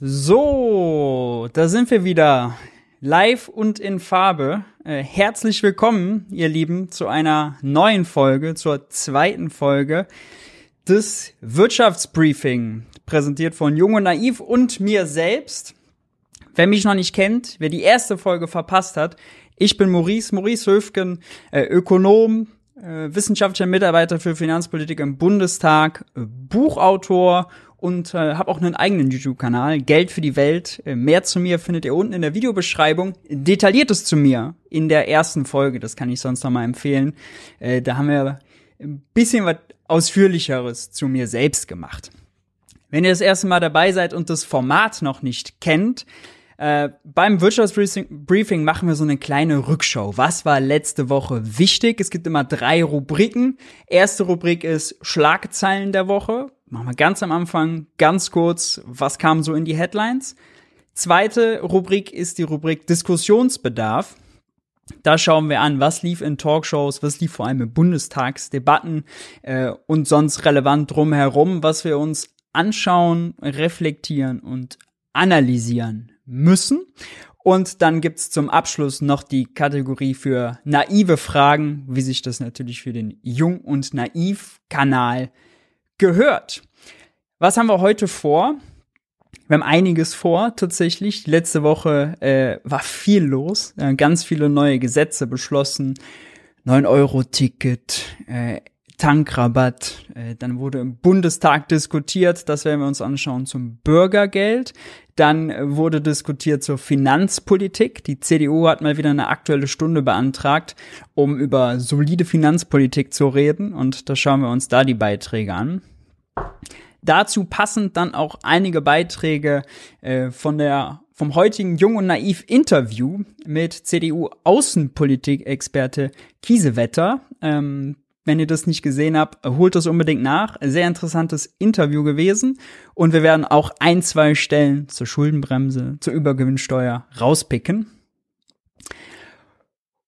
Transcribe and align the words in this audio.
So, 0.00 1.48
da 1.54 1.66
sind 1.66 1.90
wir 1.90 2.04
wieder. 2.04 2.56
Live 3.00 3.48
und 3.48 3.80
in 3.80 3.98
Farbe. 3.98 4.64
Äh, 4.84 5.02
herzlich 5.02 5.60
willkommen, 5.64 6.24
ihr 6.30 6.48
Lieben, 6.48 6.92
zu 6.92 7.08
einer 7.08 7.58
neuen 7.62 8.04
Folge, 8.04 8.54
zur 8.54 8.88
zweiten 8.90 9.50
Folge 9.50 10.06
des 10.86 11.32
Wirtschaftsbriefing, 11.40 12.86
präsentiert 13.06 13.56
von 13.56 13.76
Jung 13.76 13.94
und 13.94 14.04
Naiv 14.04 14.38
und 14.38 14.78
mir 14.78 15.04
selbst. 15.04 15.74
Wer 16.54 16.68
mich 16.68 16.84
noch 16.84 16.94
nicht 16.94 17.12
kennt, 17.12 17.56
wer 17.58 17.68
die 17.68 17.82
erste 17.82 18.18
Folge 18.18 18.46
verpasst 18.46 18.96
hat, 18.96 19.16
ich 19.56 19.78
bin 19.78 19.90
Maurice, 19.90 20.32
Maurice 20.32 20.70
Höfgen, 20.70 21.18
äh, 21.50 21.62
Ökonom, 21.62 22.46
äh, 22.76 23.12
wissenschaftlicher 23.12 23.66
Mitarbeiter 23.66 24.20
für 24.20 24.36
Finanzpolitik 24.36 25.00
im 25.00 25.18
Bundestag, 25.18 26.04
Buchautor 26.14 27.48
und 27.78 28.12
äh, 28.12 28.34
habe 28.34 28.50
auch 28.50 28.60
einen 28.60 28.74
eigenen 28.74 29.10
YouTube-Kanal, 29.10 29.80
Geld 29.80 30.10
für 30.10 30.20
die 30.20 30.36
Welt. 30.36 30.82
Äh, 30.84 30.96
mehr 30.96 31.22
zu 31.22 31.40
mir 31.40 31.58
findet 31.58 31.84
ihr 31.84 31.94
unten 31.94 32.12
in 32.12 32.22
der 32.22 32.34
Videobeschreibung. 32.34 33.14
Detailliertes 33.28 34.04
zu 34.04 34.16
mir 34.16 34.54
in 34.68 34.88
der 34.88 35.08
ersten 35.08 35.46
Folge, 35.46 35.80
das 35.80 35.96
kann 35.96 36.10
ich 36.10 36.20
sonst 36.20 36.42
noch 36.44 36.50
mal 36.50 36.64
empfehlen. 36.64 37.14
Äh, 37.60 37.80
da 37.80 37.96
haben 37.96 38.08
wir 38.08 38.40
ein 38.80 39.02
bisschen 39.14 39.44
was 39.44 39.56
ausführlicheres 39.86 40.90
zu 40.90 41.08
mir 41.08 41.28
selbst 41.28 41.68
gemacht. 41.68 42.10
Wenn 42.90 43.04
ihr 43.04 43.10
das 43.10 43.20
erste 43.20 43.46
Mal 43.46 43.60
dabei 43.60 43.92
seid 43.92 44.12
und 44.12 44.28
das 44.28 44.44
Format 44.44 45.02
noch 45.02 45.22
nicht 45.22 45.60
kennt, 45.60 46.04
äh, 46.56 46.88
beim 47.04 47.40
Wirtschaftsbriefing 47.40 48.64
machen 48.64 48.88
wir 48.88 48.96
so 48.96 49.04
eine 49.04 49.16
kleine 49.16 49.68
Rückschau. 49.68 50.16
Was 50.16 50.44
war 50.44 50.58
letzte 50.58 51.08
Woche 51.08 51.58
wichtig? 51.58 52.00
Es 52.00 52.10
gibt 52.10 52.26
immer 52.26 52.42
drei 52.42 52.82
Rubriken. 52.82 53.58
Erste 53.86 54.24
Rubrik 54.24 54.64
ist 54.64 54.96
Schlagzeilen 55.00 55.92
der 55.92 56.08
Woche. 56.08 56.48
Machen 56.70 56.86
wir 56.86 56.94
ganz 56.94 57.22
am 57.22 57.32
Anfang 57.32 57.86
ganz 57.96 58.30
kurz, 58.30 58.82
was 58.84 59.18
kam 59.18 59.42
so 59.42 59.54
in 59.54 59.64
die 59.64 59.76
Headlines. 59.76 60.36
Zweite 60.92 61.62
Rubrik 61.62 62.12
ist 62.12 62.36
die 62.36 62.42
Rubrik 62.42 62.86
Diskussionsbedarf. 62.86 64.16
Da 65.02 65.16
schauen 65.16 65.48
wir 65.48 65.60
an, 65.60 65.80
was 65.80 66.02
lief 66.02 66.20
in 66.20 66.36
Talkshows, 66.36 67.02
was 67.02 67.20
lief 67.20 67.32
vor 67.32 67.46
allem 67.46 67.62
in 67.62 67.72
Bundestagsdebatten 67.72 69.04
äh, 69.42 69.72
und 69.86 70.08
sonst 70.08 70.44
relevant 70.44 70.90
drumherum, 70.90 71.62
was 71.62 71.84
wir 71.84 71.98
uns 71.98 72.34
anschauen, 72.52 73.34
reflektieren 73.40 74.40
und 74.40 74.78
analysieren 75.14 76.12
müssen. 76.26 76.84
Und 77.44 77.80
dann 77.80 78.02
gibt's 78.02 78.30
zum 78.30 78.50
Abschluss 78.50 79.00
noch 79.00 79.22
die 79.22 79.46
Kategorie 79.46 80.12
für 80.12 80.58
naive 80.64 81.16
Fragen, 81.16 81.84
wie 81.88 82.02
sich 82.02 82.20
das 82.20 82.40
natürlich 82.40 82.82
für 82.82 82.92
den 82.92 83.18
Jung- 83.22 83.60
und 83.60 83.94
Naiv-Kanal 83.94 85.30
gehört. 85.98 86.62
Was 87.40 87.56
haben 87.56 87.68
wir 87.68 87.80
heute 87.80 88.08
vor? 88.08 88.56
Wir 89.46 89.54
haben 89.54 89.62
einiges 89.62 90.12
vor, 90.12 90.56
tatsächlich. 90.56 91.28
Letzte 91.28 91.62
Woche 91.62 92.14
äh, 92.18 92.58
war 92.64 92.80
viel 92.80 93.22
los. 93.22 93.74
Äh, 93.76 93.94
ganz 93.94 94.24
viele 94.24 94.48
neue 94.48 94.80
Gesetze 94.80 95.28
beschlossen. 95.28 95.94
9-Euro-Ticket, 96.66 98.16
äh, 98.26 98.60
Tankrabatt. 98.96 100.04
Äh, 100.16 100.34
dann 100.34 100.58
wurde 100.58 100.80
im 100.80 100.96
Bundestag 100.96 101.68
diskutiert, 101.68 102.48
das 102.48 102.64
werden 102.64 102.80
wir 102.80 102.88
uns 102.88 103.00
anschauen, 103.00 103.46
zum 103.46 103.76
Bürgergeld. 103.84 104.72
Dann 105.14 105.50
äh, 105.50 105.76
wurde 105.76 106.00
diskutiert 106.00 106.64
zur 106.64 106.76
Finanzpolitik. 106.76 108.02
Die 108.02 108.18
CDU 108.18 108.66
hat 108.66 108.80
mal 108.80 108.96
wieder 108.96 109.10
eine 109.10 109.28
aktuelle 109.28 109.68
Stunde 109.68 110.02
beantragt, 110.02 110.74
um 111.14 111.38
über 111.38 111.78
solide 111.78 112.24
Finanzpolitik 112.24 113.14
zu 113.14 113.28
reden. 113.28 113.74
Und 113.74 114.08
da 114.08 114.16
schauen 114.16 114.40
wir 114.40 114.50
uns 114.50 114.66
da 114.66 114.82
die 114.82 114.94
Beiträge 114.94 115.54
an. 115.54 115.82
Dazu 117.02 117.44
passend 117.44 117.96
dann 117.96 118.14
auch 118.14 118.38
einige 118.42 118.80
Beiträge 118.80 119.62
äh, 120.00 120.30
von 120.30 120.58
der 120.58 121.00
vom 121.18 121.34
heutigen 121.34 121.76
Jung 121.76 121.96
und 121.96 122.06
Naiv 122.06 122.44
Interview 122.46 123.24
mit 123.44 123.72
CDU 123.72 124.28
Außenpolitik-Experte 124.44 126.12
Kiesewetter. 126.42 127.22
Ähm, 127.42 127.96
wenn 128.24 128.38
ihr 128.38 128.46
das 128.46 128.68
nicht 128.68 128.82
gesehen 128.82 129.16
habt, 129.16 129.44
holt 129.44 129.74
das 129.74 129.86
unbedingt 129.88 130.22
nach. 130.22 130.58
Sehr 130.60 130.86
interessantes 130.86 131.46
Interview 131.58 132.04
gewesen. 132.04 132.58
Und 132.94 133.12
wir 133.12 133.24
werden 133.24 133.44
auch 133.44 133.72
ein, 133.80 134.02
zwei 134.02 134.36
Stellen 134.36 134.88
zur 134.88 135.08
Schuldenbremse, 135.08 135.96
zur 136.00 136.12
Übergewinnsteuer 136.12 137.06
rauspicken. 137.20 137.97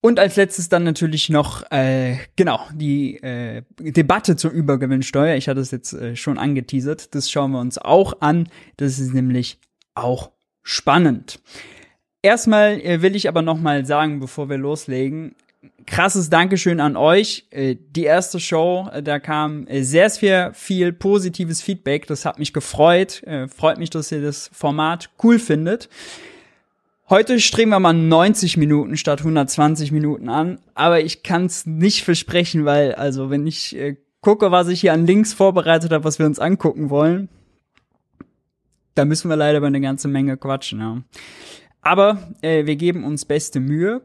Und 0.01 0.19
als 0.19 0.35
letztes 0.35 0.67
dann 0.67 0.83
natürlich 0.83 1.29
noch, 1.29 1.63
äh, 1.71 2.17
genau, 2.35 2.59
die 2.73 3.21
äh, 3.21 3.61
Debatte 3.79 4.35
zur 4.35 4.49
Übergewinnsteuer. 4.49 5.35
Ich 5.35 5.47
hatte 5.47 5.59
es 5.59 5.69
jetzt 5.69 5.93
äh, 5.93 6.15
schon 6.15 6.39
angeteasert. 6.39 7.13
Das 7.13 7.29
schauen 7.29 7.51
wir 7.51 7.59
uns 7.59 7.77
auch 7.77 8.19
an. 8.21 8.49
Das 8.77 8.97
ist 8.97 9.13
nämlich 9.13 9.59
auch 9.93 10.31
spannend. 10.63 11.39
Erstmal 12.23 12.79
äh, 12.81 13.03
will 13.03 13.15
ich 13.15 13.27
aber 13.27 13.43
noch 13.43 13.59
mal 13.59 13.85
sagen, 13.85 14.19
bevor 14.19 14.49
wir 14.49 14.57
loslegen, 14.57 15.35
krasses 15.85 16.29
Dankeschön 16.29 16.79
an 16.79 16.95
euch. 16.95 17.45
Äh, 17.51 17.75
die 17.79 18.03
erste 18.03 18.39
Show, 18.39 18.89
äh, 18.91 19.03
da 19.03 19.19
kam 19.19 19.67
äh, 19.67 19.83
sehr, 19.83 20.09
sehr 20.09 20.53
viel 20.53 20.93
positives 20.93 21.61
Feedback. 21.61 22.07
Das 22.07 22.25
hat 22.25 22.39
mich 22.39 22.53
gefreut. 22.53 23.23
Freut 23.55 23.77
mich, 23.77 23.89
dass 23.89 24.11
ihr 24.11 24.21
das 24.21 24.49
Format 24.53 25.09
cool 25.23 25.39
findet. 25.39 25.89
Heute 27.11 27.41
streben 27.41 27.71
wir 27.71 27.79
mal 27.81 27.91
90 27.91 28.55
Minuten 28.55 28.95
statt 28.95 29.19
120 29.19 29.91
Minuten 29.91 30.29
an, 30.29 30.59
aber 30.75 31.01
ich 31.01 31.23
kann 31.23 31.45
es 31.45 31.65
nicht 31.65 32.05
versprechen, 32.05 32.63
weil, 32.63 32.95
also, 32.95 33.29
wenn 33.29 33.45
ich 33.45 33.75
äh, 33.75 33.97
gucke, 34.21 34.51
was 34.51 34.69
ich 34.69 34.79
hier 34.79 34.93
an 34.93 35.05
Links 35.05 35.33
vorbereitet 35.33 35.91
habe, 35.91 36.05
was 36.05 36.19
wir 36.19 36.25
uns 36.25 36.39
angucken 36.39 36.89
wollen, 36.89 37.27
da 38.95 39.03
müssen 39.03 39.27
wir 39.27 39.35
leider 39.35 39.57
über 39.57 39.67
eine 39.67 39.81
ganze 39.81 40.07
Menge 40.07 40.37
quatschen, 40.37 40.79
ja. 40.79 41.01
Aber 41.81 42.31
äh, 42.41 42.65
wir 42.65 42.77
geben 42.77 43.03
uns 43.03 43.25
beste 43.25 43.59
Mühe. 43.59 44.03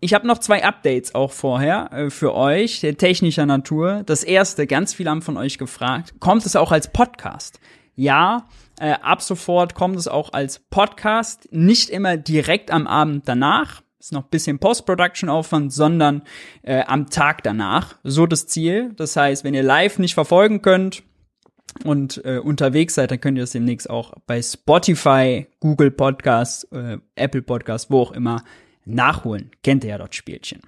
Ich 0.00 0.14
habe 0.14 0.26
noch 0.26 0.38
zwei 0.38 0.64
Updates 0.64 1.14
auch 1.14 1.32
vorher 1.32 1.92
äh, 1.92 2.08
für 2.08 2.34
euch, 2.34 2.80
der 2.80 2.96
technischer 2.96 3.44
Natur. 3.44 4.02
Das 4.06 4.24
erste, 4.24 4.66
ganz 4.66 4.94
viele 4.94 5.10
haben 5.10 5.20
von 5.20 5.36
euch 5.36 5.58
gefragt, 5.58 6.14
kommt 6.20 6.46
es 6.46 6.56
auch 6.56 6.72
als 6.72 6.90
Podcast? 6.90 7.60
Ja, 7.96 8.48
äh, 8.78 8.92
ab 8.92 9.22
sofort 9.22 9.74
kommt 9.74 9.96
es 9.96 10.08
auch 10.08 10.32
als 10.32 10.58
Podcast, 10.58 11.48
nicht 11.50 11.90
immer 11.90 12.16
direkt 12.16 12.70
am 12.70 12.86
Abend 12.86 13.28
danach. 13.28 13.82
Ist 13.98 14.12
noch 14.12 14.24
bisschen 14.24 14.58
Post-Production-Aufwand, 14.58 15.72
sondern 15.72 16.22
äh, 16.62 16.82
am 16.86 17.10
Tag 17.10 17.42
danach. 17.42 17.96
So 18.04 18.26
das 18.26 18.46
Ziel. 18.46 18.92
Das 18.96 19.16
heißt, 19.16 19.42
wenn 19.42 19.54
ihr 19.54 19.62
live 19.62 19.98
nicht 19.98 20.14
verfolgen 20.14 20.62
könnt, 20.62 21.02
und 21.84 22.24
äh, 22.24 22.38
unterwegs 22.38 22.94
seid, 22.94 23.10
dann 23.10 23.20
könnt 23.20 23.36
ihr 23.36 23.42
das 23.42 23.52
demnächst 23.52 23.90
auch 23.90 24.14
bei 24.26 24.40
Spotify, 24.40 25.46
Google 25.60 25.90
Podcasts, 25.90 26.64
äh, 26.72 26.98
Apple 27.16 27.42
Podcasts, 27.42 27.90
wo 27.90 28.00
auch 28.00 28.12
immer 28.12 28.42
nachholen. 28.84 29.50
Kennt 29.62 29.84
ihr 29.84 29.90
ja 29.90 29.98
dort 29.98 30.14
Spielchen. 30.14 30.62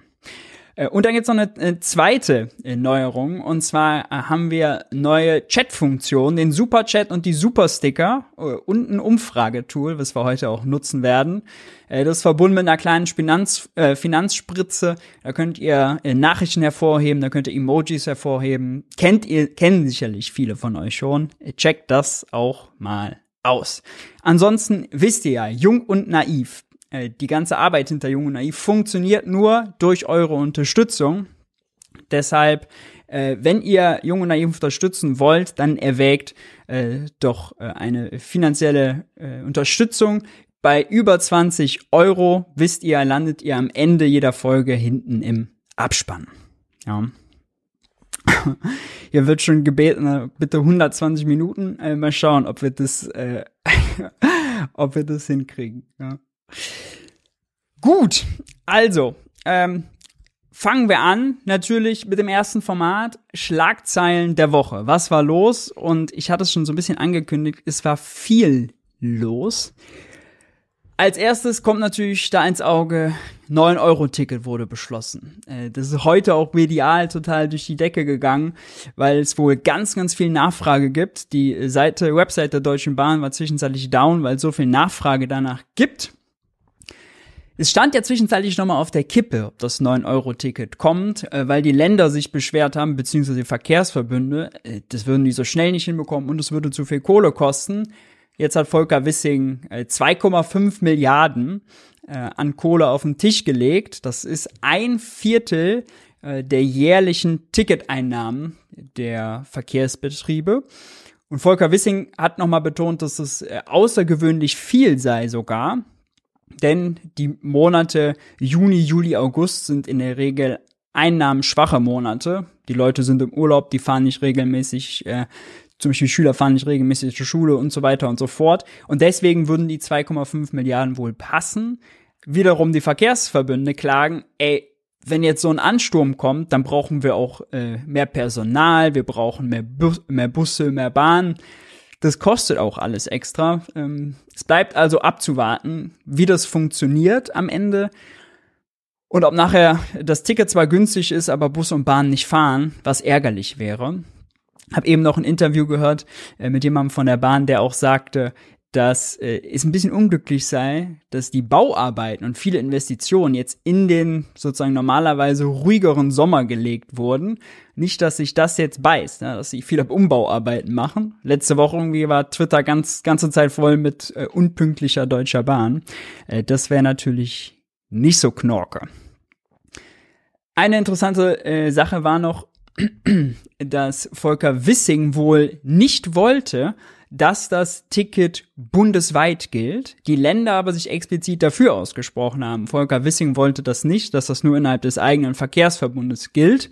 Äh, 0.75 0.87
und 0.87 1.05
dann 1.05 1.13
gibt's 1.13 1.27
noch 1.27 1.35
eine, 1.35 1.51
eine 1.57 1.79
zweite 1.79 2.49
äh, 2.63 2.75
Neuerung. 2.75 3.41
Und 3.41 3.61
zwar 3.61 4.05
äh, 4.05 4.15
haben 4.23 4.51
wir 4.51 4.85
neue 4.91 5.47
Chat-Funktionen, 5.47 6.37
den 6.37 6.51
Super-Chat 6.51 7.11
und 7.11 7.25
die 7.25 7.33
Super-Sticker 7.33 8.25
und 8.65 8.89
ein 8.89 8.99
Umfragetool, 8.99 9.99
was 9.99 10.15
wir 10.15 10.23
heute 10.23 10.49
auch 10.49 10.63
nutzen 10.63 11.03
werden. 11.03 11.43
Das 11.89 12.17
ist 12.17 12.21
verbunden 12.21 12.53
mit 12.53 12.67
einer 12.67 12.77
kleinen 12.77 13.07
Finanz, 13.07 13.69
äh, 13.75 13.95
Finanzspritze. 13.95 14.95
Da 15.23 15.33
könnt 15.33 15.57
ihr 15.57 15.97
Nachrichten 16.03 16.61
hervorheben, 16.61 17.19
da 17.19 17.29
könnt 17.29 17.47
ihr 17.47 17.55
Emojis 17.55 18.05
hervorheben. 18.05 18.85
Kennt 18.95 19.25
ihr, 19.25 19.53
kennen 19.55 19.87
sicherlich 19.87 20.31
viele 20.31 20.55
von 20.55 20.75
euch 20.75 20.95
schon. 20.95 21.29
Checkt 21.57 21.89
das 21.89 22.27
auch 22.31 22.69
mal 22.77 23.17
aus. 23.43 23.81
Ansonsten 24.21 24.87
wisst 24.91 25.25
ihr 25.25 25.31
ja, 25.31 25.47
jung 25.47 25.81
und 25.81 26.07
naiv 26.07 26.63
äh, 26.63 26.68
die 26.91 27.27
ganze 27.27 27.57
Arbeit 27.57 27.89
hinter 27.89 28.09
Jung 28.09 28.25
und 28.25 28.33
Naiv 28.33 28.57
funktioniert 28.57 29.27
nur 29.27 29.75
durch 29.77 30.07
eure 30.07 30.33
Unterstützung. 30.33 31.27
Deshalb, 32.11 32.67
äh, 33.07 33.37
wenn 33.39 33.61
ihr 33.61 33.99
Jung 34.03 34.21
und 34.21 34.29
Naiv 34.29 34.55
unterstützen 34.55 35.19
wollt, 35.19 35.59
dann 35.59 35.77
erwägt 35.77 36.35
äh, 36.67 37.01
doch 37.19 37.59
äh, 37.59 37.65
eine 37.65 38.19
finanzielle 38.19 39.05
äh, 39.15 39.41
Unterstützung. 39.41 40.23
Bei 40.61 40.83
über 40.83 41.19
20 41.19 41.87
Euro, 41.91 42.51
wisst 42.55 42.83
ihr, 42.83 43.03
landet 43.05 43.41
ihr 43.41 43.55
am 43.55 43.69
Ende 43.73 44.05
jeder 44.05 44.33
Folge 44.33 44.73
hinten 44.73 45.21
im 45.21 45.49
Abspann. 45.75 46.27
Ja. 46.85 47.09
Hier 49.11 49.25
wird 49.25 49.41
schon 49.41 49.63
gebeten, 49.63 50.31
bitte 50.37 50.57
120 50.57 51.25
Minuten. 51.25 51.79
Äh, 51.79 51.95
mal 51.95 52.11
schauen, 52.11 52.45
ob 52.45 52.61
wir 52.61 52.71
das, 52.71 53.07
äh, 53.07 53.45
ob 54.73 54.95
wir 54.95 55.05
das 55.05 55.27
hinkriegen. 55.27 55.87
Ja. 55.97 56.19
Gut, 57.81 58.25
also, 58.65 59.15
ähm, 59.45 59.83
fangen 60.51 60.89
wir 60.89 60.99
an, 60.99 61.37
natürlich 61.45 62.05
mit 62.05 62.19
dem 62.19 62.27
ersten 62.27 62.61
Format, 62.61 63.17
Schlagzeilen 63.33 64.35
der 64.35 64.51
Woche. 64.51 64.85
Was 64.87 65.09
war 65.09 65.23
los? 65.23 65.71
Und 65.71 66.11
ich 66.11 66.29
hatte 66.29 66.43
es 66.43 66.51
schon 66.51 66.65
so 66.65 66.73
ein 66.73 66.75
bisschen 66.75 66.97
angekündigt, 66.97 67.61
es 67.65 67.85
war 67.85 67.95
viel 67.95 68.73
los. 68.99 69.73
Als 70.97 71.15
erstes 71.15 71.63
kommt 71.63 71.79
natürlich 71.79 72.29
da 72.29 72.45
ins 72.45 72.59
Auge, 72.59 73.15
9-Euro-Ticket 73.49 74.43
wurde 74.43 74.67
beschlossen. 74.67 75.39
Äh, 75.47 75.71
das 75.71 75.93
ist 75.93 76.03
heute 76.03 76.35
auch 76.35 76.51
medial 76.51 77.07
total 77.07 77.47
durch 77.47 77.65
die 77.65 77.77
Decke 77.77 78.03
gegangen, 78.03 78.53
weil 78.97 79.19
es 79.19 79.37
wohl 79.37 79.55
ganz, 79.55 79.95
ganz 79.95 80.13
viel 80.13 80.29
Nachfrage 80.29 80.89
gibt. 80.89 81.31
Die 81.31 81.69
Seite, 81.69 82.13
Website 82.13 82.51
der 82.51 82.59
Deutschen 82.59 82.97
Bahn 82.97 83.21
war 83.21 83.31
zwischenzeitlich 83.31 83.89
down, 83.89 84.23
weil 84.23 84.35
es 84.35 84.41
so 84.41 84.51
viel 84.51 84.65
Nachfrage 84.65 85.29
danach 85.29 85.63
gibt. 85.75 86.11
Es 87.61 87.71
stand 87.71 87.93
ja 87.93 88.01
zwischenzeitlich 88.01 88.57
nochmal 88.57 88.81
auf 88.81 88.89
der 88.89 89.03
Kippe, 89.03 89.47
ob 89.47 89.57
das 89.57 89.81
9-Euro-Ticket 89.81 90.77
kommt, 90.77 91.29
äh, 91.33 91.45
weil 91.49 91.61
die 91.61 91.73
Länder 91.73 92.09
sich 92.09 92.31
beschwert 92.31 92.77
haben, 92.77 92.95
beziehungsweise 92.95 93.39
die 93.39 93.43
Verkehrsverbünde, 93.43 94.49
äh, 94.63 94.79
das 94.87 95.05
würden 95.05 95.25
die 95.25 95.33
so 95.33 95.43
schnell 95.43 95.73
nicht 95.73 95.83
hinbekommen 95.83 96.29
und 96.29 96.39
es 96.39 96.53
würde 96.53 96.69
zu 96.69 96.85
viel 96.85 97.01
Kohle 97.01 97.33
kosten. 97.33 97.91
Jetzt 98.37 98.55
hat 98.55 98.69
Volker 98.69 99.03
Wissing 99.03 99.59
2,5 99.69 100.55
äh, 100.55 100.85
Milliarden 100.85 101.61
an 102.07 102.55
Kohle 102.55 102.87
auf 102.87 103.03
den 103.03 103.17
Tisch 103.17 103.43
gelegt. 103.43 104.05
Das 104.05 104.23
ist 104.23 104.49
ein 104.61 104.97
Viertel 104.97 105.83
der 106.23 106.63
jährlichen 106.63 107.51
Ticketeinnahmen 107.51 108.57
der 108.97 109.45
Verkehrsbetriebe. 109.51 110.63
Und 111.27 111.39
Volker 111.39 111.71
Wissing 111.71 112.11
hat 112.17 112.39
nochmal 112.39 112.61
betont, 112.61 113.03
dass 113.03 113.19
es 113.19 113.45
außergewöhnlich 113.67 114.55
viel 114.55 114.97
sei 114.97 115.27
sogar. 115.27 115.83
Denn 116.61 116.99
die 117.17 117.37
Monate 117.41 118.15
Juni, 118.39 118.79
Juli, 118.79 119.15
August 119.15 119.65
sind 119.65 119.87
in 119.87 119.99
der 119.99 120.17
Regel 120.17 120.59
einnahmenschwache 120.93 121.79
Monate. 121.79 122.45
Die 122.67 122.73
Leute 122.73 123.03
sind 123.03 123.21
im 123.21 123.33
Urlaub, 123.33 123.69
die 123.69 123.79
fahren 123.79 124.03
nicht 124.03 124.21
regelmäßig 124.21 125.05
äh, 125.05 125.25
zum 125.79 125.91
Beispiel 125.91 126.09
Schüler 126.09 126.33
fahren 126.33 126.53
nicht 126.53 126.67
regelmäßig 126.67 127.15
zur 127.15 127.25
Schule 127.25 127.55
und 127.55 127.71
so 127.71 127.81
weiter 127.81 128.09
und 128.09 128.19
so 128.19 128.27
fort. 128.27 128.65
Und 128.87 129.01
deswegen 129.01 129.47
würden 129.47 129.67
die 129.67 129.79
2,5 129.79 130.49
Milliarden 130.51 130.97
wohl 130.97 131.13
passen. 131.13 131.79
Wiederum 132.25 132.73
die 132.73 132.81
Verkehrsverbünde 132.81 133.73
klagen, 133.73 134.25
ey, 134.37 134.67
wenn 135.05 135.23
jetzt 135.23 135.41
so 135.41 135.49
ein 135.49 135.59
Ansturm 135.59 136.17
kommt, 136.17 136.51
dann 136.51 136.63
brauchen 136.63 137.01
wir 137.01 137.15
auch 137.15 137.41
äh, 137.53 137.77
mehr 137.87 138.05
Personal, 138.05 138.93
wir 138.93 139.03
brauchen 139.03 139.47
mehr, 139.47 139.63
Bu 139.63 139.93
mehr 140.09 140.27
Busse, 140.27 140.71
mehr 140.71 140.89
Bahnen. 140.89 141.35
Das 141.99 142.19
kostet 142.19 142.57
auch 142.57 142.77
alles 142.77 143.07
extra. 143.07 143.61
Ähm, 143.75 144.15
es 144.33 144.43
bleibt 144.43 144.75
also 144.75 144.99
abzuwarten, 144.99 145.95
wie 146.05 146.25
das 146.25 146.45
funktioniert 146.45 147.35
am 147.35 147.49
Ende. 147.49 147.89
Und 149.09 149.25
ob 149.25 149.33
nachher 149.33 149.79
das 150.01 150.23
Ticket 150.23 150.49
zwar 150.49 150.67
günstig 150.67 151.11
ist, 151.11 151.29
aber 151.29 151.49
Bus 151.49 151.71
und 151.71 151.83
Bahn 151.83 152.09
nicht 152.09 152.27
fahren, 152.27 152.75
was 152.83 153.01
ärgerlich 153.01 153.57
wäre. 153.57 154.03
Hab 154.71 154.85
eben 154.85 155.01
noch 155.01 155.17
ein 155.17 155.23
Interview 155.23 155.65
gehört 155.65 156.05
äh, 156.37 156.49
mit 156.49 156.63
jemandem 156.63 156.91
von 156.91 157.07
der 157.07 157.17
Bahn, 157.17 157.47
der 157.47 157.61
auch 157.61 157.73
sagte, 157.73 158.33
dass 158.71 159.15
äh, 159.15 159.41
es 159.51 159.63
ein 159.63 159.71
bisschen 159.71 159.91
unglücklich 159.91 160.45
sei, 160.45 160.99
dass 161.09 161.31
die 161.31 161.41
Bauarbeiten 161.41 162.23
und 162.23 162.37
viele 162.37 162.59
Investitionen 162.59 163.33
jetzt 163.33 163.59
in 163.63 163.87
den 163.87 164.25
sozusagen 164.35 164.73
normalerweise 164.73 165.45
ruhigeren 165.45 166.11
Sommer 166.11 166.45
gelegt 166.45 166.97
wurden. 166.97 167.39
Nicht, 167.75 168.01
dass 168.01 168.17
sich 168.17 168.35
das 168.35 168.57
jetzt 168.57 168.83
beißt, 168.83 169.21
ne, 169.21 169.35
dass 169.37 169.49
sie 169.49 169.63
viele 169.63 169.85
Umbauarbeiten 169.85 170.73
machen. 170.73 171.15
Letzte 171.23 171.57
Woche 171.57 171.77
irgendwie 171.77 172.07
war 172.07 172.29
Twitter 172.29 172.61
ganz 172.61 173.01
ganze 173.01 173.31
Zeit 173.31 173.51
voll 173.51 173.77
mit 173.77 174.13
äh, 174.15 174.27
unpünktlicher 174.27 175.07
Deutscher 175.07 175.41
Bahn. 175.41 175.83
Äh, 176.27 176.43
das 176.43 176.69
wäre 176.69 176.83
natürlich 176.83 177.59
nicht 177.89 178.19
so 178.19 178.29
knorke. 178.29 178.87
Eine 180.53 180.77
interessante 180.77 181.43
äh, 181.43 181.71
Sache 181.71 182.03
war 182.03 182.19
noch, 182.19 182.47
dass 183.57 184.09
Volker 184.13 184.67
Wissing 184.67 185.15
wohl 185.15 185.59
nicht 185.63 186.13
wollte, 186.13 186.75
dass 187.09 187.49
das 187.49 187.87
Ticket 187.89 188.45
bundesweit 188.55 189.51
gilt, 189.51 189.95
die 190.07 190.15
Länder 190.15 190.53
aber 190.53 190.73
sich 190.73 190.89
explizit 190.89 191.41
dafür 191.41 191.73
ausgesprochen 191.73 192.45
haben. 192.45 192.67
Volker 192.67 193.03
Wissing 193.03 193.35
wollte 193.35 193.63
das 193.63 193.83
nicht, 193.83 194.13
dass 194.13 194.27
das 194.27 194.43
nur 194.43 194.57
innerhalb 194.57 194.83
des 194.83 194.97
eigenen 194.97 195.33
Verkehrsverbundes 195.33 196.33
gilt. 196.33 196.69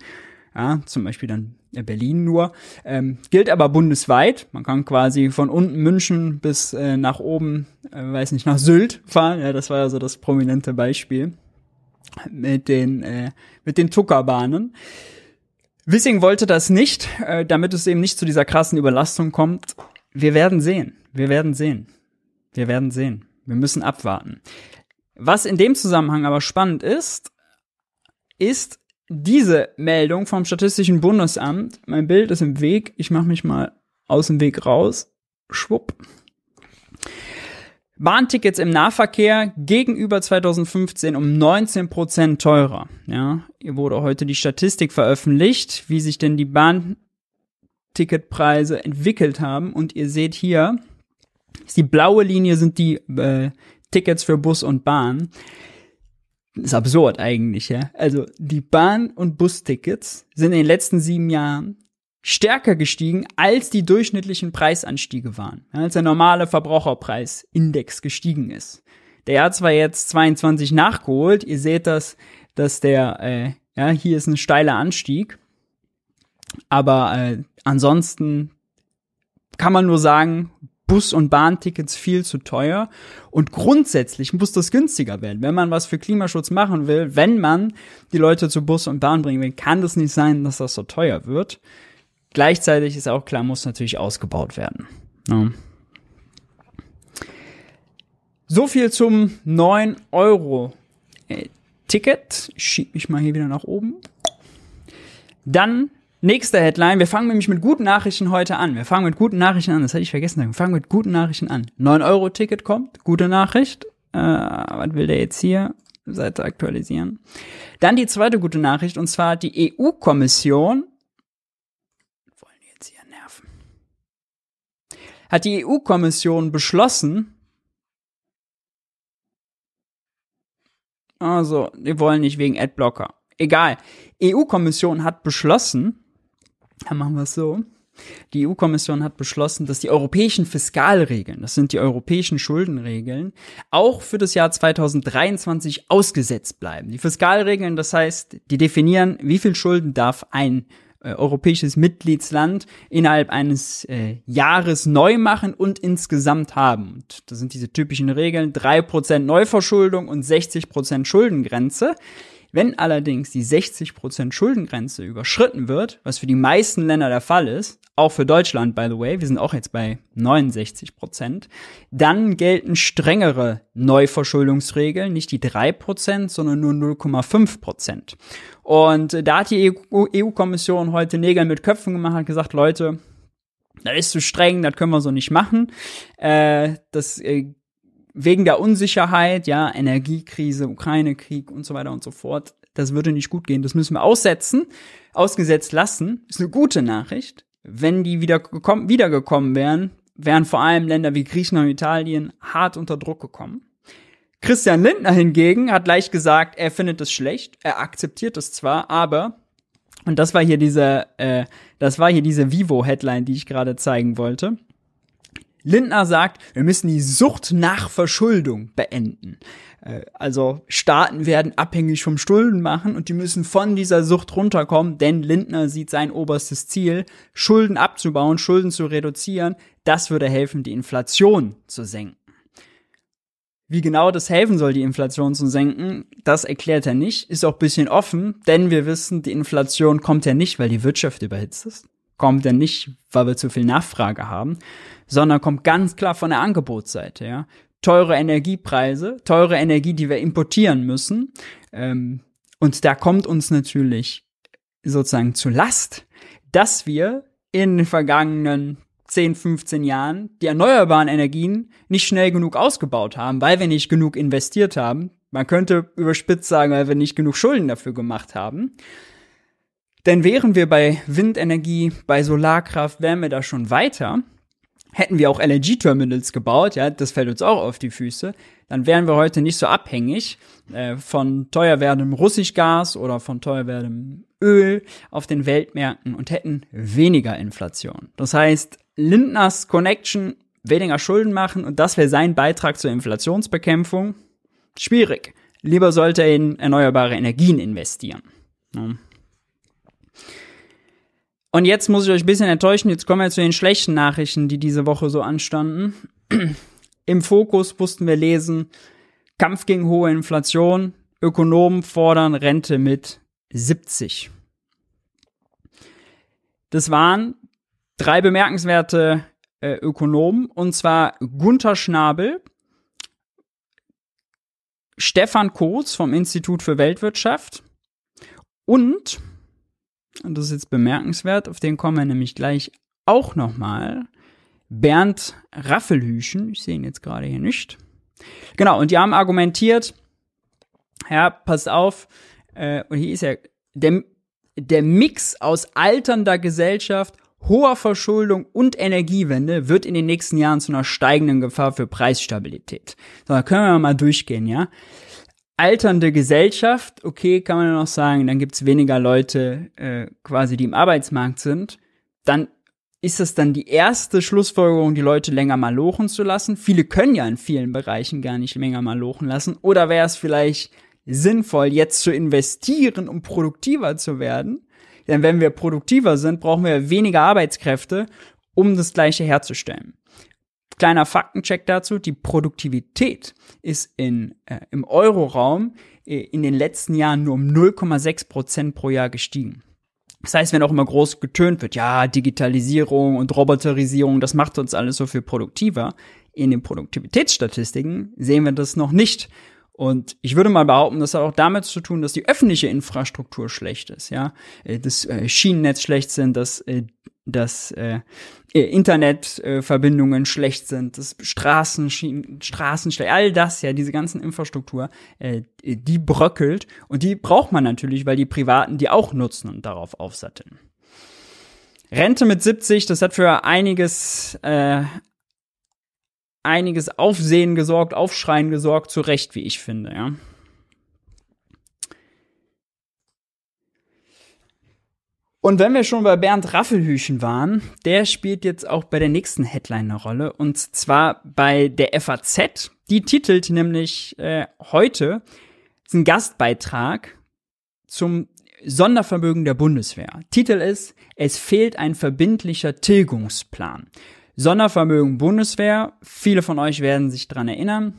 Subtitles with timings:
[0.54, 2.52] Ja, zum Beispiel dann Berlin nur.
[2.84, 4.48] Ähm, gilt aber bundesweit.
[4.52, 9.02] Man kann quasi von unten München bis äh, nach oben, äh, weiß nicht, nach Sylt
[9.06, 9.40] fahren.
[9.40, 11.32] Ja, das war ja so das prominente Beispiel
[12.30, 13.32] mit den, äh,
[13.64, 14.74] mit den Tuckerbahnen.
[15.84, 19.74] Wissing wollte das nicht, äh, damit es eben nicht zu dieser krassen Überlastung kommt.
[20.12, 20.96] Wir werden sehen.
[21.12, 21.86] Wir werden sehen.
[22.52, 23.26] Wir werden sehen.
[23.44, 24.40] Wir müssen abwarten.
[25.14, 27.32] Was in dem Zusammenhang aber spannend ist,
[28.38, 28.78] ist
[29.08, 31.80] diese Meldung vom Statistischen Bundesamt.
[31.86, 32.94] Mein Bild ist im Weg.
[32.96, 33.72] Ich mache mich mal
[34.06, 35.12] aus dem Weg raus.
[35.50, 35.94] Schwupp.
[37.96, 42.88] Bahntickets im Nahverkehr gegenüber 2015 um 19 Prozent teurer.
[43.06, 46.44] Ja, hier wurde heute die Statistik veröffentlicht, wie sich denn die
[47.98, 49.72] Bahnticketpreise entwickelt haben.
[49.72, 50.78] Und ihr seht hier,
[51.76, 53.50] die blaue Linie sind die äh,
[53.90, 55.30] Tickets für Bus und Bahn.
[56.54, 57.90] Ist absurd eigentlich, ja.
[57.94, 61.76] Also die Bahn- und Bustickets sind in den letzten sieben Jahren
[62.22, 68.82] stärker gestiegen, als die durchschnittlichen Preisanstiege waren, als der normale Verbraucherpreisindex gestiegen ist.
[69.26, 72.16] Der hat zwar jetzt 22 nachgeholt, ihr seht das,
[72.54, 75.38] dass der, äh, ja, hier ist ein steiler Anstieg,
[76.68, 78.52] aber äh, ansonsten
[79.56, 80.50] kann man nur sagen,
[80.88, 82.88] Bus- und Bahntickets viel zu teuer.
[83.30, 85.42] Und grundsätzlich muss das günstiger werden.
[85.42, 87.74] Wenn man was für Klimaschutz machen will, wenn man
[88.12, 90.82] die Leute zu Bus und Bahn bringen will, kann das nicht sein, dass das so
[90.82, 91.60] teuer wird.
[92.32, 94.88] Gleichzeitig ist auch klar, muss natürlich ausgebaut werden.
[95.28, 95.50] Ja.
[98.46, 100.72] So viel zum 9 Euro
[101.28, 101.48] äh,
[101.86, 102.50] Ticket.
[102.56, 103.96] Schieb mich mal hier wieder nach oben.
[105.44, 105.90] Dann
[106.20, 106.98] nächste Headline.
[106.98, 108.74] Wir fangen nämlich mit guten Nachrichten heute an.
[108.74, 109.82] Wir fangen mit guten Nachrichten an.
[109.82, 110.44] Das hatte ich vergessen.
[110.44, 111.70] Wir fangen mit guten Nachrichten an.
[111.76, 113.04] 9 Euro Ticket kommt.
[113.04, 113.84] Gute Nachricht.
[114.12, 115.74] Äh, was will der jetzt hier?
[116.06, 117.18] Seite aktualisieren.
[117.80, 118.96] Dann die zweite gute Nachricht.
[118.96, 120.84] Und zwar die EU-Kommission
[125.28, 127.34] hat die EU-Kommission beschlossen,
[131.20, 133.14] also, wir wollen nicht wegen Adblocker.
[133.38, 133.76] Egal.
[134.22, 136.04] EU-Kommission hat beschlossen,
[136.78, 137.60] dann machen wir es so,
[138.32, 143.32] die EU-Kommission hat beschlossen, dass die europäischen Fiskalregeln, das sind die europäischen Schuldenregeln,
[143.70, 146.90] auch für das Jahr 2023 ausgesetzt bleiben.
[146.90, 150.66] Die Fiskalregeln, das heißt, die definieren, wie viel Schulden darf ein
[151.00, 156.94] äh, europäisches Mitgliedsland innerhalb eines äh, Jahres neu machen und insgesamt haben.
[156.94, 161.94] Und das sind diese typischen Regeln, drei Prozent Neuverschuldung und 60% Schuldengrenze.
[162.50, 167.78] Wenn allerdings die 60% Schuldengrenze überschritten wird, was für die meisten Länder der Fall ist,
[167.94, 171.48] auch für Deutschland, by the way, wir sind auch jetzt bei 69%,
[171.90, 178.14] dann gelten strengere Neuverschuldungsregeln, nicht die 3%, sondern nur 0,5%.
[178.62, 182.98] Und da hat die EU-Kommission heute Nägel mit Köpfen gemacht, hat gesagt, Leute,
[183.84, 185.72] das ist zu streng, das können wir so nicht machen.
[186.16, 187.54] Äh, das äh,
[188.14, 193.30] wegen der Unsicherheit, ja, Energiekrise, Ukraine-Krieg und so weiter und so fort, das würde nicht
[193.30, 193.62] gut gehen.
[193.62, 194.66] Das müssen wir aussetzen,
[195.12, 196.24] ausgesetzt lassen.
[196.28, 197.44] Ist eine gute Nachricht.
[197.62, 202.76] Wenn die wieder gekommen, wiedergekommen wären, wären vor allem Länder wie Griechenland und Italien hart
[202.76, 203.62] unter Druck gekommen.
[204.40, 209.38] Christian Lindner hingegen hat leicht gesagt, er findet es schlecht, er akzeptiert es zwar, aber
[210.04, 211.44] und das war hier diese, äh,
[211.78, 214.56] das war hier diese Vivo-Headline, die ich gerade zeigen wollte.
[215.68, 219.38] Lindner sagt, wir müssen die Sucht nach Verschuldung beenden.
[219.82, 224.96] Äh, also Staaten werden abhängig vom Schulden machen und die müssen von dieser Sucht runterkommen,
[224.96, 229.56] denn Lindner sieht sein oberstes Ziel, Schulden abzubauen, Schulden zu reduzieren.
[229.84, 232.16] Das würde helfen, die Inflation zu senken.
[233.70, 237.58] Wie genau das helfen soll, die Inflation zu senken, das erklärt er nicht, ist auch
[237.58, 241.86] bisschen offen, denn wir wissen, die Inflation kommt ja nicht, weil die Wirtschaft überhitzt ist,
[242.16, 244.58] kommt ja nicht, weil wir zu viel Nachfrage haben,
[245.08, 247.46] sondern kommt ganz klar von der Angebotsseite, ja.
[247.80, 251.32] Teure Energiepreise, teure Energie, die wir importieren müssen,
[251.72, 252.20] ähm,
[252.58, 254.24] und da kommt uns natürlich
[254.82, 256.06] sozusagen zu Last,
[256.52, 263.16] dass wir in den vergangenen 10, 15 Jahren die erneuerbaren Energien nicht schnell genug ausgebaut
[263.16, 265.10] haben, weil wir nicht genug investiert haben.
[265.30, 268.76] Man könnte überspitzt sagen, weil wir nicht genug Schulden dafür gemacht haben.
[270.04, 274.22] Denn wären wir bei Windenergie, bei Solarkraft, wären wir da schon weiter,
[274.98, 278.34] hätten wir auch LNG-Terminals gebaut, ja, das fällt uns auch auf die Füße,
[278.68, 280.38] dann wären wir heute nicht so abhängig
[280.72, 286.62] äh, von teuer werdendem Russischgas oder von teuer werdendem Öl auf den Weltmärkten und hätten
[286.72, 288.08] weniger Inflation.
[288.16, 294.16] Das heißt, Lindners Connection weniger Schulden machen und das wäre sein Beitrag zur Inflationsbekämpfung.
[294.76, 295.32] Schwierig.
[295.62, 298.22] Lieber sollte er in erneuerbare Energien investieren.
[298.74, 298.90] Ja.
[301.58, 302.88] Und jetzt muss ich euch ein bisschen enttäuschen.
[302.88, 305.92] Jetzt kommen wir zu den schlechten Nachrichten, die diese Woche so anstanden.
[307.04, 308.70] Im Fokus mussten wir lesen,
[309.38, 310.94] Kampf gegen hohe Inflation.
[311.20, 313.20] Ökonomen fordern Rente mit
[313.52, 314.30] 70.
[316.70, 317.34] Das waren
[317.96, 319.24] drei bemerkenswerte
[319.60, 322.40] äh, Ökonomen, und zwar Gunther Schnabel,
[324.96, 327.64] Stefan Kotz vom Institut für Weltwirtschaft
[328.64, 329.18] und,
[330.24, 332.72] und das ist jetzt bemerkenswert, auf den kommen wir nämlich gleich
[333.06, 334.04] auch nochmal,
[334.68, 337.78] Bernd Raffelhüschen, ich sehe ihn jetzt gerade hier nicht.
[338.56, 339.94] Genau, und die haben argumentiert,
[341.08, 342.08] ja, passt auf,
[342.54, 343.34] äh, und hier ist ja
[343.74, 344.02] der,
[344.56, 347.14] der Mix aus alternder Gesellschaft
[347.48, 352.96] hoher Verschuldung und Energiewende wird in den nächsten Jahren zu einer steigenden Gefahr für Preisstabilität.
[353.26, 354.68] So, da können wir mal durchgehen, ja.
[355.58, 360.64] Alternde Gesellschaft, okay, kann man ja noch sagen, dann gibt's weniger Leute äh, quasi, die
[360.64, 361.78] im Arbeitsmarkt sind.
[362.24, 362.46] Dann
[363.00, 366.56] ist das dann die erste Schlussfolgerung, die Leute länger mal lochen zu lassen?
[366.56, 369.56] Viele können ja in vielen Bereichen gar nicht länger mal lochen lassen.
[369.60, 370.72] Oder wäre es vielleicht
[371.06, 374.64] sinnvoll, jetzt zu investieren, um produktiver zu werden?
[375.08, 378.06] Denn wenn wir produktiver sind, brauchen wir weniger Arbeitskräfte,
[378.54, 379.97] um das Gleiche herzustellen.
[380.78, 385.74] Kleiner Faktencheck dazu, die Produktivität ist in, äh, im Euroraum
[386.06, 389.62] äh, in den letzten Jahren nur um 0,6 Prozent pro Jahr gestiegen.
[390.22, 394.74] Das heißt, wenn auch immer groß getönt wird, ja, Digitalisierung und Roboterisierung, das macht uns
[394.74, 395.94] alles so viel produktiver.
[396.32, 399.28] In den Produktivitätsstatistiken sehen wir das noch nicht.
[399.72, 403.48] Und ich würde mal behaupten, das hat auch damit zu tun, dass die öffentliche Infrastruktur
[403.48, 406.82] schlecht ist, ja, äh, das äh, Schienennetz schlecht sind, dass äh,
[407.32, 408.00] dass äh,
[408.52, 411.90] Internetverbindungen schlecht sind, dass Straßen,
[412.40, 417.64] Straßen schlecht, all das, ja, diese ganzen Infrastruktur, äh, die bröckelt und die braucht man
[417.64, 420.58] natürlich, weil die Privaten die auch nutzen und darauf aufsatteln.
[421.92, 424.82] Rente mit 70, das hat für einiges äh,
[426.42, 430.12] einiges Aufsehen gesorgt, Aufschreien gesorgt, zu Recht, wie ich finde, ja.
[435.40, 439.44] Und wenn wir schon bei Bernd Raffelhüchen waren, der spielt jetzt auch bei der nächsten
[439.44, 440.32] Headline eine Rolle.
[440.32, 442.70] Und zwar bei der FAZ.
[442.90, 445.22] Die titelt nämlich äh, heute
[445.92, 447.16] ein Gastbeitrag
[447.86, 448.28] zum
[448.64, 450.20] Sondervermögen der Bundeswehr.
[450.30, 453.88] Titel ist, es fehlt ein verbindlicher Tilgungsplan.
[454.34, 455.92] Sondervermögen Bundeswehr.
[456.02, 457.94] Viele von euch werden sich dran erinnern.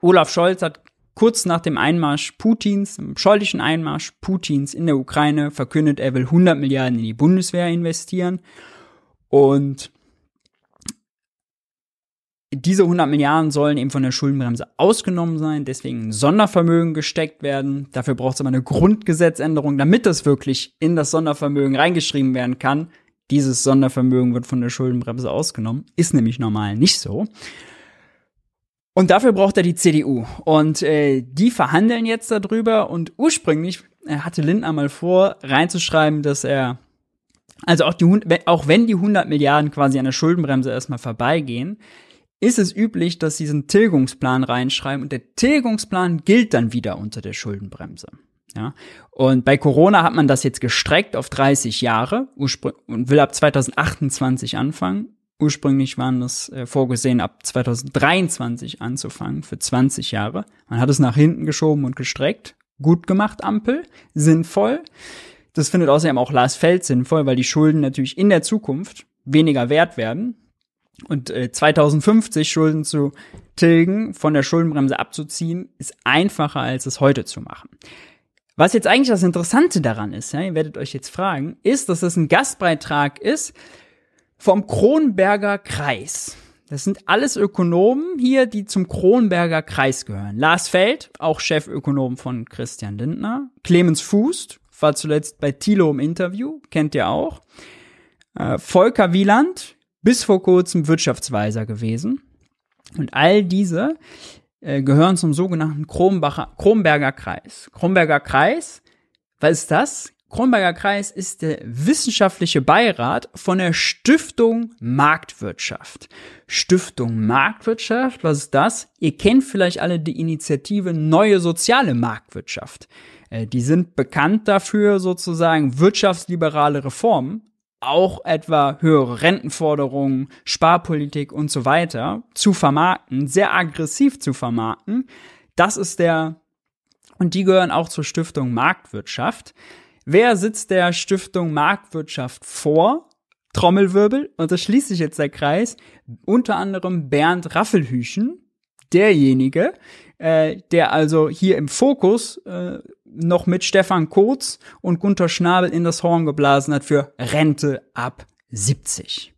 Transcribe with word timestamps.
Olaf 0.00 0.30
Scholz 0.30 0.62
hat 0.62 0.80
kurz 1.20 1.44
nach 1.44 1.60
dem 1.60 1.76
Einmarsch 1.76 2.32
Putins, 2.38 2.96
dem 2.96 3.14
scheulichen 3.14 3.60
Einmarsch 3.60 4.12
Putins 4.22 4.72
in 4.72 4.86
der 4.86 4.96
Ukraine, 4.96 5.50
verkündet, 5.50 6.00
er 6.00 6.14
will 6.14 6.22
100 6.22 6.58
Milliarden 6.58 6.98
in 6.98 7.04
die 7.04 7.12
Bundeswehr 7.12 7.68
investieren. 7.68 8.40
Und 9.28 9.92
diese 12.50 12.84
100 12.84 13.06
Milliarden 13.06 13.50
sollen 13.50 13.76
eben 13.76 13.90
von 13.90 14.02
der 14.02 14.12
Schuldenbremse 14.12 14.66
ausgenommen 14.78 15.36
sein, 15.36 15.66
deswegen 15.66 16.08
ein 16.08 16.12
Sondervermögen 16.12 16.94
gesteckt 16.94 17.42
werden. 17.42 17.88
Dafür 17.92 18.14
braucht 18.14 18.36
es 18.36 18.40
aber 18.40 18.48
eine 18.48 18.62
Grundgesetzänderung, 18.62 19.76
damit 19.76 20.06
das 20.06 20.24
wirklich 20.24 20.74
in 20.80 20.96
das 20.96 21.10
Sondervermögen 21.10 21.76
reingeschrieben 21.76 22.32
werden 22.32 22.58
kann. 22.58 22.88
Dieses 23.30 23.62
Sondervermögen 23.62 24.32
wird 24.32 24.46
von 24.46 24.62
der 24.62 24.70
Schuldenbremse 24.70 25.30
ausgenommen. 25.30 25.84
Ist 25.96 26.14
nämlich 26.14 26.38
normal 26.38 26.76
nicht 26.76 26.98
so. 26.98 27.26
Und 28.94 29.10
dafür 29.10 29.32
braucht 29.32 29.56
er 29.56 29.62
die 29.62 29.74
CDU. 29.74 30.26
Und 30.44 30.82
äh, 30.82 31.22
die 31.22 31.50
verhandeln 31.50 32.06
jetzt 32.06 32.30
darüber. 32.30 32.90
Und 32.90 33.12
ursprünglich 33.16 33.82
äh, 34.06 34.18
hatte 34.18 34.42
Lindner 34.42 34.72
mal 34.72 34.88
vor, 34.88 35.36
reinzuschreiben, 35.42 36.22
dass 36.22 36.44
er, 36.44 36.78
also 37.66 37.84
auch, 37.84 37.94
die, 37.94 38.06
auch 38.46 38.66
wenn 38.66 38.86
die 38.86 38.94
100 38.94 39.28
Milliarden 39.28 39.70
quasi 39.70 39.98
an 39.98 40.06
der 40.06 40.12
Schuldenbremse 40.12 40.70
erstmal 40.70 40.98
vorbeigehen, 40.98 41.78
ist 42.40 42.58
es 42.58 42.74
üblich, 42.74 43.18
dass 43.18 43.36
sie 43.36 43.44
diesen 43.44 43.68
Tilgungsplan 43.68 44.44
reinschreiben 44.44 45.02
und 45.02 45.12
der 45.12 45.34
Tilgungsplan 45.34 46.24
gilt 46.24 46.54
dann 46.54 46.72
wieder 46.72 46.98
unter 46.98 47.20
der 47.20 47.34
Schuldenbremse. 47.34 48.08
Ja, 48.56 48.74
und 49.10 49.44
bei 49.44 49.56
Corona 49.58 50.02
hat 50.02 50.14
man 50.14 50.26
das 50.26 50.42
jetzt 50.42 50.60
gestreckt 50.60 51.14
auf 51.14 51.28
30 51.28 51.82
Jahre 51.82 52.28
und 52.34 53.08
will 53.08 53.20
ab 53.20 53.32
2028 53.32 54.56
anfangen. 54.56 55.16
Ursprünglich 55.40 55.98
waren 55.98 56.20
das 56.20 56.48
äh, 56.50 56.66
vorgesehen, 56.66 57.20
ab 57.20 57.44
2023 57.44 58.82
anzufangen, 58.82 59.42
für 59.42 59.58
20 59.58 60.12
Jahre. 60.12 60.44
Man 60.68 60.80
hat 60.80 60.90
es 60.90 60.98
nach 60.98 61.16
hinten 61.16 61.46
geschoben 61.46 61.84
und 61.84 61.96
gestreckt. 61.96 62.56
Gut 62.82 63.06
gemacht, 63.06 63.42
Ampel. 63.44 63.82
Sinnvoll. 64.14 64.82
Das 65.54 65.68
findet 65.68 65.88
außerdem 65.88 66.18
auch 66.18 66.32
Lars 66.32 66.56
Feld 66.56 66.84
sinnvoll, 66.84 67.26
weil 67.26 67.36
die 67.36 67.44
Schulden 67.44 67.80
natürlich 67.80 68.16
in 68.18 68.28
der 68.28 68.42
Zukunft 68.42 69.06
weniger 69.24 69.68
wert 69.68 69.96
werden. 69.96 70.36
Und 71.08 71.30
äh, 71.30 71.50
2050 71.50 72.50
Schulden 72.50 72.84
zu 72.84 73.12
tilgen, 73.56 74.14
von 74.14 74.34
der 74.34 74.42
Schuldenbremse 74.42 74.98
abzuziehen, 74.98 75.70
ist 75.78 75.94
einfacher, 76.04 76.60
als 76.60 76.86
es 76.86 77.00
heute 77.00 77.24
zu 77.24 77.40
machen. 77.40 77.70
Was 78.56 78.74
jetzt 78.74 78.86
eigentlich 78.86 79.08
das 79.08 79.22
Interessante 79.22 79.80
daran 79.80 80.12
ist, 80.12 80.32
ja, 80.32 80.42
ihr 80.42 80.54
werdet 80.54 80.76
euch 80.76 80.92
jetzt 80.92 81.08
fragen, 81.08 81.56
ist, 81.62 81.88
dass 81.88 82.00
das 82.00 82.16
ein 82.16 82.28
Gastbeitrag 82.28 83.18
ist, 83.18 83.54
vom 84.40 84.66
Kronberger 84.66 85.58
Kreis. 85.58 86.36
Das 86.68 86.84
sind 86.84 87.08
alles 87.08 87.36
Ökonomen 87.36 88.18
hier, 88.18 88.46
die 88.46 88.64
zum 88.64 88.88
Kronberger 88.88 89.60
Kreis 89.62 90.06
gehören. 90.06 90.36
Lars 90.38 90.68
Feld, 90.68 91.10
auch 91.18 91.40
Chefökonom 91.40 92.16
von 92.16 92.46
Christian 92.46 92.96
Lindner. 92.96 93.50
Clemens 93.62 94.00
Fuß, 94.00 94.60
war 94.80 94.94
zuletzt 94.94 95.40
bei 95.40 95.52
Thilo 95.52 95.90
im 95.90 95.98
Interview, 95.98 96.60
kennt 96.70 96.94
ihr 96.94 97.08
auch. 97.08 97.42
Äh, 98.34 98.58
Volker 98.58 99.12
Wieland, 99.12 99.76
bis 100.02 100.24
vor 100.24 100.42
kurzem 100.42 100.88
Wirtschaftsweiser 100.88 101.66
gewesen. 101.66 102.22
Und 102.96 103.12
all 103.12 103.44
diese 103.44 103.96
äh, 104.60 104.82
gehören 104.82 105.16
zum 105.16 105.34
sogenannten 105.34 105.86
Kronbacher, 105.86 106.54
Kronberger 106.56 107.12
Kreis. 107.12 107.70
Kronberger 107.72 108.20
Kreis, 108.20 108.80
was 109.38 109.60
ist 109.62 109.70
das? 109.70 110.12
Kronberger 110.30 110.72
Kreis 110.72 111.10
ist 111.10 111.42
der 111.42 111.58
wissenschaftliche 111.64 112.62
Beirat 112.62 113.28
von 113.34 113.58
der 113.58 113.72
Stiftung 113.72 114.70
Marktwirtschaft. 114.80 116.08
Stiftung 116.46 117.26
Marktwirtschaft, 117.26 118.22
was 118.22 118.38
ist 118.38 118.54
das? 118.54 118.88
Ihr 119.00 119.16
kennt 119.16 119.42
vielleicht 119.42 119.80
alle 119.80 119.98
die 119.98 120.20
Initiative 120.20 120.94
Neue 120.94 121.40
Soziale 121.40 121.94
Marktwirtschaft. 121.94 122.88
Äh, 123.30 123.48
die 123.48 123.60
sind 123.60 123.96
bekannt 123.96 124.46
dafür, 124.46 125.00
sozusagen 125.00 125.80
wirtschaftsliberale 125.80 126.84
Reformen, 126.84 127.42
auch 127.80 128.24
etwa 128.24 128.78
höhere 128.80 129.22
Rentenforderungen, 129.22 130.28
Sparpolitik 130.44 131.32
und 131.32 131.50
so 131.50 131.64
weiter 131.64 132.22
zu 132.34 132.52
vermarkten, 132.52 133.26
sehr 133.26 133.52
aggressiv 133.52 134.20
zu 134.20 134.32
vermarkten. 134.32 135.08
Das 135.56 135.76
ist 135.76 135.98
der, 135.98 136.36
und 137.18 137.34
die 137.34 137.42
gehören 137.42 137.72
auch 137.72 137.88
zur 137.88 138.04
Stiftung 138.04 138.54
Marktwirtschaft. 138.54 139.54
Wer 140.12 140.34
sitzt 140.34 140.72
der 140.72 140.92
Stiftung 140.92 141.52
Marktwirtschaft 141.52 142.44
vor? 142.44 143.08
Trommelwirbel, 143.52 144.34
und 144.38 144.50
das 144.50 144.60
schließt 144.60 144.88
sich 144.88 144.98
jetzt 144.98 145.20
der 145.20 145.28
Kreis, 145.28 145.76
unter 146.26 146.56
anderem 146.56 147.08
Bernd 147.10 147.54
Raffelhüchen, 147.54 148.50
derjenige, 148.92 149.72
äh, 150.18 150.62
der 150.72 150.92
also 150.92 151.28
hier 151.28 151.56
im 151.56 151.68
Fokus 151.68 152.38
äh, 152.38 152.80
noch 153.04 153.46
mit 153.46 153.62
Stefan 153.62 154.08
Kurz 154.08 154.58
und 154.80 154.98
Gunther 154.98 155.28
Schnabel 155.28 155.70
in 155.70 155.84
das 155.84 156.02
Horn 156.02 156.26
geblasen 156.26 156.74
hat 156.74 156.84
für 156.84 157.14
Rente 157.16 157.88
ab 157.94 158.26
70. 158.48 159.32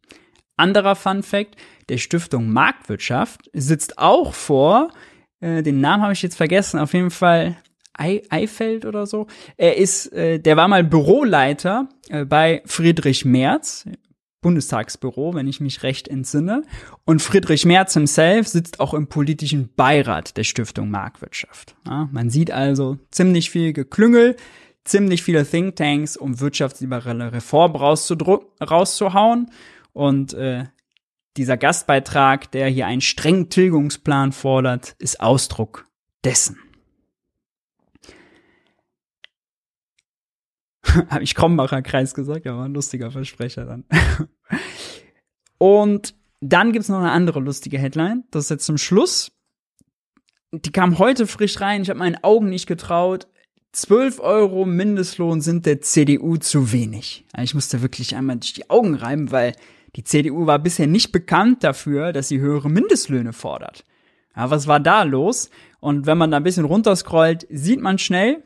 Anderer 0.56 0.96
Fun 0.96 1.22
Fact, 1.22 1.56
der 1.90 1.98
Stiftung 1.98 2.50
Marktwirtschaft 2.50 3.50
sitzt 3.52 3.98
auch 3.98 4.32
vor, 4.32 4.88
äh, 5.40 5.62
den 5.62 5.82
Namen 5.82 6.02
habe 6.02 6.14
ich 6.14 6.22
jetzt 6.22 6.36
vergessen, 6.36 6.80
auf 6.80 6.94
jeden 6.94 7.10
Fall 7.10 7.58
Eifeld 7.94 8.84
oder 8.84 9.06
so. 9.06 9.26
Er 9.56 9.76
ist, 9.76 10.12
äh, 10.12 10.38
der 10.38 10.56
war 10.56 10.68
mal 10.68 10.84
Büroleiter 10.84 11.88
äh, 12.08 12.24
bei 12.24 12.62
Friedrich 12.64 13.24
Merz, 13.24 13.86
Bundestagsbüro, 14.40 15.34
wenn 15.34 15.46
ich 15.46 15.60
mich 15.60 15.82
recht 15.82 16.08
entsinne. 16.08 16.62
Und 17.04 17.22
Friedrich 17.22 17.64
Merz 17.64 17.94
himself 17.94 18.48
sitzt 18.48 18.80
auch 18.80 18.92
im 18.92 19.06
politischen 19.06 19.72
Beirat 19.74 20.36
der 20.36 20.44
Stiftung 20.44 20.90
Marktwirtschaft. 20.90 21.76
Ja, 21.86 22.08
man 22.12 22.28
sieht 22.28 22.50
also 22.50 22.98
ziemlich 23.10 23.50
viel 23.50 23.72
Geklüngel, 23.72 24.36
ziemlich 24.84 25.22
viele 25.22 25.46
Thinktanks, 25.46 26.16
um 26.16 26.40
wirtschaftsliberale 26.40 27.32
Reform 27.32 27.76
rauszuhauen. 27.76 29.50
Und 29.92 30.34
äh, 30.34 30.64
dieser 31.36 31.56
Gastbeitrag, 31.56 32.50
der 32.50 32.68
hier 32.68 32.86
einen 32.86 33.00
strengen 33.00 33.48
Tilgungsplan 33.48 34.32
fordert, 34.32 34.96
ist 34.98 35.20
Ausdruck 35.20 35.86
dessen. 36.24 36.58
Habe 41.10 41.22
ich 41.22 41.34
Krombacher 41.34 41.82
Kreis 41.82 42.14
gesagt, 42.14 42.46
aber 42.46 42.62
ein 42.62 42.74
lustiger 42.74 43.10
Versprecher 43.10 43.64
dann. 43.64 43.84
Und 45.58 46.14
dann 46.40 46.72
gibt's 46.72 46.88
noch 46.88 46.98
eine 46.98 47.12
andere 47.12 47.40
lustige 47.40 47.78
Headline. 47.78 48.24
Das 48.30 48.44
ist 48.44 48.50
jetzt 48.50 48.66
zum 48.66 48.78
Schluss. 48.78 49.32
Die 50.52 50.72
kam 50.72 50.98
heute 50.98 51.26
frisch 51.26 51.60
rein. 51.60 51.82
Ich 51.82 51.88
habe 51.88 52.00
meinen 52.00 52.22
Augen 52.22 52.48
nicht 52.48 52.66
getraut. 52.66 53.28
12 53.72 54.20
Euro 54.20 54.66
Mindestlohn 54.66 55.40
sind 55.40 55.64
der 55.64 55.80
CDU 55.80 56.36
zu 56.36 56.72
wenig. 56.72 57.24
Ich 57.38 57.54
musste 57.54 57.80
wirklich 57.80 58.16
einmal 58.16 58.36
durch 58.36 58.52
die 58.52 58.68
Augen 58.68 58.94
reiben, 58.94 59.30
weil 59.30 59.54
die 59.96 60.04
CDU 60.04 60.46
war 60.46 60.58
bisher 60.58 60.86
nicht 60.86 61.12
bekannt 61.12 61.64
dafür, 61.64 62.12
dass 62.12 62.28
sie 62.28 62.40
höhere 62.40 62.68
Mindestlöhne 62.68 63.32
fordert. 63.32 63.84
Ja, 64.36 64.50
was 64.50 64.66
war 64.66 64.80
da 64.80 65.04
los? 65.04 65.48
Und 65.80 66.06
wenn 66.06 66.18
man 66.18 66.30
da 66.30 66.38
ein 66.38 66.42
bisschen 66.42 66.64
runterscrollt, 66.64 67.46
sieht 67.50 67.80
man 67.80 67.98
schnell, 67.98 68.42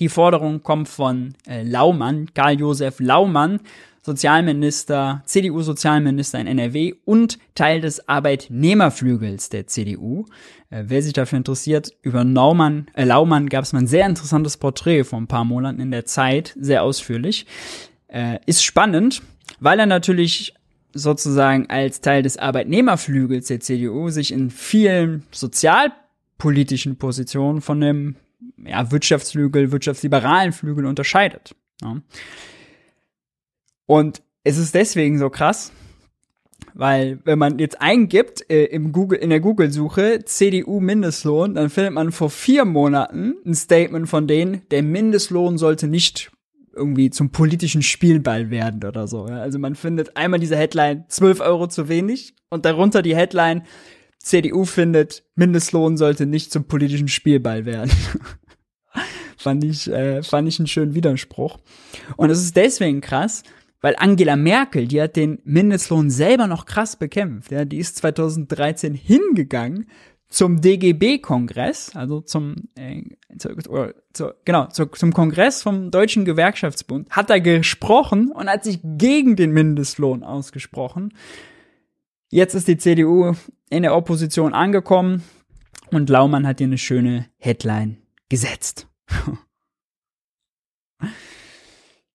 die 0.00 0.08
Forderung 0.08 0.62
kommt 0.62 0.88
von 0.88 1.34
äh, 1.46 1.62
Laumann, 1.62 2.32
Karl-Josef 2.34 3.00
Laumann, 3.00 3.60
Sozialminister, 4.04 5.22
CDU-Sozialminister 5.26 6.40
in 6.40 6.48
NRW 6.48 6.94
und 7.04 7.38
Teil 7.54 7.80
des 7.80 8.08
Arbeitnehmerflügels 8.08 9.48
der 9.48 9.68
CDU. 9.68 10.26
Äh, 10.70 10.84
wer 10.88 11.02
sich 11.02 11.12
dafür 11.12 11.38
interessiert, 11.38 11.92
über 12.02 12.24
Naumann, 12.24 12.86
äh, 12.94 13.04
Laumann 13.04 13.48
gab 13.48 13.62
es 13.62 13.72
mal 13.72 13.80
ein 13.80 13.86
sehr 13.86 14.06
interessantes 14.06 14.56
Porträt 14.56 15.04
vor 15.04 15.20
ein 15.20 15.28
paar 15.28 15.44
Monaten 15.44 15.80
in 15.80 15.92
der 15.92 16.04
Zeit, 16.04 16.56
sehr 16.58 16.82
ausführlich. 16.82 17.46
Äh, 18.08 18.40
ist 18.46 18.64
spannend, 18.64 19.22
weil 19.60 19.78
er 19.78 19.86
natürlich 19.86 20.54
sozusagen 20.92 21.70
als 21.70 22.00
Teil 22.00 22.22
des 22.22 22.36
Arbeitnehmerflügels 22.36 23.46
der 23.46 23.60
CDU 23.60 24.08
sich 24.08 24.32
in 24.32 24.50
vielen 24.50 25.22
sozialpolitischen 25.30 26.96
Positionen 26.96 27.60
von 27.60 27.80
dem 27.80 28.16
ja, 28.56 28.90
Wirtschaftsflügel, 28.90 29.72
wirtschaftsliberalen 29.72 30.52
Flügel 30.52 30.86
unterscheidet. 30.86 31.54
Ja. 31.82 32.00
Und 33.86 34.22
es 34.44 34.58
ist 34.58 34.74
deswegen 34.74 35.18
so 35.18 35.30
krass, 35.30 35.72
weil 36.74 37.20
wenn 37.24 37.38
man 37.38 37.58
jetzt 37.58 37.80
eingibt 37.80 38.48
äh, 38.50 38.64
im 38.64 38.92
Google, 38.92 39.18
in 39.18 39.30
der 39.30 39.40
Google-Suche 39.40 40.24
CDU 40.24 40.80
Mindestlohn, 40.80 41.54
dann 41.54 41.70
findet 41.70 41.92
man 41.92 42.12
vor 42.12 42.30
vier 42.30 42.64
Monaten 42.64 43.34
ein 43.44 43.54
Statement 43.54 44.08
von 44.08 44.26
denen, 44.26 44.62
der 44.70 44.82
Mindestlohn 44.82 45.58
sollte 45.58 45.86
nicht 45.86 46.30
irgendwie 46.74 47.10
zum 47.10 47.30
politischen 47.30 47.82
Spielball 47.82 48.50
werden 48.50 48.82
oder 48.84 49.06
so. 49.06 49.28
Ja. 49.28 49.38
Also 49.38 49.58
man 49.58 49.74
findet 49.74 50.16
einmal 50.16 50.40
diese 50.40 50.56
Headline 50.56 51.04
12 51.08 51.40
Euro 51.40 51.66
zu 51.66 51.88
wenig 51.88 52.34
und 52.48 52.64
darunter 52.64 53.02
die 53.02 53.14
Headline 53.14 53.64
CDU 54.22 54.64
findet, 54.64 55.24
Mindestlohn 55.34 55.96
sollte 55.96 56.26
nicht 56.26 56.52
zum 56.52 56.64
politischen 56.64 57.08
Spielball 57.08 57.64
werden. 57.64 57.90
fand 59.36 59.64
ich, 59.64 59.90
äh, 59.90 60.22
fand 60.22 60.48
ich 60.48 60.58
einen 60.58 60.68
schönen 60.68 60.94
Widerspruch. 60.94 61.58
Und 62.16 62.30
es 62.30 62.40
ist 62.40 62.56
deswegen 62.56 63.00
krass, 63.00 63.42
weil 63.80 63.96
Angela 63.98 64.36
Merkel, 64.36 64.86
die 64.86 65.02
hat 65.02 65.16
den 65.16 65.40
Mindestlohn 65.44 66.08
selber 66.08 66.46
noch 66.46 66.66
krass 66.66 66.96
bekämpft. 66.96 67.50
Ja, 67.50 67.64
die 67.64 67.78
ist 67.78 67.96
2013 67.96 68.94
hingegangen 68.94 69.86
zum 70.28 70.62
DGB-Kongress, 70.62 71.94
also 71.94 72.22
zum, 72.22 72.54
äh, 72.74 73.02
zu, 73.36 73.50
oder, 73.68 73.94
zu, 74.14 74.32
genau, 74.46 74.66
zu, 74.66 74.86
zum 74.86 75.12
Kongress 75.12 75.62
vom 75.62 75.90
Deutschen 75.90 76.24
Gewerkschaftsbund, 76.24 77.10
hat 77.10 77.28
er 77.28 77.40
gesprochen 77.40 78.32
und 78.32 78.48
hat 78.48 78.64
sich 78.64 78.80
gegen 78.82 79.36
den 79.36 79.52
Mindestlohn 79.52 80.22
ausgesprochen. 80.22 81.12
Jetzt 82.34 82.54
ist 82.54 82.66
die 82.66 82.78
CDU 82.78 83.34
in 83.68 83.82
der 83.82 83.94
Opposition 83.94 84.54
angekommen 84.54 85.22
und 85.90 86.08
Laumann 86.08 86.46
hat 86.46 86.60
hier 86.60 86.66
eine 86.66 86.78
schöne 86.78 87.26
Headline 87.36 87.98
gesetzt. 88.30 88.88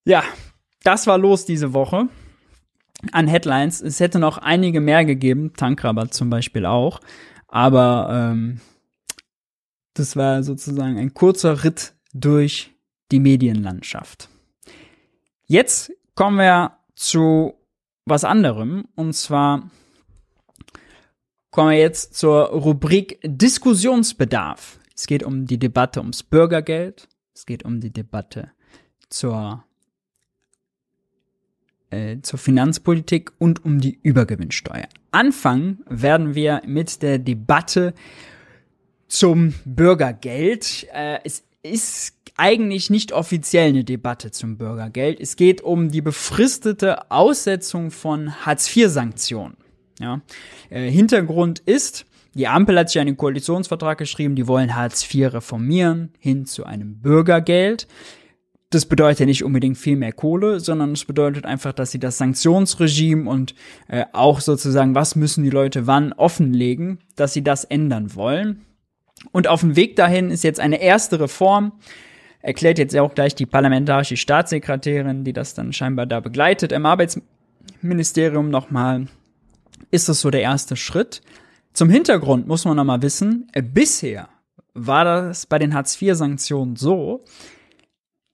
ja, 0.04 0.24
das 0.82 1.06
war 1.06 1.18
los 1.18 1.44
diese 1.44 1.72
Woche 1.72 2.08
an 3.12 3.28
Headlines. 3.28 3.80
Es 3.80 4.00
hätte 4.00 4.18
noch 4.18 4.38
einige 4.38 4.80
mehr 4.80 5.04
gegeben, 5.04 5.52
Tankrabatt 5.56 6.12
zum 6.12 6.30
Beispiel 6.30 6.66
auch. 6.66 6.98
Aber 7.46 8.08
ähm, 8.10 8.60
das 9.94 10.16
war 10.16 10.42
sozusagen 10.42 10.98
ein 10.98 11.14
kurzer 11.14 11.62
Ritt 11.62 11.94
durch 12.12 12.74
die 13.12 13.20
Medienlandschaft. 13.20 14.28
Jetzt 15.46 15.92
kommen 16.16 16.38
wir 16.38 16.72
zu 16.96 17.54
was 18.04 18.24
anderem. 18.24 18.88
Und 18.96 19.12
zwar 19.12 19.70
kommen 21.58 21.72
wir 21.72 21.78
jetzt 21.78 22.14
zur 22.14 22.50
Rubrik 22.50 23.18
Diskussionsbedarf. 23.24 24.78
Es 24.94 25.08
geht 25.08 25.24
um 25.24 25.44
die 25.44 25.58
Debatte 25.58 25.98
ums 25.98 26.22
Bürgergeld. 26.22 27.08
Es 27.34 27.46
geht 27.46 27.64
um 27.64 27.80
die 27.80 27.90
Debatte 27.90 28.52
zur 29.08 29.64
äh, 31.90 32.18
zur 32.22 32.38
Finanzpolitik 32.38 33.32
und 33.38 33.64
um 33.64 33.80
die 33.80 33.98
Übergewinnsteuer. 34.00 34.86
Anfangen 35.10 35.82
werden 35.88 36.36
wir 36.36 36.62
mit 36.64 37.02
der 37.02 37.18
Debatte 37.18 37.92
zum 39.08 39.52
Bürgergeld. 39.64 40.86
Äh, 40.92 41.18
es 41.24 41.42
ist 41.64 42.14
eigentlich 42.36 42.88
nicht 42.88 43.10
offiziell 43.10 43.70
eine 43.70 43.82
Debatte 43.82 44.30
zum 44.30 44.58
Bürgergeld. 44.58 45.18
Es 45.18 45.34
geht 45.34 45.62
um 45.62 45.90
die 45.90 46.02
befristete 46.02 47.10
Aussetzung 47.10 47.90
von 47.90 48.46
Hartz-IV-Sanktionen. 48.46 49.56
Ja. 50.00 50.20
Äh, 50.70 50.90
Hintergrund 50.90 51.60
ist, 51.60 52.06
die 52.34 52.46
Ampel 52.46 52.78
hat 52.78 52.90
sich 52.90 53.00
einen 53.00 53.16
Koalitionsvertrag 53.16 53.98
geschrieben, 53.98 54.36
die 54.36 54.46
wollen 54.46 54.76
Hartz 54.76 55.02
IV 55.12 55.32
reformieren 55.32 56.12
hin 56.18 56.46
zu 56.46 56.64
einem 56.64 57.00
Bürgergeld 57.00 57.88
das 58.70 58.84
bedeutet 58.84 59.26
nicht 59.26 59.44
unbedingt 59.44 59.78
viel 59.78 59.96
mehr 59.96 60.12
Kohle, 60.12 60.60
sondern 60.60 60.92
es 60.92 61.04
bedeutet 61.04 61.46
einfach, 61.46 61.72
dass 61.72 61.90
sie 61.90 61.98
das 61.98 62.18
Sanktionsregime 62.18 63.28
und 63.28 63.54
äh, 63.88 64.04
auch 64.12 64.40
sozusagen, 64.40 64.94
was 64.94 65.16
müssen 65.16 65.42
die 65.42 65.50
Leute 65.50 65.86
wann 65.86 66.12
offenlegen, 66.12 66.98
dass 67.16 67.32
sie 67.32 67.42
das 67.42 67.64
ändern 67.64 68.14
wollen. 68.14 68.64
Und 69.32 69.48
auf 69.48 69.60
dem 69.60 69.74
Weg 69.74 69.96
dahin 69.96 70.30
ist 70.30 70.44
jetzt 70.44 70.60
eine 70.60 70.82
erste 70.82 71.18
Reform, 71.18 71.72
erklärt 72.40 72.78
jetzt 72.78 72.96
auch 72.96 73.14
gleich 73.14 73.34
die 73.34 73.46
parlamentarische 73.46 74.16
Staatssekretärin, 74.16 75.24
die 75.24 75.32
das 75.32 75.54
dann 75.54 75.72
scheinbar 75.72 76.06
da 76.06 76.20
begleitet 76.20 76.70
im 76.70 76.84
Arbeitsministerium 76.84 78.50
nochmal, 78.50 79.06
ist 79.90 80.08
das 80.08 80.20
so 80.20 80.30
der 80.30 80.42
erste 80.42 80.76
Schritt. 80.76 81.22
Zum 81.72 81.90
Hintergrund 81.90 82.46
muss 82.46 82.64
man 82.64 82.76
nochmal 82.76 83.02
wissen, 83.02 83.48
äh, 83.52 83.62
bisher 83.62 84.28
war 84.74 85.04
das 85.04 85.46
bei 85.46 85.58
den 85.58 85.74
Hartz-IV-Sanktionen 85.74 86.76
so, 86.76 87.24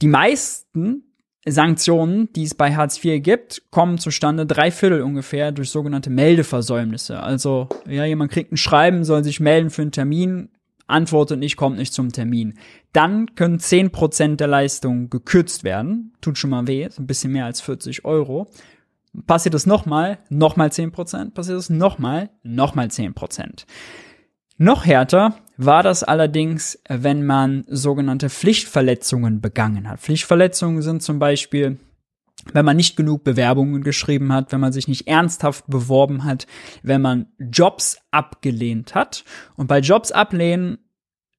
die 0.02 0.08
meisten 0.08 1.04
Sanktionen, 1.46 2.32
die 2.32 2.44
es 2.44 2.54
bei 2.54 2.74
Hartz 2.74 3.02
IV 3.04 3.22
gibt, 3.22 3.62
kommen 3.70 3.98
zustande 3.98 4.46
drei 4.46 4.70
Viertel 4.70 5.02
ungefähr 5.02 5.52
durch 5.52 5.70
sogenannte 5.70 6.10
Meldeversäumnisse. 6.10 7.20
Also, 7.20 7.68
ja, 7.86 8.04
jemand 8.04 8.32
kriegt 8.32 8.52
ein 8.52 8.56
Schreiben, 8.56 9.04
soll 9.04 9.24
sich 9.24 9.40
melden 9.40 9.70
für 9.70 9.82
einen 9.82 9.92
Termin, 9.92 10.48
antwortet 10.86 11.38
nicht, 11.38 11.56
kommt 11.56 11.76
nicht 11.76 11.92
zum 11.92 12.12
Termin. 12.12 12.54
Dann 12.92 13.34
können 13.34 13.58
zehn 13.58 13.90
Prozent 13.90 14.40
der 14.40 14.48
Leistung 14.48 15.10
gekürzt 15.10 15.64
werden. 15.64 16.14
Tut 16.20 16.38
schon 16.38 16.50
mal 16.50 16.66
weh, 16.66 16.88
ein 16.98 17.06
bisschen 17.06 17.32
mehr 17.32 17.44
als 17.44 17.60
40 17.60 18.04
Euro. 18.04 18.48
Passiert 19.26 19.54
es 19.54 19.66
nochmal, 19.66 20.18
nochmal 20.28 20.72
zehn 20.72 20.90
Prozent. 20.90 21.34
Passiert 21.34 21.58
es 21.58 21.70
nochmal, 21.70 22.30
nochmal 22.42 22.90
zehn 22.90 23.14
Prozent. 23.14 23.66
Noch 24.56 24.84
härter 24.84 25.36
war 25.56 25.82
das 25.82 26.02
allerdings, 26.04 26.80
wenn 26.88 27.24
man 27.26 27.64
sogenannte 27.68 28.30
Pflichtverletzungen 28.30 29.40
begangen 29.40 29.88
hat. 29.88 30.00
Pflichtverletzungen 30.00 30.82
sind 30.82 31.02
zum 31.02 31.18
Beispiel, 31.18 31.78
wenn 32.52 32.64
man 32.64 32.76
nicht 32.76 32.96
genug 32.96 33.24
Bewerbungen 33.24 33.82
geschrieben 33.82 34.32
hat, 34.32 34.52
wenn 34.52 34.60
man 34.60 34.72
sich 34.72 34.86
nicht 34.86 35.08
ernsthaft 35.08 35.64
beworben 35.66 36.24
hat, 36.24 36.46
wenn 36.82 37.00
man 37.00 37.26
Jobs 37.38 37.98
abgelehnt 38.10 38.94
hat. 38.94 39.24
Und 39.56 39.66
bei 39.66 39.80
Jobs 39.80 40.12
ablehnen 40.12 40.78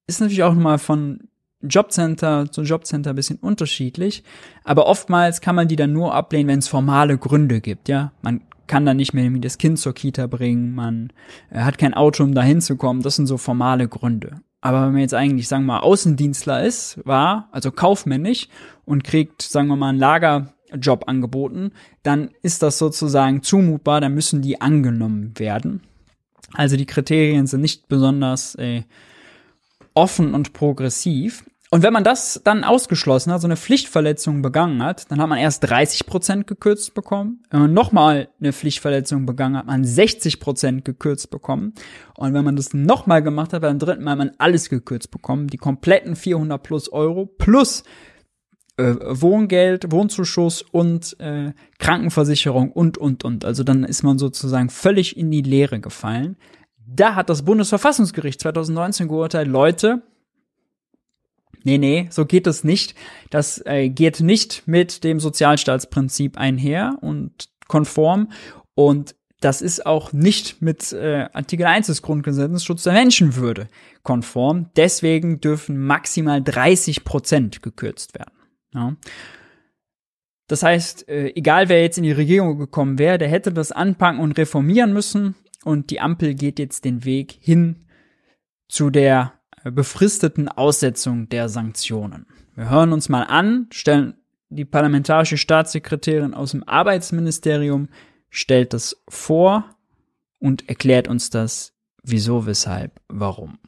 ist 0.06 0.20
natürlich 0.20 0.42
auch 0.42 0.54
nochmal 0.54 0.78
von 0.78 1.28
Jobcenter 1.68 2.50
zu 2.50 2.62
Jobcenter 2.62 3.10
ein 3.10 3.16
bisschen 3.16 3.38
unterschiedlich, 3.38 4.24
aber 4.64 4.86
oftmals 4.86 5.40
kann 5.40 5.54
man 5.54 5.68
die 5.68 5.76
dann 5.76 5.92
nur 5.92 6.14
ablehnen, 6.14 6.48
wenn 6.48 6.58
es 6.58 6.68
formale 6.68 7.18
Gründe 7.18 7.60
gibt, 7.60 7.88
ja. 7.88 8.12
Man 8.22 8.42
kann 8.66 8.84
dann 8.84 8.96
nicht 8.96 9.14
mehr 9.14 9.30
das 9.38 9.58
Kind 9.58 9.78
zur 9.78 9.94
Kita 9.94 10.26
bringen, 10.26 10.74
man 10.74 11.12
äh, 11.50 11.60
hat 11.60 11.78
kein 11.78 11.94
Auto, 11.94 12.24
um 12.24 12.34
da 12.34 12.42
hinzukommen. 12.42 13.02
Das 13.02 13.16
sind 13.16 13.26
so 13.26 13.38
formale 13.38 13.88
Gründe. 13.88 14.40
Aber 14.60 14.86
wenn 14.86 14.92
man 14.92 15.00
jetzt 15.02 15.14
eigentlich, 15.14 15.48
sagen 15.48 15.64
wir 15.64 15.74
mal, 15.74 15.80
Außendienstler 15.80 16.64
ist, 16.64 16.98
war, 17.04 17.48
also 17.52 17.70
kaufmännisch 17.70 18.48
und 18.84 19.04
kriegt, 19.04 19.42
sagen 19.42 19.68
wir 19.68 19.76
mal, 19.76 19.90
einen 19.90 19.98
Lagerjob 19.98 21.08
angeboten, 21.08 21.72
dann 22.02 22.30
ist 22.42 22.62
das 22.62 22.78
sozusagen 22.78 23.42
zumutbar, 23.42 24.00
dann 24.00 24.14
müssen 24.14 24.42
die 24.42 24.60
angenommen 24.60 25.34
werden. 25.36 25.82
Also 26.52 26.76
die 26.76 26.86
Kriterien 26.86 27.46
sind 27.46 27.60
nicht 27.60 27.86
besonders 27.88 28.54
äh, 28.56 28.82
offen 29.94 30.34
und 30.34 30.52
progressiv. 30.52 31.44
Und 31.70 31.82
wenn 31.82 31.92
man 31.92 32.04
das 32.04 32.40
dann 32.44 32.62
ausgeschlossen 32.62 33.32
hat, 33.32 33.40
so 33.40 33.48
eine 33.48 33.56
Pflichtverletzung 33.56 34.40
begangen 34.40 34.82
hat, 34.84 35.10
dann 35.10 35.20
hat 35.20 35.28
man 35.28 35.38
erst 35.38 35.68
30 35.68 36.06
Prozent 36.06 36.46
gekürzt 36.46 36.94
bekommen. 36.94 37.42
Wenn 37.50 37.60
man 37.60 37.74
nochmal 37.74 38.28
eine 38.40 38.52
Pflichtverletzung 38.52 39.26
begangen 39.26 39.56
hat, 39.56 39.62
hat 39.62 39.66
man 39.66 39.84
60 39.84 40.38
Prozent 40.38 40.84
gekürzt 40.84 41.30
bekommen. 41.30 41.74
Und 42.16 42.34
wenn 42.34 42.44
man 42.44 42.54
das 42.54 42.72
nochmal 42.72 43.22
gemacht 43.22 43.52
hat, 43.52 43.62
beim 43.62 43.80
dritten 43.80 44.04
Mal 44.04 44.12
hat 44.12 44.18
man 44.18 44.32
alles 44.38 44.68
gekürzt 44.68 45.10
bekommen. 45.10 45.48
Die 45.48 45.56
kompletten 45.56 46.14
400 46.14 46.62
plus 46.62 46.88
Euro 46.92 47.26
plus 47.26 47.82
äh, 48.76 48.94
Wohngeld, 49.00 49.90
Wohnzuschuss 49.90 50.62
und 50.62 51.18
äh, 51.18 51.52
Krankenversicherung 51.80 52.70
und, 52.70 52.96
und, 52.96 53.24
und. 53.24 53.44
Also 53.44 53.64
dann 53.64 53.82
ist 53.82 54.04
man 54.04 54.18
sozusagen 54.18 54.70
völlig 54.70 55.16
in 55.16 55.32
die 55.32 55.42
Leere 55.42 55.80
gefallen. 55.80 56.36
Da 56.86 57.16
hat 57.16 57.28
das 57.28 57.44
Bundesverfassungsgericht 57.44 58.40
2019 58.40 59.08
geurteilt, 59.08 59.48
Leute, 59.48 60.02
Nee, 61.66 61.78
nee, 61.78 62.06
so 62.10 62.26
geht 62.26 62.46
es 62.46 62.62
nicht. 62.62 62.94
Das 63.30 63.60
äh, 63.66 63.88
geht 63.88 64.20
nicht 64.20 64.68
mit 64.68 65.02
dem 65.02 65.18
Sozialstaatsprinzip 65.18 66.38
einher 66.38 66.96
und 67.00 67.48
konform. 67.66 68.30
Und 68.76 69.16
das 69.40 69.62
ist 69.62 69.84
auch 69.84 70.12
nicht 70.12 70.62
mit 70.62 70.92
äh, 70.92 71.26
Artikel 71.32 71.66
1 71.66 71.88
des 71.88 72.02
Grundgesetzes 72.02 72.64
Schutz 72.64 72.84
der 72.84 72.92
Menschenwürde 72.92 73.66
konform. 74.04 74.70
Deswegen 74.76 75.40
dürfen 75.40 75.76
maximal 75.76 76.40
30 76.40 77.02
Prozent 77.02 77.64
gekürzt 77.64 78.14
werden. 78.14 78.38
Ja. 78.72 78.96
Das 80.46 80.62
heißt, 80.62 81.08
äh, 81.08 81.32
egal 81.34 81.68
wer 81.68 81.82
jetzt 81.82 81.98
in 81.98 82.04
die 82.04 82.12
Regierung 82.12 82.58
gekommen 82.58 83.00
wäre, 83.00 83.18
der 83.18 83.26
hätte 83.26 83.52
das 83.52 83.72
anpacken 83.72 84.20
und 84.20 84.38
reformieren 84.38 84.92
müssen. 84.92 85.34
Und 85.64 85.90
die 85.90 85.98
Ampel 85.98 86.34
geht 86.34 86.60
jetzt 86.60 86.84
den 86.84 87.04
Weg 87.04 87.36
hin 87.40 87.86
zu 88.68 88.90
der 88.90 89.35
befristeten 89.70 90.48
Aussetzung 90.48 91.28
der 91.28 91.48
Sanktionen. 91.48 92.26
Wir 92.54 92.70
hören 92.70 92.92
uns 92.92 93.08
mal 93.08 93.24
an, 93.24 93.68
stellen 93.70 94.14
die 94.48 94.64
parlamentarische 94.64 95.38
Staatssekretärin 95.38 96.32
aus 96.32 96.52
dem 96.52 96.66
Arbeitsministerium 96.66 97.88
stellt 98.30 98.72
das 98.72 99.02
vor 99.08 99.64
und 100.38 100.68
erklärt 100.68 101.08
uns 101.08 101.30
das, 101.30 101.72
wieso, 102.02 102.46
weshalb, 102.46 102.92
warum. 103.08 103.58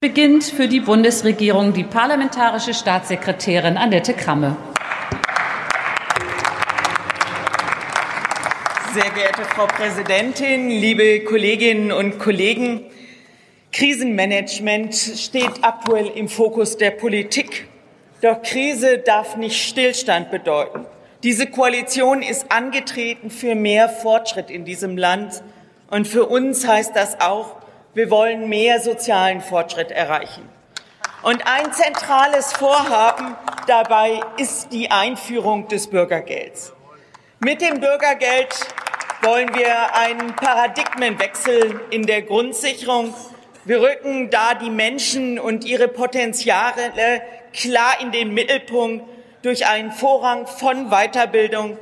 Beginnt 0.00 0.44
für 0.44 0.68
die 0.68 0.80
Bundesregierung 0.80 1.72
die 1.72 1.84
parlamentarische 1.84 2.74
Staatssekretärin 2.74 3.76
Annette 3.76 4.12
Kramme. 4.12 4.56
Sehr 8.92 9.10
geehrte 9.10 9.42
Frau 9.44 9.66
Präsidentin, 9.66 10.68
liebe 10.68 11.24
Kolleginnen 11.24 11.92
und 11.92 12.18
Kollegen! 12.18 12.82
Krisenmanagement 13.72 14.94
steht 14.94 15.62
aktuell 15.62 16.06
im 16.06 16.28
Fokus 16.28 16.76
der 16.76 16.92
Politik. 16.92 17.68
Doch 18.22 18.40
Krise 18.42 18.98
darf 18.98 19.36
nicht 19.36 19.68
Stillstand 19.68 20.30
bedeuten. 20.30 20.86
Diese 21.22 21.46
Koalition 21.46 22.22
ist 22.22 22.50
angetreten 22.50 23.30
für 23.30 23.54
mehr 23.54 23.88
Fortschritt 23.88 24.50
in 24.50 24.64
diesem 24.64 24.96
Land. 24.96 25.42
Und 25.90 26.06
für 26.06 26.26
uns 26.26 26.66
heißt 26.66 26.94
das 26.94 27.20
auch, 27.20 27.56
wir 27.94 28.10
wollen 28.10 28.48
mehr 28.48 28.80
sozialen 28.80 29.40
Fortschritt 29.40 29.90
erreichen. 29.90 30.48
Und 31.22 31.46
ein 31.46 31.72
zentrales 31.72 32.52
Vorhaben 32.52 33.34
dabei 33.66 34.20
ist 34.36 34.72
die 34.72 34.90
Einführung 34.90 35.66
des 35.68 35.88
Bürgergelds. 35.88 36.72
Mit 37.40 37.60
dem 37.60 37.80
Bürgergeld 37.80 38.54
wollen 39.22 39.52
wir 39.54 39.94
einen 39.94 40.36
Paradigmenwechsel 40.36 41.80
in 41.90 42.06
der 42.06 42.22
Grundsicherung 42.22 43.12
Wir 43.66 43.80
rücken 43.80 44.30
da 44.30 44.54
die 44.54 44.70
Menschen 44.70 45.40
und 45.40 45.64
ihre 45.64 45.88
Potenziale 45.88 47.20
klar 47.52 48.00
in 48.00 48.12
den 48.12 48.32
Mittelpunkt 48.32 49.04
durch 49.42 49.66
einen 49.66 49.90
Vorrang 49.90 50.46
von 50.46 50.88
Weiterbildung, 50.90 51.76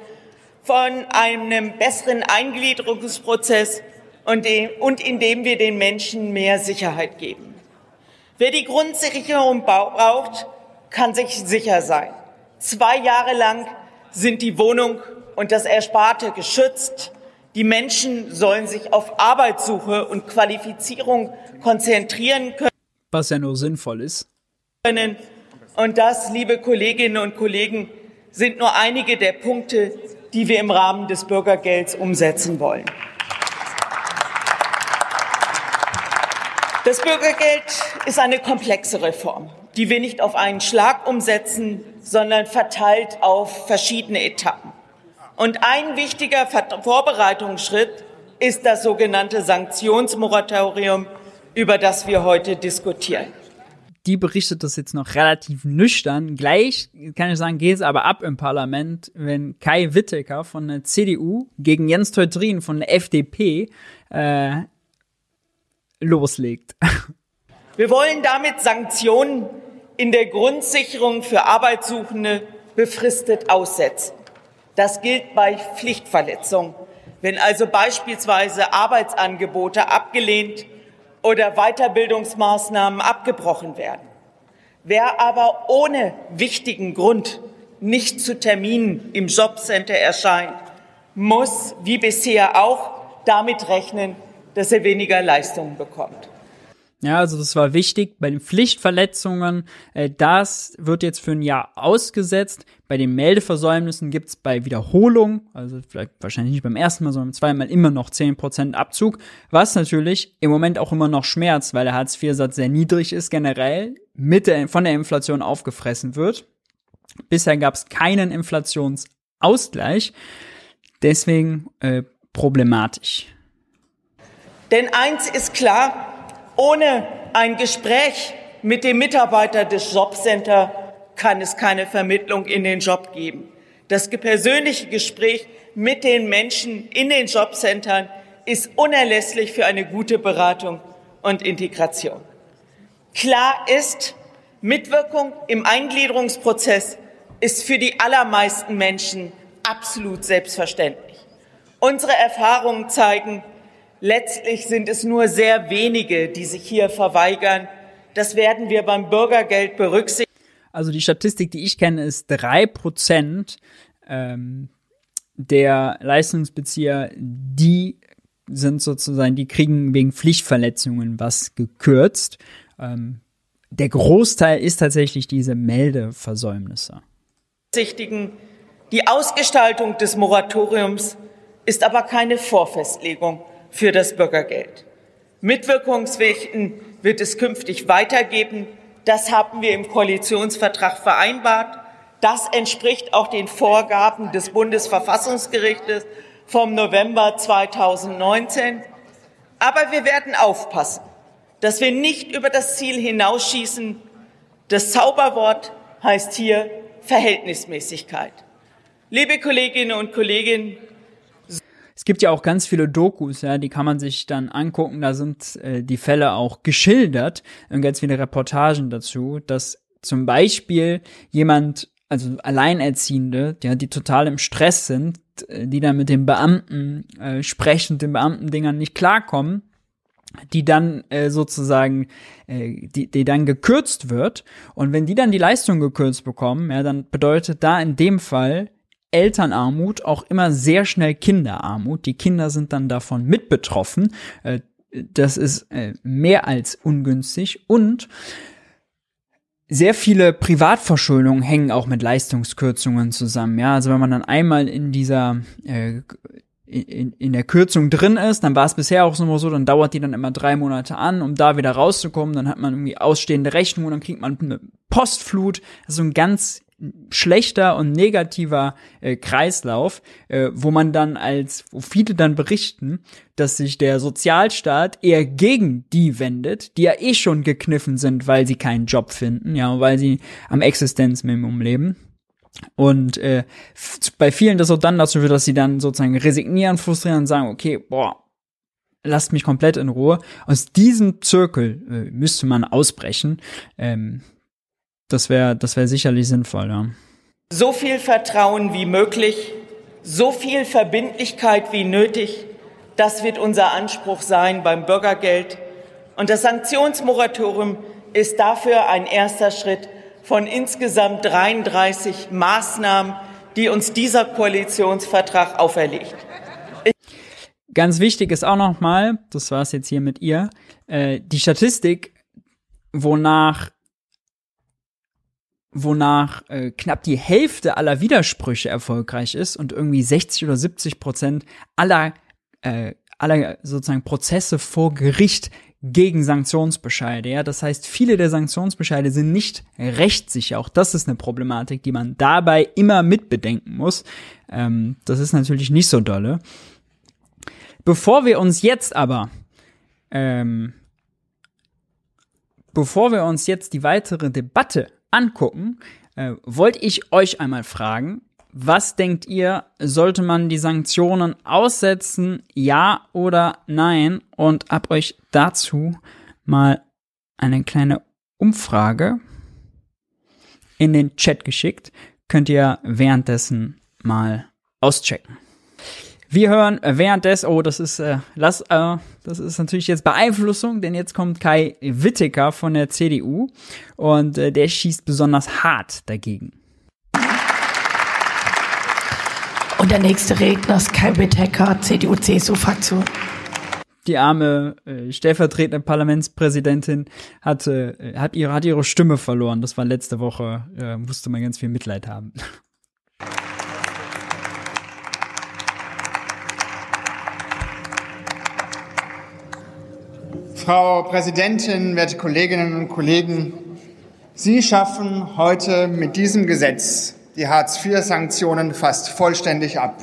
von 0.62 1.04
einem 1.12 1.76
besseren 1.76 2.22
Eingliederungsprozess 2.22 3.82
und, 4.24 4.46
dem, 4.46 4.70
indem 4.80 5.44
wir 5.44 5.58
den 5.58 5.76
Menschen 5.76 6.32
mehr 6.32 6.58
Sicherheit 6.58 7.18
geben. 7.18 7.54
Wer 8.38 8.50
die 8.50 8.64
Grundsicherung 8.64 9.66
braucht, 9.66 10.46
kann 10.88 11.14
sich 11.14 11.34
sicher 11.34 11.82
sein. 11.82 12.14
Zwei 12.60 12.96
Jahre 12.96 13.34
lang 13.34 13.66
sind 14.10 14.40
die 14.40 14.56
Wohnung 14.56 15.02
und 15.36 15.52
das 15.52 15.66
Ersparte 15.66 16.30
geschützt. 16.30 17.12
Die 17.54 17.62
Menschen 17.62 18.34
sollen 18.34 18.66
sich 18.66 18.92
auf 18.92 19.20
Arbeitssuche 19.20 20.08
und 20.08 20.26
Qualifizierung 20.26 21.32
konzentrieren 21.62 22.56
können. 22.56 22.70
Was 23.12 23.30
ja 23.30 23.38
nur 23.38 23.56
sinnvoll 23.56 24.00
ist. 24.00 24.28
Und 25.76 25.98
das, 25.98 26.30
liebe 26.30 26.58
Kolleginnen 26.58 27.16
und 27.16 27.36
Kollegen, 27.36 27.88
sind 28.32 28.58
nur 28.58 28.74
einige 28.74 29.16
der 29.16 29.34
Punkte, 29.34 29.92
die 30.32 30.48
wir 30.48 30.58
im 30.58 30.72
Rahmen 30.72 31.06
des 31.06 31.24
Bürgergelds 31.26 31.94
umsetzen 31.94 32.58
wollen. 32.58 32.86
Das 36.84 37.00
Bürgergeld 37.00 37.62
ist 38.04 38.18
eine 38.18 38.40
komplexe 38.40 39.00
Reform, 39.00 39.48
die 39.76 39.88
wir 39.88 40.00
nicht 40.00 40.20
auf 40.20 40.34
einen 40.34 40.60
Schlag 40.60 41.06
umsetzen, 41.06 41.84
sondern 42.02 42.46
verteilt 42.46 43.18
auf 43.20 43.68
verschiedene 43.68 44.24
Etappen. 44.24 44.72
Und 45.36 45.58
ein 45.62 45.96
wichtiger 45.96 46.46
Vorbereitungsschritt 46.46 48.04
ist 48.38 48.64
das 48.64 48.82
sogenannte 48.82 49.42
Sanktionsmoratorium, 49.42 51.06
über 51.54 51.78
das 51.78 52.06
wir 52.06 52.24
heute 52.24 52.56
diskutieren. 52.56 53.26
Die 54.06 54.16
berichtet 54.16 54.62
das 54.62 54.76
jetzt 54.76 54.92
noch 54.92 55.14
relativ 55.14 55.64
nüchtern. 55.64 56.36
Gleich 56.36 56.90
kann 57.16 57.30
ich 57.30 57.38
sagen, 57.38 57.58
geht 57.58 57.76
es 57.76 57.80
aber 57.80 58.04
ab 58.04 58.22
im 58.22 58.36
Parlament, 58.36 59.10
wenn 59.14 59.58
Kai 59.58 59.94
Wittecker 59.94 60.44
von 60.44 60.68
der 60.68 60.84
CDU 60.84 61.48
gegen 61.58 61.88
Jens 61.88 62.12
Teutrin 62.12 62.60
von 62.60 62.80
der 62.80 62.94
FDP 62.94 63.70
äh, 64.10 64.56
loslegt. 66.00 66.76
Wir 67.76 67.90
wollen 67.90 68.22
damit 68.22 68.60
Sanktionen 68.60 69.46
in 69.96 70.12
der 70.12 70.26
Grundsicherung 70.26 71.22
für 71.22 71.44
Arbeitssuchende 71.44 72.46
befristet 72.76 73.50
aussetzen. 73.50 74.12
Das 74.76 75.00
gilt 75.00 75.34
bei 75.34 75.56
Pflichtverletzungen, 75.56 76.74
wenn 77.20 77.38
also 77.38 77.66
beispielsweise 77.66 78.72
Arbeitsangebote 78.72 79.88
abgelehnt 79.88 80.66
oder 81.22 81.52
Weiterbildungsmaßnahmen 81.52 83.00
abgebrochen 83.00 83.76
werden. 83.76 84.06
Wer 84.82 85.20
aber 85.20 85.66
ohne 85.68 86.12
wichtigen 86.30 86.94
Grund 86.94 87.40
nicht 87.80 88.20
zu 88.20 88.38
Terminen 88.38 89.10
im 89.12 89.28
Jobcenter 89.28 89.94
erscheint, 89.94 90.52
muss, 91.14 91.74
wie 91.82 91.98
bisher 91.98 92.62
auch, 92.62 92.90
damit 93.24 93.68
rechnen, 93.68 94.16
dass 94.54 94.72
er 94.72 94.84
weniger 94.84 95.22
Leistungen 95.22 95.76
bekommt. 95.76 96.28
Ja, 97.04 97.18
also 97.18 97.36
das 97.36 97.54
war 97.54 97.74
wichtig. 97.74 98.16
Bei 98.18 98.30
den 98.30 98.40
Pflichtverletzungen, 98.40 99.64
äh, 99.92 100.08
das 100.08 100.72
wird 100.78 101.02
jetzt 101.02 101.20
für 101.20 101.32
ein 101.32 101.42
Jahr 101.42 101.72
ausgesetzt. 101.74 102.64
Bei 102.88 102.96
den 102.96 103.14
Meldeversäumnissen 103.14 104.10
gibt's 104.10 104.36
bei 104.36 104.64
Wiederholung, 104.64 105.42
also 105.52 105.80
vielleicht 105.86 106.12
wahrscheinlich 106.20 106.52
nicht 106.52 106.62
beim 106.62 106.76
ersten 106.76 107.04
Mal, 107.04 107.12
sondern 107.12 107.34
zweimal 107.34 107.68
immer 107.70 107.90
noch 107.90 108.08
10% 108.08 108.72
Abzug, 108.72 109.18
was 109.50 109.74
natürlich 109.74 110.34
im 110.40 110.50
Moment 110.50 110.78
auch 110.78 110.92
immer 110.92 111.08
noch 111.08 111.24
schmerzt, 111.24 111.74
weil 111.74 111.84
der 111.84 111.92
Hartz-IV-Satz 111.92 112.56
sehr 112.56 112.70
niedrig 112.70 113.12
ist 113.12 113.28
generell, 113.28 113.96
mit 114.14 114.46
der, 114.46 114.66
von 114.66 114.84
der 114.84 114.94
Inflation 114.94 115.42
aufgefressen 115.42 116.16
wird. 116.16 116.46
Bisher 117.28 117.58
gab's 117.58 117.84
keinen 117.90 118.30
Inflationsausgleich, 118.30 120.14
deswegen 121.02 121.66
äh, 121.80 122.02
problematisch. 122.32 123.26
Denn 124.70 124.88
eins 124.94 125.28
ist 125.28 125.52
klar, 125.52 126.13
ohne 126.56 127.06
ein 127.32 127.56
Gespräch 127.56 128.34
mit 128.62 128.84
dem 128.84 128.98
Mitarbeiter 128.98 129.64
des 129.64 129.92
Jobcenter 129.92 130.94
kann 131.16 131.40
es 131.40 131.56
keine 131.56 131.86
Vermittlung 131.86 132.46
in 132.46 132.64
den 132.64 132.80
Job 132.80 133.12
geben. 133.12 133.52
Das 133.88 134.08
persönliche 134.08 134.86
Gespräch 134.86 135.46
mit 135.74 136.04
den 136.04 136.28
Menschen 136.28 136.88
in 136.88 137.10
den 137.10 137.26
Jobcentern 137.26 138.08
ist 138.46 138.70
unerlässlich 138.76 139.52
für 139.52 139.66
eine 139.66 139.84
gute 139.84 140.18
Beratung 140.18 140.80
und 141.22 141.42
Integration. 141.42 142.20
Klar 143.14 143.66
ist, 143.68 144.14
Mitwirkung 144.60 145.32
im 145.46 145.66
Eingliederungsprozess 145.66 146.98
ist 147.40 147.64
für 147.64 147.78
die 147.78 148.00
allermeisten 148.00 148.76
Menschen 148.76 149.32
absolut 149.62 150.24
selbstverständlich. 150.24 151.18
Unsere 151.80 152.12
Erfahrungen 152.12 152.88
zeigen, 152.88 153.42
Letztlich 154.04 154.66
sind 154.66 154.90
es 154.90 155.02
nur 155.02 155.28
sehr 155.28 155.70
wenige, 155.70 156.28
die 156.28 156.44
sich 156.44 156.62
hier 156.62 156.90
verweigern. 156.90 157.68
Das 158.12 158.36
werden 158.36 158.68
wir 158.68 158.82
beim 158.82 159.08
Bürgergeld 159.08 159.78
berücksichtigen. 159.78 160.30
Also 160.72 160.92
die 160.92 161.00
Statistik, 161.00 161.50
die 161.52 161.64
ich 161.64 161.78
kenne, 161.78 162.04
ist 162.04 162.26
drei 162.26 162.66
Prozent 162.66 163.56
ähm, 164.06 164.68
der 165.36 165.96
Leistungsbezieher, 166.02 167.12
die 167.16 167.96
sind 168.46 168.82
sozusagen, 168.82 169.36
die 169.36 169.48
kriegen 169.48 169.94
wegen 169.94 170.12
Pflichtverletzungen 170.12 171.18
was 171.18 171.54
gekürzt. 171.54 172.36
Ähm, 172.78 173.22
der 173.70 173.88
Großteil 173.88 174.60
ist 174.60 174.80
tatsächlich 174.80 175.28
diese 175.28 175.54
Meldeversäumnisse. 175.54 177.00
Die 177.74 179.06
Ausgestaltung 179.06 179.96
des 179.96 180.16
Moratoriums 180.16 181.16
ist 181.64 181.82
aber 181.82 182.02
keine 182.02 182.36
Vorfestlegung 182.36 183.42
für 183.74 183.90
das 183.90 184.14
Bürgergeld. 184.14 184.84
Mitwirkungspflichten 185.40 186.80
wird 187.02 187.20
es 187.20 187.38
künftig 187.38 187.88
weitergeben. 187.88 188.68
Das 189.04 189.32
haben 189.32 189.62
wir 189.62 189.72
im 189.72 189.88
Koalitionsvertrag 189.88 190.98
vereinbart. 190.98 191.80
Das 192.20 192.46
entspricht 192.52 193.12
auch 193.12 193.26
den 193.26 193.48
Vorgaben 193.48 194.30
des 194.30 194.50
Bundesverfassungsgerichtes 194.50 196.06
vom 196.46 196.76
November 196.76 197.36
2019. 197.36 198.84
Aber 199.58 199.90
wir 199.90 200.04
werden 200.04 200.36
aufpassen, 200.36 201.02
dass 201.58 201.80
wir 201.80 201.90
nicht 201.90 202.30
über 202.34 202.50
das 202.50 202.76
Ziel 202.76 202.94
hinausschießen. 202.94 204.00
Das 204.68 204.92
Zauberwort 204.92 205.72
heißt 206.00 206.32
hier 206.34 206.70
Verhältnismäßigkeit. 207.00 208.32
Liebe 209.10 209.40
Kolleginnen 209.40 209.98
und 209.98 210.12
Kollegen, 210.12 210.78
es 212.04 212.06
gibt 212.06 212.20
ja 212.20 212.30
auch 212.32 212.42
ganz 212.42 212.66
viele 212.66 212.86
Dokus, 212.86 213.40
ja, 213.40 213.56
die 213.56 213.70
kann 213.70 213.86
man 213.86 213.98
sich 213.98 214.26
dann 214.26 214.50
angucken. 214.50 215.00
Da 215.00 215.14
sind 215.14 215.56
äh, 215.62 215.82
die 215.82 215.96
Fälle 215.96 216.32
auch 216.32 216.62
geschildert 216.62 217.42
und 217.70 217.80
ganz 217.80 218.00
viele 218.00 218.18
Reportagen 218.18 218.90
dazu, 218.90 219.40
dass 219.46 219.82
zum 220.02 220.26
Beispiel 220.26 221.00
jemand, 221.30 221.88
also 222.10 222.36
Alleinerziehende, 222.42 223.56
ja, 223.64 223.74
die 223.74 223.88
total 223.88 224.26
im 224.26 224.36
Stress 224.36 224.86
sind, 224.86 225.18
äh, 225.48 225.66
die 225.66 225.80
dann 225.80 225.96
mit 225.96 226.10
den 226.10 226.26
Beamten 226.26 227.06
äh, 227.18 227.42
sprechen, 227.42 227.96
den 227.96 228.12
Beamtendingern 228.12 228.76
nicht 228.76 228.94
klarkommen, 228.94 229.62
die 230.52 230.62
dann 230.62 231.04
äh, 231.08 231.30
sozusagen, 231.30 232.08
äh, 232.46 232.86
die, 232.86 233.10
die 233.10 233.24
dann 233.24 233.46
gekürzt 233.46 234.10
wird. 234.10 234.44
Und 234.74 234.92
wenn 234.92 235.06
die 235.06 235.14
dann 235.14 235.32
die 235.32 235.38
Leistung 235.38 235.80
gekürzt 235.80 236.24
bekommen, 236.24 236.70
ja, 236.70 236.82
dann 236.82 237.08
bedeutet 237.08 237.64
da 237.64 237.80
in 237.80 237.96
dem 237.96 238.18
Fall 238.18 238.68
Elternarmut 239.14 240.04
auch 240.04 240.24
immer 240.24 240.50
sehr 240.50 240.84
schnell 240.84 241.14
Kinderarmut. 241.14 242.04
Die 242.04 242.14
Kinder 242.14 242.50
sind 242.50 242.72
dann 242.72 242.88
davon 242.88 243.24
mit 243.24 243.48
betroffen. 243.48 244.12
Äh, 244.42 244.60
das 244.90 245.36
ist 245.36 245.70
äh, 245.70 245.94
mehr 246.02 246.46
als 246.46 246.74
ungünstig 246.74 247.68
und 247.68 248.08
sehr 249.68 249.94
viele 249.94 250.32
Privatverschuldungen 250.32 251.42
hängen 251.42 251.70
auch 251.70 251.86
mit 251.86 252.02
Leistungskürzungen 252.02 253.12
zusammen. 253.12 253.58
Ja, 253.58 253.74
also 253.74 253.90
wenn 253.90 254.00
man 254.00 254.10
dann 254.10 254.24
einmal 254.24 254.68
in 254.68 254.92
dieser 254.92 255.40
äh, 255.64 256.02
in, 256.66 257.12
in 257.12 257.32
der 257.32 257.44
Kürzung 257.44 257.90
drin 257.90 258.16
ist, 258.16 258.42
dann 258.42 258.56
war 258.56 258.66
es 258.66 258.74
bisher 258.74 259.04
auch 259.04 259.18
immer 259.20 259.38
so, 259.38 259.48
dann 259.50 259.66
dauert 259.66 259.94
die 259.94 260.00
dann 260.00 260.12
immer 260.12 260.30
drei 260.30 260.56
Monate 260.56 260.96
an, 260.96 261.22
um 261.22 261.34
da 261.34 261.56
wieder 261.56 261.72
rauszukommen. 261.72 262.34
Dann 262.34 262.48
hat 262.48 262.58
man 262.58 262.74
irgendwie 262.74 262.98
ausstehende 262.98 263.52
Rechnungen, 263.52 263.92
dann 263.92 264.00
kriegt 264.00 264.20
man 264.20 264.38
eine 264.40 264.60
Postflut. 264.90 265.62
Also 265.86 266.02
ein 266.02 266.14
ganz 266.14 266.63
schlechter 267.10 267.76
und 267.76 267.92
negativer 267.92 268.74
äh, 269.00 269.16
Kreislauf, 269.16 270.02
äh, 270.28 270.50
wo 270.52 270.70
man 270.70 270.92
dann 270.92 271.16
als, 271.16 271.64
wo 271.70 271.80
viele 271.80 272.14
dann 272.14 272.34
berichten, 272.34 273.00
dass 273.36 273.56
sich 273.56 273.78
der 273.78 274.00
Sozialstaat 274.00 274.98
eher 275.02 275.24
gegen 275.24 275.88
die 275.92 276.18
wendet, 276.18 276.76
die 276.76 276.82
ja 276.82 276.92
eh 276.98 277.14
schon 277.14 277.42
gekniffen 277.42 277.96
sind, 277.96 278.26
weil 278.26 278.46
sie 278.46 278.56
keinen 278.56 278.86
Job 278.86 279.12
finden, 279.12 279.54
ja, 279.54 279.78
weil 279.80 279.98
sie 279.98 280.20
am 280.48 280.62
Existenzminimum 280.62 281.60
leben. 281.60 281.96
Und 282.76 283.18
äh, 283.18 283.44
bei 284.18 284.30
vielen 284.30 284.58
das 284.58 284.70
auch 284.70 284.78
dann 284.78 284.98
dazu 284.98 285.20
führt, 285.20 285.32
dass 285.32 285.44
sie 285.44 285.54
dann 285.54 285.80
sozusagen 285.80 286.16
resignieren, 286.16 286.78
frustrieren 286.78 287.18
und 287.18 287.26
sagen, 287.26 287.48
okay, 287.48 287.78
boah, 287.78 288.24
lasst 289.02 289.32
mich 289.32 289.42
komplett 289.42 289.76
in 289.76 289.88
Ruhe. 289.88 290.18
Aus 290.46 290.66
diesem 290.66 291.20
Zirkel 291.20 291.82
äh, 291.88 292.10
müsste 292.10 292.46
man 292.46 292.64
ausbrechen. 292.64 293.40
Ähm, 293.76 294.22
das 295.14 295.30
wäre 295.30 295.56
das 295.56 295.76
wäre 295.76 295.88
sicherlich 295.88 296.28
sinnvoll, 296.28 296.68
ja. 296.68 296.86
So 297.52 297.72
viel 297.72 297.98
Vertrauen 297.98 298.72
wie 298.72 298.84
möglich, 298.84 299.52
so 300.02 300.32
viel 300.32 300.64
Verbindlichkeit 300.64 301.72
wie 301.72 301.84
nötig, 301.84 302.44
das 302.96 303.22
wird 303.22 303.38
unser 303.38 303.72
Anspruch 303.72 304.22
sein 304.22 304.62
beim 304.62 304.86
Bürgergeld. 304.86 305.58
Und 306.16 306.30
das 306.30 306.42
Sanktionsmoratorium 306.42 307.76
ist 308.12 308.38
dafür 308.38 308.88
ein 308.88 309.06
erster 309.06 309.50
Schritt 309.50 309.88
von 310.22 310.46
insgesamt 310.46 311.24
33 311.24 312.30
Maßnahmen, 312.30 313.14
die 313.56 313.68
uns 313.68 313.92
dieser 313.92 314.24
Koalitionsvertrag 314.24 315.58
auferlegt. 315.58 316.14
Ganz 317.72 317.98
wichtig 318.00 318.32
ist 318.32 318.44
auch 318.44 318.56
noch 318.56 318.80
mal, 318.80 319.18
das 319.30 319.50
war 319.50 319.62
es 319.62 319.72
jetzt 319.72 319.88
hier 319.88 320.00
mit 320.00 320.20
ihr, 320.20 320.50
äh, 320.86 321.20
die 321.20 321.40
Statistik, 321.40 322.14
wonach 322.92 323.70
wonach 325.74 326.42
äh, 326.48 326.70
knapp 326.70 327.02
die 327.02 327.18
Hälfte 327.18 327.76
aller 327.76 328.00
Widersprüche 328.00 328.68
erfolgreich 328.68 329.34
ist 329.34 329.56
und 329.56 329.72
irgendwie 329.72 330.02
60 330.02 330.44
oder 330.44 330.56
70 330.56 331.00
Prozent 331.00 331.44
aller 331.76 332.14
äh, 332.62 332.94
aller 333.18 333.58
sozusagen 333.62 334.02
Prozesse 334.02 334.58
vor 334.58 334.94
Gericht 334.94 335.50
gegen 335.82 336.24
Sanktionsbescheide. 336.24 337.28
Ja, 337.28 337.42
das 337.42 337.62
heißt, 337.62 337.86
viele 337.86 338.16
der 338.16 338.30
Sanktionsbescheide 338.30 339.10
sind 339.10 339.32
nicht 339.32 339.64
rechtssicher. 339.78 340.58
Auch 340.58 340.70
das 340.70 340.94
ist 340.94 341.08
eine 341.08 341.16
Problematik, 341.16 341.82
die 341.82 341.92
man 341.92 342.16
dabei 342.16 342.68
immer 342.74 343.02
mitbedenken 343.02 343.76
muss. 343.76 344.04
Ähm, 344.48 344.96
das 345.04 345.18
ist 345.18 345.34
natürlich 345.34 345.70
nicht 345.70 345.88
so 345.88 346.00
dolle. 346.00 346.38
Bevor 347.84 348.24
wir 348.24 348.40
uns 348.40 348.62
jetzt 348.62 348.96
aber, 348.96 349.28
ähm, 350.10 350.72
bevor 352.72 353.12
wir 353.12 353.24
uns 353.24 353.46
jetzt 353.46 353.74
die 353.74 353.82
weitere 353.82 354.30
Debatte 354.30 354.86
angucken, 355.14 355.78
äh, 356.16 356.32
wollte 356.44 356.80
ich 356.80 357.12
euch 357.12 357.40
einmal 357.40 357.64
fragen, 357.64 358.22
was 358.52 358.94
denkt 358.94 359.26
ihr, 359.26 359.64
sollte 359.80 360.22
man 360.22 360.48
die 360.48 360.58
Sanktionen 360.58 361.34
aussetzen, 361.44 362.44
ja 362.54 363.08
oder 363.12 363.58
nein? 363.66 364.22
Und 364.36 364.66
hab 364.70 364.92
euch 364.92 365.16
dazu 365.32 365.98
mal 366.44 366.82
eine 367.36 367.64
kleine 367.64 368.02
Umfrage 368.36 369.18
in 370.78 370.92
den 370.92 371.16
Chat 371.16 371.44
geschickt. 371.44 371.90
Könnt 372.28 372.48
ihr 372.48 372.78
währenddessen 372.84 373.80
mal 374.04 374.46
auschecken. 374.80 375.36
Wir 376.34 376.50
hören 376.50 376.80
währenddessen, 376.82 377.46
oh, 377.46 377.62
das 377.62 377.78
ist, 377.78 378.00
äh, 378.00 378.18
lass, 378.34 378.60
äh, 378.62 378.96
das 379.22 379.38
ist 379.38 379.56
natürlich 379.58 379.86
jetzt 379.86 380.02
Beeinflussung, 380.02 380.80
denn 380.80 380.92
jetzt 380.92 381.14
kommt 381.14 381.38
Kai 381.38 381.76
Wittecker 381.80 382.50
von 382.50 382.74
der 382.74 382.88
CDU 382.88 383.46
und 383.94 384.36
äh, 384.36 384.50
der 384.50 384.66
schießt 384.66 385.04
besonders 385.04 385.62
hart 385.62 386.00
dagegen. 386.10 386.50
Und 389.78 389.92
der 389.92 390.00
nächste 390.00 390.40
Redner 390.40 390.78
ist 390.78 390.92
Kai 390.92 391.16
Whittaker, 391.16 391.80
CDU-CSU-Fraktion. 391.80 393.04
Die 394.08 394.18
arme 394.18 394.74
äh, 394.86 395.12
stellvertretende 395.12 395.78
Parlamentspräsidentin 395.78 397.04
hatte, 397.42 397.96
äh, 398.00 398.18
hat, 398.18 398.34
ihre, 398.34 398.52
hat 398.52 398.64
ihre 398.64 398.82
Stimme 398.82 399.18
verloren. 399.18 399.60
Das 399.60 399.78
war 399.78 399.84
letzte 399.84 400.18
Woche, 400.18 400.64
äh, 400.76 400.96
musste 400.96 401.30
man 401.30 401.42
ganz 401.42 401.58
viel 401.58 401.68
Mitleid 401.68 402.08
haben. 402.08 402.32
Frau 410.54 411.02
Präsidentin, 411.02 411.96
werte 411.96 412.16
Kolleginnen 412.16 412.76
und 412.76 412.88
Kollegen, 412.88 413.54
Sie 414.34 414.62
schaffen 414.62 415.36
heute 415.36 415.88
mit 415.88 416.16
diesem 416.16 416.46
Gesetz 416.46 417.16
die 417.36 417.48
Hartz-IV-Sanktionen 417.48 418.72
fast 418.72 419.10
vollständig 419.10 419.78
ab. 419.78 419.96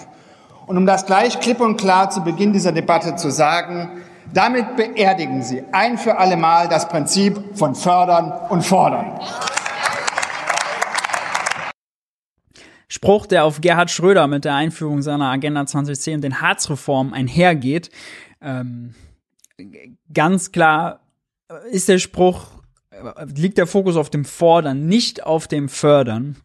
Und 0.68 0.78
um 0.78 0.86
das 0.86 1.06
gleich 1.06 1.40
klipp 1.40 1.62
und 1.62 1.78
klar 1.78 2.10
zu 2.10 2.24
Beginn 2.24 2.54
dieser 2.54 2.74
Debatte 2.74 3.16
zu 3.16 3.32
sagen, 3.32 4.02
damit 4.34 4.76
beerdigen 4.76 5.42
Sie 5.42 5.64
ein 5.72 5.98
für 5.98 6.18
alle 6.18 6.38
Mal 6.38 6.68
das 6.68 6.88
Prinzip 6.88 7.42
von 7.54 7.74
Fördern 7.74 8.32
und 8.50 8.64
Fordern. 8.64 9.20
Spruch, 12.88 13.26
der 13.26 13.46
auf 13.46 13.62
Gerhard 13.62 13.90
Schröder 13.90 14.28
mit 14.28 14.46
der 14.46 14.56
Einführung 14.56 15.02
seiner 15.02 15.32
Agenda 15.32 15.66
2010 15.66 16.16
und 16.16 16.22
den 16.22 16.42
Harzreformen 16.42 17.14
einhergeht. 17.14 17.90
Ähm, 18.42 18.94
ganz 20.14 20.52
klar 20.52 21.02
ist 21.72 21.90
der 21.90 22.00
Spruch, 22.00 22.48
liegt 23.36 23.58
der 23.58 23.68
Fokus 23.68 23.96
auf 23.96 24.10
dem 24.10 24.26
Fordern, 24.26 24.88
nicht 24.88 25.24
auf 25.26 25.48
dem 25.48 25.70
Fördern. 25.70 26.38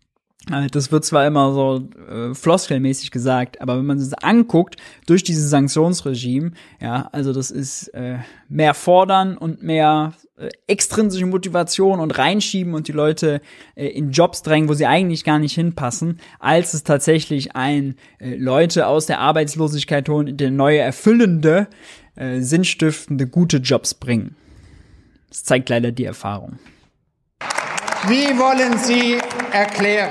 Äh, 0.50 0.68
das 0.68 0.92
wird 0.92 1.04
zwar 1.04 1.26
immer 1.26 1.52
so 1.52 1.88
äh, 2.08 2.34
floskelmäßig 2.34 3.10
gesagt, 3.10 3.60
aber 3.60 3.78
wenn 3.78 3.86
man 3.86 3.98
es 3.98 4.12
anguckt, 4.14 4.76
durch 5.06 5.22
dieses 5.22 5.50
Sanktionsregime, 5.50 6.52
ja, 6.80 7.08
also 7.12 7.32
das 7.32 7.50
ist 7.50 7.88
äh, 7.88 8.18
mehr 8.48 8.74
fordern 8.74 9.36
und 9.36 9.62
mehr 9.62 10.12
äh, 10.36 10.50
extrinsische 10.66 11.26
Motivation 11.26 11.98
und 12.00 12.16
reinschieben 12.18 12.74
und 12.74 12.88
die 12.88 12.92
Leute 12.92 13.40
äh, 13.74 13.86
in 13.88 14.10
Jobs 14.10 14.42
drängen, 14.42 14.68
wo 14.68 14.74
sie 14.74 14.86
eigentlich 14.86 15.24
gar 15.24 15.38
nicht 15.38 15.54
hinpassen, 15.54 16.20
als 16.38 16.74
es 16.74 16.84
tatsächlich 16.84 17.56
ein 17.56 17.96
äh, 18.18 18.36
Leute 18.36 18.86
aus 18.86 19.06
der 19.06 19.20
Arbeitslosigkeit 19.20 20.08
holen 20.08 20.28
und 20.28 20.40
neue 20.54 20.78
erfüllende, 20.78 21.68
äh, 22.16 22.40
sinnstiftende, 22.40 23.26
gute 23.26 23.58
Jobs 23.58 23.94
bringen. 23.94 24.36
Das 25.28 25.44
zeigt 25.44 25.68
leider 25.68 25.92
die 25.92 26.04
Erfahrung. 26.04 26.58
Wie 28.08 28.38
wollen 28.38 28.78
Sie 28.78 29.18
erklären, 29.52 30.10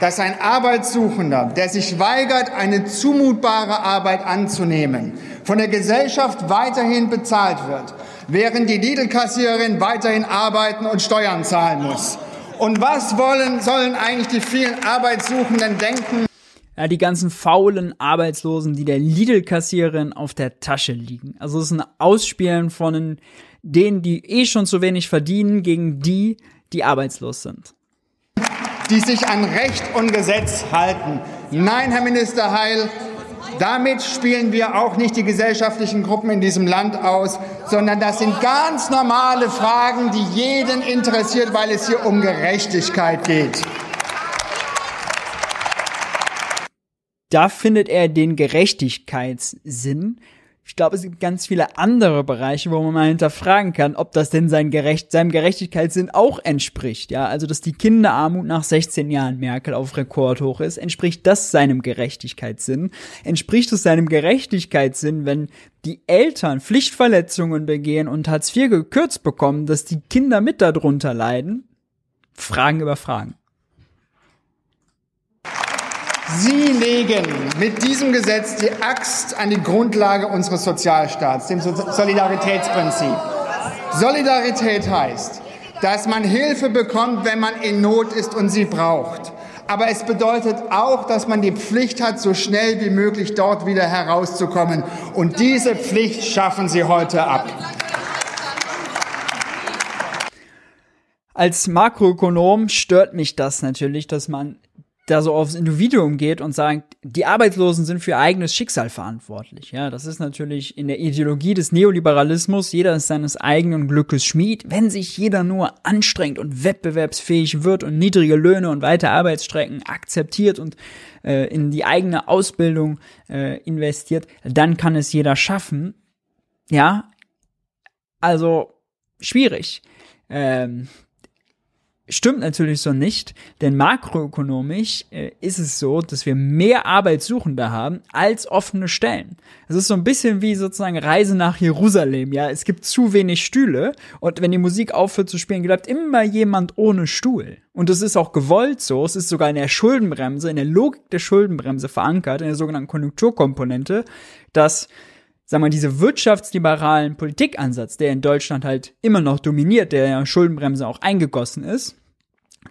dass 0.00 0.20
ein 0.20 0.40
Arbeitssuchender, 0.40 1.52
der 1.56 1.68
sich 1.68 1.98
weigert, 1.98 2.50
eine 2.50 2.84
zumutbare 2.84 3.80
Arbeit 3.80 4.24
anzunehmen, 4.24 5.14
von 5.44 5.58
der 5.58 5.68
Gesellschaft 5.68 6.48
weiterhin 6.48 7.10
bezahlt 7.10 7.66
wird, 7.68 7.94
während 8.28 8.68
die 8.68 8.78
Lidl-Kassiererin 8.78 9.80
weiterhin 9.80 10.24
arbeiten 10.24 10.86
und 10.86 11.02
Steuern 11.02 11.44
zahlen 11.44 11.82
muss? 11.82 12.18
Und 12.58 12.80
was 12.80 13.18
wollen, 13.18 13.60
sollen 13.60 13.94
eigentlich 13.94 14.28
die 14.28 14.40
vielen 14.40 14.82
Arbeitssuchenden 14.84 15.78
denken? 15.78 16.26
Ja, 16.76 16.88
die 16.88 16.98
ganzen 16.98 17.30
faulen 17.30 17.94
Arbeitslosen, 18.00 18.74
die 18.74 18.84
der 18.84 18.98
Lidl-Kassiererin 18.98 20.12
auf 20.12 20.34
der 20.34 20.58
Tasche 20.58 20.92
liegen. 20.92 21.36
Also 21.38 21.58
es 21.58 21.66
ist 21.66 21.72
ein 21.72 21.84
Ausspielen 21.98 22.70
von 22.70 23.18
denen, 23.62 24.02
die 24.02 24.24
eh 24.26 24.44
schon 24.44 24.66
zu 24.66 24.82
wenig 24.82 25.08
verdienen, 25.08 25.62
gegen 25.62 26.00
die, 26.00 26.36
die 26.72 26.82
arbeitslos 26.82 27.42
sind. 27.42 27.74
Die 28.90 29.00
sich 29.00 29.26
an 29.28 29.44
Recht 29.44 29.84
und 29.94 30.12
Gesetz 30.12 30.64
halten. 30.72 31.20
Nein, 31.52 31.92
Herr 31.92 32.02
Minister 32.02 32.50
Heil, 32.50 32.90
damit 33.58 34.02
spielen 34.02 34.52
wir 34.52 34.74
auch 34.74 34.96
nicht 34.96 35.16
die 35.16 35.22
gesellschaftlichen 35.22 36.02
Gruppen 36.02 36.28
in 36.30 36.40
diesem 36.40 36.66
Land 36.66 36.96
aus, 36.96 37.38
sondern 37.66 38.00
das 38.00 38.18
sind 38.18 38.40
ganz 38.40 38.90
normale 38.90 39.48
Fragen, 39.48 40.10
die 40.10 40.40
jeden 40.40 40.82
interessiert, 40.82 41.54
weil 41.54 41.70
es 41.70 41.86
hier 41.86 42.04
um 42.04 42.20
Gerechtigkeit 42.20 43.24
geht. 43.26 43.62
Da 47.34 47.48
findet 47.48 47.88
er 47.88 48.08
den 48.08 48.36
Gerechtigkeitssinn, 48.36 50.20
ich 50.66 50.76
glaube, 50.76 50.94
es 50.94 51.02
gibt 51.02 51.18
ganz 51.18 51.48
viele 51.48 51.76
andere 51.76 52.22
Bereiche, 52.22 52.70
wo 52.70 52.80
man 52.80 52.94
mal 52.94 53.08
hinterfragen 53.08 53.72
kann, 53.72 53.96
ob 53.96 54.12
das 54.12 54.30
denn 54.30 54.48
sein 54.48 54.70
Gerecht, 54.70 55.10
seinem 55.10 55.32
Gerechtigkeitssinn 55.32 56.10
auch 56.10 56.38
entspricht. 56.38 57.10
Ja, 57.10 57.26
also, 57.26 57.48
dass 57.48 57.60
die 57.60 57.72
Kinderarmut 57.72 58.46
nach 58.46 58.62
16 58.62 59.10
Jahren 59.10 59.40
Merkel 59.40 59.74
auf 59.74 59.96
Rekord 59.96 60.40
hoch 60.40 60.60
ist, 60.60 60.78
entspricht 60.78 61.26
das 61.26 61.50
seinem 61.50 61.82
Gerechtigkeitssinn? 61.82 62.92
Entspricht 63.24 63.72
es 63.72 63.82
seinem 63.82 64.08
Gerechtigkeitssinn, 64.08 65.26
wenn 65.26 65.48
die 65.84 66.02
Eltern 66.06 66.60
Pflichtverletzungen 66.60 67.66
begehen 67.66 68.06
und 68.06 68.28
Hartz 68.28 68.54
IV 68.56 68.70
gekürzt 68.70 69.24
bekommen, 69.24 69.66
dass 69.66 69.84
die 69.84 70.00
Kinder 70.08 70.40
mit 70.40 70.60
darunter 70.60 71.12
leiden? 71.12 71.68
Fragen 72.32 72.80
über 72.80 72.94
Fragen. 72.94 73.34
Sie 76.36 76.72
legen 76.72 77.24
mit 77.60 77.82
diesem 77.82 78.12
Gesetz 78.12 78.56
die 78.56 78.70
Axt 78.82 79.38
an 79.38 79.50
die 79.50 79.62
Grundlage 79.62 80.26
unseres 80.26 80.64
Sozialstaats, 80.64 81.46
dem 81.46 81.60
Solidaritätsprinzip. 81.60 83.14
Solidarität 83.92 84.88
heißt, 84.88 85.42
dass 85.80 86.08
man 86.08 86.24
Hilfe 86.24 86.70
bekommt, 86.70 87.24
wenn 87.24 87.38
man 87.38 87.54
in 87.62 87.80
Not 87.80 88.12
ist 88.12 88.34
und 88.34 88.48
sie 88.48 88.64
braucht. 88.64 89.32
Aber 89.68 89.88
es 89.88 90.02
bedeutet 90.02 90.56
auch, 90.70 91.06
dass 91.06 91.28
man 91.28 91.40
die 91.40 91.52
Pflicht 91.52 92.02
hat, 92.02 92.20
so 92.20 92.34
schnell 92.34 92.80
wie 92.80 92.90
möglich 92.90 93.34
dort 93.34 93.64
wieder 93.64 93.86
herauszukommen. 93.86 94.82
Und 95.14 95.38
diese 95.38 95.76
Pflicht 95.76 96.24
schaffen 96.24 96.68
Sie 96.68 96.84
heute 96.84 97.24
ab. 97.24 97.46
Als 101.32 101.66
Makroökonom 101.66 102.68
stört 102.68 103.14
mich 103.14 103.36
das 103.36 103.62
natürlich, 103.62 104.06
dass 104.06 104.28
man 104.28 104.58
da 105.06 105.20
so 105.20 105.34
aufs 105.34 105.54
Individuum 105.54 106.16
geht 106.16 106.40
und 106.40 106.54
sagt, 106.54 106.96
die 107.02 107.26
Arbeitslosen 107.26 107.84
sind 107.84 108.00
für 108.00 108.12
ihr 108.12 108.18
eigenes 108.18 108.54
Schicksal 108.54 108.88
verantwortlich. 108.88 109.70
Ja, 109.70 109.90
das 109.90 110.06
ist 110.06 110.18
natürlich 110.18 110.78
in 110.78 110.88
der 110.88 110.98
Ideologie 110.98 111.52
des 111.52 111.72
Neoliberalismus, 111.72 112.72
jeder 112.72 112.94
ist 112.96 113.06
seines 113.06 113.36
eigenen 113.36 113.86
Glückes 113.86 114.24
Schmied. 114.24 114.64
Wenn 114.66 114.88
sich 114.88 115.18
jeder 115.18 115.44
nur 115.44 115.74
anstrengt 115.86 116.38
und 116.38 116.64
wettbewerbsfähig 116.64 117.64
wird 117.64 117.84
und 117.84 117.98
niedrige 117.98 118.36
Löhne 118.36 118.70
und 118.70 118.80
weite 118.80 119.10
Arbeitsstrecken 119.10 119.82
akzeptiert 119.82 120.58
und 120.58 120.76
äh, 121.22 121.48
in 121.48 121.70
die 121.70 121.84
eigene 121.84 122.26
Ausbildung 122.26 122.98
äh, 123.28 123.58
investiert, 123.64 124.26
dann 124.42 124.78
kann 124.78 124.96
es 124.96 125.12
jeder 125.12 125.36
schaffen. 125.36 125.94
Ja, 126.70 127.10
also 128.20 128.72
schwierig. 129.20 129.82
Ähm, 130.30 130.88
Stimmt 132.06 132.40
natürlich 132.40 132.82
so 132.82 132.92
nicht, 132.92 133.34
denn 133.62 133.78
makroökonomisch 133.78 135.06
äh, 135.10 135.30
ist 135.40 135.58
es 135.58 135.78
so, 135.78 136.02
dass 136.02 136.26
wir 136.26 136.34
mehr 136.34 136.84
Arbeitssuchende 136.84 137.70
haben 137.70 138.02
als 138.12 138.46
offene 138.46 138.88
Stellen. 138.88 139.38
Es 139.68 139.76
ist 139.76 139.88
so 139.88 139.94
ein 139.94 140.04
bisschen 140.04 140.42
wie 140.42 140.54
sozusagen 140.54 140.98
Reise 140.98 141.34
nach 141.34 141.56
Jerusalem, 141.56 142.34
ja. 142.34 142.50
Es 142.50 142.64
gibt 142.64 142.84
zu 142.84 143.14
wenig 143.14 143.42
Stühle 143.42 143.92
und 144.20 144.42
wenn 144.42 144.50
die 144.50 144.58
Musik 144.58 144.92
aufhört 144.92 145.30
zu 145.30 145.38
spielen, 145.38 145.62
bleibt 145.62 145.86
immer 145.86 146.22
jemand 146.22 146.74
ohne 146.76 147.06
Stuhl. 147.06 147.56
Und 147.72 147.88
es 147.88 148.02
ist 148.02 148.18
auch 148.18 148.32
gewollt 148.32 148.82
so, 148.82 149.02
es 149.06 149.16
ist 149.16 149.30
sogar 149.30 149.48
in 149.48 149.56
der 149.56 149.68
Schuldenbremse, 149.68 150.50
in 150.50 150.56
der 150.56 150.66
Logik 150.66 151.08
der 151.08 151.20
Schuldenbremse 151.20 151.88
verankert, 151.88 152.42
in 152.42 152.48
der 152.48 152.56
sogenannten 152.56 152.88
Konjunkturkomponente, 152.88 154.04
dass 154.52 154.88
sagen 155.44 155.62
wir, 155.64 155.70
diese 155.70 156.00
wirtschaftsliberalen 156.00 157.16
Politikansatz, 157.16 157.96
der 157.96 158.12
in 158.12 158.20
Deutschland 158.20 158.64
halt 158.64 158.94
immer 159.02 159.20
noch 159.20 159.38
dominiert, 159.38 159.92
der 159.92 160.08
ja 160.08 160.26
Schuldenbremse 160.26 160.86
auch 160.86 161.00
eingegossen 161.00 161.64
ist, 161.64 161.96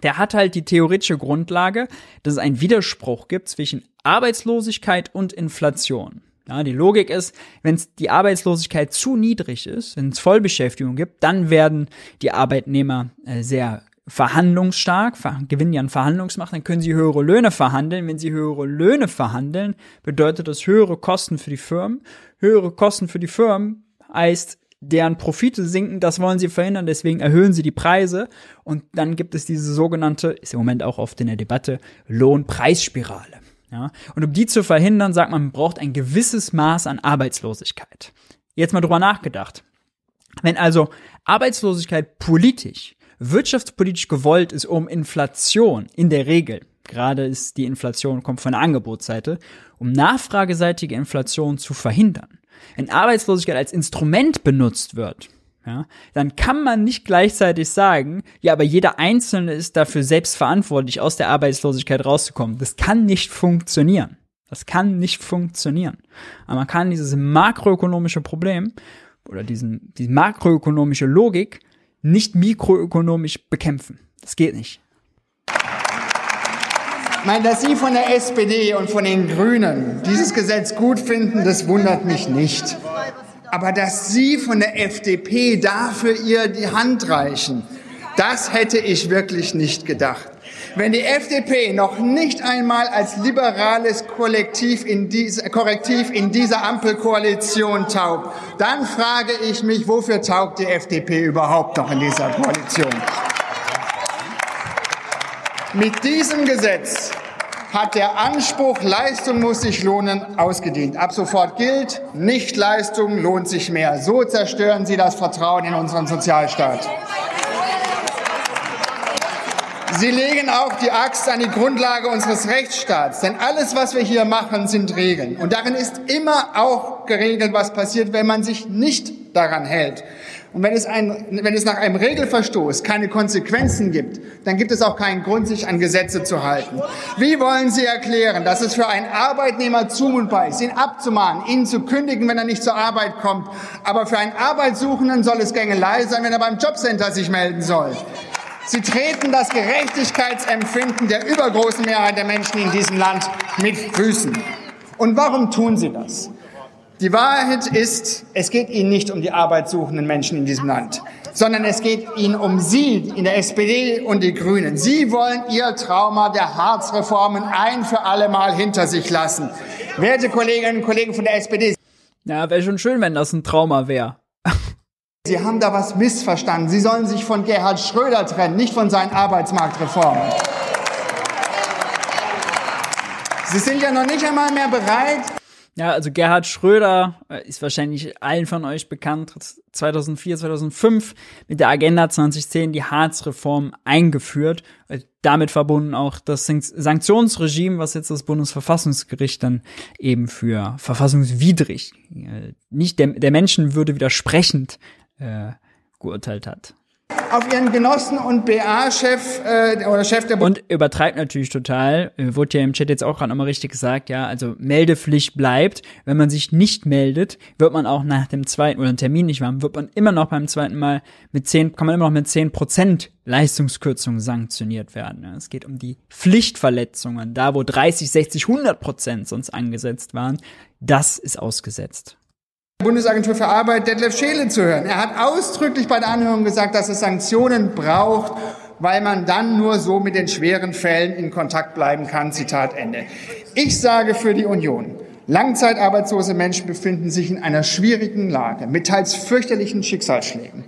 der 0.01 0.17
hat 0.17 0.33
halt 0.33 0.55
die 0.55 0.65
theoretische 0.65 1.17
Grundlage, 1.17 1.87
dass 2.23 2.33
es 2.33 2.39
einen 2.39 2.61
Widerspruch 2.61 3.27
gibt 3.27 3.47
zwischen 3.47 3.83
Arbeitslosigkeit 4.03 5.13
und 5.13 5.33
Inflation. 5.33 6.21
Ja, 6.47 6.63
die 6.63 6.73
Logik 6.73 7.09
ist, 7.09 7.33
wenn 7.61 7.79
die 7.99 8.09
Arbeitslosigkeit 8.09 8.91
zu 8.91 9.15
niedrig 9.15 9.65
ist, 9.65 9.95
wenn 9.95 10.09
es 10.09 10.19
Vollbeschäftigung 10.19 10.97
gibt, 10.97 11.23
dann 11.23 11.49
werden 11.49 11.87
die 12.21 12.31
Arbeitnehmer 12.31 13.11
äh, 13.25 13.43
sehr 13.43 13.83
verhandlungsstark, 14.07 15.15
gewinnen 15.47 15.73
ja 15.73 15.79
an 15.79 15.89
Verhandlungsmacht, 15.89 16.53
dann 16.53 16.63
können 16.63 16.81
sie 16.81 16.93
höhere 16.93 17.23
Löhne 17.23 17.51
verhandeln. 17.51 18.07
Wenn 18.07 18.19
sie 18.19 18.31
höhere 18.31 18.65
Löhne 18.65 19.07
verhandeln, 19.07 19.75
bedeutet 20.03 20.47
das 20.47 20.67
höhere 20.67 20.97
Kosten 20.97 21.37
für 21.37 21.49
die 21.49 21.57
Firmen. 21.57 22.01
Höhere 22.39 22.71
Kosten 22.71 23.07
für 23.07 23.19
die 23.19 23.27
Firmen 23.27 23.85
heißt, 24.13 24.59
deren 24.81 25.17
Profite 25.17 25.65
sinken, 25.65 25.99
das 25.99 26.19
wollen 26.19 26.39
sie 26.39 26.49
verhindern, 26.49 26.85
deswegen 26.85 27.21
erhöhen 27.21 27.53
sie 27.53 27.63
die 27.63 27.71
Preise 27.71 28.27
und 28.65 28.83
dann 28.93 29.15
gibt 29.15 29.33
es 29.33 29.45
diese 29.45 29.73
sogenannte, 29.73 30.29
ist 30.29 30.53
im 30.53 30.59
Moment 30.59 30.83
auch 30.83 30.97
oft 30.97 31.21
in 31.21 31.27
der 31.27 31.37
Debatte, 31.37 31.79
Lohnpreisspirale. 32.07 33.39
Ja? 33.71 33.91
Und 34.15 34.25
um 34.25 34.33
die 34.33 34.45
zu 34.45 34.63
verhindern, 34.63 35.13
sagt 35.13 35.31
man, 35.31 35.43
man 35.43 35.51
braucht 35.51 35.79
ein 35.79 35.93
gewisses 35.93 36.51
Maß 36.51 36.87
an 36.87 36.99
Arbeitslosigkeit. 36.99 38.11
Jetzt 38.55 38.73
mal 38.73 38.81
drüber 38.81 38.99
nachgedacht. 38.99 39.63
Wenn 40.41 40.57
also 40.57 40.89
Arbeitslosigkeit 41.23 42.19
politisch 42.19 42.95
wirtschaftspolitisch 43.31 44.07
gewollt 44.07 44.51
ist, 44.51 44.65
um 44.65 44.87
Inflation 44.87 45.87
in 45.95 46.09
der 46.09 46.25
Regel, 46.25 46.61
gerade 46.83 47.25
ist 47.25 47.57
die 47.57 47.65
Inflation, 47.65 48.23
kommt 48.23 48.41
von 48.41 48.53
der 48.53 48.61
Angebotsseite, 48.61 49.39
um 49.77 49.91
nachfrageseitige 49.91 50.95
Inflation 50.95 51.57
zu 51.57 51.73
verhindern. 51.73 52.39
Wenn 52.75 52.89
Arbeitslosigkeit 52.89 53.55
als 53.55 53.73
Instrument 53.73 54.43
benutzt 54.43 54.95
wird, 54.95 55.29
ja, 55.65 55.85
dann 56.13 56.35
kann 56.35 56.63
man 56.63 56.83
nicht 56.83 57.05
gleichzeitig 57.05 57.69
sagen, 57.69 58.23
ja, 58.41 58.51
aber 58.51 58.63
jeder 58.63 58.99
Einzelne 58.99 59.53
ist 59.53 59.77
dafür 59.77 60.03
selbst 60.03 60.35
verantwortlich, 60.35 60.99
aus 60.99 61.15
der 61.15 61.29
Arbeitslosigkeit 61.29 62.05
rauszukommen. 62.05 62.57
Das 62.57 62.75
kann 62.75 63.05
nicht 63.05 63.31
funktionieren. 63.31 64.17
Das 64.49 64.65
kann 64.65 64.99
nicht 64.99 65.23
funktionieren. 65.23 65.97
Aber 66.47 66.57
man 66.57 66.67
kann 66.67 66.89
dieses 66.89 67.15
makroökonomische 67.15 68.21
Problem 68.21 68.73
oder 69.27 69.43
diesen, 69.43 69.93
die 69.97 70.09
makroökonomische 70.09 71.05
Logik 71.05 71.61
nicht 72.03 72.35
mikroökonomisch 72.35 73.49
bekämpfen. 73.49 73.99
Das 74.21 74.35
geht 74.35 74.55
nicht. 74.55 74.79
Ich 77.19 77.25
meine, 77.25 77.43
dass 77.43 77.61
Sie 77.61 77.75
von 77.75 77.93
der 77.93 78.13
SPD 78.13 78.73
und 78.73 78.89
von 78.89 79.05
den 79.05 79.29
Grünen 79.29 80.01
dieses 80.05 80.33
Gesetz 80.33 80.75
gut 80.75 80.99
finden, 80.99 81.45
das 81.45 81.67
wundert 81.67 82.03
mich 82.03 82.27
nicht. 82.27 82.77
Aber 83.49 83.71
dass 83.71 84.09
Sie 84.09 84.37
von 84.37 84.59
der 84.59 84.83
FDP 84.83 85.55
dafür 85.57 86.19
ihr 86.19 86.49
die 86.49 86.67
Hand 86.67 87.07
reichen, 87.09 87.63
das 88.17 88.51
hätte 88.53 88.77
ich 88.77 89.09
wirklich 89.09 89.53
nicht 89.53 89.85
gedacht. 89.85 90.29
Wenn 90.75 90.91
die 90.91 91.01
FDP 91.01 91.71
noch 91.71 91.99
nicht 91.99 92.41
einmal 92.41 92.87
als 92.87 93.17
liberales 93.17 94.02
Kollektiv 94.15 94.85
in 94.85 95.09
diese, 95.09 95.49
Korrektiv 95.49 96.11
in 96.11 96.31
dieser 96.31 96.63
Ampelkoalition 96.63 97.87
taugt, 97.87 98.29
dann 98.57 98.85
frage 98.85 99.33
ich 99.49 99.63
mich, 99.63 99.87
wofür 99.87 100.21
taugt 100.21 100.59
die 100.59 100.65
FDP 100.65 101.23
überhaupt 101.23 101.77
noch 101.77 101.91
in 101.91 101.99
dieser 101.99 102.29
Koalition? 102.29 102.93
Mit 105.73 106.03
diesem 106.03 106.45
Gesetz 106.45 107.11
hat 107.73 107.95
der 107.95 108.19
Anspruch, 108.19 108.83
Leistung 108.83 109.39
muss 109.39 109.61
sich 109.61 109.83
lohnen, 109.83 110.37
ausgedient. 110.37 110.95
Ab 110.95 111.11
sofort 111.11 111.57
gilt, 111.57 112.01
Nichtleistung 112.13 113.17
lohnt 113.17 113.47
sich 113.47 113.71
mehr. 113.71 113.97
So 113.97 114.23
zerstören 114.23 114.85
Sie 114.85 114.95
das 114.95 115.15
Vertrauen 115.15 115.65
in 115.65 115.73
unseren 115.73 116.05
Sozialstaat. 116.05 116.87
Sie 119.99 120.09
legen 120.09 120.49
auch 120.49 120.73
die 120.79 120.91
Axt 120.91 121.29
an 121.29 121.39
die 121.39 121.49
Grundlage 121.49 122.07
unseres 122.07 122.47
Rechtsstaats. 122.47 123.19
Denn 123.19 123.35
alles, 123.35 123.75
was 123.75 123.93
wir 123.93 124.01
hier 124.01 124.25
machen, 124.25 124.67
sind 124.67 124.95
Regeln. 124.95 125.37
Und 125.37 125.53
darin 125.53 125.75
ist 125.75 126.01
immer 126.07 126.49
auch 126.55 127.05
geregelt, 127.05 127.53
was 127.53 127.73
passiert, 127.73 128.11
wenn 128.11 128.25
man 128.25 128.43
sich 128.43 128.67
nicht 128.67 129.35
daran 129.35 129.65
hält. 129.65 130.03
Und 130.53 130.61
wenn 130.61 130.73
es, 130.73 130.85
ein, 130.85 131.25
wenn 131.31 131.53
es 131.55 131.65
nach 131.65 131.77
einem 131.77 131.95
Regelverstoß 131.95 132.83
keine 132.83 133.07
Konsequenzen 133.07 133.91
gibt, 133.91 134.19
dann 134.45 134.57
gibt 134.57 134.71
es 134.71 134.83
auch 134.83 134.95
keinen 134.95 135.23
Grund, 135.23 135.47
sich 135.47 135.67
an 135.67 135.79
Gesetze 135.79 136.23
zu 136.23 136.43
halten. 136.43 136.79
Wie 137.17 137.39
wollen 137.39 137.71
Sie 137.71 137.85
erklären, 137.85 138.45
dass 138.45 138.61
es 138.61 138.75
für 138.75 138.87
einen 138.87 139.07
Arbeitnehmer 139.11 139.89
zumutbar 139.89 140.47
ist, 140.47 140.61
ihn 140.61 140.71
abzumahnen, 140.71 141.47
ihn 141.47 141.65
zu 141.65 141.81
kündigen, 141.81 142.27
wenn 142.27 142.37
er 142.37 142.43
nicht 142.43 142.61
zur 142.61 142.75
Arbeit 142.75 143.19
kommt, 143.21 143.47
aber 143.83 144.05
für 144.05 144.19
einen 144.19 144.33
Arbeitssuchenden 144.33 145.23
soll 145.23 145.39
es 145.39 145.53
Gängelei 145.53 146.05
sein, 146.05 146.23
wenn 146.23 146.33
er 146.33 146.39
beim 146.39 146.59
Jobcenter 146.59 147.11
sich 147.11 147.29
melden 147.29 147.63
soll? 147.63 147.91
Sie 148.65 148.81
treten 148.81 149.31
das 149.31 149.49
Gerechtigkeitsempfinden 149.49 151.07
der 151.07 151.27
übergroßen 151.27 151.83
Mehrheit 151.83 152.17
der 152.17 152.23
Menschen 152.23 152.59
in 152.59 152.71
diesem 152.71 152.97
Land 152.97 153.29
mit 153.61 153.75
Füßen. 153.77 154.37
Und 154.97 155.17
warum 155.17 155.51
tun 155.51 155.75
Sie 155.75 155.91
das? 155.91 156.29
Die 157.01 157.11
Wahrheit 157.11 157.67
ist, 157.67 158.25
es 158.33 158.49
geht 158.49 158.69
Ihnen 158.69 158.89
nicht 158.89 159.11
um 159.11 159.21
die 159.21 159.31
arbeitssuchenden 159.31 160.07
Menschen 160.07 160.37
in 160.37 160.45
diesem 160.45 160.67
Land, 160.67 161.01
sondern 161.33 161.65
es 161.65 161.81
geht 161.81 162.07
Ihnen 162.15 162.35
um 162.35 162.59
Sie 162.59 162.99
in 163.15 163.25
der 163.25 163.37
SPD 163.37 163.99
und 163.99 164.23
die 164.23 164.33
Grünen. 164.33 164.77
Sie 164.77 165.11
wollen 165.11 165.43
Ihr 165.49 165.75
Trauma 165.75 166.29
der 166.29 166.55
Harzreformen 166.55 167.43
ein 167.43 167.83
für 167.83 168.03
alle 168.05 168.29
Mal 168.29 168.55
hinter 168.55 168.87
sich 168.87 169.09
lassen. 169.09 169.49
Werte 169.97 170.29
Kolleginnen 170.29 170.77
und 170.77 170.83
Kollegen 170.83 171.13
von 171.13 171.25
der 171.25 171.35
SPD. 171.35 171.75
Ja, 172.23 172.49
wäre 172.49 172.61
schon 172.61 172.77
schön, 172.77 173.01
wenn 173.01 173.13
das 173.13 173.33
ein 173.33 173.43
Trauma 173.43 173.89
wäre. 173.89 174.15
Sie 175.25 175.39
haben 175.39 175.61
da 175.61 175.71
was 175.71 175.95
missverstanden. 175.95 176.67
Sie 176.67 176.81
sollen 176.81 177.05
sich 177.05 177.23
von 177.23 177.45
Gerhard 177.45 177.79
Schröder 177.79 178.25
trennen, 178.25 178.57
nicht 178.57 178.73
von 178.73 178.89
seinen 178.89 179.13
Arbeitsmarktreformen. 179.13 180.21
Sie 183.45 183.59
sind 183.59 183.81
ja 183.81 183.93
noch 183.93 184.05
nicht 184.05 184.25
einmal 184.25 184.51
mehr 184.51 184.67
bereit. 184.67 185.21
Ja, 185.75 185.93
also 185.93 186.11
Gerhard 186.11 186.45
Schröder 186.45 187.21
äh, 187.29 187.47
ist 187.47 187.61
wahrscheinlich 187.61 188.21
allen 188.21 188.45
von 188.45 188.65
euch 188.65 188.89
bekannt, 188.89 189.33
2004, 189.71 190.37
2005 190.37 191.15
mit 191.47 191.61
der 191.61 191.69
Agenda 191.69 192.09
2010 192.09 192.73
die 192.73 192.83
Harzreform 192.83 193.73
eingeführt. 193.85 194.61
Äh, 194.89 194.99
damit 195.21 195.51
verbunden 195.51 195.95
auch 195.95 196.19
das 196.19 196.45
Sanktionsregime, 196.47 197.77
was 197.77 197.93
jetzt 197.93 198.11
das 198.11 198.23
Bundesverfassungsgericht 198.23 199.41
dann 199.41 199.61
eben 199.97 200.27
für 200.27 200.75
verfassungswidrig, 200.79 201.93
äh, 202.13 202.51
nicht 202.69 202.99
der, 202.99 203.07
der 203.07 203.31
Menschenwürde 203.31 203.95
widersprechend 203.95 204.79
äh, 205.19 205.51
geurteilt 205.99 206.47
hat. 206.47 206.75
Auf 207.31 207.51
ihren 207.51 207.71
Genossen 207.71 208.19
und 208.19 208.45
BA-Chef 208.45 209.41
äh, 209.43 209.85
oder 209.87 210.03
Chef 210.03 210.27
der 210.27 210.39
Und 210.39 210.63
übertreibt 210.67 211.17
natürlich 211.17 211.49
total. 211.49 212.11
Äh, 212.17 212.35
wurde 212.35 212.59
ja 212.59 212.63
im 212.63 212.73
Chat 212.73 212.89
jetzt 212.89 213.03
auch 213.03 213.17
gerade 213.17 213.29
nochmal 213.29 213.47
richtig 213.47 213.71
gesagt, 213.71 214.09
ja, 214.09 214.27
also 214.27 214.55
Meldepflicht 214.59 215.35
bleibt. 215.35 215.81
Wenn 216.05 216.17
man 216.17 216.29
sich 216.29 216.51
nicht 216.51 216.85
meldet, 216.85 217.39
wird 217.57 217.73
man 217.73 217.87
auch 217.87 218.03
nach 218.03 218.27
dem 218.27 218.45
zweiten 218.45 218.79
oder 218.79 218.89
einen 218.89 218.97
Termin 218.97 219.25
nicht 219.25 219.41
machen, 219.41 219.63
wird 219.63 219.75
man 219.75 219.89
immer 219.95 220.11
noch 220.11 220.27
beim 220.27 220.47
zweiten 220.47 220.77
Mal 220.77 221.01
mit 221.31 221.47
zehn, 221.47 221.75
kann 221.75 221.87
man 221.87 221.95
immer 221.95 222.05
noch 222.05 222.11
mit 222.11 222.27
zehn 222.27 222.51
Prozent 222.51 223.11
Leistungskürzung 223.25 224.19
sanktioniert 224.19 224.93
werden. 224.93 225.25
Es 225.35 225.49
geht 225.49 225.65
um 225.65 225.79
die 225.79 225.97
Pflichtverletzungen, 226.09 227.33
da 227.33 227.55
wo 227.55 227.63
30, 227.63 228.11
60, 228.11 228.47
100 228.47 228.79
Prozent 228.79 229.27
sonst 229.27 229.49
angesetzt 229.49 230.13
waren. 230.13 230.37
Das 230.79 231.17
ist 231.17 231.39
ausgesetzt. 231.39 232.17
Bundesagentur 232.83 233.35
für 233.35 233.47
Arbeit 233.47 233.87
Detlef 233.87 234.17
Scheele 234.17 234.47
zu 234.49 234.63
hören. 234.63 234.85
Er 234.85 234.97
hat 234.97 235.17
ausdrücklich 235.17 235.87
bei 235.87 235.99
der 235.99 236.09
Anhörung 236.09 236.43
gesagt, 236.43 236.75
dass 236.75 236.89
es 236.89 236.99
Sanktionen 236.99 237.73
braucht 237.73 238.33
weil 238.79 238.99
man 238.99 239.25
dann 239.25 239.57
nur 239.57 239.79
so 239.79 240.01
mit 240.01 240.13
den 240.13 240.27
schweren 240.27 240.73
Fällen 240.73 241.13
in 241.13 241.31
Kontakt 241.31 241.73
bleiben 241.73 242.05
kann. 242.05 242.33
Zitat 242.33 242.75
Ende. 242.75 243.05
Ich 243.55 243.79
sage 243.79 244.13
für 244.13 244.33
die 244.33 244.45
Union, 244.45 244.97
Langzeitarbeitslose 245.25 246.33
Menschen 246.33 246.67
befinden 246.67 247.09
sich 247.09 247.31
in 247.31 247.41
einer 247.41 247.63
schwierigen 247.63 248.29
Lage 248.29 248.67
mit 248.67 248.87
teils 248.87 249.15
fürchterlichen 249.15 249.81
Schicksalsschlägen. 249.81 250.65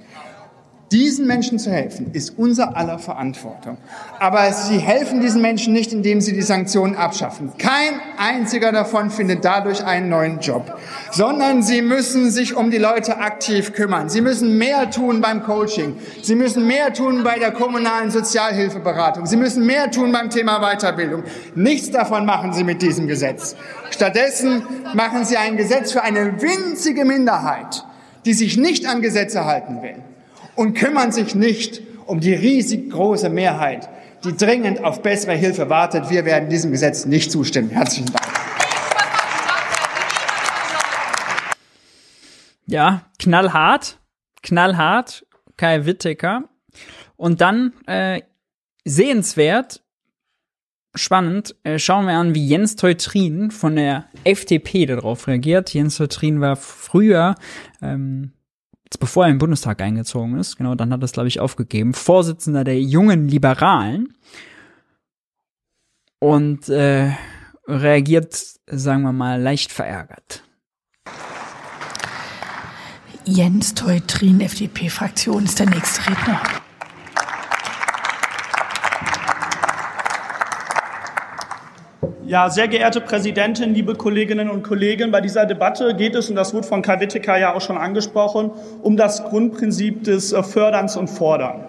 Diesen 0.91 1.25
Menschen 1.25 1.57
zu 1.57 1.71
helfen, 1.71 2.11
ist 2.13 2.37
unser 2.37 2.77
aller 2.77 2.99
Verantwortung. 2.99 3.77
Aber 4.19 4.53
sie 4.53 4.77
helfen 4.77 5.19
diesen 5.19 5.41
Menschen 5.41 5.73
nicht, 5.73 5.91
indem 5.91 6.21
sie 6.21 6.33
die 6.33 6.43
Sanktionen 6.43 6.95
abschaffen. 6.95 7.53
Kein 7.57 7.99
einziger 8.19 8.71
davon 8.71 9.09
findet 9.09 9.43
dadurch 9.43 9.83
einen 9.83 10.09
neuen 10.09 10.41
Job, 10.41 10.77
sondern 11.11 11.63
sie 11.63 11.81
müssen 11.81 12.29
sich 12.29 12.55
um 12.55 12.69
die 12.69 12.77
Leute 12.77 13.17
aktiv 13.17 13.73
kümmern. 13.73 14.09
Sie 14.09 14.21
müssen 14.21 14.59
mehr 14.59 14.91
tun 14.91 15.21
beim 15.21 15.41
Coaching. 15.41 15.97
Sie 16.21 16.35
müssen 16.35 16.67
mehr 16.67 16.93
tun 16.93 17.23
bei 17.23 17.39
der 17.39 17.51
kommunalen 17.51 18.11
Sozialhilfeberatung. 18.11 19.25
Sie 19.25 19.37
müssen 19.37 19.65
mehr 19.65 19.89
tun 19.89 20.11
beim 20.11 20.29
Thema 20.29 20.59
Weiterbildung. 20.59 21.23
Nichts 21.55 21.89
davon 21.89 22.27
machen 22.27 22.53
sie 22.53 22.63
mit 22.63 22.83
diesem 22.83 23.07
Gesetz. 23.07 23.55
Stattdessen 23.89 24.61
machen 24.93 25.25
sie 25.25 25.37
ein 25.37 25.57
Gesetz 25.57 25.91
für 25.91 26.03
eine 26.03 26.39
winzige 26.43 27.05
Minderheit, 27.05 27.83
die 28.25 28.33
sich 28.33 28.55
nicht 28.55 28.85
an 28.85 29.01
Gesetze 29.01 29.45
halten 29.45 29.81
will 29.81 29.95
und 30.55 30.73
kümmern 30.73 31.11
sich 31.11 31.35
nicht 31.35 31.81
um 32.05 32.19
die 32.19 32.33
riesig 32.33 32.89
große 32.91 33.29
Mehrheit, 33.29 33.89
die 34.23 34.35
dringend 34.35 34.83
auf 34.83 35.01
bessere 35.01 35.33
Hilfe 35.33 35.69
wartet. 35.69 36.09
Wir 36.09 36.25
werden 36.25 36.49
diesem 36.49 36.71
Gesetz 36.71 37.05
nicht 37.05 37.31
zustimmen. 37.31 37.69
Herzlichen 37.69 38.11
Dank. 38.11 38.25
Ja, 42.67 43.05
knallhart, 43.19 43.99
knallhart, 44.41 45.25
Kai 45.57 45.85
Wittecker. 45.85 46.49
Und 47.15 47.41
dann 47.41 47.73
äh, 47.85 48.21
sehenswert, 48.83 49.83
spannend, 50.95 51.55
äh, 51.63 51.77
schauen 51.77 52.07
wir 52.07 52.15
an, 52.15 52.33
wie 52.33 52.47
Jens 52.47 52.75
Teutrin 52.75 53.51
von 53.51 53.75
der 53.75 54.05
FDP 54.23 54.87
darauf 54.87 55.27
reagiert. 55.27 55.73
Jens 55.73 55.97
Teutrin 55.97 56.41
war 56.41 56.55
früher 56.55 57.35
ähm, 57.81 58.34
bevor 58.97 59.25
er 59.25 59.31
im 59.31 59.37
Bundestag 59.37 59.81
eingezogen 59.81 60.37
ist, 60.37 60.57
genau, 60.57 60.75
dann 60.75 60.91
hat 60.91 61.01
er 61.01 61.05
es, 61.05 61.11
glaube 61.11 61.27
ich, 61.27 61.39
aufgegeben, 61.39 61.93
Vorsitzender 61.93 62.63
der 62.63 62.81
jungen 62.81 63.27
Liberalen 63.27 64.13
und 66.19 66.69
äh, 66.69 67.11
reagiert, 67.67 68.35
sagen 68.67 69.03
wir 69.03 69.13
mal, 69.13 69.41
leicht 69.41 69.71
verärgert. 69.71 70.43
Jens 73.25 73.73
Teutrin, 73.73 74.39
FDP-Fraktion, 74.41 75.45
ist 75.45 75.59
der 75.59 75.67
nächste 75.67 76.11
Redner. 76.11 76.41
Ja, 82.25 82.49
sehr 82.49 82.67
geehrte 82.67 83.01
Präsidentin, 83.01 83.73
liebe 83.73 83.95
Kolleginnen 83.95 84.49
und 84.49 84.63
Kollegen, 84.63 85.11
bei 85.11 85.21
dieser 85.21 85.45
Debatte 85.45 85.95
geht 85.95 86.15
es, 86.15 86.29
und 86.29 86.35
das 86.35 86.53
wurde 86.53 86.67
von 86.67 86.81
Kai 86.81 86.99
Wittecker 86.99 87.37
ja 87.37 87.53
auch 87.53 87.61
schon 87.61 87.77
angesprochen, 87.77 88.51
um 88.81 88.97
das 88.97 89.23
Grundprinzip 89.23 90.03
des 90.03 90.33
äh, 90.33 90.43
Förderns 90.43 90.97
und 90.97 91.09
Fordern. 91.09 91.65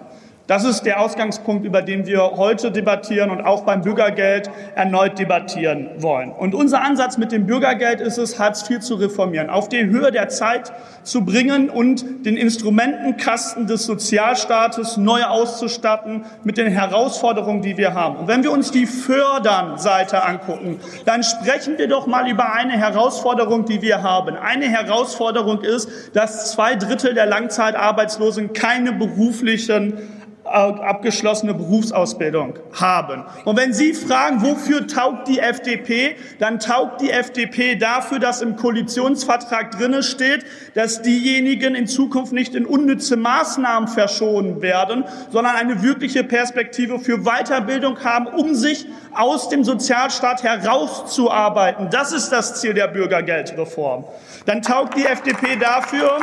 Das 0.47 0.63
ist 0.63 0.83
der 0.83 1.01
Ausgangspunkt, 1.01 1.65
über 1.65 1.81
den 1.81 2.05
wir 2.05 2.21
heute 2.37 2.71
debattieren 2.71 3.31
und 3.31 3.41
auch 3.41 3.65
beim 3.65 3.81
Bürgergeld 3.81 4.49
erneut 4.75 5.19
debattieren 5.19 5.89
wollen. 5.97 6.31
Und 6.31 6.55
unser 6.55 6.81
Ansatz 6.81 7.17
mit 7.17 7.33
dem 7.33 7.45
Bürgergeld 7.45 7.99
ist 7.99 8.17
es, 8.17 8.39
Hartz 8.39 8.67
IV 8.69 8.79
zu 8.79 8.95
reformieren, 8.95 9.49
auf 9.49 9.67
die 9.67 9.83
Höhe 9.83 10.09
der 10.09 10.29
Zeit 10.29 10.71
zu 11.03 11.25
bringen 11.25 11.69
und 11.69 12.25
den 12.25 12.37
Instrumentenkasten 12.37 13.67
des 13.67 13.85
Sozialstaates 13.85 14.95
neu 14.95 15.21
auszustatten 15.25 16.23
mit 16.45 16.57
den 16.57 16.67
Herausforderungen, 16.67 17.61
die 17.61 17.75
wir 17.75 17.93
haben. 17.93 18.15
Und 18.15 18.29
wenn 18.29 18.41
wir 18.41 18.51
uns 18.53 18.71
die 18.71 18.85
Fördern-Seite 18.85 20.23
angucken, 20.23 20.79
dann 21.03 21.23
sprechen 21.23 21.77
wir 21.77 21.89
doch 21.89 22.07
mal 22.07 22.29
über 22.29 22.53
eine 22.53 22.73
Herausforderung, 22.73 23.65
die 23.65 23.81
wir 23.81 24.01
haben. 24.01 24.37
Eine 24.37 24.69
Herausforderung 24.69 25.61
ist, 25.61 25.89
dass 26.15 26.53
zwei 26.53 26.77
Drittel 26.77 27.13
der 27.13 27.25
Langzeitarbeitslosen 27.25 28.53
keine 28.53 28.93
beruflichen 28.93 30.16
abgeschlossene 30.47 31.53
Berufsausbildung 31.53 32.59
haben. 32.73 33.23
Und 33.45 33.57
wenn 33.57 33.73
Sie 33.73 33.93
fragen, 33.93 34.41
wofür 34.41 34.87
taugt 34.87 35.27
die 35.27 35.39
FDP, 35.39 36.15
dann 36.39 36.59
taugt 36.59 37.01
die 37.01 37.11
FDP 37.11 37.75
dafür, 37.75 38.19
dass 38.19 38.41
im 38.41 38.55
Koalitionsvertrag 38.55 39.71
drinne 39.71 40.03
steht, 40.03 40.45
dass 40.73 41.01
diejenigen 41.01 41.75
in 41.75 41.87
Zukunft 41.87 42.33
nicht 42.33 42.55
in 42.55 42.65
unnütze 42.65 43.17
Maßnahmen 43.17 43.87
verschonen 43.87 44.61
werden, 44.61 45.03
sondern 45.31 45.55
eine 45.55 45.83
wirkliche 45.83 46.23
Perspektive 46.23 46.99
für 46.99 47.19
Weiterbildung 47.19 48.03
haben, 48.03 48.27
um 48.27 48.55
sich 48.55 48.85
aus 49.13 49.49
dem 49.49 49.63
Sozialstaat 49.63 50.43
herauszuarbeiten. 50.43 51.89
Das 51.89 52.11
ist 52.11 52.29
das 52.29 52.61
Ziel 52.61 52.73
der 52.73 52.87
Bürgergeldreform. 52.87 54.05
Dann 54.45 54.61
taugt 54.61 54.97
die 54.97 55.05
FDP 55.05 55.57
dafür, 55.57 56.19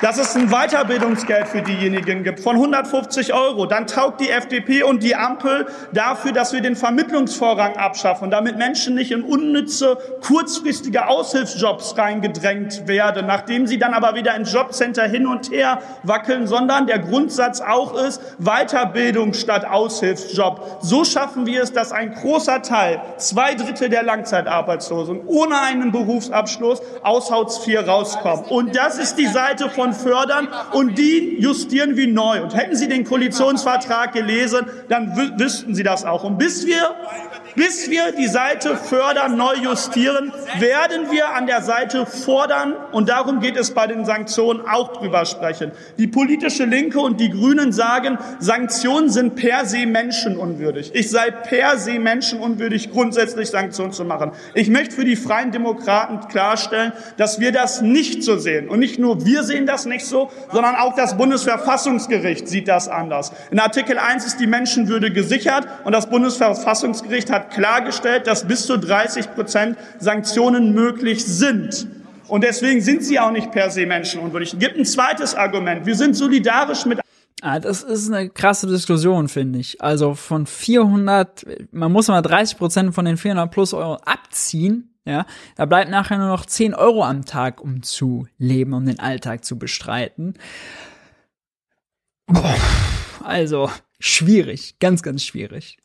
dass 0.00 0.18
es 0.18 0.36
ein 0.36 0.48
Weiterbildungsgeld 0.48 1.48
für 1.48 1.62
diejenigen 1.62 2.22
gibt 2.22 2.40
von 2.40 2.56
150 2.56 3.34
Euro. 3.34 3.66
Dann 3.66 3.86
taugt 3.86 4.20
die 4.20 4.30
FDP 4.30 4.82
und 4.84 5.02
die 5.02 5.16
Ampel 5.16 5.66
dafür, 5.92 6.32
dass 6.32 6.52
wir 6.52 6.60
den 6.60 6.76
Vermittlungsvorrang 6.76 7.76
abschaffen, 7.76 8.30
damit 8.30 8.58
Menschen 8.58 8.94
nicht 8.94 9.10
in 9.10 9.22
unnütze, 9.22 9.98
kurzfristige 10.26 11.08
Aushilfsjobs 11.08 11.98
reingedrängt 11.98 12.86
werden, 12.86 13.26
nachdem 13.26 13.66
sie 13.66 13.78
dann 13.78 13.92
aber 13.92 14.14
wieder 14.14 14.34
ins 14.36 14.52
Jobcenter 14.52 15.04
hin 15.04 15.26
und 15.26 15.50
her 15.50 15.80
wackeln, 16.04 16.46
sondern 16.46 16.86
der 16.86 17.00
Grundsatz 17.00 17.60
auch 17.60 17.94
ist, 17.94 18.20
Weiterbildung 18.38 19.34
statt 19.34 19.64
Aushilfsjob. 19.64 20.78
So 20.80 21.04
schaffen 21.04 21.46
wir 21.46 21.62
es, 21.62 21.72
dass 21.72 21.92
ein 21.92 22.14
großer 22.14 22.62
Teil, 22.62 23.00
zwei 23.16 23.54
Drittel 23.54 23.88
der 23.88 24.04
Langzeitarbeitslosen 24.04 25.22
ohne 25.26 25.60
einen 25.60 25.90
Berufsabschluss 25.90 26.80
aus 27.02 27.30
Hartz 27.30 27.66
IV 27.66 27.86
rauskommen. 27.86 28.44
Und 28.44 28.76
das 28.76 28.98
ist 28.98 29.16
die 29.16 29.26
Seite 29.26 29.70
von 29.70 29.87
Frauen 29.92 30.08
fördern 30.08 30.48
und 30.72 30.98
die 30.98 31.36
justieren 31.38 31.96
wir 31.96 32.08
neu. 32.08 32.42
Und 32.42 32.54
hätten 32.54 32.76
Sie 32.76 32.88
den 32.88 33.04
Koalitionsvertrag 33.04 34.12
gelesen, 34.12 34.66
dann 34.88 35.16
wüssten 35.38 35.74
Sie 35.74 35.82
das 35.82 36.04
auch. 36.04 36.24
Und 36.24 36.38
bis 36.38 36.66
wir 36.66 36.94
bis 37.58 37.90
wir 37.90 38.12
die 38.12 38.28
Seite 38.28 38.76
fördern, 38.76 39.36
neu 39.36 39.54
justieren, 39.56 40.32
werden 40.60 41.10
wir 41.10 41.34
an 41.34 41.48
der 41.48 41.60
Seite 41.62 42.06
fordern, 42.06 42.74
und 42.92 43.08
darum 43.08 43.40
geht 43.40 43.56
es 43.56 43.72
bei 43.72 43.88
den 43.88 44.04
Sanktionen 44.04 44.60
auch 44.60 44.92
drüber 44.96 45.24
sprechen. 45.26 45.72
Die 45.98 46.06
politische 46.06 46.64
Linke 46.64 47.00
und 47.00 47.18
die 47.20 47.30
Grünen 47.30 47.72
sagen, 47.72 48.18
Sanktionen 48.38 49.10
sind 49.10 49.34
per 49.34 49.66
se 49.66 49.86
menschenunwürdig. 49.86 50.92
Ich 50.94 51.10
sei 51.10 51.32
per 51.32 51.78
se 51.78 51.98
menschenunwürdig, 51.98 52.92
grundsätzlich 52.92 53.50
Sanktionen 53.50 53.92
zu 53.92 54.04
machen. 54.04 54.32
Ich 54.54 54.68
möchte 54.68 54.94
für 54.94 55.04
die 55.04 55.16
Freien 55.16 55.50
Demokraten 55.50 56.28
klarstellen, 56.28 56.92
dass 57.16 57.40
wir 57.40 57.50
das 57.50 57.82
nicht 57.82 58.22
so 58.22 58.36
sehen. 58.36 58.68
Und 58.68 58.78
nicht 58.78 59.00
nur 59.00 59.26
wir 59.26 59.42
sehen 59.42 59.66
das 59.66 59.77
nicht 59.86 60.06
so, 60.06 60.30
sondern 60.52 60.76
auch 60.76 60.94
das 60.94 61.16
Bundesverfassungsgericht 61.16 62.48
sieht 62.48 62.68
das 62.68 62.88
anders. 62.88 63.32
In 63.50 63.58
Artikel 63.58 63.98
1 63.98 64.26
ist 64.26 64.40
die 64.40 64.46
Menschenwürde 64.46 65.12
gesichert 65.12 65.66
und 65.84 65.92
das 65.92 66.08
Bundesverfassungsgericht 66.08 67.30
hat 67.30 67.50
klargestellt, 67.50 68.26
dass 68.26 68.46
bis 68.46 68.66
zu 68.66 68.78
30 68.78 69.34
Prozent 69.34 69.78
Sanktionen 69.98 70.72
möglich 70.74 71.24
sind. 71.24 71.88
Und 72.28 72.44
deswegen 72.44 72.80
sind 72.80 73.02
sie 73.02 73.18
auch 73.18 73.30
nicht 73.30 73.50
per 73.50 73.70
se 73.70 73.86
menschenunwürdig. 73.86 74.52
Es 74.52 74.58
gibt 74.58 74.76
ein 74.76 74.84
zweites 74.84 75.34
Argument. 75.34 75.86
Wir 75.86 75.94
sind 75.94 76.14
solidarisch 76.14 76.84
mit 76.84 77.00
Ah, 77.40 77.60
das 77.60 77.84
ist 77.84 78.10
eine 78.10 78.30
krasse 78.30 78.66
Diskussion, 78.66 79.28
finde 79.28 79.60
ich. 79.60 79.80
Also 79.80 80.14
von 80.14 80.46
400, 80.46 81.46
man 81.70 81.92
muss 81.92 82.08
mal 82.08 82.20
30 82.20 82.58
Prozent 82.58 82.94
von 82.94 83.04
den 83.04 83.16
400 83.16 83.50
plus 83.50 83.72
Euro 83.74 83.96
abziehen. 84.04 84.92
Ja, 85.08 85.24
da 85.56 85.64
bleibt 85.64 85.90
nachher 85.90 86.18
nur 86.18 86.28
noch 86.28 86.44
10 86.44 86.74
Euro 86.74 87.02
am 87.02 87.24
Tag, 87.24 87.62
um 87.62 87.82
zu 87.82 88.26
leben, 88.36 88.74
um 88.74 88.84
den 88.84 89.00
Alltag 89.00 89.42
zu 89.42 89.58
bestreiten. 89.58 90.34
Boah, 92.26 92.54
also 93.24 93.70
schwierig, 93.98 94.78
ganz, 94.80 95.02
ganz 95.02 95.24
schwierig 95.24 95.78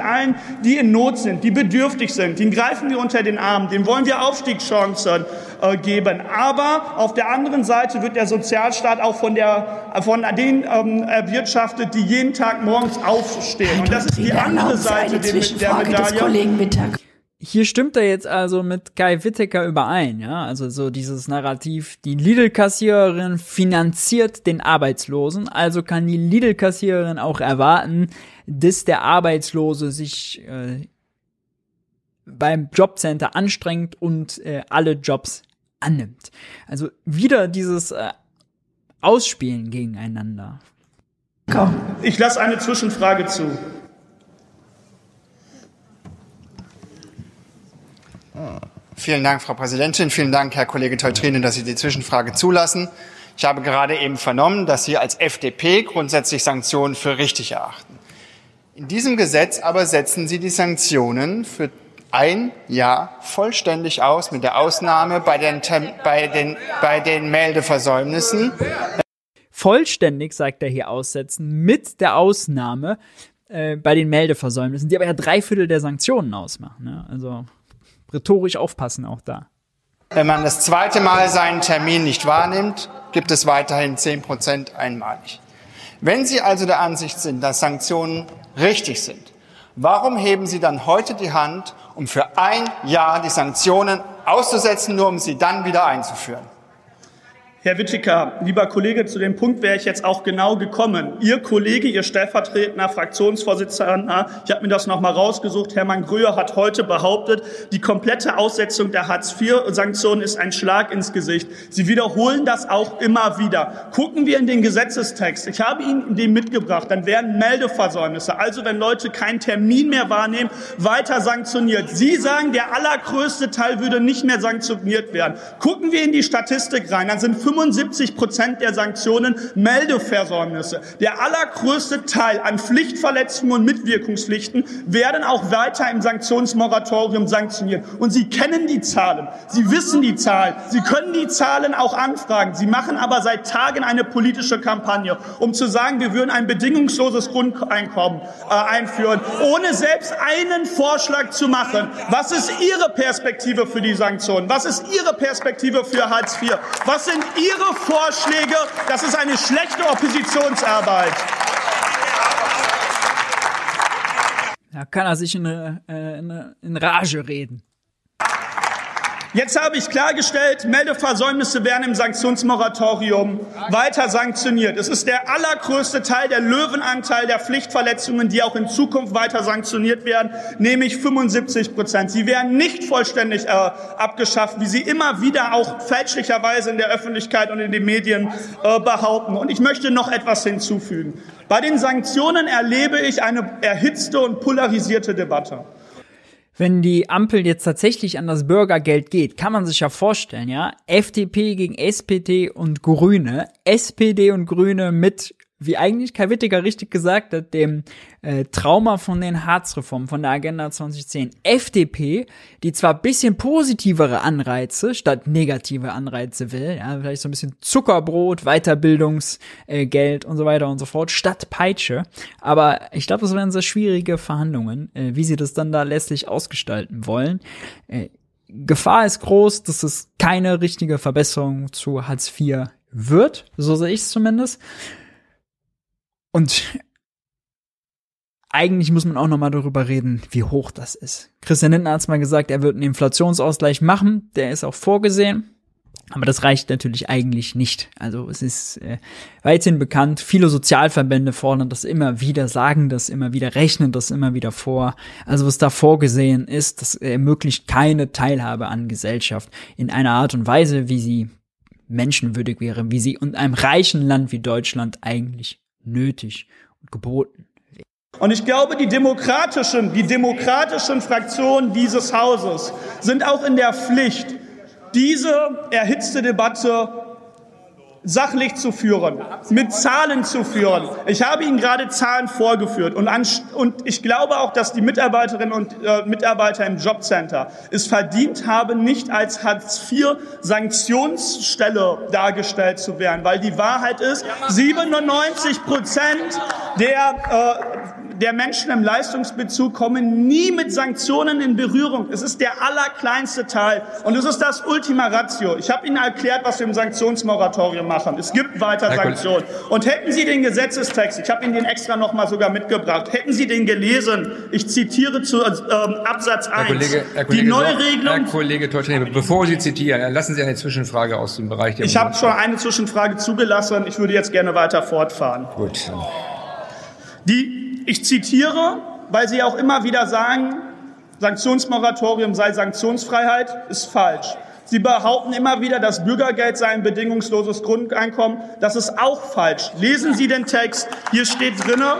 allen, 0.00 0.36
die 0.64 0.76
in 0.76 0.92
Not 0.92 1.18
sind, 1.18 1.42
die 1.42 1.50
bedürftig 1.50 2.14
sind, 2.14 2.38
den 2.38 2.52
greifen 2.52 2.88
wir 2.90 2.98
unter 2.98 3.22
den 3.24 3.38
Arm, 3.38 3.68
dem 3.68 3.86
wollen 3.86 4.06
wir 4.06 4.22
Aufstiegschancen 4.22 5.24
äh, 5.60 5.76
geben. 5.76 6.20
Aber 6.20 6.98
auf 6.98 7.14
der 7.14 7.30
anderen 7.30 7.64
Seite 7.64 8.02
wird 8.02 8.14
der 8.14 8.26
Sozialstaat 8.26 9.00
auch 9.00 9.16
von, 9.16 9.34
der, 9.34 9.92
von 10.02 10.24
denen 10.36 10.62
ähm, 10.62 11.02
erwirtschaftet, 11.02 11.94
die 11.94 12.02
jeden 12.02 12.32
Tag 12.32 12.64
morgens 12.64 12.98
aufstehen. 13.02 13.80
Und 13.80 13.92
das 13.92 14.06
ist 14.06 14.18
die 14.18 14.32
andere 14.32 14.76
Seite 14.76 15.18
der 15.18 15.74
Medaille. 15.74 17.07
Hier 17.40 17.64
stimmt 17.64 17.96
er 17.96 18.08
jetzt 18.08 18.26
also 18.26 18.64
mit 18.64 18.96
Kai 18.96 19.22
Wittecker 19.22 19.64
überein, 19.64 20.18
ja, 20.18 20.44
also 20.44 20.70
so 20.70 20.90
dieses 20.90 21.28
Narrativ, 21.28 21.96
die 22.04 22.16
Lidl-Kassiererin 22.16 23.38
finanziert 23.38 24.44
den 24.48 24.60
Arbeitslosen, 24.60 25.48
also 25.48 25.84
kann 25.84 26.08
die 26.08 26.16
Lidl-Kassiererin 26.16 27.20
auch 27.20 27.40
erwarten, 27.40 28.08
dass 28.48 28.84
der 28.84 29.02
Arbeitslose 29.02 29.92
sich 29.92 30.44
äh, 30.48 30.88
beim 32.26 32.70
Jobcenter 32.72 33.36
anstrengt 33.36 34.02
und 34.02 34.44
äh, 34.44 34.62
alle 34.68 34.92
Jobs 34.92 35.42
annimmt. 35.78 36.32
Also 36.66 36.88
wieder 37.04 37.46
dieses 37.46 37.92
äh, 37.92 38.10
Ausspielen 39.00 39.70
gegeneinander. 39.70 40.58
Ich 42.02 42.18
lasse 42.18 42.40
eine 42.40 42.58
Zwischenfrage 42.58 43.26
zu. 43.26 43.56
Vielen 48.96 49.22
Dank, 49.22 49.42
Frau 49.42 49.54
Präsidentin. 49.54 50.10
Vielen 50.10 50.32
Dank, 50.32 50.56
Herr 50.56 50.66
Kollege 50.66 50.96
Teutrine, 50.96 51.40
dass 51.40 51.54
Sie 51.54 51.62
die 51.62 51.74
Zwischenfrage 51.74 52.32
zulassen. 52.32 52.88
Ich 53.36 53.44
habe 53.44 53.62
gerade 53.62 53.96
eben 53.96 54.16
vernommen, 54.16 54.66
dass 54.66 54.84
Sie 54.84 54.98
als 54.98 55.14
FDP 55.14 55.84
grundsätzlich 55.84 56.42
Sanktionen 56.42 56.96
für 56.96 57.18
richtig 57.18 57.52
erachten. 57.52 57.98
In 58.74 58.88
diesem 58.88 59.16
Gesetz 59.16 59.60
aber 59.60 59.86
setzen 59.86 60.26
Sie 60.26 60.38
die 60.40 60.50
Sanktionen 60.50 61.44
für 61.44 61.70
ein 62.10 62.52
Jahr 62.68 63.16
vollständig 63.20 64.02
aus, 64.02 64.32
mit 64.32 64.42
der 64.42 64.58
Ausnahme 64.58 65.20
bei 65.20 65.38
den, 65.38 65.60
bei 66.02 66.26
den, 66.26 66.56
bei 66.80 67.00
den 67.00 67.30
Meldeversäumnissen. 67.30 68.52
Vollständig, 69.50 70.32
sagt 70.32 70.62
er 70.62 70.68
hier, 70.68 70.88
aussetzen, 70.88 71.62
mit 71.64 72.00
der 72.00 72.16
Ausnahme 72.16 72.98
äh, 73.48 73.76
bei 73.76 73.94
den 73.94 74.08
Meldeversäumnissen, 74.08 74.88
die 74.88 74.96
aber 74.96 75.06
ja 75.06 75.12
drei 75.12 75.42
Viertel 75.42 75.66
der 75.66 75.80
Sanktionen 75.80 76.34
ausmachen. 76.34 76.84
Ne? 76.84 77.06
Also 77.08 77.44
rhetorisch 78.12 78.56
aufpassen 78.56 79.04
auch 79.04 79.20
da. 79.20 79.46
Wenn 80.10 80.26
man 80.26 80.42
das 80.42 80.60
zweite 80.60 81.00
Mal 81.00 81.28
seinen 81.28 81.60
Termin 81.60 82.04
nicht 82.04 82.24
wahrnimmt, 82.24 82.88
gibt 83.12 83.30
es 83.30 83.46
weiterhin 83.46 83.96
10 83.96 84.22
Prozent 84.22 84.74
einmalig. 84.74 85.40
Wenn 86.00 86.24
Sie 86.24 86.40
also 86.40 86.64
der 86.64 86.80
Ansicht 86.80 87.18
sind, 87.20 87.42
dass 87.42 87.60
Sanktionen 87.60 88.26
richtig 88.56 89.02
sind, 89.02 89.32
warum 89.76 90.16
heben 90.16 90.46
Sie 90.46 90.60
dann 90.60 90.86
heute 90.86 91.14
die 91.14 91.32
Hand, 91.32 91.74
um 91.94 92.06
für 92.06 92.38
ein 92.38 92.70
Jahr 92.84 93.20
die 93.20 93.28
Sanktionen 93.28 94.00
auszusetzen, 94.24 94.96
nur 94.96 95.08
um 95.08 95.18
sie 95.18 95.36
dann 95.36 95.64
wieder 95.64 95.84
einzuführen? 95.84 96.44
Herr 97.68 97.76
Wittiker, 97.76 98.40
lieber 98.42 98.66
Kollege, 98.66 99.04
zu 99.04 99.18
dem 99.18 99.36
Punkt 99.36 99.60
wäre 99.60 99.76
ich 99.76 99.84
jetzt 99.84 100.02
auch 100.02 100.22
genau 100.22 100.56
gekommen. 100.56 101.18
Ihr 101.20 101.42
Kollege, 101.42 101.86
Ihr 101.86 102.02
stellvertretender 102.02 102.88
Fraktionsvorsitzender, 102.88 104.42
ich 104.46 104.50
habe 104.50 104.62
mir 104.62 104.68
das 104.68 104.86
nochmal 104.86 105.12
rausgesucht, 105.12 105.76
Hermann 105.76 106.06
Gröhe 106.06 106.34
hat 106.34 106.56
heute 106.56 106.82
behauptet, 106.82 107.42
die 107.70 107.78
komplette 107.78 108.38
Aussetzung 108.38 108.90
der 108.90 109.06
Hartz-IV-Sanktionen 109.06 110.22
ist 110.22 110.38
ein 110.38 110.50
Schlag 110.50 110.90
ins 110.94 111.12
Gesicht. 111.12 111.46
Sie 111.68 111.86
wiederholen 111.88 112.46
das 112.46 112.66
auch 112.70 113.02
immer 113.02 113.38
wieder. 113.38 113.90
Gucken 113.94 114.24
wir 114.24 114.38
in 114.38 114.46
den 114.46 114.62
Gesetzestext. 114.62 115.46
Ich 115.46 115.60
habe 115.60 115.82
Ihnen 115.82 116.14
den 116.14 116.32
mitgebracht. 116.32 116.90
Dann 116.90 117.04
werden 117.04 117.36
Meldeversäumnisse, 117.38 118.38
also 118.38 118.64
wenn 118.64 118.78
Leute 118.78 119.10
keinen 119.10 119.40
Termin 119.40 119.90
mehr 119.90 120.08
wahrnehmen, 120.08 120.48
weiter 120.78 121.20
sanktioniert. 121.20 121.90
Sie 121.90 122.16
sagen, 122.16 122.52
der 122.54 122.74
allergrößte 122.74 123.50
Teil 123.50 123.80
würde 123.80 124.00
nicht 124.00 124.24
mehr 124.24 124.40
sanktioniert 124.40 125.12
werden. 125.12 125.34
Gucken 125.58 125.92
wir 125.92 126.02
in 126.02 126.12
die 126.12 126.22
Statistik 126.22 126.90
rein, 126.90 127.08
dann 127.08 127.20
sind 127.20 127.36
75 127.58 128.14
Prozent 128.14 128.60
der 128.60 128.72
Sanktionen 128.72 129.34
Meldeversäumnisse. 129.56 130.80
Der 131.00 131.20
allergrößte 131.20 132.04
Teil 132.04 132.40
an 132.40 132.58
Pflichtverletzungen 132.58 133.52
und 133.52 133.64
Mitwirkungspflichten 133.64 134.64
werden 134.86 135.24
auch 135.24 135.50
weiter 135.50 135.90
im 135.90 136.00
Sanktionsmoratorium 136.00 137.26
sanktioniert. 137.26 137.84
Und 137.98 138.10
Sie 138.10 138.28
kennen 138.28 138.68
die 138.68 138.80
Zahlen. 138.80 139.28
Sie 139.48 139.70
wissen 139.70 140.02
die 140.02 140.14
Zahlen. 140.14 140.54
Sie 140.70 140.80
können 140.80 141.12
die 141.12 141.26
Zahlen 141.26 141.74
auch 141.74 141.94
anfragen. 141.94 142.54
Sie 142.54 142.66
machen 142.66 142.96
aber 142.96 143.22
seit 143.22 143.48
Tagen 143.48 143.82
eine 143.82 144.04
politische 144.04 144.60
Kampagne, 144.60 145.18
um 145.40 145.52
zu 145.52 145.66
sagen, 145.66 146.00
wir 146.00 146.12
würden 146.12 146.30
ein 146.30 146.46
bedingungsloses 146.46 147.30
Grundeinkommen 147.30 148.20
äh, 148.20 148.54
einführen, 148.54 149.20
ohne 149.42 149.74
selbst 149.74 150.14
einen 150.20 150.66
Vorschlag 150.66 151.30
zu 151.30 151.48
machen. 151.48 151.90
Was 152.10 152.30
ist 152.30 152.52
Ihre 152.60 152.90
Perspektive 152.90 153.66
für 153.66 153.80
die 153.80 153.94
Sanktionen? 153.94 154.48
Was 154.48 154.64
ist 154.64 154.84
Ihre 154.94 155.14
Perspektive 155.14 155.84
für 155.84 156.08
Hartz 156.08 156.38
IV? 156.40 156.56
Was 156.84 157.06
sind 157.06 157.24
Ihre 157.38 157.74
Vorschläge. 157.74 158.56
Das 158.88 159.02
ist 159.02 159.16
eine 159.16 159.36
schlechte 159.38 159.88
Oppositionsarbeit. 159.88 161.14
Da 164.72 164.84
kann 164.84 165.06
er 165.06 165.16
sich 165.16 165.34
in, 165.34 165.46
äh, 165.46 166.18
in 166.18 166.76
Rage 166.76 167.26
reden. 167.26 167.62
Jetzt 169.34 169.60
habe 169.60 169.76
ich 169.76 169.90
klargestellt, 169.90 170.64
Meldeversäumnisse 170.64 171.62
werden 171.62 171.84
im 171.84 171.94
Sanktionsmoratorium 171.94 173.40
weiter 173.68 174.08
sanktioniert. 174.08 174.78
Es 174.78 174.88
ist 174.88 175.06
der 175.06 175.28
allergrößte 175.28 176.00
Teil, 176.00 176.30
der 176.30 176.40
Löwenanteil 176.40 177.26
der 177.26 177.38
Pflichtverletzungen, 177.38 178.30
die 178.30 178.42
auch 178.42 178.56
in 178.56 178.68
Zukunft 178.68 179.14
weiter 179.14 179.42
sanktioniert 179.42 180.06
werden, 180.06 180.30
nämlich 180.58 180.96
75 180.96 181.74
Prozent. 181.74 182.10
Sie 182.10 182.26
werden 182.26 182.56
nicht 182.56 182.84
vollständig 182.84 183.44
äh, 183.44 183.48
abgeschafft, 183.48 184.60
wie 184.60 184.66
Sie 184.66 184.80
immer 184.80 185.20
wieder 185.20 185.52
auch 185.52 185.82
fälschlicherweise 185.82 186.70
in 186.70 186.78
der 186.78 186.88
Öffentlichkeit 186.88 187.50
und 187.50 187.60
in 187.60 187.70
den 187.70 187.84
Medien 187.84 188.32
äh, 188.62 188.80
behaupten. 188.80 189.36
Und 189.36 189.50
ich 189.50 189.60
möchte 189.60 189.90
noch 189.90 190.10
etwas 190.10 190.42
hinzufügen. 190.44 191.22
Bei 191.48 191.60
den 191.60 191.78
Sanktionen 191.78 192.46
erlebe 192.46 192.98
ich 193.00 193.22
eine 193.22 193.58
erhitzte 193.60 194.20
und 194.20 194.40
polarisierte 194.40 195.14
Debatte 195.14 195.66
wenn 196.58 196.82
die 196.82 197.08
Ampel 197.08 197.46
jetzt 197.46 197.64
tatsächlich 197.64 198.18
an 198.18 198.26
das 198.26 198.46
Bürgergeld 198.46 199.10
geht, 199.10 199.36
kann 199.36 199.52
man 199.52 199.64
sich 199.64 199.80
ja 199.80 199.88
vorstellen, 199.88 200.48
ja, 200.48 200.72
FDP 200.86 201.54
gegen 201.54 201.74
SPD 201.74 202.50
und 202.50 202.82
Grüne, 202.82 203.48
SPD 203.64 204.32
und 204.32 204.46
Grüne 204.46 204.92
mit 204.92 205.34
wie 205.60 205.76
eigentlich 205.76 206.14
Kai 206.14 206.30
Wittiger 206.30 206.62
richtig 206.62 206.90
gesagt 206.90 207.32
hat, 207.32 207.52
dem 207.52 207.82
äh, 208.22 208.44
Trauma 208.44 208.96
von 208.96 209.20
den 209.20 209.44
Harzreformen, 209.44 210.06
von 210.06 210.22
der 210.22 210.30
Agenda 210.30 210.70
2010. 210.70 211.30
FDP, 211.42 212.26
die 212.62 212.72
zwar 212.72 213.00
bisschen 213.00 213.36
positivere 213.36 214.20
Anreize 214.20 214.94
statt 214.94 215.26
negative 215.26 215.92
Anreize 215.92 216.52
will, 216.52 216.76
ja, 216.78 216.98
vielleicht 217.00 217.22
so 217.22 217.28
ein 217.28 217.32
bisschen 217.32 217.56
Zuckerbrot, 217.60 218.42
Weiterbildungsgeld 218.44 220.24
äh, 220.24 220.28
und 220.28 220.36
so 220.36 220.44
weiter 220.44 220.68
und 220.68 220.78
so 220.78 220.86
fort, 220.86 221.10
statt 221.10 221.50
Peitsche. 221.50 222.04
Aber 222.40 222.80
ich 222.92 223.06
glaube, 223.06 223.22
das 223.22 223.34
werden 223.34 223.50
sehr 223.50 223.62
schwierige 223.62 224.18
Verhandlungen, 224.18 224.94
äh, 224.94 225.14
wie 225.14 225.24
sie 225.24 225.36
das 225.36 225.54
dann 225.54 225.72
da 225.72 225.82
letztlich 225.82 226.28
ausgestalten 226.28 227.06
wollen. 227.06 227.40
Äh, 227.88 228.10
Gefahr 228.48 229.04
ist 229.04 229.20
groß, 229.20 229.64
dass 229.64 229.82
es 229.82 230.10
keine 230.18 230.60
richtige 230.60 230.98
Verbesserung 230.98 231.72
zu 231.72 232.08
Hartz 232.08 232.32
IV 232.40 232.68
wird, 232.90 233.44
so 233.56 233.76
sehe 233.76 233.90
ich 233.90 234.00
es 234.00 234.08
zumindest. 234.08 234.60
Und 236.32 236.78
eigentlich 238.50 238.90
muss 238.90 239.04
man 239.04 239.16
auch 239.16 239.28
noch 239.28 239.38
mal 239.38 239.50
darüber 239.50 239.88
reden, 239.88 240.22
wie 240.30 240.42
hoch 240.42 240.70
das 240.70 240.94
ist. 240.94 241.30
Christian 241.40 241.72
Lindner 241.72 241.92
hat 241.92 242.08
mal 242.08 242.18
gesagt, 242.18 242.50
er 242.50 242.62
wird 242.62 242.74
einen 242.74 242.82
Inflationsausgleich 242.82 243.80
machen, 243.80 244.30
der 244.36 244.50
ist 244.50 244.64
auch 244.64 244.74
vorgesehen. 244.74 245.54
Aber 246.10 246.24
das 246.24 246.42
reicht 246.42 246.70
natürlich 246.70 247.10
eigentlich 247.10 247.54
nicht. 247.54 247.90
Also 247.98 248.30
es 248.30 248.40
ist 248.40 248.78
äh, 248.78 248.96
weithin 249.42 249.78
bekannt, 249.78 250.20
viele 250.20 250.48
Sozialverbände 250.48 251.34
fordern 251.34 251.68
das 251.68 251.84
immer 251.84 252.22
wieder, 252.22 252.48
sagen 252.48 252.88
das 252.88 253.10
immer 253.10 253.34
wieder, 253.34 253.54
rechnen 253.54 253.92
das 253.92 254.10
immer 254.10 254.32
wieder 254.32 254.50
vor. 254.50 254.96
Also 255.26 255.46
was 255.46 255.58
da 255.58 255.68
vorgesehen 255.68 256.48
ist, 256.48 256.80
das 256.80 256.94
ermöglicht 256.94 257.68
keine 257.68 258.12
Teilhabe 258.12 258.68
an 258.68 258.88
Gesellschaft 258.88 259.50
in 259.76 259.90
einer 259.90 260.12
Art 260.12 260.32
und 260.32 260.46
Weise, 260.46 260.88
wie 260.88 260.98
sie 260.98 261.28
menschenwürdig 261.88 262.60
wäre, 262.60 262.90
wie 262.90 263.00
sie 263.00 263.18
in 263.20 263.34
einem 263.34 263.54
reichen 263.54 264.00
Land 264.00 264.32
wie 264.32 264.40
Deutschland 264.40 264.98
eigentlich 265.02 265.60
nötig 265.84 266.48
und 266.80 266.92
geboten. 266.92 267.46
Und 268.18 268.30
ich 268.30 268.44
glaube, 268.44 268.76
die 268.76 268.88
demokratischen, 268.88 269.92
die 269.92 270.02
demokratischen 270.02 271.00
Fraktionen 271.00 271.72
dieses 271.72 272.12
Hauses 272.12 272.72
sind 273.00 273.24
auch 273.24 273.44
in 273.44 273.56
der 273.56 273.72
Pflicht, 273.72 274.34
diese 274.94 275.68
erhitzte 275.70 276.22
Debatte 276.22 277.07
sachlich 278.08 278.54
zu 278.54 278.72
führen, 278.72 279.22
mit 279.50 279.70
Zahlen 279.72 280.24
zu 280.24 280.42
führen. 280.42 280.88
Ich 281.04 281.22
habe 281.22 281.44
Ihnen 281.44 281.58
gerade 281.58 281.88
Zahlen 281.88 282.26
vorgeführt 282.26 282.94
und, 282.94 283.06
an, 283.06 283.26
und 283.52 283.86
ich 283.86 284.02
glaube 284.02 284.38
auch, 284.38 284.54
dass 284.54 284.72
die 284.72 284.80
Mitarbeiterinnen 284.80 285.52
und 285.52 285.76
äh, 285.84 286.06
Mitarbeiter 286.06 286.64
im 286.64 286.78
Jobcenter 286.78 287.52
es 287.70 287.86
verdient 287.86 288.46
haben, 288.46 288.82
nicht 288.82 289.10
als 289.10 289.44
Hartz-IV-Sanktionsstelle 289.44 292.08
dargestellt 292.10 292.78
zu 292.78 292.98
werden, 292.98 293.24
weil 293.24 293.40
die 293.40 293.58
Wahrheit 293.58 294.00
ist, 294.00 294.24
97 294.48 295.62
Prozent 295.64 296.40
der 296.78 297.14
äh, 297.30 297.56
der 298.20 298.32
Menschen 298.32 298.70
im 298.70 298.82
Leistungsbezug 298.82 299.74
kommen 299.74 300.26
nie 300.26 300.50
mit 300.50 300.72
Sanktionen 300.72 301.40
in 301.40 301.56
Berührung. 301.56 302.08
Es 302.10 302.22
ist 302.22 302.40
der 302.40 302.62
allerkleinste 302.62 303.46
Teil 303.46 303.82
und 304.04 304.16
es 304.16 304.24
ist 304.24 304.38
das 304.38 304.64
Ultima 304.66 305.06
Ratio. 305.06 305.56
Ich 305.56 305.70
habe 305.70 305.86
Ihnen 305.86 305.96
erklärt, 305.96 306.40
was 306.44 306.58
wir 306.58 306.66
im 306.66 306.74
Sanktionsmoratorium 306.74 307.86
machen. 307.86 308.16
Es 308.18 308.32
gibt 308.32 308.60
weiter 308.60 308.94
Sanktionen. 308.94 309.44
Und 309.70 309.86
hätten 309.86 310.12
Sie 310.12 310.24
den 310.24 310.42
Gesetzestext, 310.42 311.20
ich 311.20 311.30
habe 311.30 311.44
Ihnen 311.44 311.54
den 311.54 311.64
extra 311.64 311.96
noch 311.96 312.12
mal 312.12 312.26
sogar 312.26 312.50
mitgebracht, 312.50 313.12
hätten 313.12 313.32
Sie 313.32 313.46
den 313.46 313.66
gelesen, 313.66 314.32
ich 314.50 314.68
zitiere 314.68 315.22
zu 315.22 315.42
ähm, 315.42 315.94
Absatz 316.04 316.48
1, 316.48 316.56
Herr 316.56 316.66
Kollege, 316.66 317.04
Herr 317.14 317.24
Kollege, 317.24 317.42
die 317.42 317.48
Neuregelung... 317.48 318.14
Herr 318.14 318.24
Kollege 318.24 318.70
Teutonen, 318.70 319.12
bevor 319.12 319.46
Sie 319.46 319.58
zitieren, 319.58 320.12
lassen 320.12 320.34
Sie 320.34 320.42
eine 320.42 320.54
Zwischenfrage 320.54 321.16
aus 321.16 321.36
dem 321.36 321.48
Bereich 321.48 321.76
der... 321.76 321.86
Ich 321.86 321.96
habe 321.96 322.14
schon 322.14 322.30
eine 322.30 322.56
Zwischenfrage 322.56 323.16
zugelassen. 323.16 323.84
Ich 323.86 323.98
würde 323.98 324.12
jetzt 324.12 324.32
gerne 324.32 324.54
weiter 324.54 324.82
fortfahren. 324.82 325.46
Gut. 325.56 325.90
Die 327.24 327.67
ich 327.88 328.04
zitiere, 328.04 328.82
weil 329.10 329.28
Sie 329.28 329.42
auch 329.42 329.56
immer 329.56 329.82
wieder 329.82 330.06
sagen, 330.06 330.60
Sanktionsmoratorium 331.20 332.34
sei 332.34 332.52
Sanktionsfreiheit, 332.52 333.70
ist 333.70 333.86
falsch. 333.86 334.36
Sie 334.66 334.78
behaupten 334.78 335.32
immer 335.32 335.62
wieder, 335.62 335.80
das 335.80 336.04
Bürgergeld 336.04 336.58
sei 336.58 336.66
ein 336.66 336.82
bedingungsloses 336.82 337.62
Grundeinkommen. 337.62 338.38
Das 338.60 338.76
ist 338.76 338.98
auch 338.98 339.22
falsch. 339.22 339.70
Lesen 339.78 340.12
Sie 340.12 340.28
den 340.28 340.44
Text. 340.44 340.86
Hier 341.10 341.24
steht 341.24 341.66
drinne, 341.66 341.94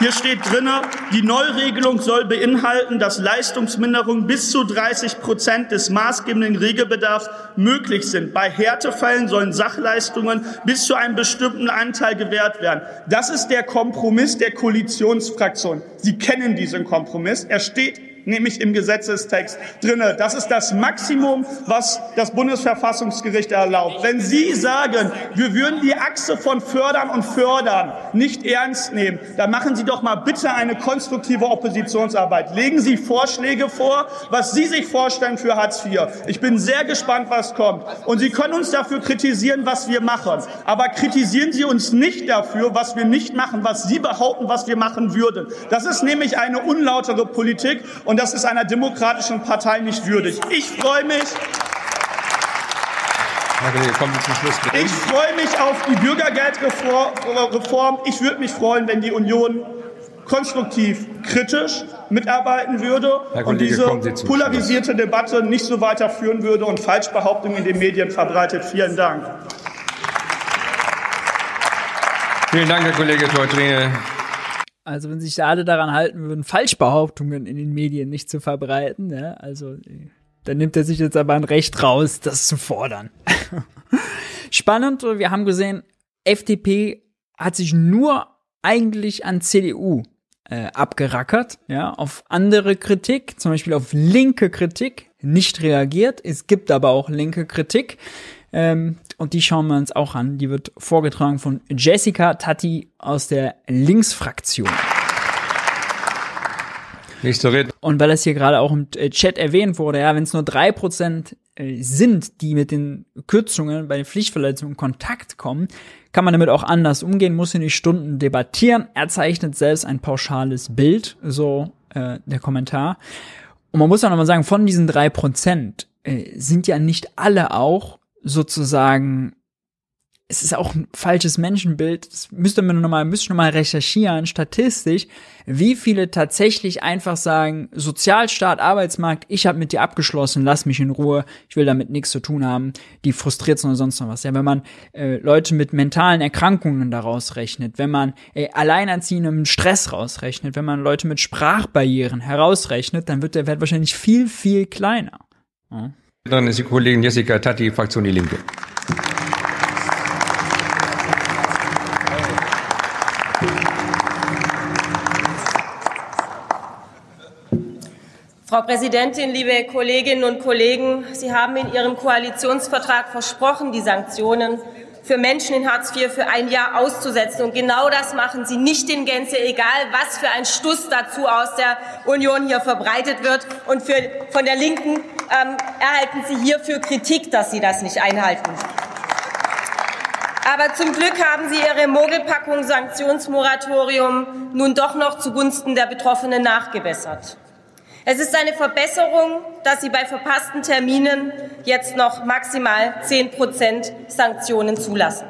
hier 0.00 0.12
steht 0.12 0.38
drinne, 0.48 0.82
die 1.12 1.22
Neuregelung 1.22 2.00
soll 2.00 2.24
beinhalten, 2.24 3.00
dass 3.00 3.18
Leistungsminderungen 3.18 4.28
bis 4.28 4.50
zu 4.50 4.62
30 4.62 5.20
Prozent 5.20 5.72
des 5.72 5.90
maßgebenden 5.90 6.54
Regelbedarfs 6.54 7.28
möglich 7.56 8.08
sind. 8.08 8.32
Bei 8.32 8.48
Härtefällen 8.48 9.26
sollen 9.26 9.52
Sachleistungen 9.52 10.46
bis 10.64 10.84
zu 10.84 10.94
einem 10.94 11.16
bestimmten 11.16 11.68
Anteil 11.68 12.14
gewährt 12.14 12.60
werden. 12.60 12.82
Das 13.08 13.28
ist 13.28 13.48
der 13.48 13.64
Kompromiss 13.64 14.38
der 14.38 14.52
Koalitionsfraktion. 14.52 15.82
Sie 15.96 16.16
kennen 16.16 16.54
diesen 16.54 16.84
Kompromiss. 16.84 17.42
Er 17.42 17.58
steht 17.58 18.07
nämlich 18.28 18.60
im 18.60 18.72
Gesetzestext 18.72 19.58
drinne. 19.82 20.14
Das 20.16 20.34
ist 20.34 20.48
das 20.48 20.72
Maximum, 20.72 21.46
was 21.66 22.00
das 22.14 22.30
Bundesverfassungsgericht 22.30 23.50
erlaubt. 23.50 24.02
Wenn 24.02 24.20
Sie 24.20 24.54
sagen, 24.54 25.10
wir 25.34 25.54
würden 25.54 25.80
die 25.80 25.94
Achse 25.94 26.36
von 26.36 26.60
fördern 26.60 27.10
und 27.10 27.24
fördern 27.24 27.92
nicht 28.12 28.44
ernst 28.44 28.92
nehmen, 28.92 29.18
dann 29.36 29.50
machen 29.50 29.74
Sie 29.74 29.84
doch 29.84 30.02
mal 30.02 30.16
bitte 30.16 30.52
eine 30.52 30.76
konstruktive 30.76 31.46
Oppositionsarbeit. 31.46 32.54
Legen 32.54 32.80
Sie 32.80 32.96
Vorschläge 32.96 33.68
vor, 33.68 34.06
was 34.30 34.52
Sie 34.52 34.66
sich 34.66 34.86
vorstellen 34.86 35.38
für 35.38 35.56
Hartz 35.56 35.84
IV. 35.84 36.08
Ich 36.26 36.40
bin 36.40 36.58
sehr 36.58 36.84
gespannt, 36.84 37.30
was 37.30 37.54
kommt. 37.54 37.84
Und 38.06 38.18
Sie 38.18 38.30
können 38.30 38.52
uns 38.54 38.70
dafür 38.70 39.00
kritisieren, 39.00 39.64
was 39.64 39.88
wir 39.88 40.02
machen. 40.02 40.42
Aber 40.66 40.88
kritisieren 40.88 41.52
Sie 41.52 41.64
uns 41.64 41.92
nicht 41.92 42.28
dafür, 42.28 42.74
was 42.74 42.94
wir 42.94 43.06
nicht 43.06 43.34
machen, 43.34 43.64
was 43.64 43.84
Sie 43.84 43.98
behaupten, 43.98 44.48
was 44.48 44.66
wir 44.66 44.76
machen 44.76 45.14
würden. 45.14 45.46
Das 45.70 45.86
ist 45.86 46.02
nämlich 46.02 46.38
eine 46.38 46.60
unlautere 46.60 47.24
Politik. 47.24 47.82
Und 48.04 48.17
das 48.18 48.34
ist 48.34 48.44
einer 48.44 48.64
demokratischen 48.64 49.42
Partei 49.42 49.78
nicht 49.78 50.06
würdig. 50.06 50.40
Ich 50.50 50.68
freue 50.70 51.04
mich. 51.04 51.24
Ich 54.74 54.90
freue 54.90 55.36
mich 55.36 55.60
auf 55.60 55.76
die 55.88 55.96
Bürgergeldreform. 55.96 57.98
Ich 58.06 58.20
würde 58.20 58.38
mich 58.38 58.50
freuen, 58.50 58.88
wenn 58.88 59.00
die 59.00 59.12
Union 59.12 59.64
konstruktiv 60.24 61.06
kritisch 61.22 61.84
mitarbeiten 62.10 62.80
würde 62.80 63.20
Kollege, 63.32 63.48
und 63.48 63.60
diese 63.60 63.86
polarisierte 64.26 64.94
Debatte 64.94 65.42
nicht 65.42 65.64
so 65.64 65.80
weiterführen 65.80 66.42
würde 66.42 66.66
und 66.66 66.80
Falschbehauptungen 66.80 67.58
in 67.58 67.64
den 67.64 67.78
Medien 67.78 68.10
verbreitet. 68.10 68.64
Vielen 68.64 68.96
Dank. 68.96 69.24
Vielen 72.50 72.68
Dank, 72.68 72.84
Herr 72.84 72.92
Kollege 72.92 73.28
Teutrine. 73.28 73.92
Also 74.88 75.10
wenn 75.10 75.20
sich 75.20 75.44
alle 75.44 75.66
daran 75.66 75.92
halten 75.92 76.20
würden, 76.20 76.44
Falschbehauptungen 76.44 77.44
in 77.44 77.56
den 77.56 77.74
Medien 77.74 78.08
nicht 78.08 78.30
zu 78.30 78.40
verbreiten, 78.40 79.10
ja, 79.10 79.34
also 79.34 79.76
dann 80.44 80.56
nimmt 80.56 80.76
er 80.76 80.84
sich 80.84 80.98
jetzt 80.98 81.16
aber 81.16 81.34
ein 81.34 81.44
Recht 81.44 81.82
raus, 81.82 82.20
das 82.20 82.46
zu 82.46 82.56
fordern. 82.56 83.10
Spannend, 84.50 85.02
wir 85.02 85.30
haben 85.30 85.44
gesehen, 85.44 85.82
FDP 86.24 87.02
hat 87.36 87.54
sich 87.54 87.74
nur 87.74 88.28
eigentlich 88.62 89.26
an 89.26 89.42
CDU 89.42 90.04
äh, 90.48 90.68
abgerackert, 90.72 91.58
ja, 91.68 91.92
auf 91.92 92.24
andere 92.30 92.74
Kritik, 92.74 93.38
zum 93.38 93.52
Beispiel 93.52 93.74
auf 93.74 93.92
linke 93.92 94.48
Kritik, 94.48 95.10
nicht 95.20 95.60
reagiert. 95.60 96.24
Es 96.24 96.46
gibt 96.46 96.70
aber 96.70 96.88
auch 96.88 97.10
linke 97.10 97.44
Kritik. 97.44 97.98
Ähm, 98.52 98.96
und 99.16 99.32
die 99.32 99.42
schauen 99.42 99.66
wir 99.66 99.76
uns 99.76 99.92
auch 99.92 100.14
an. 100.14 100.38
Die 100.38 100.48
wird 100.48 100.72
vorgetragen 100.78 101.38
von 101.38 101.60
Jessica 101.70 102.34
Tati 102.34 102.90
aus 102.98 103.28
der 103.28 103.56
Linksfraktion. 103.66 104.68
Nächste 107.22 107.52
Rede. 107.52 107.70
Und 107.80 107.98
weil 107.98 108.08
das 108.08 108.22
hier 108.22 108.34
gerade 108.34 108.60
auch 108.60 108.72
im 108.72 108.90
Chat 108.90 109.38
erwähnt 109.38 109.78
wurde, 109.78 109.98
ja, 110.00 110.14
wenn 110.14 110.22
es 110.22 110.32
nur 110.32 110.44
drei 110.44 110.70
Prozent 110.70 111.36
äh, 111.56 111.82
sind, 111.82 112.40
die 112.40 112.54
mit 112.54 112.70
den 112.70 113.06
Kürzungen 113.26 113.88
bei 113.88 113.96
den 113.96 114.04
Pflichtverletzungen 114.04 114.74
in 114.74 114.76
Kontakt 114.76 115.36
kommen, 115.36 115.66
kann 116.12 116.24
man 116.24 116.32
damit 116.32 116.48
auch 116.48 116.62
anders 116.62 117.02
umgehen, 117.02 117.34
muss 117.34 117.52
hier 117.52 117.60
nicht 117.60 117.74
Stunden 117.74 118.18
debattieren. 118.18 118.86
Er 118.94 119.08
zeichnet 119.08 119.56
selbst 119.56 119.84
ein 119.84 119.98
pauschales 119.98 120.74
Bild, 120.74 121.16
so 121.22 121.72
äh, 121.90 122.20
der 122.24 122.38
Kommentar. 122.38 122.98
Und 123.72 123.80
man 123.80 123.88
muss 123.88 124.04
auch 124.04 124.10
nochmal 124.10 124.26
sagen, 124.26 124.44
von 124.44 124.64
diesen 124.64 124.86
drei 124.86 125.10
Prozent 125.10 125.88
äh, 126.04 126.38
sind 126.38 126.66
ja 126.68 126.78
nicht 126.78 127.10
alle 127.16 127.50
auch 127.50 127.97
sozusagen 128.22 129.34
es 130.30 130.42
ist 130.42 130.54
auch 130.54 130.74
ein 130.74 130.88
falsches 130.94 131.38
Menschenbild. 131.38 132.12
Das 132.12 132.30
müsste 132.30 132.60
man 132.60 132.82
nochmal, 132.82 133.06
müsste 133.06 133.30
noch 133.30 133.36
mal 133.36 133.50
recherchieren, 133.50 134.26
statistisch, 134.26 135.06
wie 135.46 135.74
viele 135.74 136.10
tatsächlich 136.10 136.82
einfach 136.82 137.16
sagen, 137.16 137.70
Sozialstaat, 137.72 138.60
Arbeitsmarkt, 138.60 139.24
ich 139.28 139.46
habe 139.46 139.58
mit 139.58 139.72
dir 139.72 139.80
abgeschlossen, 139.80 140.44
lass 140.44 140.66
mich 140.66 140.80
in 140.80 140.90
Ruhe, 140.90 141.24
ich 141.48 141.56
will 141.56 141.64
damit 141.64 141.88
nichts 141.88 142.10
zu 142.10 142.20
tun 142.20 142.44
haben, 142.44 142.74
die 143.06 143.12
frustriert 143.12 143.64
oder 143.64 143.74
sonst 143.74 144.00
noch 144.00 144.08
was. 144.08 144.22
Ja, 144.22 144.34
wenn 144.34 144.44
man 144.44 144.62
äh, 144.92 145.16
Leute 145.16 145.54
mit 145.54 145.72
mentalen 145.72 146.20
Erkrankungen 146.20 146.90
daraus 146.90 147.36
rechnet, 147.36 147.78
wenn 147.78 147.90
man 147.90 148.12
äh, 148.34 148.50
Alleinerziehende 148.52 149.46
Stress 149.46 149.94
rausrechnet, 149.94 150.56
wenn 150.56 150.64
man 150.66 150.82
Leute 150.82 151.06
mit 151.06 151.20
Sprachbarrieren 151.20 152.20
herausrechnet, 152.20 153.08
dann 153.08 153.22
wird 153.22 153.34
der 153.34 153.46
Wert 153.46 153.60
wahrscheinlich 153.60 153.94
viel, 153.94 154.28
viel 154.28 154.66
kleiner. 154.66 155.20
Ja. 155.70 155.92
Dann 156.30 156.46
ist 156.46 156.58
die 156.58 156.62
Kollegin 156.62 157.02
Jessica 157.02 157.38
Tati, 157.38 157.70
Fraktion 157.70 158.04
Die 158.04 158.10
Linke. 158.10 158.36
Frau 168.44 168.62
Präsidentin, 168.62 169.30
liebe 169.30 169.64
Kolleginnen 169.72 170.24
und 170.24 170.40
Kollegen! 170.40 171.04
Sie 171.12 171.32
haben 171.32 171.56
in 171.56 171.72
Ihrem 171.72 171.96
Koalitionsvertrag 171.96 173.08
versprochen, 173.08 173.72
die 173.72 173.80
Sanktionen 173.80 174.58
für 175.08 175.16
Menschen 175.16 175.56
in 175.56 175.72
Hartz 175.72 175.96
IV 175.96 176.12
für 176.12 176.26
ein 176.28 176.48
Jahr 176.48 176.76
auszusetzen. 176.76 177.42
Und 177.42 177.54
genau 177.54 177.88
das 177.88 178.12
machen 178.12 178.44
Sie 178.44 178.58
nicht 178.58 178.90
in 178.90 179.06
Gänze, 179.06 179.38
egal 179.38 179.64
was 179.90 180.18
für 180.18 180.28
ein 180.28 180.44
Stuss 180.44 180.88
dazu 180.90 181.26
aus 181.26 181.56
der 181.56 181.78
Union 182.04 182.46
hier 182.46 182.60
verbreitet 182.60 183.24
wird. 183.24 183.46
Und 183.66 183.82
für, 183.82 183.94
von 184.30 184.44
der 184.44 184.56
Linken 184.56 184.96
ähm, 184.96 185.56
erhalten 185.80 186.24
Sie 186.28 186.36
hierfür 186.44 186.78
Kritik, 186.80 187.30
dass 187.30 187.50
Sie 187.50 187.60
das 187.60 187.80
nicht 187.80 188.02
einhalten. 188.02 188.50
Aber 190.52 190.74
zum 190.74 190.92
Glück 190.92 191.14
haben 191.24 191.48
Sie 191.48 191.56
Ihre 191.56 191.88
Mogelpackung 191.88 192.62
Sanktionsmoratorium 192.62 194.50
nun 194.52 194.74
doch 194.74 194.94
noch 194.94 195.18
zugunsten 195.18 195.74
der 195.74 195.86
Betroffenen 195.86 196.42
nachgebessert. 196.42 197.38
Es 198.10 198.18
ist 198.20 198.34
eine 198.34 198.54
Verbesserung, 198.54 199.42
dass 199.64 199.82
Sie 199.82 199.90
bei 199.90 200.06
verpassten 200.06 200.62
Terminen 200.62 201.30
jetzt 201.64 201.94
noch 201.94 202.24
maximal 202.24 202.94
10 203.02 203.32
Prozent 203.32 203.92
Sanktionen 204.06 204.78
zulassen. 204.78 205.26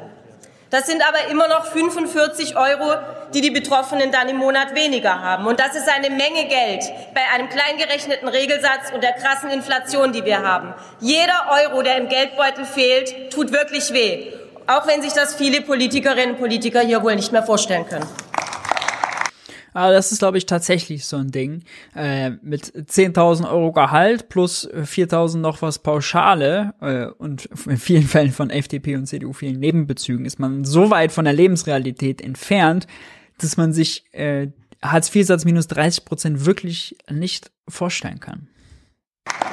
Das 0.69 0.87
sind 0.87 1.03
aber 1.05 1.29
immer 1.29 1.49
noch 1.49 1.65
45 1.65 2.55
Euro, 2.55 2.95
die 3.33 3.41
die 3.41 3.51
Betroffenen 3.51 4.13
dann 4.13 4.29
im 4.29 4.37
Monat 4.37 4.75
weniger 4.75 5.21
haben. 5.21 5.45
Und 5.45 5.59
das 5.59 5.75
ist 5.75 5.89
eine 5.89 6.09
Menge 6.09 6.47
Geld 6.47 6.85
bei 7.13 7.19
einem 7.35 7.49
kleingerechneten 7.49 8.29
Regelsatz 8.29 8.93
und 8.93 9.03
der 9.03 9.11
krassen 9.11 9.49
Inflation, 9.49 10.13
die 10.13 10.23
wir 10.23 10.41
haben. 10.41 10.73
Jeder 11.01 11.47
Euro, 11.61 11.81
der 11.81 11.97
im 11.97 12.07
Geldbeutel 12.07 12.63
fehlt, 12.63 13.29
tut 13.33 13.51
wirklich 13.51 13.91
weh. 13.91 14.31
Auch 14.67 14.87
wenn 14.87 15.01
sich 15.01 15.11
das 15.11 15.35
viele 15.35 15.59
Politikerinnen 15.59 16.35
und 16.35 16.39
Politiker 16.39 16.79
hier 16.79 17.03
wohl 17.03 17.17
nicht 17.17 17.33
mehr 17.33 17.43
vorstellen 17.43 17.85
können. 17.85 18.07
Aber 19.73 19.91
das 19.91 20.11
ist, 20.11 20.19
glaube 20.19 20.37
ich, 20.37 20.45
tatsächlich 20.45 21.05
so 21.05 21.17
ein 21.17 21.31
Ding. 21.31 21.63
Äh, 21.95 22.31
mit 22.41 22.65
10.000 22.65 23.49
Euro 23.49 23.71
Gehalt 23.71 24.29
plus 24.29 24.69
4.000 24.69 25.37
noch 25.37 25.61
was 25.61 25.79
Pauschale 25.79 26.73
äh, 26.81 27.05
und 27.05 27.49
in 27.65 27.77
vielen 27.77 28.03
Fällen 28.03 28.31
von 28.31 28.49
FDP 28.49 28.95
und 28.95 29.05
CDU 29.05 29.33
vielen 29.33 29.59
Nebenbezügen 29.59 30.25
ist 30.25 30.39
man 30.39 30.65
so 30.65 30.89
weit 30.89 31.11
von 31.11 31.25
der 31.25 31.33
Lebensrealität 31.33 32.21
entfernt, 32.21 32.87
dass 33.39 33.57
man 33.57 33.73
sich 33.73 34.05
äh, 34.13 34.47
Hartz-IV-Satz 34.81 35.45
minus 35.45 35.67
30 35.67 36.05
Prozent 36.05 36.45
wirklich 36.45 36.97
nicht 37.09 37.51
vorstellen 37.67 38.19
kann. 38.19 38.47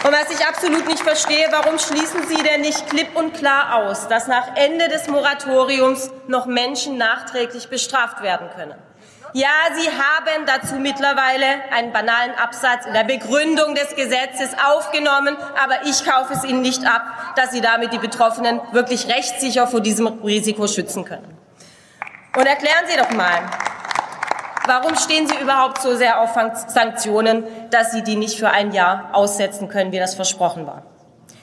Und 0.04 0.12
was 0.12 0.30
ich 0.30 0.46
absolut 0.46 0.86
nicht 0.86 1.00
verstehe, 1.00 1.48
warum 1.50 1.78
schließen 1.78 2.26
Sie 2.28 2.42
denn 2.42 2.60
nicht 2.60 2.88
klipp 2.88 3.16
und 3.16 3.34
klar 3.34 3.74
aus, 3.74 4.08
dass 4.08 4.28
nach 4.28 4.56
Ende 4.56 4.88
des 4.88 5.08
Moratoriums 5.08 6.10
noch 6.28 6.46
Menschen 6.46 6.96
nachträglich 6.96 7.68
bestraft 7.68 8.22
werden 8.22 8.48
können? 8.54 8.85
Ja, 9.36 9.50
Sie 9.74 9.86
haben 9.90 10.46
dazu 10.46 10.76
mittlerweile 10.76 11.44
einen 11.70 11.92
banalen 11.92 12.34
Absatz 12.36 12.86
in 12.86 12.94
der 12.94 13.04
Begründung 13.04 13.74
des 13.74 13.94
Gesetzes 13.94 14.56
aufgenommen, 14.66 15.36
aber 15.62 15.84
ich 15.84 16.06
kaufe 16.06 16.32
es 16.32 16.42
Ihnen 16.42 16.62
nicht 16.62 16.86
ab, 16.86 17.02
dass 17.36 17.50
Sie 17.50 17.60
damit 17.60 17.92
die 17.92 17.98
Betroffenen 17.98 18.62
wirklich 18.72 19.08
rechtssicher 19.08 19.66
vor 19.66 19.82
diesem 19.82 20.06
Risiko 20.06 20.66
schützen 20.66 21.04
können. 21.04 21.36
Und 22.34 22.46
erklären 22.46 22.86
Sie 22.86 22.96
doch 22.96 23.10
mal, 23.10 23.42
warum 24.64 24.96
stehen 24.96 25.26
Sie 25.26 25.36
überhaupt 25.36 25.82
so 25.82 25.94
sehr 25.94 26.22
auf 26.22 26.30
Sanktionen, 26.68 27.44
dass 27.68 27.92
Sie 27.92 28.02
die 28.02 28.16
nicht 28.16 28.38
für 28.38 28.48
ein 28.48 28.72
Jahr 28.72 29.10
aussetzen 29.12 29.68
können, 29.68 29.92
wie 29.92 29.98
das 29.98 30.14
versprochen 30.14 30.66
war? 30.66 30.82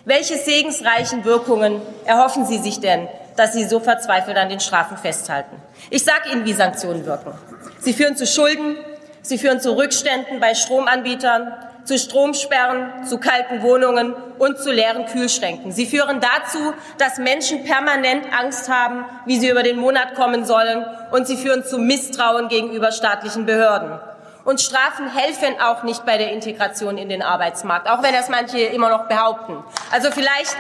Welche 0.03 0.39
segensreichen 0.39 1.25
Wirkungen 1.25 1.79
erhoffen 2.05 2.47
Sie 2.47 2.57
sich 2.57 2.79
denn, 2.79 3.07
dass 3.35 3.53
Sie 3.53 3.65
so 3.65 3.79
verzweifelt 3.79 4.35
an 4.35 4.49
den 4.49 4.61
Strafen 4.61 4.97
festhalten? 4.97 5.61
Ich 5.91 6.03
sage 6.03 6.29
Ihnen, 6.31 6.43
wie 6.43 6.53
Sanktionen 6.53 7.05
wirken. 7.05 7.37
Sie 7.79 7.93
führen 7.93 8.15
zu 8.15 8.25
Schulden, 8.25 8.77
sie 9.21 9.37
führen 9.37 9.59
zu 9.59 9.77
Rückständen 9.77 10.39
bei 10.39 10.55
Stromanbietern, 10.55 11.53
zu 11.85 11.97
Stromsperren, 11.97 13.05
zu 13.05 13.17
kalten 13.17 13.61
Wohnungen 13.61 14.13
und 14.39 14.57
zu 14.57 14.71
leeren 14.71 15.05
Kühlschränken. 15.05 15.71
Sie 15.71 15.85
führen 15.85 16.21
dazu, 16.21 16.73
dass 16.97 17.17
Menschen 17.17 17.65
permanent 17.65 18.25
Angst 18.37 18.69
haben, 18.69 19.05
wie 19.25 19.37
sie 19.37 19.49
über 19.49 19.63
den 19.63 19.77
Monat 19.77 20.15
kommen 20.15 20.45
sollen, 20.45 20.85
und 21.11 21.27
sie 21.27 21.37
führen 21.37 21.63
zu 21.65 21.77
Misstrauen 21.77 22.47
gegenüber 22.47 22.91
staatlichen 22.91 23.45
Behörden. 23.45 23.99
Und 24.45 24.59
Strafen 24.59 25.09
helfen 25.09 25.59
auch 25.61 25.83
nicht 25.83 26.05
bei 26.05 26.17
der 26.17 26.31
Integration 26.31 26.97
in 26.97 27.07
den 27.07 27.21
Arbeitsmarkt, 27.21 27.87
auch 27.87 28.03
wenn 28.03 28.13
das 28.13 28.29
manche 28.29 28.59
immer 28.59 28.89
noch 28.89 29.07
behaupten. 29.07 29.63
Also 29.91 30.11
vielleicht 30.11 30.55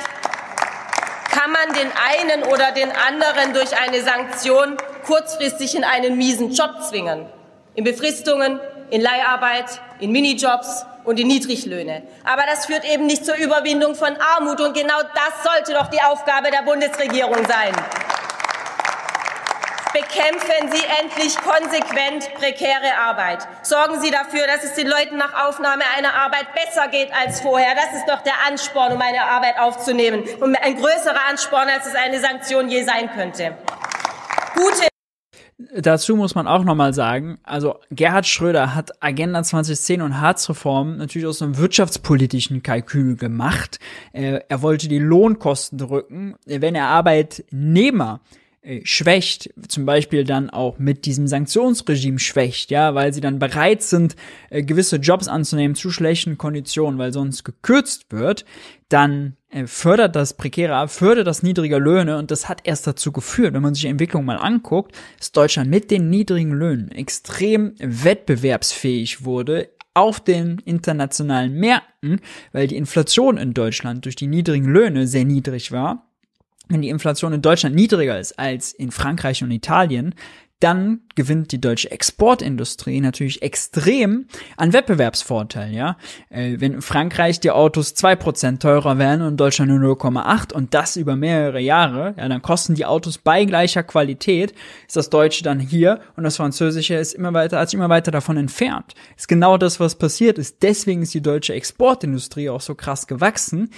kann 1.33 1.51
man 1.51 1.73
den 1.73 1.89
einen 1.91 2.43
oder 2.43 2.71
den 2.71 2.91
anderen 2.91 3.53
durch 3.53 3.75
eine 3.75 4.01
Sanktion 4.03 4.77
kurzfristig 5.05 5.75
in 5.75 5.83
einen 5.83 6.17
miesen 6.17 6.51
Job 6.51 6.83
zwingen. 6.87 7.25
In 7.75 7.83
Befristungen, 7.83 8.59
in 8.91 9.01
Leiharbeit, 9.01 9.81
in 9.99 10.11
Minijobs 10.11 10.85
und 11.05 11.19
in 11.19 11.27
Niedriglöhne. 11.27 12.03
Aber 12.23 12.43
das 12.45 12.67
führt 12.67 12.85
eben 12.85 13.07
nicht 13.07 13.25
zur 13.25 13.35
Überwindung 13.35 13.95
von 13.95 14.15
Armut. 14.35 14.61
Und 14.61 14.73
genau 14.73 14.99
das 15.01 15.43
sollte 15.43 15.73
doch 15.73 15.87
die 15.87 16.01
Aufgabe 16.01 16.51
der 16.51 16.61
Bundesregierung 16.61 17.45
sein. 17.47 17.73
Bekämpfen 19.93 20.71
Sie 20.71 20.81
endlich 21.01 21.35
konsequent 21.37 22.33
prekäre 22.33 22.97
Arbeit. 22.99 23.47
Sorgen 23.61 24.01
Sie 24.01 24.09
dafür, 24.09 24.47
dass 24.47 24.63
es 24.63 24.73
den 24.73 24.87
Leuten 24.87 25.17
nach 25.17 25.47
Aufnahme 25.47 25.83
einer 25.95 26.15
Arbeit 26.15 26.47
besser 26.55 26.87
geht 26.87 27.13
als 27.13 27.41
vorher. 27.41 27.75
Das 27.75 27.99
ist 27.99 28.09
doch 28.09 28.21
der 28.23 28.33
Ansporn, 28.47 28.93
um 28.93 29.01
eine 29.01 29.23
Arbeit 29.23 29.59
aufzunehmen. 29.59 30.23
Und 30.39 30.55
ein 30.55 30.77
größerer 30.77 31.29
Ansporn, 31.29 31.67
als 31.69 31.85
es 31.85 31.93
eine 31.93 32.19
Sanktion 32.19 32.69
je 32.69 32.83
sein 32.83 33.11
könnte. 33.11 33.55
Gute 34.55 34.87
Dazu 35.75 36.15
muss 36.15 36.33
man 36.33 36.47
auch 36.47 36.63
nochmal 36.63 36.93
sagen, 36.93 37.37
also 37.43 37.79
Gerhard 37.91 38.25
Schröder 38.25 38.73
hat 38.73 39.03
Agenda 39.03 39.43
2010 39.43 40.01
und 40.01 40.19
Harzreform 40.19 40.97
natürlich 40.97 41.27
aus 41.27 41.41
einem 41.41 41.57
wirtschaftspolitischen 41.57 42.63
Kalkül 42.63 43.15
gemacht. 43.15 43.79
Er, 44.11 44.49
er 44.49 44.61
wollte 44.63 44.87
die 44.87 44.99
Lohnkosten 44.99 45.77
drücken. 45.77 46.35
Wenn 46.45 46.73
er 46.73 46.87
Arbeitnehmer 46.87 48.21
schwächt, 48.83 49.53
zum 49.67 49.85
Beispiel 49.85 50.23
dann 50.23 50.49
auch 50.49 50.79
mit 50.79 51.05
diesem 51.05 51.27
Sanktionsregime 51.27 52.19
schwächt, 52.19 52.71
ja, 52.71 52.95
weil 52.95 53.13
sie 53.13 53.19
dann 53.19 53.37
bereit 53.37 53.83
sind, 53.83 54.15
äh, 54.49 54.63
gewisse 54.63 54.97
Jobs 54.97 55.27
anzunehmen 55.27 55.75
zu 55.75 55.91
schlechten 55.91 56.37
Konditionen, 56.37 56.97
weil 56.97 57.11
sonst 57.11 57.43
gekürzt 57.43 58.05
wird, 58.09 58.45
dann 58.87 59.35
äh, 59.49 59.67
fördert 59.67 60.15
das 60.15 60.35
prekäre, 60.35 60.87
fördert 60.87 61.27
das 61.27 61.43
niedrige 61.43 61.77
Löhne 61.77 62.17
und 62.17 62.31
das 62.31 62.47
hat 62.47 62.61
erst 62.63 62.87
dazu 62.87 63.11
geführt, 63.11 63.53
wenn 63.53 63.61
man 63.61 63.73
sich 63.73 63.83
die 63.83 63.89
Entwicklung 63.89 64.23
mal 64.23 64.37
anguckt, 64.37 64.95
dass 65.17 65.33
Deutschland 65.33 65.69
mit 65.69 65.91
den 65.91 66.09
niedrigen 66.09 66.53
Löhnen 66.53 66.89
extrem 66.91 67.73
wettbewerbsfähig 67.79 69.25
wurde 69.25 69.69
auf 69.93 70.21
den 70.21 70.59
internationalen 70.59 71.53
Märkten, 71.53 72.21
weil 72.53 72.67
die 72.67 72.77
Inflation 72.77 73.37
in 73.37 73.53
Deutschland 73.53 74.05
durch 74.05 74.15
die 74.15 74.27
niedrigen 74.27 74.67
Löhne 74.67 75.05
sehr 75.05 75.25
niedrig 75.25 75.71
war 75.73 76.07
wenn 76.69 76.81
die 76.81 76.89
Inflation 76.89 77.33
in 77.33 77.41
Deutschland 77.41 77.75
niedriger 77.75 78.19
ist 78.19 78.39
als 78.39 78.71
in 78.73 78.91
Frankreich 78.91 79.43
und 79.43 79.51
Italien, 79.51 80.15
dann 80.63 81.01
gewinnt 81.15 81.51
die 81.51 81.59
deutsche 81.59 81.91
Exportindustrie 81.91 83.01
natürlich 83.01 83.41
extrem 83.41 84.27
an 84.55 84.71
Wettbewerbsvorteil, 84.71 85.73
ja. 85.73 85.97
Äh, 86.29 86.55
wenn 86.59 86.75
in 86.75 86.81
Frankreich 86.81 87.41
die 87.41 87.51
Autos 87.51 87.95
zwei 87.95 88.15
Prozent 88.15 88.61
teurer 88.61 88.97
werden 88.97 89.23
und 89.23 89.31
in 89.31 89.37
Deutschland 89.37 89.69
nur 89.71 89.97
0,8 89.97 90.53
und 90.53 90.73
das 90.73 90.95
über 90.95 91.17
mehrere 91.17 91.59
Jahre, 91.59 92.15
ja, 92.17 92.29
dann 92.29 92.41
kosten 92.41 92.75
die 92.75 92.85
Autos 92.85 93.17
bei 93.17 93.43
gleicher 93.43 93.83
Qualität, 93.83 94.53
ist 94.87 94.95
das 94.95 95.09
Deutsche 95.09 95.43
dann 95.43 95.59
hier 95.59 95.99
und 96.15 96.23
das 96.23 96.37
Französische 96.37 96.95
ist 96.95 97.13
immer 97.13 97.33
weiter, 97.33 97.65
sich 97.65 97.73
immer 97.73 97.89
weiter 97.89 98.11
davon 98.11 98.37
entfernt. 98.37 98.93
Ist 99.17 99.27
genau 99.27 99.57
das, 99.57 99.81
was 99.81 99.95
passiert 99.95 100.37
ist. 100.37 100.63
Deswegen 100.63 101.01
ist 101.01 101.13
die 101.13 101.21
deutsche 101.21 101.53
Exportindustrie 101.53 102.49
auch 102.49 102.61
so 102.61 102.73
krass 102.73 103.07
gewachsen 103.07 103.69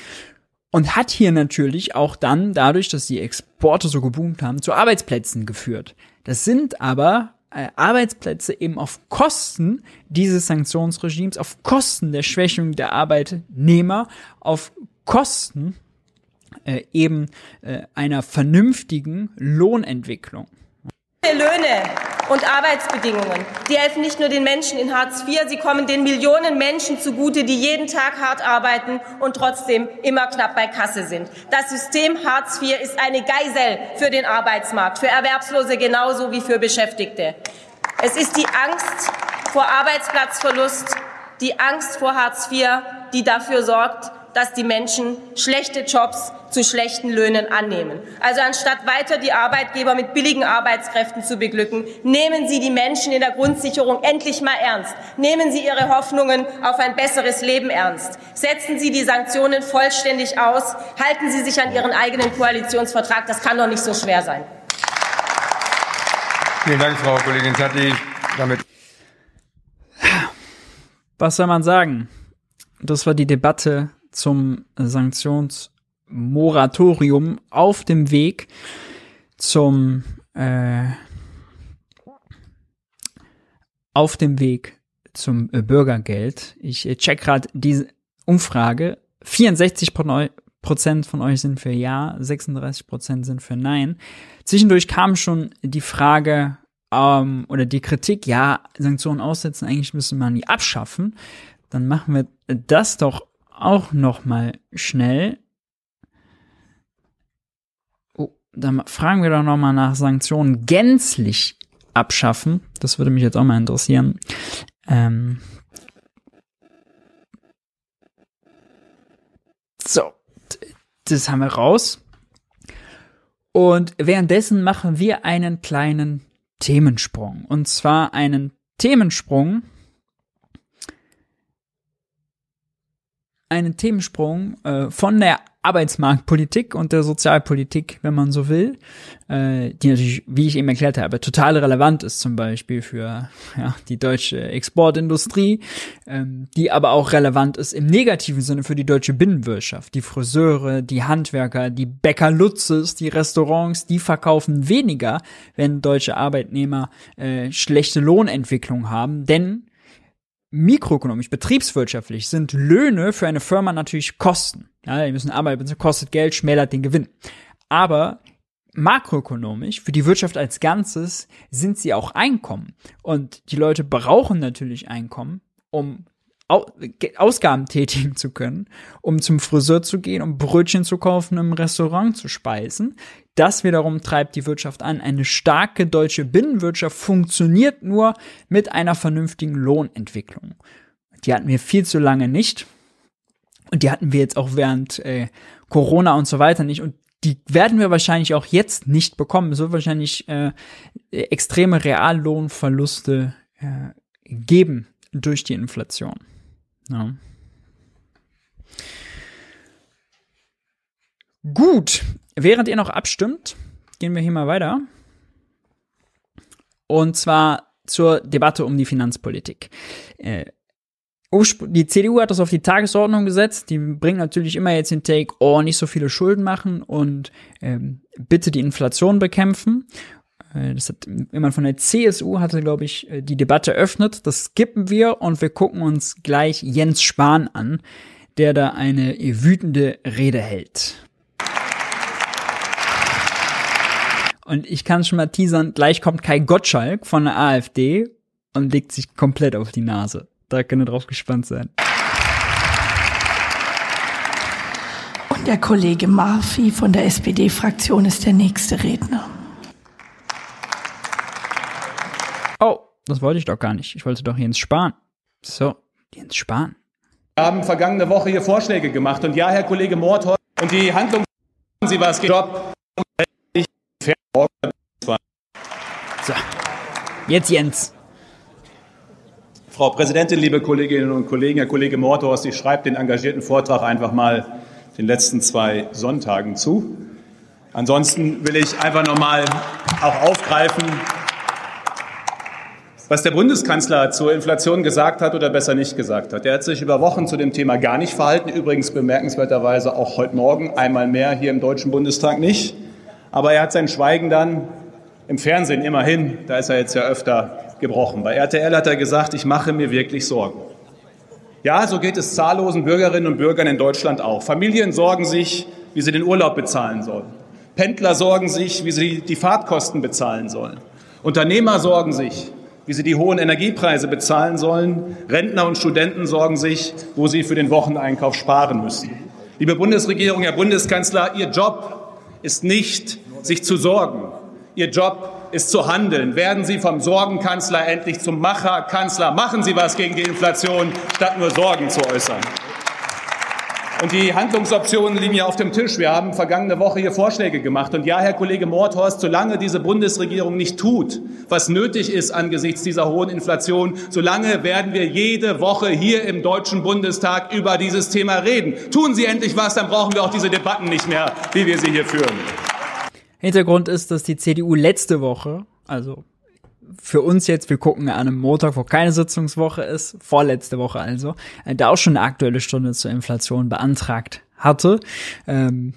und 0.71 0.95
hat 0.95 1.11
hier 1.11 1.31
natürlich 1.31 1.95
auch 1.95 2.15
dann, 2.15 2.53
dadurch, 2.53 2.89
dass 2.89 3.07
die 3.07 3.19
Exporte 3.19 3.87
so 3.87 4.01
geboomt 4.01 4.41
haben, 4.41 4.61
zu 4.61 4.73
Arbeitsplätzen 4.73 5.45
geführt. 5.45 5.95
Das 6.23 6.43
sind 6.43 6.81
aber 6.81 7.33
äh, 7.51 7.69
Arbeitsplätze 7.75 8.59
eben 8.59 8.77
auf 8.77 8.99
Kosten 9.09 9.83
dieses 10.09 10.47
Sanktionsregimes, 10.47 11.37
auf 11.37 11.63
Kosten 11.63 12.11
der 12.11 12.23
Schwächung 12.23 12.73
der 12.73 12.91
Arbeitnehmer, 12.91 14.07
auf 14.41 14.73
Kosten 15.05 15.75
äh, 16.65 16.83
eben 16.91 17.27
äh, 17.61 17.83
einer 17.93 18.21
vernünftigen 18.21 19.29
Lohnentwicklung. 19.37 20.47
Löhne 21.33 21.83
und 22.29 22.47
Arbeitsbedingungen. 22.47 23.45
Die 23.69 23.77
helfen 23.77 24.01
nicht 24.01 24.19
nur 24.19 24.29
den 24.29 24.43
Menschen 24.43 24.79
in 24.79 24.97
Hartz 24.97 25.23
IV, 25.27 25.41
sie 25.47 25.57
kommen 25.57 25.87
den 25.87 26.03
Millionen 26.03 26.57
Menschen 26.57 26.99
zugute, 26.99 27.43
die 27.43 27.59
jeden 27.59 27.87
Tag 27.87 28.19
hart 28.19 28.45
arbeiten 28.45 28.99
und 29.19 29.35
trotzdem 29.35 29.87
immer 30.03 30.27
knapp 30.27 30.55
bei 30.55 30.67
Kasse 30.67 31.05
sind. 31.05 31.29
Das 31.51 31.69
System 31.69 32.17
Hartz 32.25 32.61
IV 32.61 32.79
ist 32.81 32.99
eine 32.99 33.23
Geisel 33.23 33.79
für 33.97 34.09
den 34.09 34.25
Arbeitsmarkt, 34.25 34.99
für 34.99 35.07
Erwerbslose 35.07 35.77
genauso 35.77 36.31
wie 36.31 36.41
für 36.41 36.59
Beschäftigte. 36.59 37.35
Es 38.01 38.17
ist 38.17 38.35
die 38.37 38.45
Angst 38.45 39.11
vor 39.51 39.65
Arbeitsplatzverlust, 39.67 40.95
die 41.41 41.59
Angst 41.59 41.97
vor 41.97 42.15
Hartz 42.15 42.49
IV, 42.51 42.67
die 43.13 43.23
dafür 43.23 43.63
sorgt, 43.63 44.11
dass 44.35 44.51
die 44.51 44.65
Menschen 44.65 45.15
schlechte 45.35 45.79
Jobs 45.85 46.33
zu 46.49 46.61
schlechten 46.63 47.09
Löhnen 47.09 47.49
annehmen. 47.49 48.01
Also 48.19 48.41
anstatt 48.41 48.85
weiter 48.85 49.17
die 49.17 49.31
Arbeitgeber 49.31 49.95
mit 49.95 50.13
billigen 50.13 50.43
Arbeitskräften 50.43 51.23
zu 51.23 51.37
beglücken, 51.37 51.85
nehmen 52.03 52.49
Sie 52.49 52.59
die 52.59 52.69
Menschen 52.69 53.13
in 53.13 53.21
der 53.21 53.31
Grundsicherung 53.31 54.03
endlich 54.03 54.41
mal 54.41 54.57
ernst. 54.61 54.93
Nehmen 55.15 55.53
Sie 55.53 55.65
Ihre 55.65 55.87
Hoffnungen 55.87 56.45
auf 56.61 56.77
ein 56.79 56.97
besseres 56.97 57.41
Leben 57.41 57.69
ernst. 57.69 58.19
Setzen 58.33 58.77
Sie 58.77 58.91
die 58.91 59.03
Sanktionen 59.03 59.61
vollständig 59.61 60.37
aus. 60.37 60.75
Halten 61.01 61.31
Sie 61.31 61.41
sich 61.41 61.61
an 61.61 61.73
Ihren 61.73 61.91
eigenen 61.91 62.35
Koalitionsvertrag. 62.35 63.25
Das 63.27 63.41
kann 63.41 63.57
doch 63.57 63.67
nicht 63.67 63.81
so 63.81 63.93
schwer 63.93 64.21
sein. 64.21 64.43
Vielen 66.65 66.79
Dank, 66.79 66.97
Frau 66.97 67.15
Kollegin 67.15 67.53
Tatti. 67.53 67.93
Damit 68.37 68.59
Was 71.17 71.37
soll 71.37 71.47
man 71.47 71.63
sagen? 71.63 72.09
Das 72.81 73.05
war 73.07 73.13
die 73.13 73.25
Debatte 73.25 73.91
zum 74.15 74.65
Sanktionsmoratorium 74.77 77.39
auf 77.49 77.83
dem 77.83 78.11
Weg 78.11 78.47
zum 79.37 80.03
äh, 80.33 80.85
auf 83.93 84.15
dem 84.17 84.39
Weg 84.39 84.79
zum 85.13 85.49
äh, 85.53 85.61
Bürgergeld. 85.61 86.55
Ich 86.59 86.87
äh, 86.87 86.95
check 86.95 87.21
gerade 87.21 87.47
diese 87.53 87.87
Umfrage. 88.25 88.97
64 89.23 89.93
Prozent 90.61 91.05
von 91.05 91.21
euch 91.21 91.41
sind 91.41 91.59
für 91.59 91.71
Ja, 91.71 92.15
36 92.19 92.87
Prozent 92.87 93.25
sind 93.25 93.41
für 93.41 93.55
Nein. 93.55 93.97
Zwischendurch 94.43 94.87
kam 94.87 95.15
schon 95.15 95.51
die 95.63 95.81
Frage 95.81 96.57
ähm, 96.91 97.45
oder 97.47 97.65
die 97.65 97.81
Kritik, 97.81 98.27
ja, 98.27 98.61
Sanktionen 98.77 99.21
aussetzen, 99.21 99.65
eigentlich 99.65 99.93
müssen 99.93 100.19
man 100.19 100.35
die 100.35 100.47
abschaffen. 100.47 101.15
Dann 101.69 101.87
machen 101.87 102.13
wir 102.13 102.27
das 102.47 102.97
doch 102.97 103.25
auch 103.61 103.91
noch 103.91 104.25
mal 104.25 104.59
schnell. 104.73 105.39
Oh, 108.17 108.31
dann 108.53 108.83
fragen 108.85 109.23
wir 109.23 109.29
doch 109.29 109.43
noch 109.43 109.57
mal 109.57 109.73
nach 109.73 109.95
Sanktionen 109.95 110.65
gänzlich 110.65 111.57
abschaffen. 111.93 112.61
Das 112.79 112.99
würde 112.99 113.11
mich 113.11 113.23
jetzt 113.23 113.37
auch 113.37 113.43
mal 113.43 113.57
interessieren. 113.57 114.19
Ähm 114.87 115.41
so, 119.85 120.13
das 121.05 121.29
haben 121.29 121.39
wir 121.39 121.47
raus. 121.47 122.01
Und 123.51 123.93
währenddessen 123.97 124.63
machen 124.63 124.99
wir 124.99 125.23
einen 125.23 125.61
kleinen 125.61 126.25
Themensprung. 126.59 127.45
Und 127.45 127.67
zwar 127.67 128.13
einen 128.13 128.51
Themensprung, 128.77 129.63
einen 133.49 133.77
Themensprung 133.77 134.55
äh, 134.63 134.89
von 134.89 135.19
der 135.19 135.39
Arbeitsmarktpolitik 135.65 136.75
und 136.75 136.91
der 136.93 137.01
Sozialpolitik, 137.01 137.97
wenn 138.03 138.13
man 138.13 138.31
so 138.31 138.49
will, 138.49 138.77
äh, 139.27 139.71
die 139.71 139.89
natürlich, 139.89 140.23
wie 140.27 140.45
ich 140.45 140.57
eben 140.57 140.69
erklärt 140.69 140.99
habe, 140.99 141.19
total 141.19 141.57
relevant 141.57 142.03
ist 142.03 142.19
zum 142.19 142.35
Beispiel 142.35 142.83
für 142.83 143.29
ja, 143.57 143.75
die 143.89 143.97
deutsche 143.97 144.39
Exportindustrie, 144.39 145.61
ähm, 146.05 146.47
die 146.55 146.71
aber 146.71 146.91
auch 146.91 147.13
relevant 147.13 147.57
ist 147.57 147.73
im 147.73 147.87
negativen 147.87 148.41
Sinne 148.41 148.63
für 148.63 148.75
die 148.75 148.85
deutsche 148.85 149.13
Binnenwirtschaft. 149.13 149.95
Die 149.95 150.01
Friseure, 150.01 150.83
die 150.83 151.03
Handwerker, 151.03 151.71
die 151.71 151.87
Bäcker 151.87 152.29
Lutzes, 152.29 152.93
die 152.93 153.07
Restaurants, 153.07 153.87
die 153.87 153.99
verkaufen 153.99 154.69
weniger, 154.69 155.21
wenn 155.55 155.81
deutsche 155.81 156.15
Arbeitnehmer 156.15 156.91
äh, 157.17 157.51
schlechte 157.51 158.01
Lohnentwicklung 158.01 158.91
haben, 158.91 159.25
denn 159.25 159.64
mikroökonomisch, 160.55 161.29
betriebswirtschaftlich 161.29 162.29
sind 162.29 162.53
Löhne 162.53 163.13
für 163.13 163.27
eine 163.27 163.41
Firma 163.41 163.73
natürlich 163.73 164.17
Kosten. 164.17 164.69
Ja, 164.85 165.05
die 165.05 165.11
müssen 165.11 165.29
arbeiten, 165.29 165.77
kostet 165.77 166.11
Geld, 166.11 166.33
schmälert 166.33 166.71
den 166.71 166.81
Gewinn. 166.81 167.09
Aber 167.69 168.21
makroökonomisch, 168.73 169.81
für 169.81 169.91
die 169.91 170.05
Wirtschaft 170.05 170.37
als 170.37 170.59
Ganzes, 170.59 171.27
sind 171.51 171.77
sie 171.77 171.93
auch 171.93 172.11
Einkommen. 172.11 172.75
Und 173.03 173.51
die 173.51 173.57
Leute 173.57 173.83
brauchen 173.83 174.39
natürlich 174.39 174.87
Einkommen, 174.87 175.41
um 175.71 176.05
Ausgaben 176.47 177.65
tätigen 177.65 178.15
zu 178.15 178.29
können, 178.29 178.69
um 179.01 179.19
zum 179.19 179.39
Friseur 179.39 179.81
zu 179.81 179.99
gehen, 179.99 180.21
um 180.21 180.37
Brötchen 180.37 180.83
zu 180.83 180.99
kaufen, 180.99 181.37
im 181.39 181.53
Restaurant 181.53 182.15
zu 182.15 182.27
speisen. 182.27 182.97
Das 183.33 183.63
wiederum 183.63 184.01
treibt 184.01 184.35
die 184.35 184.45
Wirtschaft 184.45 184.83
an. 184.83 185.01
Eine 185.01 185.25
starke 185.25 185.87
deutsche 185.87 186.23
Binnenwirtschaft 186.23 186.95
funktioniert 186.95 187.81
nur 187.81 188.13
mit 188.47 188.71
einer 188.71 188.93
vernünftigen 188.93 189.55
Lohnentwicklung. 189.55 190.55
Die 191.25 191.33
hatten 191.33 191.47
wir 191.47 191.59
viel 191.59 191.85
zu 191.85 191.97
lange 191.97 192.27
nicht. 192.27 192.67
Und 193.71 193.81
die 193.81 193.89
hatten 193.89 194.13
wir 194.13 194.19
jetzt 194.19 194.37
auch 194.37 194.55
während 194.55 194.99
äh, 194.99 195.27
Corona 195.69 196.13
und 196.13 196.27
so 196.27 196.37
weiter 196.37 196.63
nicht. 196.63 196.81
Und 196.81 196.93
die 197.23 197.37
werden 197.47 197.79
wir 197.79 197.89
wahrscheinlich 197.89 198.35
auch 198.35 198.45
jetzt 198.45 198.85
nicht 198.87 199.17
bekommen. 199.17 199.51
Es 199.51 199.59
wird 199.59 199.71
wahrscheinlich 199.71 200.27
äh, 200.29 200.51
extreme 201.09 201.83
Reallohnverluste 201.83 203.33
äh, 203.57 203.89
geben 204.23 204.87
durch 205.11 205.43
die 205.43 205.53
Inflation. 205.53 206.19
Ja. 206.89 207.13
Gut, 211.53 212.03
während 212.35 212.67
ihr 212.67 212.75
noch 212.75 212.89
abstimmt, 212.89 213.55
gehen 213.99 214.15
wir 214.15 214.21
hier 214.21 214.31
mal 214.31 214.47
weiter. 214.47 214.81
Und 216.87 217.15
zwar 217.15 217.71
zur 217.85 218.21
Debatte 218.21 218.65
um 218.65 218.77
die 218.77 218.85
Finanzpolitik. 218.85 219.69
Äh, 220.17 220.45
die 221.33 221.87
CDU 221.87 222.21
hat 222.21 222.31
das 222.31 222.39
auf 222.39 222.49
die 222.49 222.61
Tagesordnung 222.61 223.25
gesetzt. 223.25 223.69
Die 223.69 223.77
bringt 223.77 224.17
natürlich 224.17 224.55
immer 224.55 224.71
jetzt 224.71 224.91
den 224.91 225.03
Take, 225.03 225.35
oh, 225.39 225.61
nicht 225.61 225.77
so 225.77 225.85
viele 225.85 226.09
Schulden 226.09 226.43
machen 226.43 226.81
und 226.81 227.31
ähm, 227.61 228.01
bitte 228.17 228.51
die 228.51 228.61
Inflation 228.61 229.19
bekämpfen. 229.19 229.87
Äh, 230.55 230.73
das 230.73 230.89
hat 230.89 231.07
jemand 231.31 231.53
von 231.53 231.63
der 231.63 231.77
CSU 231.77 232.39
hatte, 232.39 232.61
glaube 232.61 232.85
ich, 232.85 233.09
äh, 233.09 233.21
die 233.21 233.35
Debatte 233.35 233.73
eröffnet. 233.73 234.25
Das 234.25 234.45
skippen 234.45 234.89
wir 234.89 235.21
und 235.21 235.41
wir 235.41 235.49
gucken 235.49 235.81
uns 235.81 236.15
gleich 236.23 236.63
Jens 236.63 237.01
Spahn 237.01 237.49
an, 237.53 237.81
der 238.37 238.53
da 238.53 238.69
eine 238.69 239.15
wütende 239.19 239.99
Rede 240.05 240.39
hält. 240.39 240.95
Und 244.45 244.69
ich 244.69 244.83
kann 244.83 245.03
schon 245.03 245.17
mal 245.17 245.27
teasern, 245.27 245.73
gleich 245.73 246.01
kommt 246.01 246.21
Kai 246.21 246.37
Gottschalk 246.39 247.07
von 247.07 247.25
der 247.25 247.37
AfD 247.37 248.07
und 248.53 248.71
legt 248.71 248.91
sich 248.91 249.15
komplett 249.15 249.55
auf 249.55 249.71
die 249.71 249.81
Nase. 249.81 250.27
Da 250.49 250.61
könnt 250.61 250.83
ihr 250.83 250.85
drauf 250.85 251.07
gespannt 251.07 251.47
sein. 251.47 251.69
Und 255.29 255.47
der 255.47 255.57
Kollege 255.57 256.07
Marfi 256.07 256.69
von 256.69 256.91
der 256.91 257.05
SPD-Fraktion 257.05 258.05
ist 258.05 258.23
der 258.25 258.33
nächste 258.33 258.83
Redner. 258.83 259.27
Oh, 262.59 262.79
das 263.05 263.21
wollte 263.21 263.39
ich 263.39 263.45
doch 263.45 263.59
gar 263.59 263.73
nicht. 263.73 263.95
Ich 263.95 264.05
wollte 264.05 264.23
doch 264.23 264.37
Jens 264.37 264.57
Spahn. 264.57 264.93
So, 265.43 265.75
Jens 266.13 266.35
Spahn. 266.35 266.75
Wir 267.35 267.45
haben 267.45 267.63
vergangene 267.63 268.07
Woche 268.09 268.29
hier 268.29 268.41
Vorschläge 268.41 268.91
gemacht. 268.91 269.23
Und 269.23 269.35
ja, 269.35 269.49
Herr 269.49 269.63
Kollege 269.63 269.95
Mordhorst, 269.95 270.39
und 270.61 270.71
die 270.71 270.93
Handlung, 270.93 271.23
Sie 271.85 271.99
was 271.99 272.21
Job. 272.21 272.73
So, 276.23 276.33
jetzt 277.27 277.49
Jens. 277.49 277.93
Frau 279.69 279.89
Präsidentin, 279.89 280.39
liebe 280.39 280.61
Kolleginnen 280.61 281.11
und 281.11 281.27
Kollegen, 281.27 281.59
Herr 281.59 281.67
Kollege 281.67 281.97
Mordhorst, 281.97 282.45
ich 282.45 282.55
schreibe 282.55 282.83
den 282.83 282.95
engagierten 282.95 283.41
Vortrag 283.41 283.81
einfach 283.83 284.13
mal 284.13 284.61
den 284.97 285.05
letzten 285.05 285.41
zwei 285.41 285.89
Sonntagen 285.91 286.55
zu. 286.55 286.97
Ansonsten 287.73 288.47
will 288.47 288.55
ich 288.55 288.79
einfach 288.79 289.05
noch 289.05 289.19
mal 289.19 289.43
auch 290.01 290.29
aufgreifen, 290.29 290.85
was 293.07 293.21
der 293.21 293.31
Bundeskanzler 293.31 294.09
zur 294.09 294.33
Inflation 294.33 294.81
gesagt 294.81 295.21
hat 295.21 295.35
oder 295.35 295.51
besser 295.51 295.75
nicht 295.75 295.95
gesagt 295.95 296.33
hat. 296.33 296.45
Er 296.45 296.55
hat 296.55 296.63
sich 296.63 296.81
über 296.81 297.01
Wochen 297.01 297.27
zu 297.27 297.37
dem 297.37 297.53
Thema 297.53 297.77
gar 297.77 297.99
nicht 297.99 298.13
verhalten, 298.13 298.49
übrigens 298.49 298.91
bemerkenswerterweise 298.91 299.95
auch 299.95 300.17
heute 300.17 300.35
Morgen 300.35 300.75
einmal 300.75 301.07
mehr 301.07 301.31
hier 301.31 301.51
im 301.51 301.59
Deutschen 301.59 301.91
Bundestag 301.91 302.39
nicht. 302.39 302.75
Aber 303.31 303.53
er 303.53 303.63
hat 303.63 303.71
sein 303.71 303.87
Schweigen 303.87 304.31
dann 304.31 304.67
im 305.27 305.37
Fernsehen 305.37 305.83
immerhin, 305.83 306.39
da 306.47 306.57
ist 306.57 306.69
er 306.69 306.79
jetzt 306.79 306.95
ja 306.95 307.03
öfter 307.03 307.59
gebrochen. 307.79 308.23
Bei 308.23 308.33
RTL 308.33 308.75
hat 308.75 308.87
er 308.87 308.95
gesagt, 308.95 309.33
ich 309.35 309.45
mache 309.45 309.71
mir 309.71 309.91
wirklich 309.91 310.27
Sorgen. 310.27 310.59
Ja, 311.63 311.85
so 311.87 311.99
geht 311.99 312.17
es 312.17 312.33
zahllosen 312.35 312.85
Bürgerinnen 312.85 313.27
und 313.27 313.37
Bürgern 313.37 313.67
in 313.67 313.77
Deutschland 313.77 314.21
auch. 314.21 314.41
Familien 314.41 314.91
sorgen 314.91 315.25
sich, 315.25 315.67
wie 315.93 316.01
sie 316.01 316.11
den 316.11 316.23
Urlaub 316.23 316.55
bezahlen 316.55 317.03
sollen. 317.03 317.25
Pendler 317.75 318.15
sorgen 318.15 318.49
sich, 318.49 318.85
wie 318.85 318.91
sie 318.91 319.21
die 319.21 319.35
Fahrtkosten 319.35 320.01
bezahlen 320.01 320.49
sollen. 320.49 320.79
Unternehmer 321.23 321.79
sorgen 321.79 322.13
sich, 322.13 322.51
wie 322.85 322.93
sie 322.93 323.03
die 323.03 323.15
hohen 323.15 323.37
Energiepreise 323.37 324.07
bezahlen 324.07 324.57
sollen. 324.57 325.17
Rentner 325.29 325.65
und 325.65 325.77
Studenten 325.77 326.27
sorgen 326.27 326.57
sich, 326.57 326.93
wo 327.15 327.27
sie 327.27 327.43
für 327.43 327.55
den 327.55 327.69
Wocheneinkauf 327.69 328.35
sparen 328.35 328.83
müssen. 328.83 329.11
Liebe 329.57 329.75
Bundesregierung, 329.75 330.43
Herr 330.43 330.51
Bundeskanzler, 330.51 331.35
Ihr 331.35 331.49
Job 331.49 332.17
ist 332.41 332.63
nicht, 332.63 333.19
sich 333.41 333.63
zu 333.63 333.77
sorgen. 333.77 334.31
Ihr 334.75 334.89
Job 334.89 335.49
ist 335.51 335.69
zu 335.69 335.87
handeln. 335.87 336.35
Werden 336.35 336.65
Sie 336.65 336.79
vom 336.79 336.99
Sorgenkanzler 336.99 337.87
endlich 337.87 338.19
zum 338.19 338.39
Macherkanzler. 338.39 339.31
Machen 339.31 339.63
Sie 339.63 339.75
was 339.75 339.95
gegen 339.95 340.15
die 340.15 340.23
Inflation, 340.23 340.91
statt 341.15 341.39
nur 341.39 341.49
Sorgen 341.51 341.89
zu 341.89 342.01
äußern. 342.05 342.41
Und 344.01 344.11
die 344.11 344.33
Handlungsoptionen 344.33 345.17
liegen 345.17 345.35
ja 345.35 345.45
auf 345.45 345.55
dem 345.55 345.71
Tisch. 345.71 345.97
Wir 345.97 346.11
haben 346.11 346.33
vergangene 346.33 346.77
Woche 346.79 346.99
hier 346.99 347.13
Vorschläge 347.13 347.61
gemacht. 347.61 347.93
Und 347.93 348.05
ja, 348.05 348.19
Herr 348.19 348.33
Kollege 348.33 348.65
Mordhorst, 348.65 349.21
solange 349.21 349.57
diese 349.57 349.79
Bundesregierung 349.79 350.57
nicht 350.57 350.77
tut, 350.77 351.21
was 351.47 351.69
nötig 351.69 352.11
ist 352.11 352.31
angesichts 352.31 352.83
dieser 352.83 353.09
hohen 353.09 353.29
Inflation, 353.29 353.97
solange 354.09 354.63
werden 354.63 354.93
wir 354.93 355.05
jede 355.05 355.61
Woche 355.61 355.87
hier 355.89 356.25
im 356.25 356.43
Deutschen 356.43 356.83
Bundestag 356.83 357.53
über 357.53 357.77
dieses 357.77 358.09
Thema 358.09 358.39
reden. 358.39 358.73
Tun 358.91 359.15
Sie 359.15 359.25
endlich 359.25 359.55
was, 359.55 359.75
dann 359.75 359.87
brauchen 359.87 360.13
wir 360.13 360.23
auch 360.23 360.31
diese 360.31 360.49
Debatten 360.49 360.85
nicht 360.85 361.07
mehr, 361.07 361.31
wie 361.53 361.65
wir 361.65 361.79
sie 361.79 361.89
hier 361.89 362.05
führen. 362.05 362.35
Hintergrund 363.39 363.87
ist, 363.87 364.11
dass 364.11 364.23
die 364.23 364.35
CDU 364.35 364.75
letzte 364.75 365.21
Woche, 365.21 365.65
also 365.87 366.25
für 367.01 367.21
uns 367.21 367.47
jetzt, 367.47 367.69
wir 367.69 367.77
gucken 367.77 368.09
an 368.09 368.27
einem 368.27 368.39
Montag, 368.39 368.75
wo 368.75 368.83
keine 368.83 369.11
Sitzungswoche 369.11 369.83
ist, 369.83 370.17
vorletzte 370.21 370.77
Woche 370.77 370.99
also, 370.99 371.35
äh, 371.65 371.75
da 371.75 371.89
auch 371.89 371.97
schon 371.97 372.17
eine 372.17 372.25
aktuelle 372.25 372.59
Stunde 372.59 372.93
zur 372.93 373.11
Inflation 373.11 373.69
beantragt 373.69 374.41
hatte. 374.57 374.99
Ähm, 375.47 375.93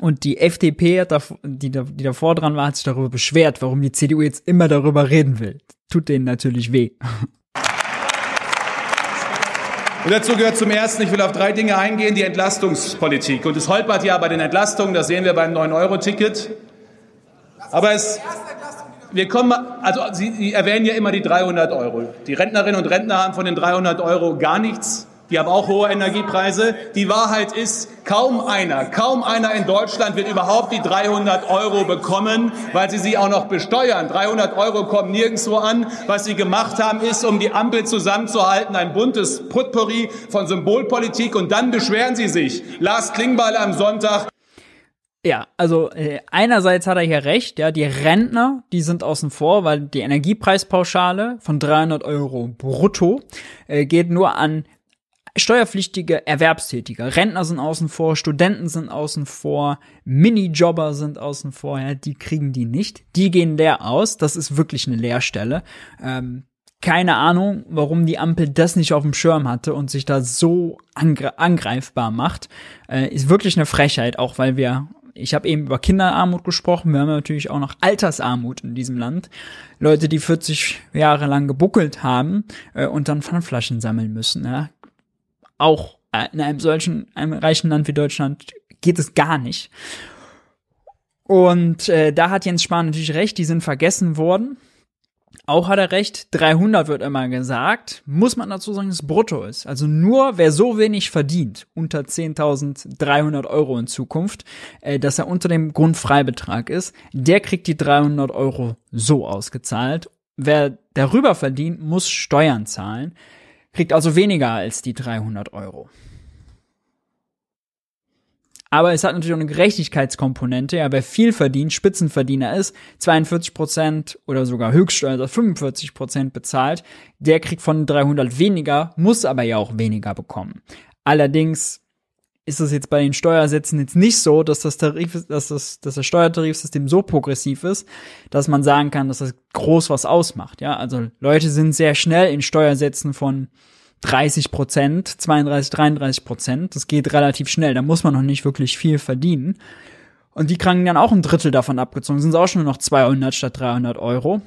und 0.00 0.24
die 0.24 0.38
FDP, 0.38 1.00
hat 1.00 1.12
da, 1.12 1.22
die, 1.42 1.70
die 1.70 2.02
davor 2.02 2.34
dran 2.34 2.56
war, 2.56 2.66
hat 2.66 2.76
sich 2.76 2.84
darüber 2.84 3.08
beschwert, 3.08 3.62
warum 3.62 3.80
die 3.80 3.92
CDU 3.92 4.20
jetzt 4.20 4.46
immer 4.46 4.68
darüber 4.68 5.10
reden 5.10 5.38
will. 5.38 5.58
Tut 5.90 6.08
denen 6.08 6.24
natürlich 6.24 6.72
weh. 6.72 6.90
Und 10.04 10.12
dazu 10.12 10.36
gehört 10.36 10.56
zum 10.56 10.70
Ersten, 10.70 11.02
ich 11.02 11.10
will 11.10 11.20
auf 11.20 11.32
drei 11.32 11.50
Dinge 11.52 11.78
eingehen, 11.78 12.14
die 12.14 12.22
Entlastungspolitik. 12.22 13.44
Und 13.44 13.56
es 13.56 13.68
holpert 13.68 14.04
ja 14.04 14.16
bei 14.18 14.28
den 14.28 14.38
Entlastungen, 14.38 14.94
das 14.94 15.08
sehen 15.08 15.24
wir 15.24 15.34
beim 15.34 15.52
9-Euro-Ticket. 15.52 16.50
Aber 17.72 17.92
es, 17.92 18.20
wir 19.12 19.28
kommen, 19.28 19.52
also 19.82 20.00
Sie 20.12 20.52
erwähnen 20.52 20.86
ja 20.86 20.94
immer 20.94 21.12
die 21.12 21.22
300 21.22 21.72
Euro. 21.72 22.12
Die 22.26 22.34
Rentnerinnen 22.34 22.80
und 22.80 22.90
Rentner 22.90 23.24
haben 23.24 23.34
von 23.34 23.44
den 23.44 23.54
300 23.54 24.00
Euro 24.00 24.36
gar 24.36 24.58
nichts. 24.58 25.06
Die 25.30 25.40
haben 25.40 25.48
auch 25.48 25.66
hohe 25.66 25.88
Energiepreise. 25.88 26.74
Die 26.94 27.08
Wahrheit 27.08 27.52
ist, 27.52 28.04
kaum 28.04 28.46
einer, 28.46 28.84
kaum 28.84 29.24
einer 29.24 29.52
in 29.54 29.66
Deutschland 29.66 30.14
wird 30.14 30.28
überhaupt 30.28 30.72
die 30.72 30.80
300 30.80 31.50
Euro 31.50 31.84
bekommen, 31.84 32.52
weil 32.72 32.88
sie 32.90 32.98
sie 32.98 33.18
auch 33.18 33.28
noch 33.28 33.46
besteuern. 33.46 34.08
300 34.08 34.56
Euro 34.56 34.86
kommen 34.86 35.10
nirgendwo 35.10 35.56
an. 35.56 35.86
Was 36.06 36.26
sie 36.26 36.36
gemacht 36.36 36.80
haben, 36.80 37.00
ist, 37.00 37.24
um 37.24 37.40
die 37.40 37.52
Ampel 37.52 37.84
zusammenzuhalten, 37.84 38.76
ein 38.76 38.92
buntes 38.92 39.48
Putpurri 39.48 40.10
von 40.30 40.46
Symbolpolitik. 40.46 41.34
Und 41.34 41.50
dann 41.50 41.72
beschweren 41.72 42.14
sie 42.14 42.28
sich. 42.28 42.62
Lars 42.78 43.12
Klingbeil 43.12 43.56
am 43.56 43.72
Sonntag. 43.72 44.28
Ja, 45.26 45.48
also 45.56 45.90
äh, 45.90 46.20
einerseits 46.30 46.86
hat 46.86 46.98
er 46.98 47.02
hier 47.02 47.24
recht, 47.24 47.58
ja, 47.58 47.72
die 47.72 47.82
Rentner, 47.82 48.62
die 48.72 48.80
sind 48.80 49.02
außen 49.02 49.30
vor, 49.30 49.64
weil 49.64 49.80
die 49.80 49.98
Energiepreispauschale 49.98 51.38
von 51.40 51.58
300 51.58 52.04
Euro 52.04 52.46
brutto 52.46 53.20
äh, 53.66 53.86
geht 53.86 54.08
nur 54.08 54.36
an 54.36 54.66
steuerpflichtige 55.36 56.28
Erwerbstätige. 56.28 57.16
Rentner 57.16 57.44
sind 57.44 57.58
außen 57.58 57.88
vor, 57.88 58.14
Studenten 58.14 58.68
sind 58.68 58.88
außen 58.88 59.26
vor, 59.26 59.80
Minijobber 60.04 60.94
sind 60.94 61.18
außen 61.18 61.50
vor, 61.50 61.80
ja, 61.80 61.94
die 61.96 62.14
kriegen 62.14 62.52
die 62.52 62.64
nicht. 62.64 63.02
Die 63.16 63.32
gehen 63.32 63.56
leer 63.56 63.84
aus. 63.84 64.18
Das 64.18 64.36
ist 64.36 64.56
wirklich 64.56 64.86
eine 64.86 64.94
Leerstelle. 64.94 65.64
Ähm, 66.00 66.44
keine 66.80 67.16
Ahnung, 67.16 67.64
warum 67.68 68.06
die 68.06 68.18
Ampel 68.18 68.48
das 68.48 68.76
nicht 68.76 68.92
auf 68.92 69.02
dem 69.02 69.12
Schirm 69.12 69.48
hatte 69.48 69.74
und 69.74 69.90
sich 69.90 70.04
da 70.04 70.20
so 70.20 70.78
angre 70.94 71.40
angreifbar 71.40 72.12
macht. 72.12 72.48
Äh, 72.88 73.12
ist 73.12 73.28
wirklich 73.28 73.56
eine 73.56 73.66
Frechheit, 73.66 74.20
auch 74.20 74.38
weil 74.38 74.56
wir 74.56 74.86
ich 75.16 75.34
habe 75.34 75.48
eben 75.48 75.66
über 75.66 75.78
Kinderarmut 75.78 76.44
gesprochen, 76.44 76.92
wir 76.92 77.00
haben 77.00 77.08
natürlich 77.08 77.50
auch 77.50 77.58
noch 77.58 77.74
Altersarmut 77.80 78.60
in 78.62 78.74
diesem 78.74 78.98
Land. 78.98 79.30
Leute, 79.78 80.08
die 80.08 80.18
40 80.18 80.80
Jahre 80.92 81.26
lang 81.26 81.48
gebuckelt 81.48 82.02
haben 82.02 82.44
äh, 82.74 82.86
und 82.86 83.08
dann 83.08 83.22
Pfandflaschen 83.22 83.80
sammeln 83.80 84.12
müssen. 84.12 84.44
Ja 84.44 84.70
auch 85.58 85.98
äh, 86.12 86.26
in 86.32 86.40
einem 86.40 86.60
solchen, 86.60 87.06
einem 87.14 87.32
reichen 87.34 87.70
Land 87.70 87.88
wie 87.88 87.92
Deutschland 87.92 88.52
geht 88.80 88.98
es 88.98 89.14
gar 89.14 89.38
nicht. 89.38 89.70
Und 91.24 91.88
äh, 91.88 92.12
da 92.12 92.30
hat 92.30 92.44
Jens 92.44 92.62
Spahn 92.62 92.86
natürlich 92.86 93.14
recht, 93.14 93.38
die 93.38 93.44
sind 93.44 93.62
vergessen 93.62 94.16
worden. 94.16 94.58
Auch 95.44 95.68
hat 95.68 95.78
er 95.78 95.92
recht, 95.92 96.28
300 96.32 96.88
wird 96.88 97.02
immer 97.02 97.28
gesagt, 97.28 98.02
muss 98.04 98.36
man 98.36 98.50
dazu 98.50 98.72
sagen, 98.72 98.88
dass 98.88 99.00
es 99.00 99.06
brutto 99.06 99.44
ist. 99.44 99.66
Also 99.66 99.86
nur 99.86 100.38
wer 100.38 100.50
so 100.50 100.78
wenig 100.78 101.10
verdient, 101.10 101.66
unter 101.74 102.00
10.300 102.00 103.46
Euro 103.46 103.78
in 103.78 103.86
Zukunft, 103.86 104.44
äh, 104.80 104.98
dass 104.98 105.18
er 105.18 105.28
unter 105.28 105.48
dem 105.48 105.72
Grundfreibetrag 105.72 106.68
ist, 106.68 106.94
der 107.12 107.40
kriegt 107.40 107.66
die 107.68 107.76
300 107.76 108.30
Euro 108.32 108.76
so 108.90 109.26
ausgezahlt. 109.26 110.10
Wer 110.36 110.78
darüber 110.94 111.34
verdient, 111.34 111.80
muss 111.80 112.08
Steuern 112.08 112.66
zahlen, 112.66 113.14
kriegt 113.72 113.92
also 113.92 114.16
weniger 114.16 114.50
als 114.50 114.82
die 114.82 114.94
300 114.94 115.52
Euro. 115.52 115.88
Aber 118.70 118.92
es 118.92 119.04
hat 119.04 119.12
natürlich 119.12 119.32
auch 119.32 119.38
eine 119.38 119.46
Gerechtigkeitskomponente. 119.46 120.76
Ja, 120.76 120.90
wer 120.90 121.02
viel 121.02 121.32
verdient, 121.32 121.72
Spitzenverdiener 121.72 122.56
ist, 122.56 122.74
42 122.98 123.54
Prozent 123.54 124.18
oder 124.26 124.44
sogar 124.44 124.72
Höchststeuer, 124.72 125.12
also 125.12 125.28
45 125.28 125.94
Prozent 125.94 126.32
bezahlt, 126.32 126.82
der 127.18 127.40
kriegt 127.40 127.62
von 127.62 127.86
300 127.86 128.38
weniger, 128.38 128.92
muss 128.96 129.24
aber 129.24 129.42
ja 129.42 129.56
auch 129.56 129.78
weniger 129.78 130.14
bekommen. 130.14 130.62
Allerdings 131.04 131.80
ist 132.46 132.60
es 132.60 132.70
jetzt 132.70 132.90
bei 132.90 133.02
den 133.02 133.12
Steuersätzen 133.12 133.80
jetzt 133.80 133.96
nicht 133.96 134.18
so, 134.18 134.44
dass 134.44 134.60
das 134.60 134.76
Tarif, 134.76 135.26
dass 135.26 135.48
das, 135.48 135.80
dass 135.80 135.96
das 135.96 136.06
Steuertarifsystem 136.06 136.88
so 136.88 137.02
progressiv 137.02 137.64
ist, 137.64 137.88
dass 138.30 138.46
man 138.46 138.62
sagen 138.62 138.92
kann, 138.92 139.08
dass 139.08 139.18
das 139.18 139.34
groß 139.52 139.90
was 139.90 140.06
ausmacht. 140.06 140.60
Ja, 140.60 140.76
also 140.76 141.08
Leute 141.18 141.50
sind 141.50 141.72
sehr 141.72 141.96
schnell 141.96 142.32
in 142.32 142.42
Steuersätzen 142.42 143.14
von 143.14 143.48
30 144.02 144.50
Prozent, 144.50 145.08
32, 145.08 145.70
33 145.70 146.24
Prozent. 146.24 146.76
Das 146.76 146.86
geht 146.86 147.12
relativ 147.12 147.48
schnell. 147.48 147.74
Da 147.74 147.82
muss 147.82 148.04
man 148.04 148.14
noch 148.14 148.22
nicht 148.22 148.44
wirklich 148.44 148.78
viel 148.78 148.98
verdienen. 148.98 149.56
Und 150.32 150.50
die 150.50 150.58
kriegen 150.58 150.84
dann 150.84 150.98
auch 150.98 151.12
ein 151.12 151.22
Drittel 151.22 151.50
davon 151.50 151.78
abgezogen. 151.78 152.20
Sind 152.20 152.30
es 152.30 152.36
auch 152.36 152.46
schon 152.46 152.62
nur 152.62 152.72
noch 152.72 152.78
200 152.78 153.34
statt 153.34 153.58
300 153.58 153.96
Euro. 153.96 154.42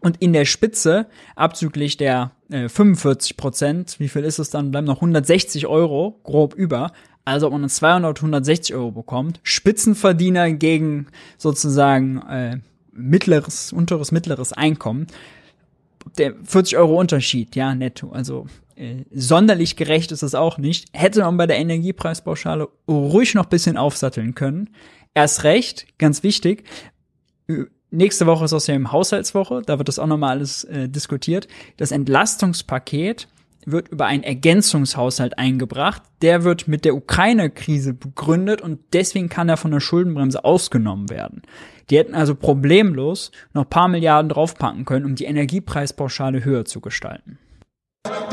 Und 0.00 0.18
in 0.18 0.34
der 0.34 0.44
Spitze, 0.44 1.06
abzüglich 1.34 1.96
der 1.96 2.32
äh, 2.50 2.68
45 2.68 3.38
Prozent, 3.38 3.96
wie 4.00 4.08
viel 4.08 4.22
ist 4.22 4.38
es 4.38 4.50
dann? 4.50 4.70
Bleiben 4.70 4.86
noch 4.86 4.96
160 4.96 5.66
Euro 5.66 6.20
grob 6.24 6.54
über. 6.54 6.92
Also 7.24 7.46
ob 7.46 7.52
man 7.52 7.68
200, 7.68 8.18
160 8.18 8.74
Euro 8.74 8.90
bekommt. 8.90 9.40
Spitzenverdiener 9.42 10.52
gegen 10.52 11.06
sozusagen 11.38 12.20
äh, 12.28 12.58
mittleres, 12.92 13.72
unteres, 13.72 14.12
mittleres 14.12 14.52
Einkommen. 14.52 15.06
Der 16.18 16.34
40 16.44 16.76
Euro 16.76 17.00
Unterschied, 17.00 17.56
ja, 17.56 17.74
netto. 17.74 18.10
Also 18.10 18.46
äh, 18.76 19.04
sonderlich 19.12 19.76
gerecht 19.76 20.12
ist 20.12 20.22
es 20.22 20.34
auch 20.34 20.58
nicht. 20.58 20.88
Hätte 20.92 21.20
man 21.20 21.36
bei 21.36 21.46
der 21.46 21.58
Energiepreispauschale 21.58 22.68
ruhig 22.88 23.34
noch 23.34 23.46
bisschen 23.46 23.76
aufsatteln 23.76 24.34
können. 24.34 24.70
Erst 25.14 25.44
recht, 25.44 25.86
ganz 25.98 26.22
wichtig. 26.22 26.64
Nächste 27.90 28.26
Woche 28.26 28.46
ist 28.46 28.52
außerdem 28.52 28.90
Haushaltswoche, 28.90 29.62
da 29.64 29.78
wird 29.78 29.88
das 29.88 30.00
auch 30.00 30.06
nochmal 30.06 30.30
alles 30.30 30.64
äh, 30.64 30.88
diskutiert. 30.88 31.46
Das 31.76 31.92
Entlastungspaket 31.92 33.28
wird 33.66 33.88
über 33.88 34.06
einen 34.06 34.24
Ergänzungshaushalt 34.24 35.38
eingebracht. 35.38 36.02
Der 36.22 36.44
wird 36.44 36.68
mit 36.68 36.84
der 36.84 36.96
Ukraine-Krise 36.96 37.94
begründet 37.94 38.60
und 38.60 38.80
deswegen 38.92 39.28
kann 39.28 39.48
er 39.48 39.56
von 39.56 39.70
der 39.70 39.80
Schuldenbremse 39.80 40.44
ausgenommen 40.44 41.08
werden. 41.08 41.42
Die 41.90 41.98
hätten 41.98 42.14
also 42.14 42.34
problemlos 42.34 43.30
noch 43.52 43.68
paar 43.68 43.88
Milliarden 43.88 44.28
draufpacken 44.28 44.84
können, 44.84 45.04
um 45.04 45.14
die 45.14 45.24
Energiepreispauschale 45.24 46.44
höher 46.44 46.64
zu 46.64 46.80
gestalten. 46.80 47.38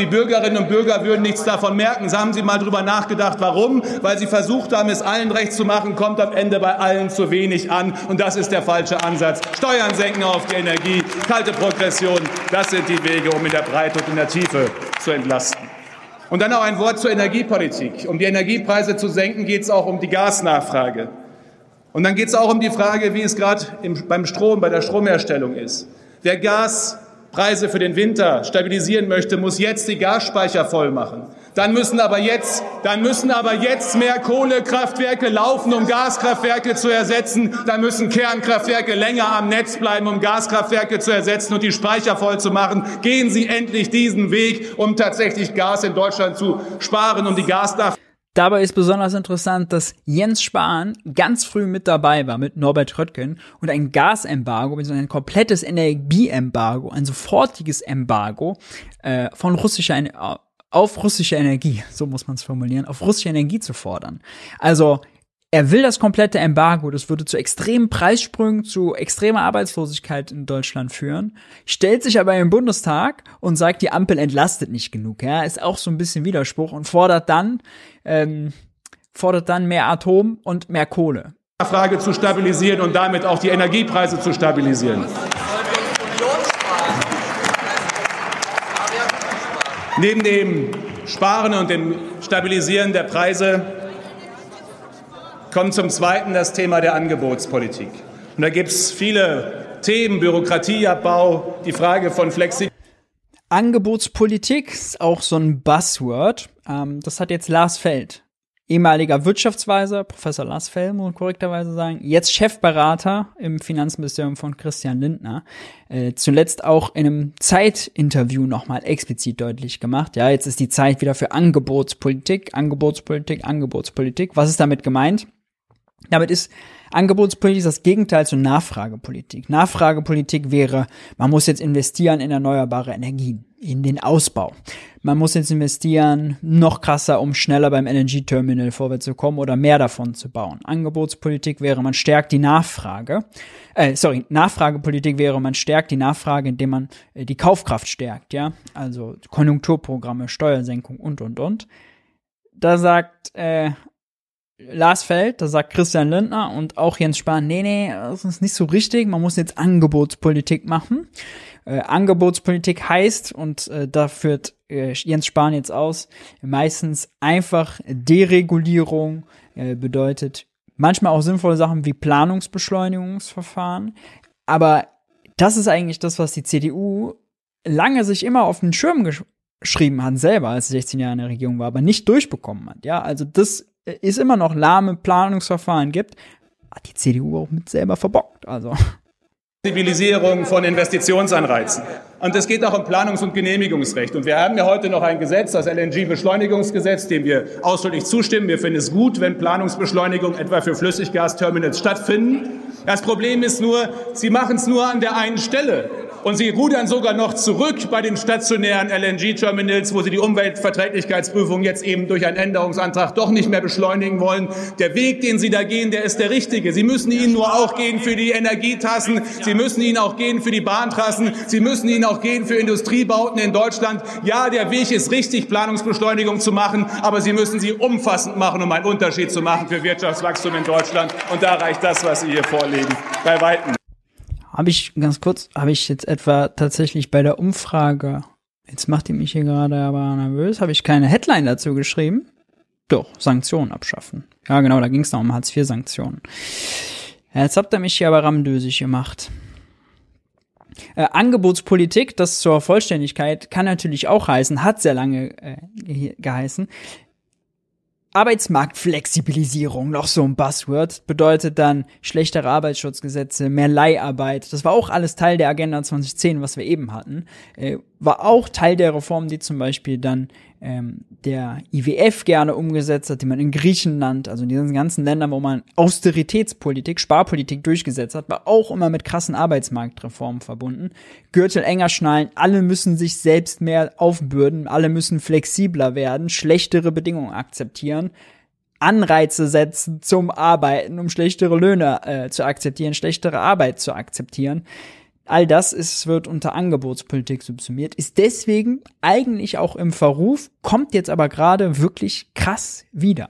Die 0.01 0.07
Bürgerinnen 0.07 0.57
und 0.57 0.67
Bürger 0.67 1.05
würden 1.05 1.21
nichts 1.21 1.43
davon 1.43 1.75
merken. 1.75 2.11
Haben 2.11 2.33
Sie 2.33 2.41
mal 2.41 2.57
drüber 2.57 2.81
nachgedacht, 2.81 3.37
warum? 3.39 3.83
Weil 4.01 4.17
Sie 4.17 4.25
versucht 4.25 4.75
haben, 4.75 4.89
es 4.89 5.03
allen 5.03 5.29
recht 5.29 5.53
zu 5.53 5.63
machen, 5.63 5.95
kommt 5.95 6.19
am 6.19 6.33
Ende 6.33 6.59
bei 6.59 6.75
allen 6.75 7.11
zu 7.11 7.29
wenig 7.29 7.69
an. 7.69 7.93
Und 8.07 8.19
das 8.19 8.35
ist 8.35 8.51
der 8.51 8.63
falsche 8.63 9.03
Ansatz. 9.03 9.41
Steuern 9.55 9.93
senken 9.93 10.23
auf 10.23 10.47
die 10.47 10.55
Energie, 10.55 11.03
kalte 11.27 11.51
Progression, 11.51 12.19
das 12.51 12.71
sind 12.71 12.89
die 12.89 12.97
Wege, 13.03 13.29
um 13.29 13.45
in 13.45 13.51
der 13.51 13.61
Breite 13.61 13.99
und 13.99 14.09
in 14.09 14.15
der 14.15 14.27
Tiefe 14.27 14.71
zu 15.01 15.11
entlasten. 15.11 15.69
Und 16.31 16.41
dann 16.41 16.49
noch 16.49 16.63
ein 16.63 16.79
Wort 16.79 16.97
zur 16.97 17.11
Energiepolitik. 17.11 18.07
Um 18.09 18.17
die 18.17 18.25
Energiepreise 18.25 18.97
zu 18.97 19.07
senken, 19.07 19.45
geht 19.45 19.61
es 19.61 19.69
auch 19.69 19.85
um 19.85 19.99
die 19.99 20.09
Gasnachfrage. 20.09 21.09
Und 21.93 22.01
dann 22.01 22.15
geht 22.15 22.29
es 22.29 22.33
auch 22.33 22.51
um 22.51 22.59
die 22.59 22.71
Frage, 22.71 23.13
wie 23.13 23.21
es 23.21 23.35
gerade 23.35 23.65
beim 24.07 24.25
Strom, 24.25 24.61
bei 24.61 24.69
der 24.69 24.81
Stromherstellung 24.81 25.53
ist. 25.53 25.87
Wer 26.23 26.37
Gas 26.37 26.97
Preise 27.31 27.69
für 27.69 27.79
den 27.79 27.95
Winter 27.95 28.43
stabilisieren 28.43 29.07
möchte, 29.07 29.37
muss 29.37 29.57
jetzt 29.57 29.87
die 29.87 29.97
Gasspeicher 29.97 30.65
voll 30.65 30.91
machen. 30.91 31.23
Dann 31.55 31.73
müssen 31.73 31.99
aber 31.99 32.17
jetzt, 32.17 32.63
dann 32.83 33.01
müssen 33.01 33.31
aber 33.31 33.55
jetzt 33.55 33.95
mehr 33.95 34.19
Kohlekraftwerke 34.19 35.29
laufen, 35.29 35.73
um 35.73 35.87
Gaskraftwerke 35.87 36.75
zu 36.75 36.89
ersetzen. 36.89 37.57
Dann 37.65 37.81
müssen 37.81 38.09
Kernkraftwerke 38.09 38.95
länger 38.95 39.35
am 39.35 39.47
Netz 39.47 39.77
bleiben, 39.77 40.07
um 40.07 40.19
Gaskraftwerke 40.19 40.99
zu 40.99 41.11
ersetzen 41.11 41.53
und 41.53 41.63
die 41.63 41.71
Speicher 41.71 42.15
voll 42.17 42.39
zu 42.39 42.51
machen. 42.51 42.83
Gehen 43.01 43.29
Sie 43.29 43.47
endlich 43.47 43.89
diesen 43.89 44.31
Weg, 44.31 44.73
um 44.77 44.95
tatsächlich 44.95 45.53
Gas 45.53 45.83
in 45.83 45.93
Deutschland 45.93 46.37
zu 46.37 46.61
sparen, 46.79 47.27
um 47.27 47.35
die 47.35 47.45
Gasnachfrage 47.45 48.10
Dabei 48.33 48.63
ist 48.63 48.73
besonders 48.73 49.13
interessant, 49.13 49.73
dass 49.73 49.93
Jens 50.05 50.41
Spahn 50.41 50.93
ganz 51.13 51.43
früh 51.43 51.65
mit 51.65 51.87
dabei 51.87 52.27
war 52.27 52.37
mit 52.37 52.55
Norbert 52.55 52.97
Röttgen 52.97 53.39
und 53.59 53.69
ein 53.69 53.91
Gasembargo, 53.91 54.77
ein 54.77 55.09
komplettes 55.09 55.63
Energieembargo, 55.63 56.89
ein 56.89 57.05
sofortiges 57.05 57.81
Embargo 57.81 58.57
äh, 59.03 59.29
von 59.33 59.55
russischer 59.55 60.39
auf 60.69 61.03
russische 61.03 61.35
Energie, 61.35 61.83
so 61.91 62.05
muss 62.05 62.27
man 62.27 62.35
es 62.35 62.43
formulieren, 62.43 62.85
auf 62.85 63.01
russische 63.01 63.27
Energie 63.27 63.59
zu 63.59 63.73
fordern. 63.73 64.21
Also 64.57 65.01
er 65.53 65.69
will 65.69 65.83
das 65.83 65.99
komplette 65.99 66.39
Embargo, 66.39 66.89
das 66.91 67.09
würde 67.09 67.25
zu 67.25 67.35
extremen 67.35 67.89
Preissprüngen, 67.89 68.63
zu 68.63 68.95
extremer 68.95 69.41
Arbeitslosigkeit 69.41 70.31
in 70.31 70.45
Deutschland 70.45 70.93
führen, 70.93 71.37
stellt 71.65 72.03
sich 72.03 72.21
aber 72.21 72.37
im 72.37 72.49
Bundestag 72.49 73.25
und 73.41 73.57
sagt, 73.57 73.81
die 73.81 73.91
Ampel 73.91 74.17
entlastet 74.17 74.71
nicht 74.71 74.91
genug. 74.91 75.21
Ja, 75.21 75.43
ist 75.43 75.61
auch 75.61 75.77
so 75.77 75.91
ein 75.91 75.97
bisschen 75.97 76.23
Widerspruch 76.23 76.71
und 76.71 76.87
fordert 76.87 77.27
dann, 77.27 77.61
ähm, 78.05 78.53
fordert 79.13 79.49
dann 79.49 79.67
mehr 79.67 79.87
Atom 79.87 80.39
und 80.43 80.69
mehr 80.69 80.85
Kohle. 80.85 81.33
Frage 81.65 81.99
zu 81.99 82.13
stabilisieren 82.13 82.79
und 82.79 82.95
damit 82.95 83.25
auch 83.25 83.37
die 83.37 83.49
Energiepreise 83.49 84.19
zu 84.21 84.33
stabilisieren. 84.33 85.05
Neben 89.97 90.23
dem 90.23 90.71
Sparen 91.05 91.53
und 91.53 91.69
dem 91.69 91.95
Stabilisieren 92.21 92.93
der 92.93 93.03
Preise 93.03 93.80
kommt 95.51 95.73
zum 95.73 95.89
Zweiten 95.89 96.33
das 96.33 96.53
Thema 96.53 96.81
der 96.81 96.95
Angebotspolitik. 96.95 97.89
Und 98.37 98.41
da 98.41 98.49
gibt 98.49 98.69
es 98.69 98.91
viele 98.91 99.79
Themen, 99.81 100.19
Bürokratieabbau, 100.19 101.59
die 101.65 101.73
Frage 101.73 102.11
von 102.11 102.31
Flexibilität. 102.31 102.71
Angebotspolitik 103.49 104.71
ist 104.71 105.01
auch 105.01 105.21
so 105.21 105.35
ein 105.35 105.61
Buzzword. 105.61 106.49
Ähm, 106.67 107.01
das 107.01 107.19
hat 107.19 107.31
jetzt 107.31 107.49
Lars 107.49 107.77
Feld, 107.77 108.23
ehemaliger 108.69 109.25
Wirtschaftsweiser, 109.25 110.05
Professor 110.05 110.45
Lars 110.45 110.69
Feld, 110.69 110.93
muss 110.93 111.03
man 111.03 111.13
korrekterweise 111.13 111.73
sagen, 111.73 111.99
jetzt 112.01 112.31
Chefberater 112.31 113.27
im 113.37 113.59
Finanzministerium 113.59 114.37
von 114.37 114.55
Christian 114.55 115.01
Lindner, 115.01 115.43
äh, 115.89 116.13
zuletzt 116.13 116.63
auch 116.63 116.95
in 116.95 117.05
einem 117.05 117.33
Zeitinterview 117.41 118.45
nochmal 118.45 118.85
explizit 118.85 119.41
deutlich 119.41 119.81
gemacht. 119.81 120.15
Ja, 120.15 120.29
jetzt 120.29 120.47
ist 120.47 120.61
die 120.61 120.69
Zeit 120.69 121.01
wieder 121.01 121.13
für 121.13 121.31
Angebotspolitik, 121.33 122.51
Angebotspolitik, 122.53 123.43
Angebotspolitik. 123.43 124.37
Was 124.37 124.49
ist 124.49 124.61
damit 124.61 124.83
gemeint? 124.83 125.27
Damit 126.09 126.31
ist 126.31 126.51
Angebotspolitik 126.91 127.63
das 127.63 127.83
Gegenteil 127.83 128.25
zur 128.27 128.39
Nachfragepolitik. 128.39 129.49
Nachfragepolitik 129.49 130.51
wäre, 130.51 130.87
man 131.17 131.29
muss 131.29 131.47
jetzt 131.47 131.61
investieren 131.61 132.19
in 132.19 132.31
erneuerbare 132.31 132.91
Energien, 132.91 133.45
in 133.59 133.81
den 133.81 133.97
Ausbau. 133.99 134.53
Man 135.01 135.17
muss 135.17 135.33
jetzt 135.33 135.51
investieren, 135.51 136.37
noch 136.41 136.81
krasser, 136.81 137.21
um 137.21 137.33
schneller 137.33 137.69
beim 137.69 137.87
LNG-Terminal 137.87 138.71
vorwärts 138.71 139.05
zu 139.05 139.15
kommen 139.15 139.39
oder 139.39 139.55
mehr 139.55 139.79
davon 139.79 140.13
zu 140.13 140.29
bauen. 140.29 140.59
Angebotspolitik 140.65 141.61
wäre, 141.61 141.81
man 141.81 141.93
stärkt 141.93 142.33
die 142.33 142.39
Nachfrage. 142.39 143.23
Äh, 143.73 143.95
sorry, 143.95 144.25
Nachfragepolitik 144.27 145.17
wäre, 145.17 145.39
man 145.39 145.53
stärkt 145.53 145.91
die 145.91 145.97
Nachfrage, 145.97 146.49
indem 146.49 146.71
man 146.71 146.89
äh, 147.13 147.25
die 147.25 147.37
Kaufkraft 147.37 147.87
stärkt, 147.87 148.33
ja. 148.33 148.51
Also 148.73 149.15
Konjunkturprogramme, 149.29 150.27
Steuersenkung 150.27 150.97
und 150.97 151.21
und 151.21 151.39
und. 151.39 151.67
Da 152.53 152.77
sagt 152.77 153.33
äh, 153.33 153.71
Lars 154.71 155.03
Feld, 155.03 155.41
da 155.41 155.47
sagt 155.47 155.73
Christian 155.73 156.09
Lindner 156.09 156.51
und 156.51 156.77
auch 156.77 156.97
Jens 156.97 157.17
Spahn, 157.17 157.47
nee, 157.47 157.63
nee, 157.63 157.89
das 157.89 158.25
ist 158.25 158.41
nicht 158.41 158.53
so 158.53 158.65
richtig, 158.65 159.07
man 159.07 159.21
muss 159.21 159.35
jetzt 159.35 159.57
Angebotspolitik 159.57 160.67
machen. 160.67 161.07
Äh, 161.65 161.79
Angebotspolitik 161.79 162.89
heißt, 162.89 163.33
und 163.33 163.67
äh, 163.67 163.87
da 163.87 164.07
führt 164.07 164.55
äh, 164.69 164.93
Jens 164.93 165.25
Spahn 165.25 165.53
jetzt 165.53 165.71
aus, 165.71 166.09
meistens 166.41 167.09
einfach 167.19 167.79
Deregulierung, 167.85 169.25
äh, 169.55 169.75
bedeutet 169.75 170.47
manchmal 170.75 171.13
auch 171.13 171.21
sinnvolle 171.21 171.57
Sachen 171.57 171.85
wie 171.85 171.93
Planungsbeschleunigungsverfahren, 171.93 173.95
aber 174.45 174.87
das 175.37 175.57
ist 175.57 175.67
eigentlich 175.67 175.99
das, 175.99 176.19
was 176.19 176.33
die 176.33 176.43
CDU 176.43 177.15
lange 177.65 178.03
sich 178.03 178.25
immer 178.25 178.43
auf 178.43 178.61
den 178.61 178.73
Schirm 178.73 179.07
geschrieben 179.59 180.03
hat, 180.03 180.17
selber, 180.17 180.49
als 180.49 180.67
sie 180.67 180.73
16 180.73 180.99
Jahre 180.99 181.13
in 181.13 181.19
der 181.19 181.29
Regierung 181.29 181.59
war, 181.59 181.67
aber 181.67 181.81
nicht 181.81 182.09
durchbekommen 182.09 182.69
hat. 182.69 182.85
Ja, 182.85 183.01
also 183.01 183.25
das 183.25 183.70
es 183.85 184.17
immer 184.17 184.37
noch 184.37 184.55
lahme 184.55 184.95
Planungsverfahren 184.95 185.91
gibt, 185.91 186.15
hat 186.73 186.87
die 186.87 186.93
CDU 186.93 187.37
auch 187.39 187.51
mit 187.51 187.69
selber 187.69 187.95
verbockt. 187.95 188.47
Also. 188.47 188.73
Flexibilisierung 189.63 190.45
von 190.45 190.63
Investitionsanreizen. 190.63 191.83
Und 192.19 192.35
es 192.35 192.47
geht 192.47 192.63
auch 192.65 192.77
um 192.77 192.83
Planungs- 192.83 193.21
und 193.21 193.33
Genehmigungsrecht. 193.33 194.15
Und 194.15 194.25
wir 194.25 194.39
haben 194.39 194.57
ja 194.57 194.65
heute 194.65 194.89
noch 194.89 195.03
ein 195.03 195.19
Gesetz, 195.19 195.51
das 195.51 195.67
LNG-Beschleunigungsgesetz, 195.67 197.07
dem 197.07 197.25
wir 197.25 197.45
ausdrücklich 197.61 198.05
zustimmen. 198.05 198.47
Wir 198.47 198.57
finden 198.57 198.79
es 198.79 198.91
gut, 198.91 199.19
wenn 199.19 199.37
Planungsbeschleunigung 199.37 200.35
etwa 200.35 200.61
für 200.61 200.73
Flüssiggasterminals 200.73 201.77
stattfinden. 201.77 202.61
Das 202.87 203.03
Problem 203.03 203.43
ist 203.43 203.61
nur, 203.61 203.89
Sie 204.13 204.31
machen 204.31 204.55
es 204.55 204.65
nur 204.65 204.85
an 204.85 204.99
der 204.99 205.15
einen 205.15 205.37
Stelle. 205.37 205.89
Und 206.23 206.37
sie 206.37 206.49
rudern 206.49 206.87
sogar 206.87 207.13
noch 207.13 207.33
zurück 207.33 207.89
bei 207.89 208.01
den 208.01 208.17
stationären 208.17 208.89
LNG-Terminals, 208.89 209.93
wo 209.93 210.01
sie 210.01 210.11
die 210.11 210.19
Umweltverträglichkeitsprüfung 210.19 211.63
jetzt 211.63 211.83
eben 211.83 212.07
durch 212.07 212.25
einen 212.25 212.37
Änderungsantrag 212.37 213.15
doch 213.15 213.31
nicht 213.31 213.49
mehr 213.49 213.61
beschleunigen 213.61 214.19
wollen. 214.19 214.49
Der 214.79 214.93
Weg, 214.95 215.21
den 215.21 215.39
Sie 215.39 215.49
da 215.49 215.63
gehen, 215.63 215.91
der 215.91 216.03
ist 216.03 216.17
der 216.17 216.29
richtige. 216.29 216.73
Sie 216.73 216.83
müssen 216.83 217.11
ihn 217.11 217.33
nur 217.33 217.53
auch 217.53 217.75
gehen 217.75 217.99
für 217.99 218.15
die 218.15 218.31
Energietassen. 218.31 219.21
Sie 219.41 219.53
müssen 219.53 219.81
ihn 219.81 219.97
auch 219.97 220.15
gehen 220.15 220.41
für 220.41 220.51
die 220.51 220.61
Bahntrassen. 220.61 221.33
Sie 221.47 221.59
müssen 221.59 221.89
ihn 221.89 222.05
auch 222.05 222.21
gehen 222.21 222.45
für 222.45 222.55
Industriebauten 222.55 223.39
in 223.39 223.53
Deutschland. 223.53 224.01
Ja, 224.23 224.49
der 224.49 224.69
Weg 224.71 224.91
ist 224.91 225.11
richtig, 225.11 225.47
Planungsbeschleunigung 225.49 226.39
zu 226.39 226.51
machen, 226.51 226.85
aber 227.01 227.21
Sie 227.21 227.33
müssen 227.33 227.59
sie 227.59 227.73
umfassend 227.73 228.37
machen, 228.37 228.61
um 228.61 228.71
einen 228.71 228.85
Unterschied 228.85 229.31
zu 229.31 229.41
machen 229.41 229.67
für 229.67 229.83
Wirtschaftswachstum 229.83 230.55
in 230.55 230.63
Deutschland. 230.63 231.13
Und 231.31 231.41
da 231.41 231.55
reicht 231.55 231.83
das, 231.83 232.03
was 232.03 232.21
Sie 232.21 232.31
hier 232.31 232.43
vorlegen, 232.43 232.89
bei 233.23 233.39
Weitem. 233.41 233.80
Habe 234.51 234.69
ich 234.69 234.93
ganz 234.95 235.21
kurz, 235.21 235.49
habe 235.55 235.71
ich 235.71 235.87
jetzt 235.87 236.07
etwa 236.07 236.49
tatsächlich 236.49 237.09
bei 237.09 237.23
der 237.23 237.39
Umfrage, 237.39 238.23
jetzt 238.69 238.87
macht 238.87 239.07
die 239.07 239.13
mich 239.13 239.31
hier 239.31 239.43
gerade 239.43 239.77
aber 239.77 240.15
nervös, 240.15 240.61
habe 240.61 240.71
ich 240.71 240.83
keine 240.83 241.07
Headline 241.07 241.45
dazu 241.45 241.73
geschrieben? 241.73 242.27
Doch, 242.87 243.07
Sanktionen 243.17 243.71
abschaffen. 243.71 244.25
Ja, 244.49 244.59
genau, 244.59 244.81
da 244.81 244.89
ging 244.89 245.01
es 245.01 245.13
noch 245.13 245.21
um 245.21 245.33
Hartz-IV-Sanktionen. 245.33 246.21
Jetzt 247.33 247.55
habt 247.55 247.73
ihr 247.73 247.79
mich 247.79 247.97
hier 247.97 248.09
aber 248.09 248.23
ramdösig 248.23 248.79
gemacht. 248.79 249.31
Äh, 250.95 251.07
Angebotspolitik, 251.11 252.17
das 252.17 252.39
zur 252.39 252.59
Vollständigkeit, 252.59 253.49
kann 253.49 253.65
natürlich 253.65 254.07
auch 254.07 254.27
heißen, 254.27 254.63
hat 254.63 254.81
sehr 254.81 254.93
lange 254.93 255.37
äh, 255.41 255.57
ge 255.75 256.15
geheißen, 256.17 256.67
Arbeitsmarktflexibilisierung, 258.13 259.89
noch 259.89 260.07
so 260.07 260.23
ein 260.23 260.35
Buzzword, 260.35 261.07
bedeutet 261.07 261.57
dann 261.57 261.85
schlechtere 262.01 262.49
Arbeitsschutzgesetze, 262.49 263.49
mehr 263.49 263.69
Leiharbeit. 263.69 264.51
Das 264.51 264.65
war 264.65 264.73
auch 264.73 264.89
alles 264.89 265.15
Teil 265.15 265.37
der 265.37 265.47
Agenda 265.47 265.81
2010, 265.81 266.41
was 266.41 266.57
wir 266.57 266.65
eben 266.65 266.91
hatten. 266.93 267.25
Äh, 267.55 267.77
war 267.99 268.25
auch 268.25 268.49
Teil 268.49 268.75
der 268.75 268.93
Reformen, 268.93 269.29
die 269.29 269.39
zum 269.39 269.57
Beispiel 269.59 269.97
dann 269.97 270.27
ähm, 270.59 271.05
der 271.25 271.59
IWF 271.71 272.25
gerne 272.25 272.55
umgesetzt 272.55 273.09
hat, 273.09 273.21
die 273.21 273.25
man 273.25 273.39
in 273.39 273.51
Griechenland, 273.51 274.27
also 274.27 274.43
in 274.43 274.49
diesen 274.49 274.73
ganzen 274.73 275.05
Ländern, 275.05 275.31
wo 275.31 275.39
man 275.39 275.63
Austeritätspolitik, 275.75 276.99
Sparpolitik 276.99 277.63
durchgesetzt 277.63 278.15
hat, 278.15 278.29
war 278.29 278.47
auch 278.47 278.71
immer 278.71 278.89
mit 278.89 279.03
krassen 279.03 279.35
Arbeitsmarktreformen 279.35 280.41
verbunden. 280.41 280.91
Gürtel 281.31 281.63
enger 281.63 281.89
schnallen, 281.89 282.29
alle 282.35 282.61
müssen 282.61 282.97
sich 282.97 283.17
selbst 283.17 283.61
mehr 283.61 283.93
aufbürden, 283.97 284.67
alle 284.67 284.89
müssen 284.89 285.19
flexibler 285.19 285.95
werden, 285.95 286.29
schlechtere 286.29 286.91
Bedingungen 286.91 287.33
akzeptieren. 287.33 288.11
Anreize 288.79 289.47
setzen 289.47 290.01
zum 290.01 290.31
Arbeiten, 290.31 290.97
um 290.97 291.09
schlechtere 291.09 291.55
Löhne 291.55 292.01
äh, 292.03 292.29
zu 292.29 292.43
akzeptieren, 292.43 292.95
schlechtere 292.95 293.37
Arbeit 293.37 293.79
zu 293.79 293.93
akzeptieren. 293.93 294.65
All 295.31 295.47
das 295.47 295.71
ist, 295.71 296.07
wird 296.07 296.27
unter 296.27 296.55
Angebotspolitik 296.55 297.41
subsumiert, 297.41 297.95
ist 297.95 298.17
deswegen 298.17 298.81
eigentlich 298.99 299.57
auch 299.57 299.77
im 299.77 299.93
Verruf, 299.93 300.51
kommt 300.61 300.93
jetzt 300.93 301.09
aber 301.09 301.29
gerade 301.29 301.79
wirklich 301.79 302.33
krass 302.33 302.83
wieder. 302.91 303.29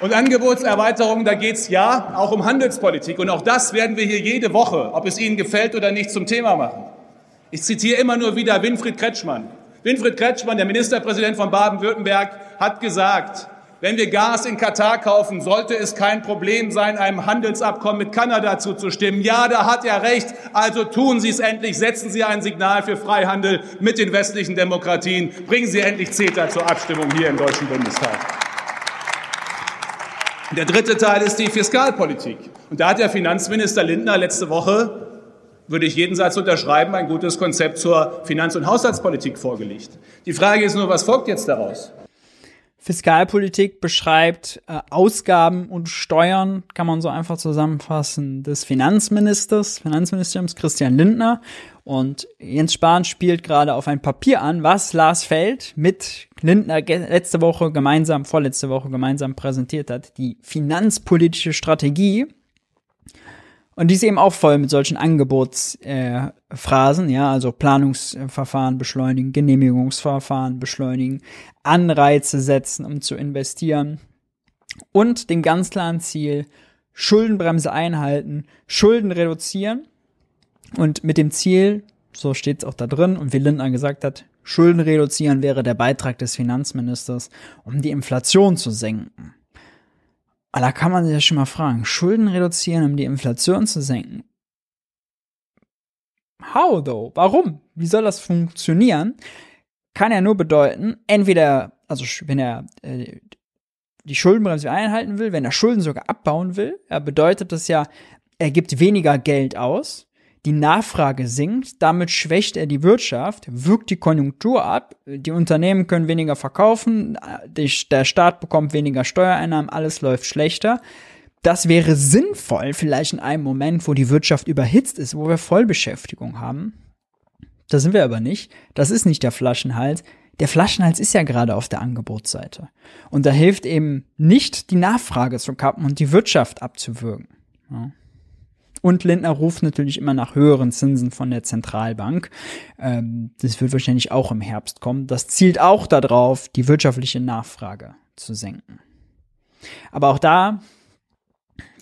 Und 0.00 0.14
Angebotserweiterung, 0.14 1.24
da 1.24 1.34
geht's 1.34 1.68
ja 1.68 2.14
auch 2.14 2.30
um 2.30 2.44
Handelspolitik. 2.44 3.18
Und 3.18 3.30
auch 3.30 3.42
das 3.42 3.72
werden 3.72 3.96
wir 3.96 4.04
hier 4.04 4.20
jede 4.20 4.52
Woche, 4.52 4.94
ob 4.94 5.04
es 5.06 5.18
Ihnen 5.18 5.36
gefällt 5.36 5.74
oder 5.74 5.90
nicht, 5.90 6.12
zum 6.12 6.24
Thema 6.24 6.54
machen. 6.54 6.84
Ich 7.50 7.64
zitiere 7.64 8.00
immer 8.00 8.16
nur 8.16 8.36
wieder 8.36 8.62
Winfried 8.62 8.96
Kretschmann. 8.96 9.50
Winfried 9.82 10.16
Kretschmann, 10.16 10.56
der 10.56 10.66
Ministerpräsident 10.66 11.36
von 11.36 11.50
Baden-Württemberg, 11.50 12.30
hat 12.60 12.80
gesagt, 12.80 13.48
wenn 13.80 13.96
wir 13.96 14.10
Gas 14.10 14.44
in 14.44 14.56
Katar 14.56 14.98
kaufen, 14.98 15.40
sollte 15.40 15.74
es 15.74 15.94
kein 15.94 16.22
Problem 16.22 16.70
sein, 16.70 16.98
einem 16.98 17.24
Handelsabkommen 17.24 17.98
mit 17.98 18.12
Kanada 18.12 18.58
zuzustimmen. 18.58 19.22
Ja, 19.22 19.48
da 19.48 19.64
hat 19.64 19.84
er 19.84 20.02
recht. 20.02 20.34
Also 20.52 20.84
tun 20.84 21.20
Sie 21.20 21.30
es 21.30 21.40
endlich. 21.40 21.78
Setzen 21.78 22.10
Sie 22.10 22.22
ein 22.22 22.42
Signal 22.42 22.82
für 22.82 22.96
Freihandel 22.96 23.62
mit 23.80 23.98
den 23.98 24.12
westlichen 24.12 24.54
Demokratien. 24.54 25.32
Bringen 25.46 25.66
Sie 25.66 25.80
endlich 25.80 26.12
CETA 26.12 26.48
zur 26.50 26.70
Abstimmung 26.70 27.06
hier 27.16 27.28
im 27.28 27.38
Deutschen 27.38 27.66
Bundestag. 27.68 28.18
Der 30.56 30.64
dritte 30.64 30.96
Teil 30.96 31.22
ist 31.22 31.36
die 31.36 31.46
Fiskalpolitik. 31.46 32.38
Und 32.68 32.80
da 32.80 32.90
hat 32.90 32.98
der 32.98 33.08
Finanzminister 33.08 33.82
Lindner 33.82 34.18
letzte 34.18 34.48
Woche 34.50 35.06
würde 35.68 35.86
ich 35.86 35.94
jeden 35.94 36.16
Satz 36.16 36.36
unterschreiben, 36.36 36.96
ein 36.96 37.06
gutes 37.06 37.38
Konzept 37.38 37.78
zur 37.78 38.22
Finanz- 38.24 38.56
und 38.56 38.66
Haushaltspolitik 38.66 39.38
vorgelegt. 39.38 39.90
Die 40.26 40.32
Frage 40.32 40.64
ist 40.64 40.74
nur, 40.74 40.88
was 40.88 41.04
folgt 41.04 41.28
jetzt 41.28 41.48
daraus? 41.48 41.92
Fiskalpolitik 42.82 43.82
beschreibt 43.82 44.62
äh, 44.66 44.80
Ausgaben 44.88 45.68
und 45.68 45.90
Steuern, 45.90 46.62
kann 46.72 46.86
man 46.86 47.02
so 47.02 47.10
einfach 47.10 47.36
zusammenfassen, 47.36 48.42
des 48.42 48.64
Finanzministers, 48.64 49.80
Finanzministeriums 49.80 50.56
Christian 50.56 50.96
Lindner. 50.96 51.42
Und 51.84 52.26
Jens 52.38 52.72
Spahn 52.72 53.04
spielt 53.04 53.42
gerade 53.42 53.74
auf 53.74 53.86
ein 53.86 54.00
Papier 54.00 54.40
an, 54.40 54.62
was 54.62 54.94
Lars 54.94 55.24
Feld 55.24 55.74
mit 55.76 56.28
Lindner 56.40 56.80
letzte 56.80 57.42
Woche 57.42 57.70
gemeinsam, 57.70 58.24
vorletzte 58.24 58.70
Woche 58.70 58.88
gemeinsam 58.88 59.34
präsentiert 59.34 59.90
hat, 59.90 60.16
die 60.16 60.38
finanzpolitische 60.40 61.52
Strategie. 61.52 62.28
Und 63.76 63.88
die 63.88 63.94
ist 63.94 64.04
eben 64.04 64.18
auch 64.18 64.32
voll 64.32 64.56
mit 64.56 64.70
solchen 64.70 64.96
Angebotsphrasen, 64.96 66.28
äh, 66.28 66.32
ja, 67.08 67.30
also 67.30 67.52
Planungsverfahren 67.52 68.78
beschleunigen, 68.78 69.32
Genehmigungsverfahren 69.32 70.58
beschleunigen, 70.58 71.22
Anreize 71.62 72.40
setzen, 72.40 72.84
um 72.84 73.00
zu 73.00 73.14
investieren 73.14 74.00
und 74.92 75.30
dem 75.30 75.42
ganz 75.42 75.70
klaren 75.70 76.00
Ziel, 76.00 76.46
Schuldenbremse 76.92 77.72
einhalten, 77.72 78.44
Schulden 78.66 79.12
reduzieren 79.12 79.86
und 80.76 81.04
mit 81.04 81.18
dem 81.18 81.30
Ziel, 81.30 81.84
so 82.12 82.34
steht 82.34 82.62
es 82.62 82.64
auch 82.68 82.74
da 82.74 82.86
drin 82.86 83.16
und 83.16 83.32
wie 83.32 83.38
Lindner 83.38 83.70
gesagt 83.70 84.04
hat, 84.04 84.24
Schulden 84.42 84.80
reduzieren 84.80 85.42
wäre 85.42 85.62
der 85.62 85.74
Beitrag 85.74 86.18
des 86.18 86.34
Finanzministers, 86.34 87.30
um 87.64 87.82
die 87.82 87.90
Inflation 87.90 88.56
zu 88.56 88.70
senken. 88.70 89.34
Aber 90.52 90.66
da 90.66 90.72
kann 90.72 90.90
man 90.90 91.04
sich 91.04 91.12
ja 91.12 91.20
schon 91.20 91.36
mal 91.36 91.46
fragen, 91.46 91.84
Schulden 91.84 92.26
reduzieren, 92.26 92.84
um 92.84 92.96
die 92.96 93.04
Inflation 93.04 93.66
zu 93.66 93.80
senken. 93.80 94.24
How 96.54 96.82
though? 96.82 97.12
Warum? 97.14 97.60
Wie 97.74 97.86
soll 97.86 98.02
das 98.02 98.20
funktionieren? 98.20 99.16
Kann 99.94 100.12
ja 100.12 100.20
nur 100.20 100.36
bedeuten, 100.36 100.96
entweder, 101.06 101.72
also 101.88 102.04
wenn 102.26 102.38
er 102.38 102.66
äh, 102.82 103.18
die 104.04 104.14
Schuldenbremse 104.14 104.70
einhalten 104.70 105.18
will, 105.18 105.32
wenn 105.32 105.44
er 105.44 105.52
Schulden 105.52 105.80
sogar 105.80 106.08
abbauen 106.08 106.56
will, 106.56 106.78
ja, 106.88 106.98
bedeutet 106.98 107.52
das 107.52 107.68
ja, 107.68 107.86
er 108.38 108.50
gibt 108.50 108.78
weniger 108.78 109.18
Geld 109.18 109.56
aus, 109.56 110.06
die 110.46 110.52
Nachfrage 110.52 111.28
sinkt, 111.28 111.82
damit 111.82 112.10
schwächt 112.10 112.56
er 112.56 112.66
die 112.66 112.82
Wirtschaft, 112.82 113.44
wirkt 113.48 113.90
die 113.90 113.98
Konjunktur 113.98 114.64
ab, 114.64 114.96
die 115.04 115.32
Unternehmen 115.32 115.86
können 115.86 116.08
weniger 116.08 116.34
verkaufen, 116.34 117.18
der 117.46 118.04
Staat 118.04 118.40
bekommt 118.40 118.72
weniger 118.72 119.04
Steuereinnahmen, 119.04 119.68
alles 119.68 120.00
läuft 120.00 120.24
schlechter. 120.24 120.80
Das 121.42 121.68
wäre 121.68 121.96
sinnvoll, 121.96 122.74
vielleicht 122.74 123.14
in 123.14 123.20
einem 123.20 123.42
Moment, 123.42 123.88
wo 123.88 123.94
die 123.94 124.10
Wirtschaft 124.10 124.46
überhitzt 124.46 124.98
ist, 124.98 125.14
wo 125.14 125.28
wir 125.28 125.38
Vollbeschäftigung 125.38 126.38
haben. 126.38 126.74
Da 127.68 127.78
sind 127.78 127.94
wir 127.94 128.04
aber 128.04 128.20
nicht. 128.20 128.52
Das 128.74 128.90
ist 128.90 129.06
nicht 129.06 129.22
der 129.22 129.30
Flaschenhals. 129.30 130.02
Der 130.38 130.48
Flaschenhals 130.48 131.00
ist 131.00 131.14
ja 131.14 131.22
gerade 131.22 131.54
auf 131.54 131.68
der 131.68 131.80
Angebotsseite. 131.80 132.68
Und 133.10 133.26
da 133.26 133.30
hilft 133.30 133.64
eben 133.64 134.06
nicht, 134.16 134.70
die 134.70 134.76
Nachfrage 134.76 135.38
zu 135.38 135.54
kappen 135.54 135.84
und 135.84 135.98
die 135.98 136.12
Wirtschaft 136.12 136.62
abzuwürgen. 136.62 137.28
Ja. 137.70 137.92
Und 138.82 139.04
Lindner 139.04 139.30
ruft 139.30 139.62
natürlich 139.62 139.98
immer 139.98 140.14
nach 140.14 140.34
höheren 140.34 140.72
Zinsen 140.72 141.10
von 141.10 141.30
der 141.30 141.42
Zentralbank. 141.42 142.30
Ähm, 142.78 143.32
das 143.40 143.60
wird 143.60 143.72
wahrscheinlich 143.72 144.10
auch 144.10 144.32
im 144.32 144.40
Herbst 144.40 144.80
kommen. 144.80 145.06
Das 145.06 145.28
zielt 145.28 145.60
auch 145.60 145.86
darauf, 145.86 146.48
die 146.48 146.66
wirtschaftliche 146.66 147.20
Nachfrage 147.20 147.94
zu 148.16 148.34
senken. 148.34 148.80
Aber 149.92 150.08
auch 150.08 150.18
da, 150.18 150.60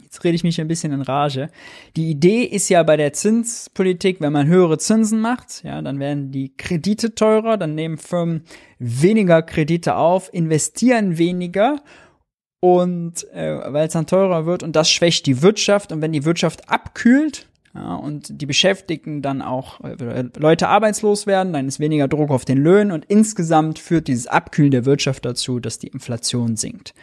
jetzt 0.09 0.25
rede 0.25 0.37
ich 0.37 0.45
mich 0.45 0.59
ein 0.59 0.69
bisschen 0.69 0.93
in 0.93 1.03
Rage. 1.03 1.51
Die 1.95 2.11
Idee 2.11 2.43
ist 2.45 2.71
ja 2.71 2.83
bei 2.83 2.97
der 2.97 3.13
Zinspolitik, 3.13 4.23
wenn 4.23 4.33
man 4.33 4.47
höhere 4.47 4.79
Zinsen 4.79 5.21
macht, 5.21 5.63
ja, 5.65 5.83
dann 5.83 6.01
werden 6.01 6.33
die 6.33 6.57
Kredite 6.57 7.15
teurer, 7.15 7.59
dann 7.59 7.75
nehmen 7.75 7.99
Firmen 7.99 8.45
weniger 8.79 9.43
Kredite 9.43 9.97
auf, 9.97 10.33
investieren 10.33 11.19
weniger 11.19 11.83
und 12.61 13.31
äh, 13.35 13.61
weil 13.71 13.89
es 13.89 13.93
dann 13.93 14.07
teurer 14.07 14.47
wird 14.47 14.63
und 14.63 14.77
das 14.77 14.91
schwächt 14.91 15.27
die 15.27 15.43
Wirtschaft 15.43 15.93
und 15.93 16.01
wenn 16.01 16.13
die 16.13 16.25
Wirtschaft 16.25 16.71
abkühlt 16.71 17.47
ja, 17.75 17.95
und 17.95 18.41
die 18.41 18.47
Beschäftigten 18.47 19.21
dann 19.21 19.43
auch 19.43 19.81
äh, 19.81 20.25
Leute 20.39 20.69
arbeitslos 20.69 21.27
werden, 21.27 21.53
dann 21.53 21.69
ist 21.69 21.81
weniger 21.81 22.09
Druck 22.09 22.31
auf 22.31 22.47
den 22.47 22.59
Löhnen 22.59 22.93
und 22.93 23.05
insgesamt 23.05 23.79
führt 23.79 24.09
dieses 24.09 24.27
Abkühlen 24.27 24.71
der 24.71 24.87
Wirtschaft 24.87 25.27
dazu, 25.27 25.61
dass 25.61 25.79
die 25.79 25.89
Inflation 25.89 26.57
sinkt. 26.57 26.95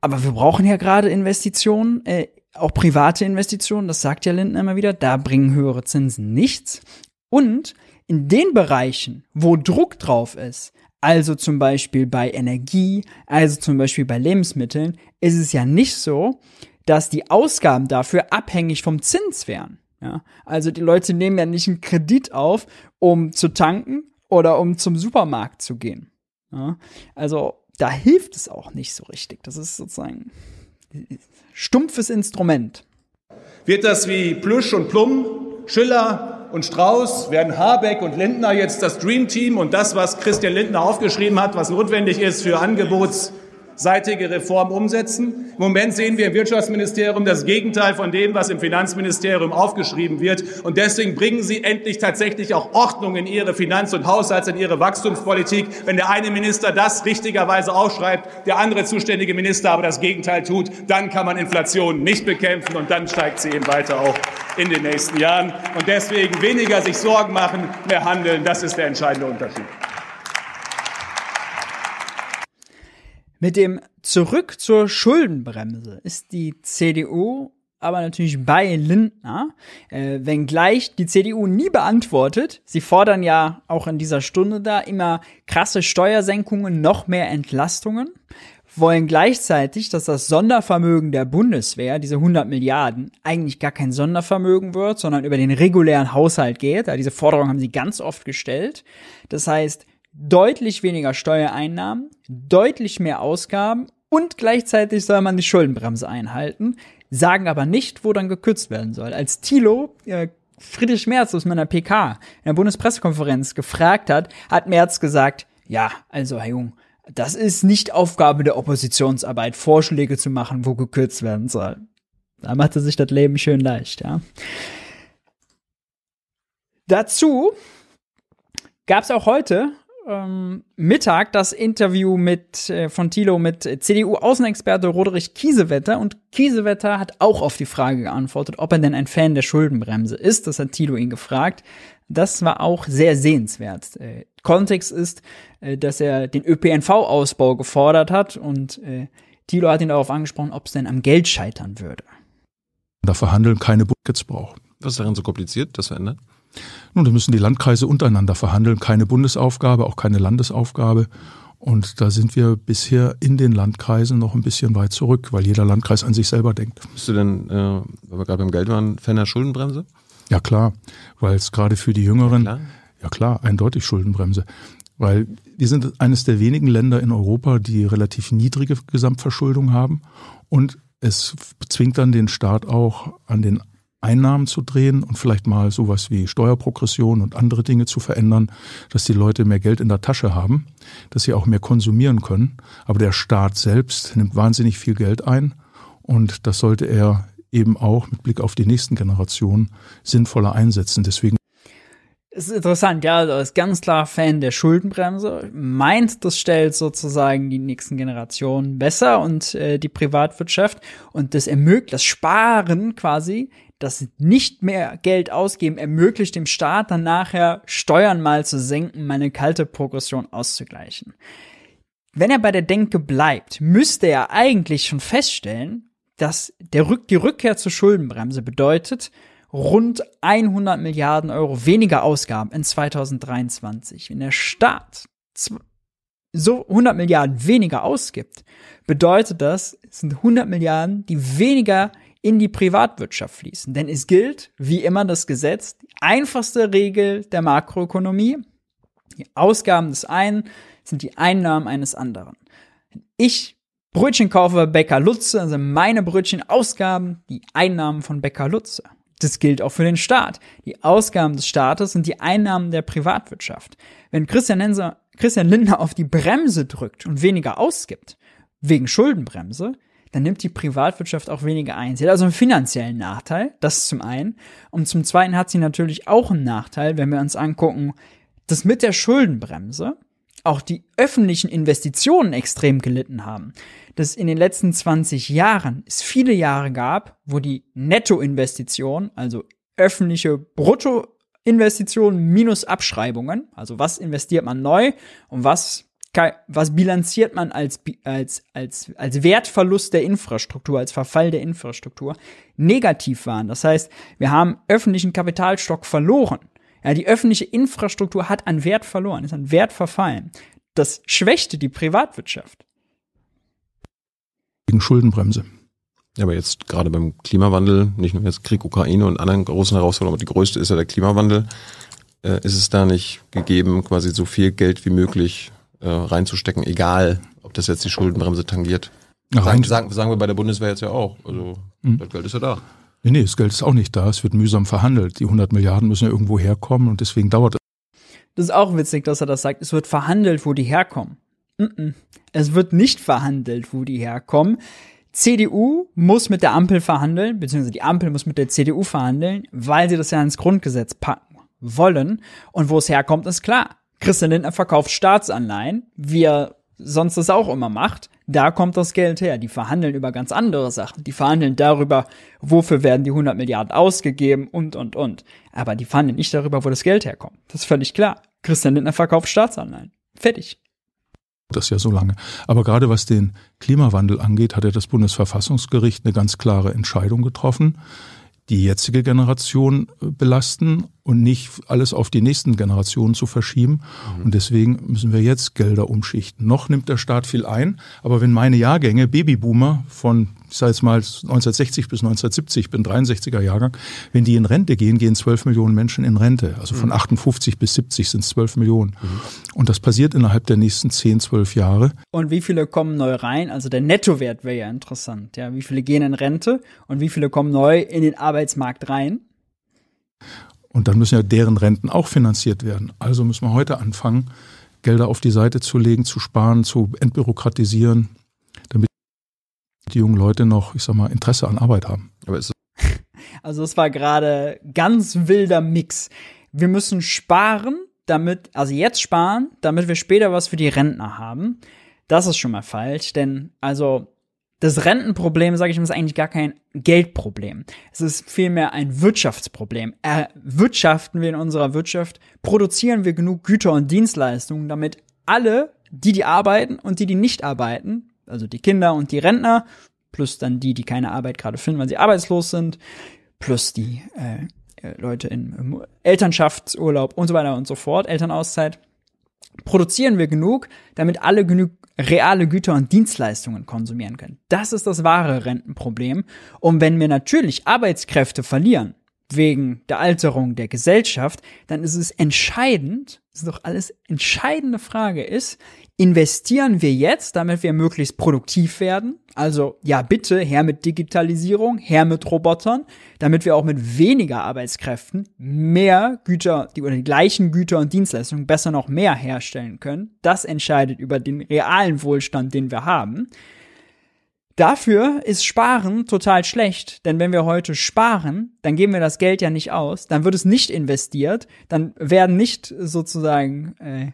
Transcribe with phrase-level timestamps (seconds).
[0.00, 4.76] Aber wir brauchen ja gerade Investitionen, äh, auch private Investitionen, das sagt ja Lindner immer
[4.76, 6.80] wieder, da bringen höhere Zinsen nichts.
[7.28, 7.74] Und
[8.06, 14.04] in den Bereichen, wo Druck drauf ist, also zum Beispiel bei Energie, also zum Beispiel
[14.04, 16.40] bei Lebensmitteln, ist es ja nicht so,
[16.86, 19.78] dass die Ausgaben dafür abhängig vom Zins wären.
[20.02, 22.66] Ja, also die Leute nehmen ja nicht einen Kredit auf,
[22.98, 26.10] um zu tanken oder um zum Supermarkt zu gehen.
[26.50, 26.78] Ja,
[27.14, 29.42] also da hilft es auch nicht so richtig.
[29.42, 30.30] Das ist sozusagen
[31.54, 32.84] stumpfes Instrument.
[33.64, 38.98] Wird das wie Plüsch und Plum, Schiller und Strauß, werden Habeck und Lindner jetzt das
[38.98, 43.32] Dream Team und das, was Christian Lindner aufgeschrieben hat, was notwendig ist für Angebots
[43.80, 45.52] seitige Reform umsetzen.
[45.56, 50.44] Im Moment sehen wir im Wirtschaftsministerium das Gegenteil von dem, was im Finanzministerium aufgeschrieben wird.
[50.64, 54.80] Und deswegen bringen Sie endlich tatsächlich auch Ordnung in Ihre Finanz- und Haushalts-, in Ihre
[54.80, 55.66] Wachstumspolitik.
[55.86, 60.70] Wenn der eine Minister das richtigerweise aufschreibt, der andere zuständige Minister aber das Gegenteil tut,
[60.86, 64.14] dann kann man Inflation nicht bekämpfen und dann steigt sie eben weiter auch
[64.58, 65.54] in den nächsten Jahren.
[65.74, 69.64] Und deswegen weniger sich Sorgen machen, mehr handeln, das ist der entscheidende Unterschied.
[73.42, 77.52] Mit dem Zurück zur Schuldenbremse ist die CDU
[77.82, 79.54] aber natürlich bei Lindner,
[79.88, 82.60] äh, wenngleich die CDU nie beantwortet.
[82.66, 88.10] Sie fordern ja auch in dieser Stunde da immer krasse Steuersenkungen, noch mehr Entlastungen,
[88.76, 94.98] wollen gleichzeitig, dass das Sondervermögen der Bundeswehr, diese 100 Milliarden, eigentlich gar kein Sondervermögen wird,
[94.98, 96.86] sondern über den regulären Haushalt geht.
[96.86, 98.84] Ja, diese Forderung haben sie ganz oft gestellt.
[99.30, 106.76] Das heißt, deutlich weniger Steuereinnahmen, deutlich mehr Ausgaben und gleichzeitig soll man die Schuldenbremse einhalten,
[107.10, 109.12] sagen aber nicht, wo dann gekürzt werden soll.
[109.12, 110.28] Als Thilo äh,
[110.58, 116.38] Friedrich Merz aus meiner PK in der Bundespressekonferenz gefragt hat, hat Merz gesagt, ja, also
[116.38, 116.76] Herr Jung,
[117.12, 121.76] das ist nicht Aufgabe der Oppositionsarbeit, Vorschläge zu machen, wo gekürzt werden soll.
[122.38, 124.20] Da macht er sich das Leben schön leicht, ja.
[126.86, 127.52] Dazu
[128.86, 129.72] gab es auch heute
[130.10, 137.12] ähm, Mittag das Interview mit äh, von Thilo mit CDU-Außenexperte Roderich Kiesewetter und Kiesewetter hat
[137.20, 140.46] auch auf die Frage geantwortet, ob er denn ein Fan der Schuldenbremse ist.
[140.46, 141.62] Das hat Thilo ihn gefragt.
[142.08, 143.96] Das war auch sehr sehenswert.
[143.96, 145.22] Äh, Kontext ist,
[145.60, 149.06] äh, dass er den ÖPNV-Ausbau gefordert hat und äh,
[149.46, 152.04] Thilo hat ihn darauf angesprochen, ob es denn am Geld scheitern würde.
[153.02, 154.60] Da verhandeln keine Buckets brauchen.
[154.80, 156.18] Was ist daran so kompliziert, das verändert?
[156.94, 158.80] Nun, da müssen die Landkreise untereinander verhandeln.
[158.80, 161.06] Keine Bundesaufgabe, auch keine Landesaufgabe.
[161.58, 165.66] Und da sind wir bisher in den Landkreisen noch ein bisschen weit zurück, weil jeder
[165.66, 166.80] Landkreis an sich selber denkt.
[166.94, 169.84] Bist du denn, äh, weil wir gerade beim Geld waren, Fan der Schuldenbremse?
[170.30, 170.72] Ja klar,
[171.18, 172.66] weil es gerade für die Jüngeren, ja klar.
[173.02, 174.46] ja klar, eindeutig Schuldenbremse.
[174.96, 175.26] Weil
[175.58, 180.00] wir sind eines der wenigen Länder in Europa, die relativ niedrige Gesamtverschuldung haben.
[180.48, 181.36] Und es
[181.68, 183.60] zwingt dann den Staat auch an den
[184.00, 188.50] Einnahmen zu drehen und vielleicht mal sowas wie Steuerprogression und andere Dinge zu verändern,
[188.90, 190.66] dass die Leute mehr Geld in der Tasche haben,
[191.10, 192.56] dass sie auch mehr konsumieren können.
[192.86, 195.54] Aber der Staat selbst nimmt wahnsinnig viel Geld ein
[196.02, 199.70] und das sollte er eben auch mit Blick auf die nächsten Generationen
[200.02, 201.04] sinnvoller einsetzen.
[201.04, 201.36] Deswegen
[202.32, 207.50] es ist interessant, ja, also ist ganz klar Fan der Schuldenbremse, meint, das stellt sozusagen
[207.50, 210.78] die nächsten Generationen besser und äh, die Privatwirtschaft
[211.12, 213.50] und das ermöglicht das Sparen quasi
[213.80, 219.30] das nicht mehr Geld ausgeben ermöglicht dem Staat dann nachher Steuern mal zu senken, meine
[219.30, 221.14] kalte Progression auszugleichen.
[222.12, 227.16] Wenn er bei der Denke bleibt, müsste er eigentlich schon feststellen, dass der Rück die
[227.16, 229.10] Rückkehr zur Schuldenbremse bedeutet,
[229.52, 234.10] rund 100 Milliarden Euro weniger Ausgaben in 2023.
[234.10, 235.08] Wenn der Staat
[236.32, 238.44] so 100 Milliarden weniger ausgibt,
[238.86, 243.72] bedeutet das, es sind 100 Milliarden, die weniger in die Privatwirtschaft fließen.
[243.72, 248.38] Denn es gilt, wie immer, das Gesetz, die einfachste Regel der Makroökonomie.
[249.16, 250.44] Die Ausgaben des einen
[250.84, 252.36] sind die Einnahmen eines anderen.
[252.90, 253.56] Wenn ich
[253.92, 258.84] Brötchen kaufe bei Bäcker Lutze, sind also meine Brötchen Ausgaben die Einnahmen von Bäcker Lutze.
[259.18, 260.40] Das gilt auch für den Staat.
[260.64, 263.76] Die Ausgaben des Staates sind die Einnahmen der Privatwirtschaft.
[264.10, 268.16] Wenn Christian, Lenser, Christian Lindner auf die Bremse drückt und weniger ausgibt,
[268.60, 269.72] wegen Schuldenbremse,
[270.12, 271.96] dann nimmt die Privatwirtschaft auch weniger ein.
[271.96, 274.36] Sie hat also einen finanziellen Nachteil, das zum einen.
[274.70, 277.92] Und zum zweiten hat sie natürlich auch einen Nachteil, wenn wir uns angucken,
[278.46, 279.96] dass mit der Schuldenbremse
[280.42, 283.52] auch die öffentlichen Investitionen extrem gelitten haben.
[283.94, 289.44] Dass in den letzten 20 Jahren es viele Jahre gab, wo die Nettoinvestition, also
[289.76, 294.92] öffentliche Bruttoinvestitionen minus Abschreibungen, also was investiert man neu
[295.28, 295.89] und was
[296.48, 302.16] was bilanziert man als, als, als, als Wertverlust der Infrastruktur, als Verfall der Infrastruktur,
[302.56, 303.48] negativ waren.
[303.48, 306.40] Das heißt, wir haben öffentlichen Kapitalstock verloren.
[306.82, 310.32] Ja, die öffentliche Infrastruktur hat an Wert verloren, ist an Wert verfallen.
[310.74, 312.64] Das schwächte die Privatwirtschaft.
[314.66, 315.44] Gegen Schuldenbremse.
[316.16, 320.14] Ja, aber jetzt gerade beim Klimawandel, nicht nur jetzt Krieg, Ukraine und anderen großen Herausforderungen,
[320.14, 321.46] aber die größte ist ja der Klimawandel.
[322.22, 327.20] Äh, ist es da nicht gegeben, quasi so viel Geld wie möglich äh, reinzustecken, egal
[327.42, 328.90] ob das jetzt die Schuldenbremse tangiert?
[329.32, 331.16] Sagen, sagen, sagen wir bei der Bundeswehr jetzt ja auch.
[331.24, 331.98] Also mhm.
[331.98, 332.58] das Geld ist ja da.
[333.02, 334.08] Nee, nee, das Geld ist auch nicht da.
[334.08, 335.20] Es wird mühsam verhandelt.
[335.20, 337.60] Die 100 Milliarden müssen ja irgendwo herkommen und deswegen dauert es.
[338.34, 339.62] Das ist auch witzig, dass er das sagt.
[339.62, 341.16] Es wird verhandelt, wo die herkommen.
[341.58, 341.94] Mm -mm.
[342.32, 344.58] Es wird nicht verhandelt, wo die herkommen.
[345.12, 349.88] CDU muss mit der Ampel verhandeln, beziehungsweise die Ampel muss mit der CDU verhandeln, weil
[349.88, 352.22] sie das ja ins Grundgesetz packen wollen.
[352.52, 353.76] Und wo es herkommt, ist klar.
[354.00, 358.08] Christian Lindner verkauft Staatsanleihen, wie er sonst das auch immer macht.
[358.26, 359.38] Da kommt das Geld her.
[359.38, 361.04] Die verhandeln über ganz andere Sachen.
[361.04, 362.06] Die verhandeln darüber,
[362.40, 365.24] wofür werden die 100 Milliarden ausgegeben und, und, und.
[365.52, 367.36] Aber die verhandeln nicht darüber, wo das Geld herkommt.
[367.48, 368.22] Das ist völlig klar.
[368.42, 369.92] Christian Lindner verkauft Staatsanleihen.
[370.14, 370.60] Fertig
[371.52, 372.14] das ja so lange.
[372.46, 377.78] Aber gerade was den Klimawandel angeht, hat ja das Bundesverfassungsgericht eine ganz klare Entscheidung getroffen,
[378.48, 383.80] die jetzige Generation äh, belasten und nicht alles auf die nächsten Generationen zu verschieben.
[384.18, 384.24] Mhm.
[384.26, 386.46] Und deswegen müssen wir jetzt Gelder umschichten.
[386.46, 390.82] Noch nimmt der Staat viel ein, aber wenn meine Jahrgänge Babyboomer von ich sage jetzt
[390.82, 393.76] mal 1960 bis 1970, bin 63er Jahrgang,
[394.12, 396.56] wenn die in Rente gehen, gehen 12 Millionen Menschen in Rente.
[396.58, 397.58] Also von 58 mhm.
[397.58, 398.96] bis 70 sind es 12 Millionen.
[399.00, 399.20] Mhm.
[399.54, 401.92] Und das passiert innerhalb der nächsten 10, 12 Jahre.
[402.10, 403.48] Und wie viele kommen neu rein?
[403.50, 405.36] Also der Nettowert wäre ja interessant.
[405.36, 409.20] Ja, wie viele gehen in Rente und wie viele kommen neu in den Arbeitsmarkt rein?
[410.72, 412.92] Und dann müssen ja deren Renten auch finanziert werden.
[412.98, 414.30] Also müssen wir heute anfangen,
[414.82, 418.08] Gelder auf die Seite zu legen, zu sparen, zu entbürokratisieren,
[418.70, 418.88] damit
[419.92, 422.12] die jungen Leute noch, ich sag mal, Interesse an Arbeit haben.
[423.42, 426.08] also es war gerade ganz wilder Mix.
[426.52, 427.76] Wir müssen sparen,
[428.06, 431.60] damit, also jetzt sparen, damit wir später was für die Rentner haben.
[432.08, 434.14] Das ist schon mal falsch, denn also
[434.60, 437.64] das Rentenproblem, sage ich mal, ist eigentlich gar kein Geldproblem.
[437.92, 439.94] Es ist vielmehr ein Wirtschaftsproblem.
[440.02, 446.24] Erwirtschaften wir in unserer Wirtschaft, produzieren wir genug Güter und Dienstleistungen, damit alle, die die
[446.24, 449.64] arbeiten und die die nicht arbeiten, also die Kinder und die Rentner,
[450.12, 452.78] plus dann die, die keine Arbeit gerade finden, weil sie arbeitslos sind,
[453.38, 458.78] plus die äh, äh Leute in, im Elternschaftsurlaub und so weiter und so fort, Elternauszeit,
[459.64, 461.70] produzieren wir genug, damit alle genug
[462.00, 464.38] reale Güter und Dienstleistungen konsumieren können.
[464.48, 466.24] Das ist das wahre Rentenproblem.
[466.60, 468.94] Und wenn wir natürlich Arbeitskräfte verlieren,
[469.32, 475.60] wegen der Alterung der Gesellschaft, dann ist es entscheidend, ist doch alles entscheidende Frage ist,
[476.00, 479.18] investieren wir jetzt, damit wir möglichst produktiv werden?
[479.34, 482.86] Also ja, bitte her mit Digitalisierung, her mit Robotern,
[483.18, 488.46] damit wir auch mit weniger Arbeitskräften mehr Güter die, oder die gleichen Güter und Dienstleistungen
[488.46, 490.16] besser noch mehr herstellen können.
[490.22, 493.28] Das entscheidet über den realen Wohlstand, den wir haben.
[494.56, 499.42] Dafür ist Sparen total schlecht, denn wenn wir heute sparen, dann geben wir das Geld
[499.42, 504.12] ja nicht aus, dann wird es nicht investiert, dann werden nicht sozusagen äh,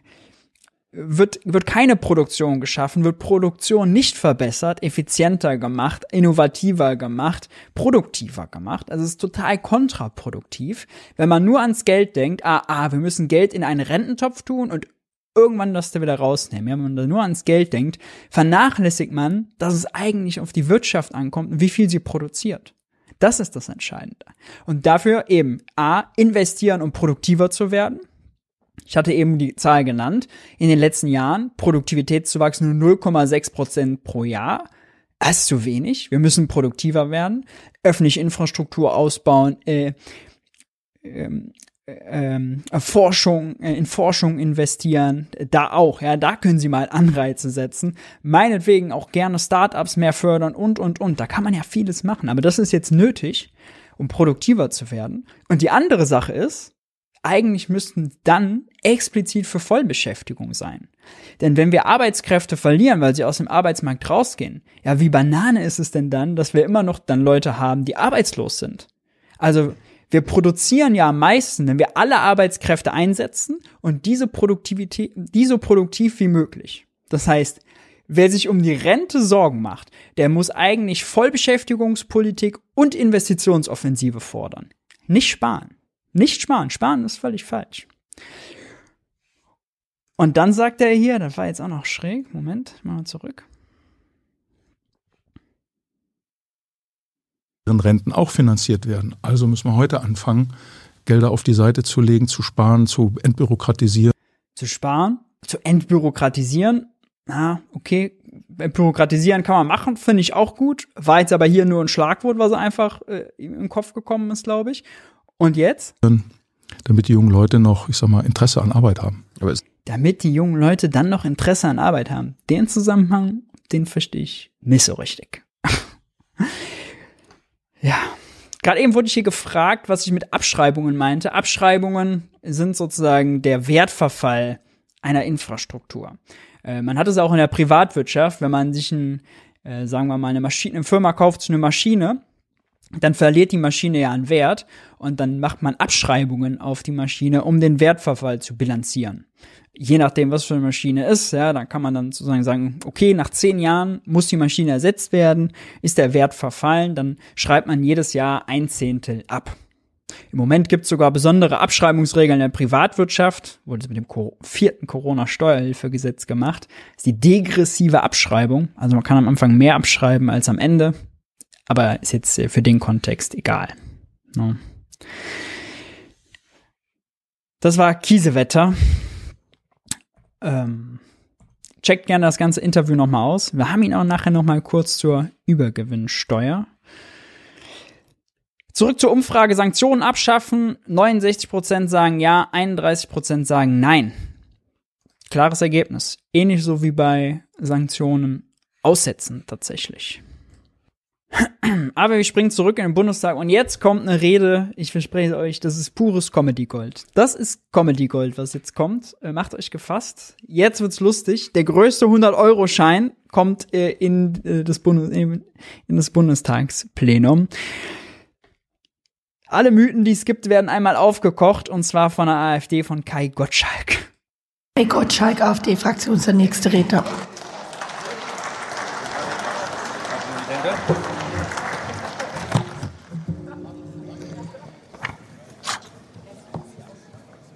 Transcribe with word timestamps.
wird, 0.97 1.39
wird 1.45 1.65
keine 1.65 1.95
Produktion 1.95 2.59
geschaffen, 2.59 3.03
wird 3.03 3.19
Produktion 3.19 3.93
nicht 3.93 4.17
verbessert, 4.17 4.81
effizienter 4.81 5.57
gemacht, 5.57 6.05
innovativer 6.11 6.95
gemacht, 6.95 7.49
produktiver 7.75 8.47
gemacht. 8.47 8.91
Also 8.91 9.03
es 9.03 9.11
ist 9.11 9.21
total 9.21 9.59
kontraproduktiv, 9.59 10.87
wenn 11.15 11.29
man 11.29 11.45
nur 11.45 11.61
ans 11.61 11.85
Geld 11.85 12.15
denkt, 12.15 12.43
ah, 12.43 12.63
ah, 12.67 12.91
wir 12.91 12.99
müssen 12.99 13.27
Geld 13.27 13.53
in 13.53 13.63
einen 13.63 13.81
Rententopf 13.81 14.41
tun 14.41 14.71
und 14.71 14.87
irgendwann 15.35 15.73
das 15.73 15.91
da 15.91 16.01
wieder 16.01 16.15
rausnehmen. 16.15 16.67
Wenn 16.67 16.81
man 16.81 16.95
da 16.95 17.05
nur 17.05 17.21
ans 17.21 17.45
Geld 17.45 17.71
denkt, 17.71 17.99
vernachlässigt 18.31 19.11
man, 19.11 19.49
dass 19.59 19.75
es 19.75 19.85
eigentlich 19.85 20.39
auf 20.39 20.51
die 20.51 20.67
Wirtschaft 20.67 21.13
ankommt 21.13 21.51
und 21.51 21.61
wie 21.61 21.69
viel 21.69 21.89
sie 21.89 21.99
produziert. 21.99 22.73
Das 23.19 23.39
ist 23.39 23.55
das 23.55 23.69
Entscheidende. 23.69 24.25
Und 24.65 24.85
dafür 24.85 25.25
eben 25.27 25.61
A, 25.75 26.05
investieren, 26.17 26.81
um 26.81 26.91
produktiver 26.91 27.49
zu 27.49 27.71
werden. 27.71 27.99
Ich 28.87 28.95
hatte 28.95 29.11
eben 29.11 29.37
die 29.37 29.55
Zahl 29.55 29.83
genannt. 29.83 30.27
In 30.57 30.69
den 30.69 30.79
letzten 30.79 31.07
Jahren 31.07 31.51
Produktivitätszuwachs 31.57 32.61
nur 32.61 32.73
0,6 32.73 33.51
Prozent 33.51 34.03
pro 34.03 34.23
Jahr. 34.23 34.69
Das 35.19 35.39
ist 35.39 35.47
zu 35.47 35.65
wenig. 35.65 36.09
Wir 36.09 36.19
müssen 36.19 36.47
produktiver 36.47 37.11
werden. 37.11 37.45
Öffentliche 37.83 38.21
Infrastruktur 38.21 38.95
ausbauen, 38.95 39.57
äh, 39.65 39.93
ähm, 41.03 41.51
ähm, 41.87 42.63
Forschung, 42.79 43.59
äh, 43.59 43.73
in 43.73 43.85
Forschung 43.85 44.39
investieren, 44.39 45.27
da 45.51 45.71
auch, 45.71 46.01
ja, 46.01 46.17
da 46.17 46.35
können 46.35 46.59
Sie 46.59 46.69
mal 46.69 46.89
Anreize 46.89 47.49
setzen. 47.49 47.97
Meinetwegen 48.21 48.91
auch 48.91 49.11
gerne 49.11 49.39
Startups 49.39 49.97
mehr 49.97 50.13
fördern 50.13 50.55
und, 50.55 50.79
und, 50.79 51.01
und. 51.01 51.19
Da 51.19 51.27
kann 51.27 51.43
man 51.43 51.53
ja 51.53 51.63
vieles 51.63 52.03
machen. 52.03 52.29
Aber 52.29 52.41
das 52.41 52.59
ist 52.59 52.71
jetzt 52.71 52.91
nötig, 52.91 53.53
um 53.97 54.07
produktiver 54.07 54.69
zu 54.69 54.91
werden. 54.91 55.27
Und 55.49 55.61
die 55.61 55.69
andere 55.69 56.05
Sache 56.05 56.33
ist, 56.33 56.76
eigentlich 57.23 57.69
müssten 57.69 58.11
dann 58.23 58.63
explizit 58.83 59.45
für 59.45 59.59
Vollbeschäftigung 59.59 60.53
sein. 60.53 60.87
Denn 61.41 61.57
wenn 61.57 61.71
wir 61.71 61.85
Arbeitskräfte 61.85 62.57
verlieren, 62.57 63.01
weil 63.01 63.15
sie 63.15 63.23
aus 63.23 63.37
dem 63.37 63.47
Arbeitsmarkt 63.47 64.09
rausgehen, 64.09 64.61
ja, 64.83 64.99
wie 64.99 65.09
Banane 65.09 65.63
ist 65.63 65.79
es 65.79 65.91
denn 65.91 66.09
dann, 66.09 66.35
dass 66.35 66.53
wir 66.53 66.65
immer 66.65 66.83
noch 66.83 66.99
dann 66.99 67.21
Leute 67.21 67.59
haben, 67.59 67.85
die 67.85 67.95
arbeitslos 67.95 68.59
sind? 68.59 68.87
Also, 69.37 69.73
wir 70.09 70.21
produzieren 70.21 70.95
ja 70.95 71.09
am 71.09 71.19
meisten, 71.19 71.67
wenn 71.67 71.79
wir 71.79 71.97
alle 71.97 72.19
Arbeitskräfte 72.19 72.93
einsetzen 72.93 73.59
und 73.81 74.05
diese 74.05 74.27
Produktivität, 74.27 75.11
die 75.15 75.45
so 75.45 75.57
produktiv 75.57 76.19
wie 76.21 76.29
möglich. 76.29 76.87
Das 77.09 77.27
heißt, 77.27 77.59
wer 78.07 78.31
sich 78.31 78.47
um 78.47 78.61
die 78.61 78.73
Rente 78.73 79.21
Sorgen 79.21 79.61
macht, 79.61 79.91
der 80.15 80.29
muss 80.29 80.49
eigentlich 80.49 81.03
Vollbeschäftigungspolitik 81.03 82.57
und 82.73 82.95
Investitionsoffensive 82.95 84.21
fordern. 84.21 84.69
Nicht 85.07 85.27
sparen. 85.27 85.76
Nicht 86.17 86.41
sparen. 86.41 86.71
Sparen 86.71 87.05
ist 87.05 87.17
völlig 87.17 87.43
falsch. 87.43 87.87
Und 90.15 90.35
dann 90.35 90.51
sagt 90.51 90.81
er 90.81 90.89
hier, 90.89 91.19
das 91.19 91.37
war 91.37 91.45
jetzt 91.45 91.61
auch 91.61 91.67
noch 91.67 91.85
schräg, 91.85 92.33
Moment, 92.33 92.73
mal 92.83 93.03
zurück. 93.03 93.45
Renten 97.67 98.13
auch 98.13 98.31
finanziert 98.31 98.87
werden. 98.87 99.15
Also 99.21 99.45
müssen 99.45 99.69
wir 99.69 99.75
heute 99.75 100.01
anfangen, 100.01 100.53
Gelder 101.05 101.31
auf 101.31 101.43
die 101.43 101.53
Seite 101.53 101.83
zu 101.83 102.01
legen, 102.01 102.27
zu 102.27 102.41
sparen, 102.41 102.87
zu 102.87 103.13
entbürokratisieren. 103.21 104.13
Zu 104.55 104.65
sparen, 104.65 105.19
zu 105.45 105.63
entbürokratisieren. 105.63 106.87
Na, 107.25 107.61
okay, 107.73 108.17
entbürokratisieren 108.57 109.43
kann 109.43 109.57
man 109.57 109.67
machen, 109.67 109.97
finde 109.97 110.21
ich 110.21 110.33
auch 110.33 110.55
gut. 110.55 110.87
War 110.95 111.19
jetzt 111.19 111.33
aber 111.33 111.45
hier 111.45 111.65
nur 111.65 111.83
ein 111.83 111.89
Schlagwort, 111.89 112.39
was 112.39 112.53
einfach 112.53 113.01
äh, 113.03 113.27
im 113.37 113.69
Kopf 113.69 113.93
gekommen 113.93 114.31
ist, 114.31 114.45
glaube 114.45 114.71
ich. 114.71 114.83
Und 115.37 115.57
jetzt? 115.57 115.95
Damit 116.83 117.07
die 117.07 117.13
jungen 117.13 117.29
Leute 117.29 117.59
noch, 117.59 117.89
ich 117.89 117.97
sag 117.97 118.09
mal, 118.09 118.25
Interesse 118.25 118.61
an 118.61 118.71
Arbeit 118.71 119.01
haben. 119.01 119.25
Damit 119.85 120.23
die 120.23 120.33
jungen 120.33 120.59
Leute 120.59 120.89
dann 120.89 121.09
noch 121.09 121.25
Interesse 121.25 121.67
an 121.67 121.79
Arbeit 121.79 122.09
haben. 122.09 122.35
Den 122.49 122.67
Zusammenhang, 122.67 123.43
den 123.71 123.85
verstehe 123.85 124.23
ich 124.23 124.51
nicht 124.61 124.83
so 124.83 124.95
richtig. 124.95 125.43
ja. 127.81 127.97
Gerade 128.63 128.81
eben 128.81 128.95
wurde 128.95 129.07
ich 129.07 129.13
hier 129.13 129.23
gefragt, 129.23 129.87
was 129.87 130.05
ich 130.05 130.11
mit 130.11 130.33
Abschreibungen 130.33 130.97
meinte. 130.97 131.33
Abschreibungen 131.33 132.29
sind 132.41 132.75
sozusagen 132.75 133.41
der 133.41 133.67
Wertverfall 133.67 134.59
einer 135.01 135.23
Infrastruktur. 135.23 136.17
Äh, 136.63 136.81
man 136.81 136.97
hat 136.97 137.07
es 137.07 137.17
auch 137.17 137.31
in 137.31 137.37
der 137.37 137.47
Privatwirtschaft, 137.47 138.41
wenn 138.41 138.51
man 138.51 138.73
sich 138.73 138.91
ein, 138.91 139.21
äh, 139.63 139.85
sagen 139.85 140.07
wir 140.07 140.17
mal, 140.17 140.29
eine 140.29 140.41
Maschine, 140.41 140.75
eine 140.75 140.83
Firma 140.83 141.13
kauft 141.13 141.41
so 141.41 141.53
eine 141.53 141.59
Maschine, 141.59 142.23
dann 142.91 143.13
verliert 143.13 143.51
die 143.51 143.57
Maschine 143.57 143.99
ja 143.99 144.11
an 144.11 144.29
Wert 144.29 144.65
und 144.97 145.19
dann 145.19 145.39
macht 145.39 145.61
man 145.61 145.75
Abschreibungen 145.75 146.61
auf 146.61 146.83
die 146.83 146.91
Maschine, 146.91 147.43
um 147.43 147.59
den 147.59 147.79
Wertverfall 147.79 148.39
zu 148.39 148.55
bilanzieren. 148.55 149.25
Je 149.73 149.97
nachdem, 149.97 150.31
was 150.31 150.45
für 150.45 150.55
eine 150.55 150.63
Maschine 150.63 151.05
ist, 151.07 151.31
ja, 151.31 151.53
dann 151.53 151.69
kann 151.69 151.83
man 151.83 151.93
dann 151.93 152.11
sozusagen 152.11 152.43
sagen, 152.43 152.79
okay, 152.85 153.13
nach 153.13 153.29
zehn 153.29 153.59
Jahren 153.59 154.01
muss 154.05 154.27
die 154.27 154.37
Maschine 154.37 154.71
ersetzt 154.71 155.11
werden, 155.11 155.53
ist 155.81 155.97
der 155.97 156.13
Wert 156.13 156.33
verfallen, 156.33 156.95
dann 156.95 157.17
schreibt 157.35 157.67
man 157.67 157.83
jedes 157.83 158.13
Jahr 158.13 158.49
ein 158.49 158.69
Zehntel 158.69 159.23
ab. 159.27 159.55
Im 160.31 160.37
Moment 160.39 160.69
gibt 160.69 160.83
es 160.83 160.89
sogar 160.89 161.11
besondere 161.11 161.59
Abschreibungsregeln 161.59 162.39
in 162.39 162.45
der 162.51 162.57
Privatwirtschaft, 162.57 163.59
wurde 163.65 163.83
es 163.83 163.89
mit 163.89 163.97
dem 163.97 164.05
vierten 164.41 164.87
Corona-Steuerhilfegesetz 164.87 166.27
gemacht, 166.27 166.67
ist 166.95 167.05
die 167.05 167.19
degressive 167.19 168.03
Abschreibung. 168.03 168.69
Also 168.75 168.95
man 168.95 169.03
kann 169.03 169.17
am 169.17 169.27
Anfang 169.27 169.57
mehr 169.57 169.75
abschreiben 169.75 170.29
als 170.29 170.49
am 170.49 170.59
Ende, 170.59 170.93
aber 171.67 172.01
ist 172.01 172.13
jetzt 172.13 172.41
für 172.49 172.61
den 172.61 172.79
Kontext 172.79 173.35
egal. 173.35 173.69
No. 174.35 174.55
Das 177.59 177.77
war 177.77 177.95
Kiesewetter. 177.95 178.73
Ähm, 180.41 180.99
checkt 181.81 182.07
gerne 182.07 182.25
das 182.25 182.37
ganze 182.37 182.61
Interview 182.61 182.95
nochmal 182.95 183.23
aus. 183.23 183.55
Wir 183.55 183.71
haben 183.71 183.83
ihn 183.83 183.93
auch 183.93 184.03
nachher 184.03 184.31
nochmal 184.31 184.61
kurz 184.61 184.97
zur 184.97 185.29
Übergewinnsteuer. 185.45 186.67
Zurück 188.73 188.99
zur 188.99 189.11
Umfrage, 189.11 189.55
Sanktionen 189.55 190.03
abschaffen. 190.03 190.77
69% 190.87 191.87
sagen 191.87 192.19
ja, 192.19 192.47
31% 192.53 193.45
sagen 193.45 193.79
nein. 193.79 194.13
Klares 195.31 195.61
Ergebnis. 195.61 196.19
Ähnlich 196.31 196.63
so 196.63 196.83
wie 196.83 196.91
bei 196.91 197.43
Sanktionen 197.57 198.53
aussetzen 198.83 199.43
tatsächlich. 199.47 200.21
Aber 201.95 202.15
wir 202.15 202.23
springen 202.23 202.51
zurück 202.51 202.79
in 202.79 202.85
den 202.85 202.93
Bundestag 202.93 203.35
und 203.37 203.49
jetzt 203.49 203.81
kommt 203.81 204.07
eine 204.07 204.21
Rede, 204.21 204.71
ich 204.75 204.91
verspreche 204.91 205.37
euch, 205.37 205.59
das 205.59 205.77
ist 205.77 205.91
pures 205.91 206.31
Comedy 206.31 206.65
Gold. 206.65 207.05
Das 207.13 207.35
ist 207.35 207.61
Comedy 207.71 208.07
Gold, 208.07 208.37
was 208.37 208.53
jetzt 208.53 208.75
kommt. 208.75 209.15
Äh, 209.21 209.33
macht 209.33 209.53
euch 209.53 209.71
gefasst. 209.71 210.35
Jetzt 210.47 210.81
wird's 210.81 210.99
lustig. 210.99 211.53
Der 211.53 211.63
größte 211.63 212.05
100-Euro-Schein 212.05 213.11
kommt 213.31 213.73
äh, 213.73 213.89
in, 213.91 214.43
äh, 214.45 214.63
das 214.63 214.79
Bundes 214.79 215.09
in 215.09 215.43
das 215.87 216.09
Bundestagsplenum. 216.09 217.47
Alle 219.49 219.71
Mythen, 219.71 220.03
die 220.03 220.11
es 220.11 220.25
gibt, 220.25 220.49
werden 220.49 220.69
einmal 220.69 220.97
aufgekocht 220.97 221.69
und 221.69 221.83
zwar 221.83 222.09
von 222.09 222.27
der 222.27 222.35
AfD 222.35 222.83
von 222.83 223.05
Kai 223.05 223.29
Gottschalk. 223.29 224.11
Kai 224.75 224.83
Gottschalk, 224.83 225.41
AfD-Fraktion, 225.41 226.15
ist 226.15 226.27
der 226.27 226.33
nächste 226.33 226.71
Redner. 226.71 227.05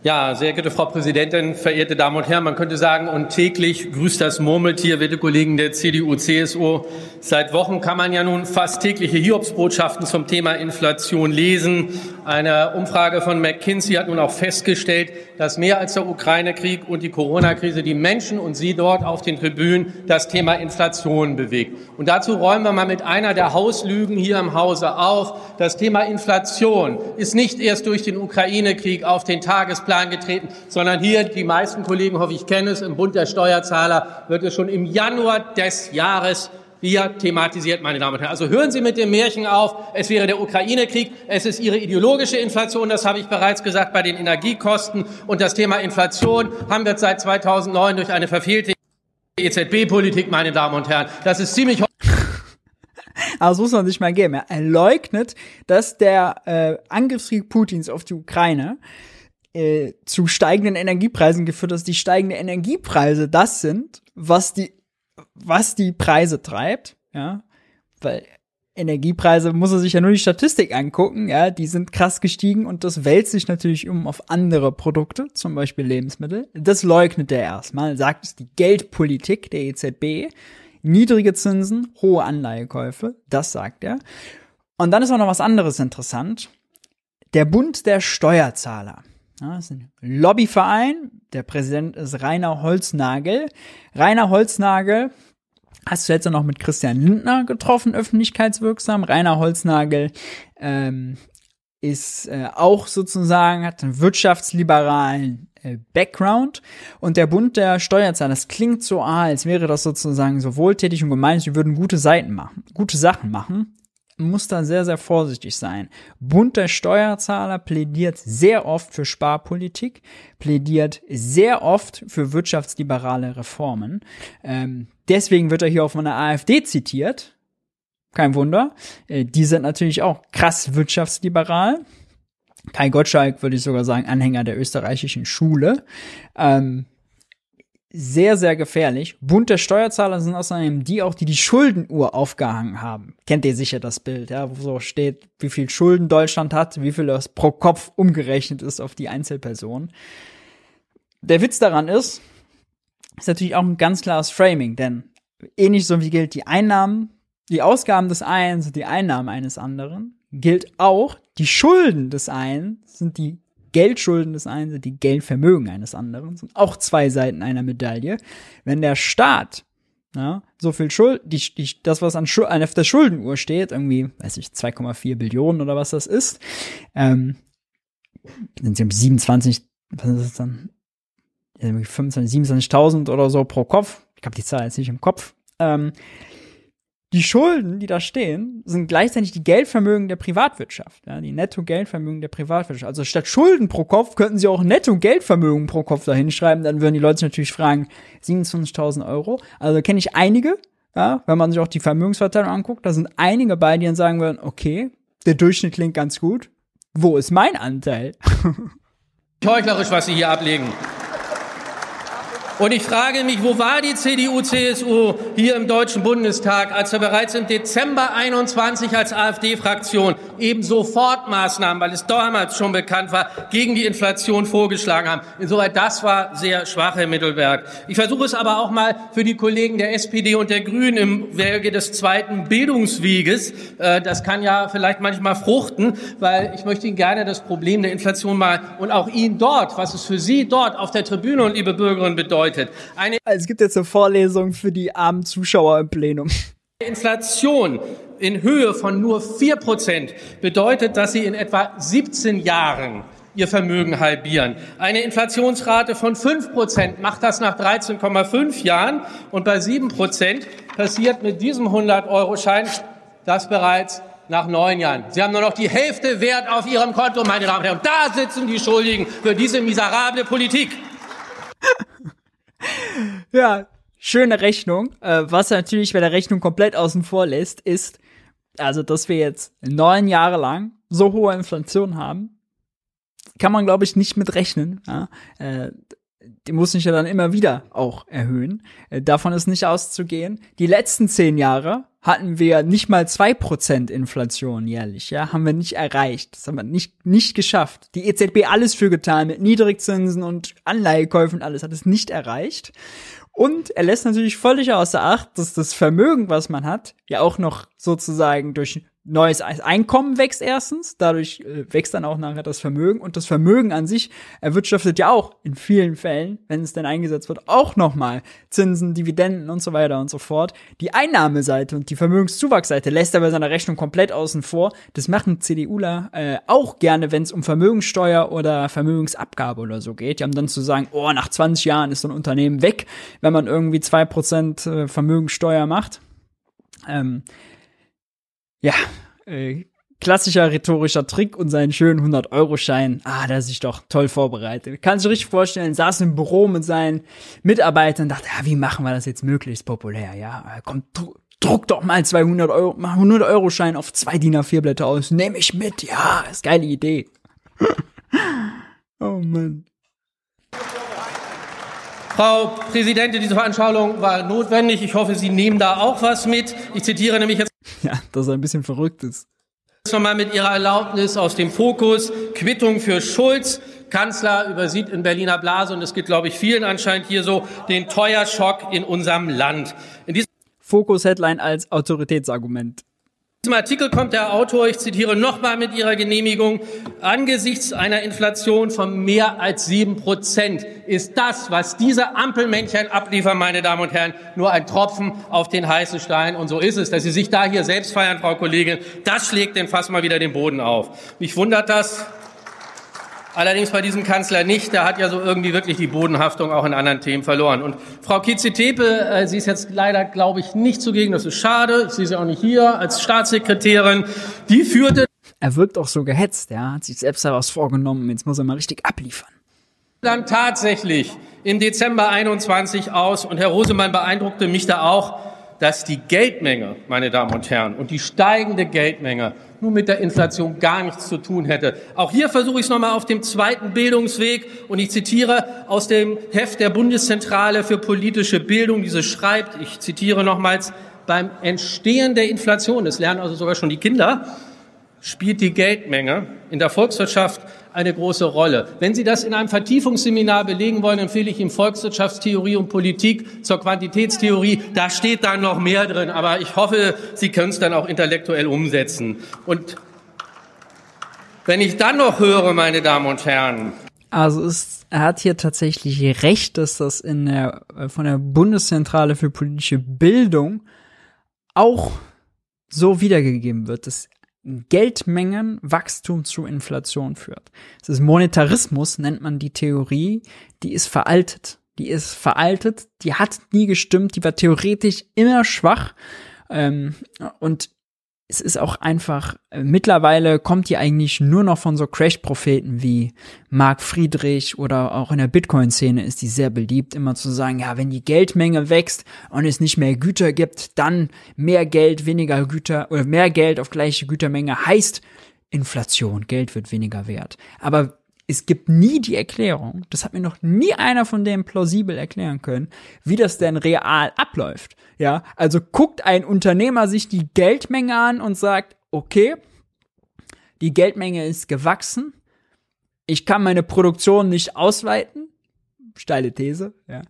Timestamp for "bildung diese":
438.39-439.03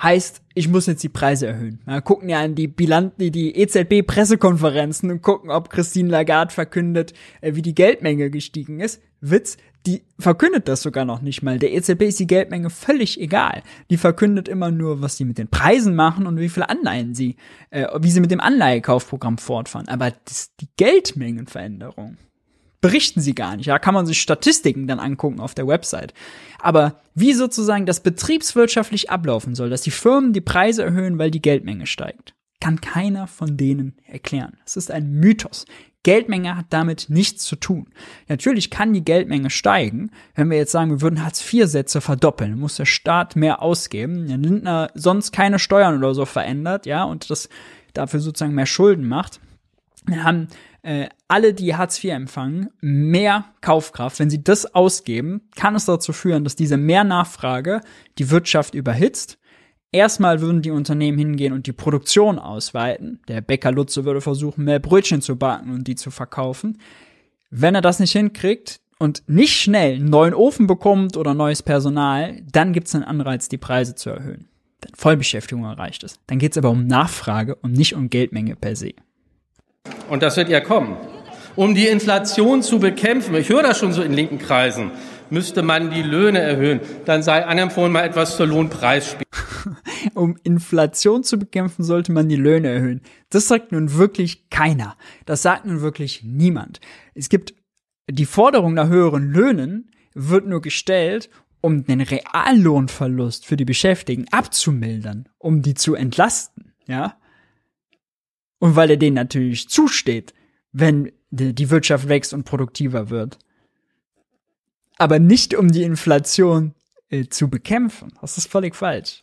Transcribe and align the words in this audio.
Heißt, 0.00 0.40
ich 0.54 0.68
muss 0.68 0.86
jetzt 0.86 1.02
die 1.02 1.10
Preise 1.10 1.48
erhöhen. 1.48 1.82
Ja, 1.86 2.00
gucken 2.00 2.30
ja 2.30 2.40
an 2.40 2.54
die 2.54 2.68
Bilanz, 2.68 3.12
die 3.18 3.54
EZB-Pressekonferenzen 3.54 5.10
und 5.10 5.20
gucken, 5.20 5.50
ob 5.50 5.68
Christine 5.68 6.08
Lagarde 6.08 6.54
verkündet, 6.54 7.12
äh, 7.42 7.56
wie 7.56 7.62
die 7.62 7.74
Geldmenge 7.74 8.30
gestiegen 8.30 8.80
ist. 8.80 9.02
Witz, 9.20 9.58
die 9.86 10.02
verkündet 10.18 10.68
das 10.68 10.82
sogar 10.82 11.04
noch 11.04 11.22
nicht 11.22 11.42
mal. 11.42 11.58
Der 11.58 11.72
EZB 11.72 12.02
ist 12.02 12.18
die 12.18 12.26
Geldmenge 12.26 12.70
völlig 12.70 13.20
egal. 13.20 13.62
Die 13.90 13.96
verkündet 13.96 14.48
immer 14.48 14.70
nur, 14.70 15.00
was 15.00 15.16
sie 15.16 15.24
mit 15.24 15.38
den 15.38 15.48
Preisen 15.48 15.94
machen 15.94 16.26
und 16.26 16.38
wie 16.38 16.48
viele 16.48 16.68
Anleihen 16.68 17.14
sie, 17.14 17.36
äh, 17.70 17.86
wie 17.98 18.10
sie 18.10 18.20
mit 18.20 18.30
dem 18.30 18.40
Anleihekaufprogramm 18.40 19.38
fortfahren. 19.38 19.88
Aber 19.88 20.12
das, 20.24 20.54
die 20.60 20.68
Geldmengenveränderung 20.76 22.16
berichten 22.80 23.20
sie 23.20 23.34
gar 23.34 23.56
nicht. 23.56 23.68
Da 23.68 23.78
kann 23.78 23.94
man 23.94 24.06
sich 24.06 24.20
Statistiken 24.20 24.86
dann 24.86 25.00
angucken 25.00 25.40
auf 25.40 25.54
der 25.54 25.66
Website. 25.66 26.14
Aber 26.60 27.00
wie 27.14 27.32
sozusagen 27.32 27.86
das 27.86 28.00
betriebswirtschaftlich 28.00 29.10
ablaufen 29.10 29.54
soll, 29.54 29.70
dass 29.70 29.82
die 29.82 29.90
Firmen 29.90 30.32
die 30.32 30.40
Preise 30.40 30.84
erhöhen, 30.84 31.18
weil 31.18 31.30
die 31.30 31.42
Geldmenge 31.42 31.86
steigt, 31.86 32.34
kann 32.60 32.80
keiner 32.80 33.26
von 33.26 33.56
denen 33.56 33.96
erklären. 34.06 34.58
Es 34.66 34.76
ist 34.76 34.90
ein 34.90 35.12
Mythos. 35.12 35.64
Geldmenge 36.04 36.56
hat 36.56 36.66
damit 36.70 37.06
nichts 37.08 37.44
zu 37.44 37.56
tun. 37.56 37.88
Natürlich 38.28 38.70
kann 38.70 38.92
die 38.92 39.04
Geldmenge 39.04 39.50
steigen, 39.50 40.10
wenn 40.34 40.50
wir 40.50 40.56
jetzt 40.56 40.72
sagen, 40.72 40.90
wir 40.90 41.00
würden 41.00 41.24
Hartz-IV-Sätze 41.24 42.00
verdoppeln, 42.00 42.58
muss 42.58 42.76
der 42.76 42.84
Staat 42.84 43.36
mehr 43.36 43.62
ausgeben, 43.62 44.28
wenn 44.28 44.42
Lindner 44.42 44.90
sonst 44.94 45.32
keine 45.32 45.58
Steuern 45.58 45.98
oder 45.98 46.14
so 46.14 46.24
verändert, 46.24 46.86
ja, 46.86 47.04
und 47.04 47.30
das 47.30 47.48
dafür 47.94 48.20
sozusagen 48.20 48.54
mehr 48.54 48.66
Schulden 48.66 49.08
macht, 49.08 49.40
dann 50.06 50.24
haben 50.24 50.48
äh, 50.82 51.08
alle, 51.26 51.52
die 51.52 51.74
Hartz 51.74 52.02
IV 52.02 52.12
empfangen, 52.12 52.70
mehr 52.80 53.44
Kaufkraft. 53.60 54.20
Wenn 54.20 54.30
sie 54.30 54.42
das 54.42 54.74
ausgeben, 54.74 55.42
kann 55.56 55.74
es 55.74 55.84
dazu 55.84 56.12
führen, 56.12 56.44
dass 56.44 56.56
diese 56.56 56.76
Mehrnachfrage 56.76 57.80
die 58.18 58.30
Wirtschaft 58.30 58.74
überhitzt 58.74 59.38
Erstmal 59.90 60.40
würden 60.42 60.60
die 60.60 60.70
Unternehmen 60.70 61.16
hingehen 61.16 61.54
und 61.54 61.66
die 61.66 61.72
Produktion 61.72 62.38
ausweiten. 62.38 63.20
Der 63.26 63.40
Bäcker 63.40 63.72
Lutze 63.72 64.04
würde 64.04 64.20
versuchen, 64.20 64.64
mehr 64.64 64.80
Brötchen 64.80 65.22
zu 65.22 65.36
backen 65.36 65.70
und 65.70 65.88
die 65.88 65.94
zu 65.94 66.10
verkaufen. 66.10 66.78
Wenn 67.50 67.74
er 67.74 67.80
das 67.80 67.98
nicht 67.98 68.12
hinkriegt 68.12 68.80
und 68.98 69.22
nicht 69.26 69.58
schnell 69.58 69.94
einen 69.94 70.10
neuen 70.10 70.34
Ofen 70.34 70.66
bekommt 70.66 71.16
oder 71.16 71.32
neues 71.32 71.62
Personal, 71.62 72.42
dann 72.52 72.74
gibt 72.74 72.88
es 72.88 72.94
einen 72.94 73.04
Anreiz, 73.04 73.48
die 73.48 73.56
Preise 73.56 73.94
zu 73.94 74.10
erhöhen. 74.10 74.48
Wenn 74.82 74.94
Vollbeschäftigung 74.94 75.64
erreicht 75.64 76.02
ist. 76.04 76.20
Dann 76.26 76.38
geht 76.38 76.52
es 76.52 76.58
aber 76.58 76.70
um 76.70 76.86
Nachfrage 76.86 77.54
und 77.54 77.72
nicht 77.72 77.94
um 77.94 78.10
Geldmenge 78.10 78.56
per 78.56 78.76
se. 78.76 78.92
Und 80.10 80.22
das 80.22 80.36
wird 80.36 80.50
ja 80.50 80.60
kommen. 80.60 80.98
Um 81.56 81.74
die 81.74 81.86
Inflation 81.86 82.62
zu 82.62 82.78
bekämpfen, 82.78 83.34
ich 83.34 83.48
höre 83.48 83.62
das 83.62 83.78
schon 83.78 83.92
so 83.92 84.02
in 84.02 84.12
linken 84.12 84.38
Kreisen, 84.38 84.92
müsste 85.30 85.62
man 85.62 85.90
die 85.90 86.02
Löhne 86.02 86.40
erhöhen. 86.40 86.80
Dann 87.04 87.22
sei 87.22 87.44
anempfohlen, 87.44 87.92
mal 87.92 88.04
etwas 88.04 88.36
zur 88.36 88.46
Lohnpreisspiel. 88.46 89.26
um 90.14 90.36
Inflation 90.42 91.24
zu 91.24 91.38
bekämpfen, 91.38 91.82
sollte 91.84 92.12
man 92.12 92.28
die 92.28 92.36
Löhne 92.36 92.68
erhöhen. 92.68 93.02
Das 93.30 93.48
sagt 93.48 93.72
nun 93.72 93.94
wirklich 93.94 94.50
keiner. 94.50 94.96
Das 95.26 95.42
sagt 95.42 95.66
nun 95.66 95.80
wirklich 95.80 96.22
niemand. 96.24 96.80
Es 97.14 97.28
gibt 97.28 97.54
die 98.10 98.26
Forderung 98.26 98.74
nach 98.74 98.88
höheren 98.88 99.30
Löhnen 99.30 99.90
wird 100.14 100.46
nur 100.46 100.62
gestellt, 100.62 101.28
um 101.60 101.84
den 101.84 102.00
Reallohnverlust 102.00 103.44
für 103.44 103.56
die 103.56 103.64
Beschäftigten 103.64 104.28
abzumildern, 104.30 105.28
um 105.38 105.62
die 105.62 105.74
zu 105.74 105.94
entlasten, 105.94 106.72
ja? 106.86 107.16
Und 108.60 108.76
weil 108.76 108.90
er 108.90 108.96
denen 108.96 109.14
natürlich 109.14 109.68
zusteht, 109.68 110.34
wenn 110.72 111.12
die 111.30 111.70
Wirtschaft 111.70 112.08
wächst 112.08 112.32
und 112.32 112.44
produktiver 112.44 113.10
wird. 113.10 113.38
Aber 114.98 115.18
nicht 115.18 115.54
um 115.54 115.70
die 115.70 115.84
Inflation 115.84 116.74
äh, 117.10 117.26
zu 117.28 117.48
bekämpfen. 117.48 118.12
Das 118.20 118.36
ist 118.36 118.50
völlig 118.50 118.74
falsch. 118.74 119.22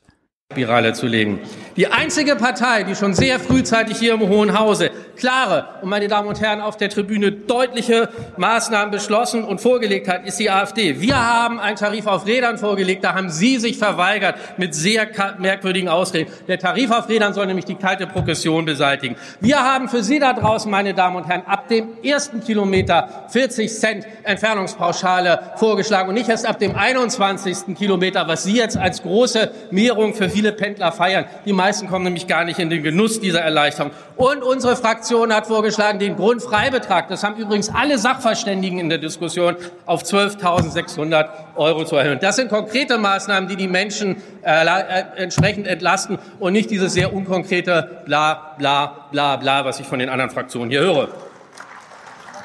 Spirale 0.55 0.93
zu 0.93 1.05
legen. 1.05 1.41
Die 1.75 1.87
einzige 1.87 2.37
Partei, 2.37 2.83
die 2.83 2.95
schon 2.95 3.13
sehr 3.13 3.37
frühzeitig 3.37 3.97
hier 3.97 4.13
im 4.13 4.21
Hohen 4.21 4.57
Hause 4.57 4.91
klare 5.17 5.65
und 5.81 5.89
meine 5.89 6.07
Damen 6.07 6.27
und 6.27 6.39
Herren 6.39 6.61
auf 6.61 6.77
der 6.77 6.89
Tribüne 6.89 7.31
deutliche 7.31 8.09
Maßnahmen 8.37 8.91
beschlossen 8.91 9.43
und 9.43 9.59
vorgelegt 9.59 10.07
hat, 10.07 10.25
ist 10.25 10.39
die 10.39 10.49
AfD. 10.49 11.01
Wir 11.01 11.17
haben 11.17 11.59
einen 11.59 11.75
Tarif 11.75 12.07
auf 12.07 12.25
Rädern 12.25 12.57
vorgelegt, 12.57 13.03
da 13.03 13.13
haben 13.13 13.29
Sie 13.29 13.57
sich 13.57 13.77
verweigert 13.77 14.35
mit 14.57 14.73
sehr 14.73 15.07
merkwürdigen 15.37 15.89
Ausreden. 15.89 16.31
Der 16.47 16.59
Tarif 16.59 16.91
auf 16.91 17.09
Rädern 17.09 17.33
soll 17.33 17.45
nämlich 17.47 17.65
die 17.65 17.75
kalte 17.75 18.07
Progression 18.07 18.63
beseitigen. 18.65 19.15
Wir 19.41 19.59
haben 19.59 19.89
für 19.89 20.03
Sie 20.03 20.19
da 20.19 20.33
draußen, 20.33 20.71
meine 20.71 20.93
Damen 20.93 21.17
und 21.17 21.27
Herren, 21.27 21.43
ab 21.45 21.67
dem 21.67 21.97
ersten 22.03 22.41
Kilometer 22.41 23.25
40 23.29 23.73
Cent 23.73 24.07
Entfernungspauschale 24.23 25.51
vorgeschlagen 25.57 26.09
und 26.09 26.15
nicht 26.15 26.29
erst 26.29 26.45
ab 26.45 26.59
dem 26.59 26.75
21. 26.75 27.75
Kilometer, 27.77 28.27
was 28.27 28.43
Sie 28.43 28.55
jetzt 28.55 28.77
als 28.77 29.01
große 29.01 29.51
Mehrung 29.71 30.13
für 30.13 30.29
viele 30.29 30.44
Pendler 30.51 30.91
feiern. 30.91 31.25
Die 31.45 31.53
meisten 31.53 31.87
kommen 31.87 32.03
nämlich 32.03 32.27
gar 32.27 32.43
nicht 32.45 32.59
in 32.59 32.69
den 32.69 32.83
Genuss 32.83 33.19
dieser 33.19 33.41
Erleichterung. 33.41 33.91
Und 34.15 34.43
unsere 34.43 34.75
Fraktion 34.75 35.33
hat 35.33 35.47
vorgeschlagen, 35.47 35.99
den 35.99 36.15
Grundfreibetrag, 36.15 37.09
das 37.09 37.23
haben 37.23 37.35
übrigens 37.35 37.69
alle 37.73 37.97
Sachverständigen 37.97 38.79
in 38.79 38.89
der 38.89 38.97
Diskussion, 38.97 39.55
auf 39.85 40.03
12.600 40.03 41.27
Euro 41.55 41.85
zu 41.85 41.95
erhöhen. 41.95 42.19
Das 42.21 42.35
sind 42.35 42.49
konkrete 42.49 42.97
Maßnahmen, 42.97 43.49
die 43.49 43.55
die 43.55 43.67
Menschen 43.67 44.17
äh, 44.41 44.65
äh, 44.65 45.03
entsprechend 45.17 45.67
entlasten 45.67 46.19
und 46.39 46.53
nicht 46.53 46.69
dieses 46.69 46.93
sehr 46.93 47.13
unkonkrete 47.13 48.01
bla 48.05 48.55
bla 48.57 49.07
bla 49.11 49.35
bla, 49.37 49.65
was 49.65 49.79
ich 49.79 49.87
von 49.87 49.99
den 49.99 50.09
anderen 50.09 50.31
Fraktionen 50.31 50.69
hier 50.69 50.81
höre. 50.81 51.09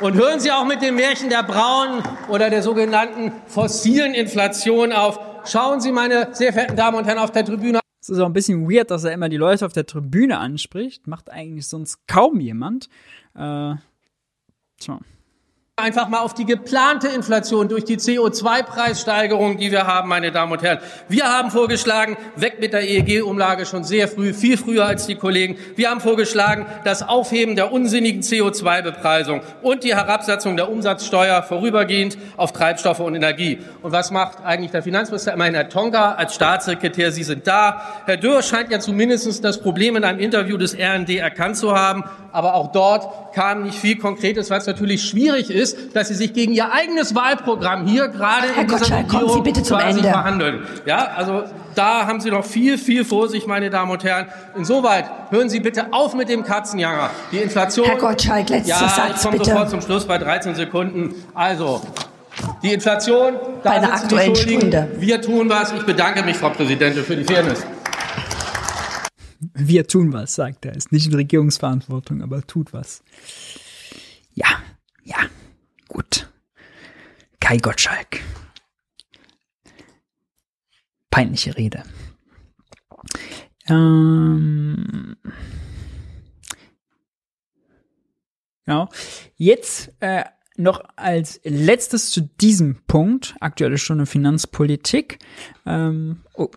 Und 0.00 0.14
hören 0.14 0.40
Sie 0.40 0.50
auch 0.50 0.64
mit 0.64 0.80
dem 0.80 0.96
Märchen 0.96 1.28
der 1.28 1.42
braunen 1.42 2.02
oder 2.28 2.48
der 2.48 2.62
sogenannten 2.62 3.32
fossilen 3.46 4.14
Inflation 4.14 4.92
auf. 4.92 5.20
Schauen 5.44 5.82
Sie, 5.82 5.92
meine 5.92 6.28
sehr 6.32 6.54
verehrten 6.54 6.76
Damen 6.76 6.96
und 6.96 7.04
Herren, 7.04 7.18
auf 7.18 7.32
der 7.32 7.44
Tribüne. 7.44 7.80
Es 8.10 8.16
ist 8.16 8.22
auch 8.22 8.26
ein 8.26 8.32
bisschen 8.32 8.68
weird, 8.68 8.90
dass 8.90 9.04
er 9.04 9.12
immer 9.12 9.28
die 9.28 9.36
Leute 9.36 9.64
auf 9.64 9.72
der 9.72 9.86
Tribüne 9.86 10.38
anspricht. 10.38 11.06
Macht 11.06 11.30
eigentlich 11.30 11.68
sonst 11.68 12.08
kaum 12.08 12.40
jemand. 12.40 12.88
Äh, 13.34 13.76
tja 14.78 14.98
einfach 15.80 16.08
mal 16.08 16.20
auf 16.20 16.34
die 16.34 16.44
geplante 16.44 17.08
Inflation 17.08 17.68
durch 17.68 17.84
die 17.84 17.96
CO2-Preissteigerung, 17.96 19.58
die 19.58 19.70
wir 19.70 19.86
haben, 19.86 20.08
meine 20.08 20.32
Damen 20.32 20.52
und 20.52 20.62
Herren. 20.62 20.78
Wir 21.08 21.24
haben 21.24 21.50
vorgeschlagen, 21.50 22.16
weg 22.36 22.58
mit 22.60 22.72
der 22.72 22.82
EEG-Umlage 22.82 23.66
schon 23.66 23.84
sehr 23.84 24.08
früh, 24.08 24.32
viel 24.32 24.56
früher 24.56 24.86
als 24.86 25.06
die 25.06 25.16
Kollegen. 25.16 25.56
Wir 25.76 25.90
haben 25.90 26.00
vorgeschlagen, 26.00 26.66
das 26.84 27.06
Aufheben 27.06 27.56
der 27.56 27.72
unsinnigen 27.72 28.22
CO2-Bepreisung 28.22 29.42
und 29.62 29.84
die 29.84 29.94
Herabsetzung 29.94 30.56
der 30.56 30.70
Umsatzsteuer 30.70 31.42
vorübergehend 31.42 32.18
auf 32.36 32.52
Treibstoffe 32.52 33.00
und 33.00 33.14
Energie. 33.14 33.58
Und 33.82 33.92
was 33.92 34.10
macht 34.10 34.44
eigentlich 34.44 34.70
der 34.70 34.82
Finanzminister? 34.82 35.32
Immerhin 35.32 35.54
Herr 35.54 35.68
Tonka 35.68 36.12
als 36.12 36.34
Staatssekretär, 36.34 37.12
Sie 37.12 37.24
sind 37.24 37.46
da. 37.46 38.02
Herr 38.06 38.16
Dürr 38.16 38.42
scheint 38.42 38.70
ja 38.70 38.80
zumindest 38.80 39.44
das 39.44 39.60
Problem 39.60 39.96
in 39.96 40.04
einem 40.04 40.18
Interview 40.18 40.56
des 40.56 40.74
RND 40.74 41.10
erkannt 41.10 41.56
zu 41.56 41.74
haben. 41.74 42.04
aber 42.32 42.54
auch 42.54 42.72
dort 42.72 43.34
kam 43.34 43.62
nicht 43.64 43.78
viel 43.78 43.96
Konkretes, 43.96 44.50
was 44.50 44.66
natürlich 44.66 45.02
schwierig 45.02 45.50
ist, 45.50 45.69
dass 45.92 46.08
Sie 46.08 46.14
sich 46.14 46.32
gegen 46.32 46.52
Ihr 46.52 46.72
eigenes 46.72 47.14
Wahlprogramm 47.14 47.86
hier 47.86 48.08
gerade 48.08 48.48
Herr 48.48 48.62
in 48.62 48.68
dieser 48.68 48.78
Gottschalk, 48.78 49.08
kommen 49.08 49.20
Sie 49.20 49.26
Regierung 49.26 49.42
bitte 49.42 49.62
zum 49.62 49.78
quasi 49.78 49.98
Ende. 49.98 50.10
verhandeln. 50.10 50.66
Ja, 50.86 51.08
also 51.16 51.44
da 51.74 52.06
haben 52.06 52.20
Sie 52.20 52.30
noch 52.30 52.44
viel, 52.44 52.78
viel 52.78 53.04
vor 53.04 53.28
sich, 53.28 53.46
meine 53.46 53.70
Damen 53.70 53.90
und 53.90 54.04
Herren. 54.04 54.26
Insoweit 54.56 55.04
hören 55.30 55.48
Sie 55.48 55.60
bitte 55.60 55.92
auf 55.92 56.14
mit 56.14 56.28
dem 56.28 56.42
Katzenjanger. 56.44 57.10
Die 57.32 57.38
Inflation. 57.38 57.86
Herr 57.86 57.96
Gottschalk, 57.98 58.48
letzter 58.48 58.70
ja, 58.70 58.88
Satz, 58.88 59.16
ich 59.16 59.22
komme 59.22 59.38
bitte. 59.38 59.50
sofort 59.50 59.70
zum 59.70 59.80
Schluss 59.80 60.04
bei 60.06 60.18
13 60.18 60.54
Sekunden. 60.54 61.14
Also, 61.34 61.80
die 62.62 62.72
Inflation, 62.72 63.34
da 63.62 63.70
Bei 63.70 63.76
einer 63.76 64.00
die. 64.06 64.36
Stunde. 64.36 64.88
Wir 64.98 65.20
tun 65.20 65.48
was. 65.48 65.72
Ich 65.72 65.84
bedanke 65.84 66.22
mich, 66.22 66.36
Frau 66.36 66.50
Präsidentin, 66.50 67.04
für 67.04 67.16
die 67.16 67.24
Fairness. 67.24 67.64
Wir 69.54 69.86
tun 69.86 70.12
was, 70.12 70.34
sagt 70.34 70.66
er. 70.66 70.74
Ist 70.74 70.92
nicht 70.92 71.06
in 71.06 71.14
Regierungsverantwortung, 71.14 72.22
aber 72.22 72.46
tut 72.46 72.72
was. 72.72 73.02
Ja, 74.34 74.46
ja, 75.04 75.16
gut. 75.90 76.30
Kai 77.40 77.56
Gottschalk. 77.58 78.20
Peinliche 81.10 81.56
Rede. 81.56 81.82
Ähm, 83.68 85.16
genau. 88.64 88.88
Jetzt 89.36 89.92
äh, 90.00 90.24
noch 90.56 90.82
als 90.96 91.40
letztes 91.44 92.10
zu 92.10 92.22
diesem 92.40 92.82
Punkt, 92.86 93.34
aktuelle 93.40 93.78
Stunde 93.78 94.06
Finanzpolitik. 94.06 95.18
Ähm, 95.66 96.22
oh, 96.34 96.50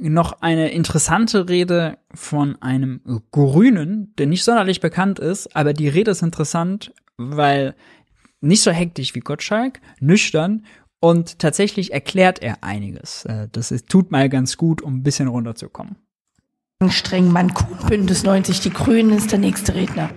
noch 0.00 0.42
eine 0.42 0.72
interessante 0.72 1.48
Rede 1.48 1.98
von 2.12 2.60
einem 2.60 3.00
Grünen, 3.30 4.14
der 4.16 4.26
nicht 4.26 4.44
sonderlich 4.44 4.80
bekannt 4.80 5.18
ist, 5.18 5.54
aber 5.54 5.72
die 5.72 5.88
Rede 5.88 6.10
ist 6.10 6.22
interessant, 6.22 6.92
weil 7.16 7.74
nicht 8.42 8.62
so 8.62 8.70
hektisch 8.70 9.14
wie 9.14 9.20
Gottschalk, 9.20 9.80
nüchtern 10.00 10.66
und 11.00 11.38
tatsächlich 11.38 11.92
erklärt 11.92 12.42
er 12.42 12.62
einiges. 12.62 13.24
Äh, 13.24 13.48
Das 13.52 13.70
ist, 13.70 13.88
tut 13.88 14.10
mal 14.10 14.28
ganz 14.28 14.56
gut, 14.56 14.82
um 14.82 14.96
ein 14.96 15.02
bisschen 15.02 15.28
runterzukommen. 15.28 15.96
Streng 16.88 17.30
Mann 17.30 17.54
Kuhn, 17.54 17.78
Bündnis 17.88 18.24
90, 18.24 18.60
die 18.60 18.70
Grünen 18.72 19.16
ist 19.16 19.30
der 19.30 19.38
nächste 19.38 19.74
Redner. 19.74 20.10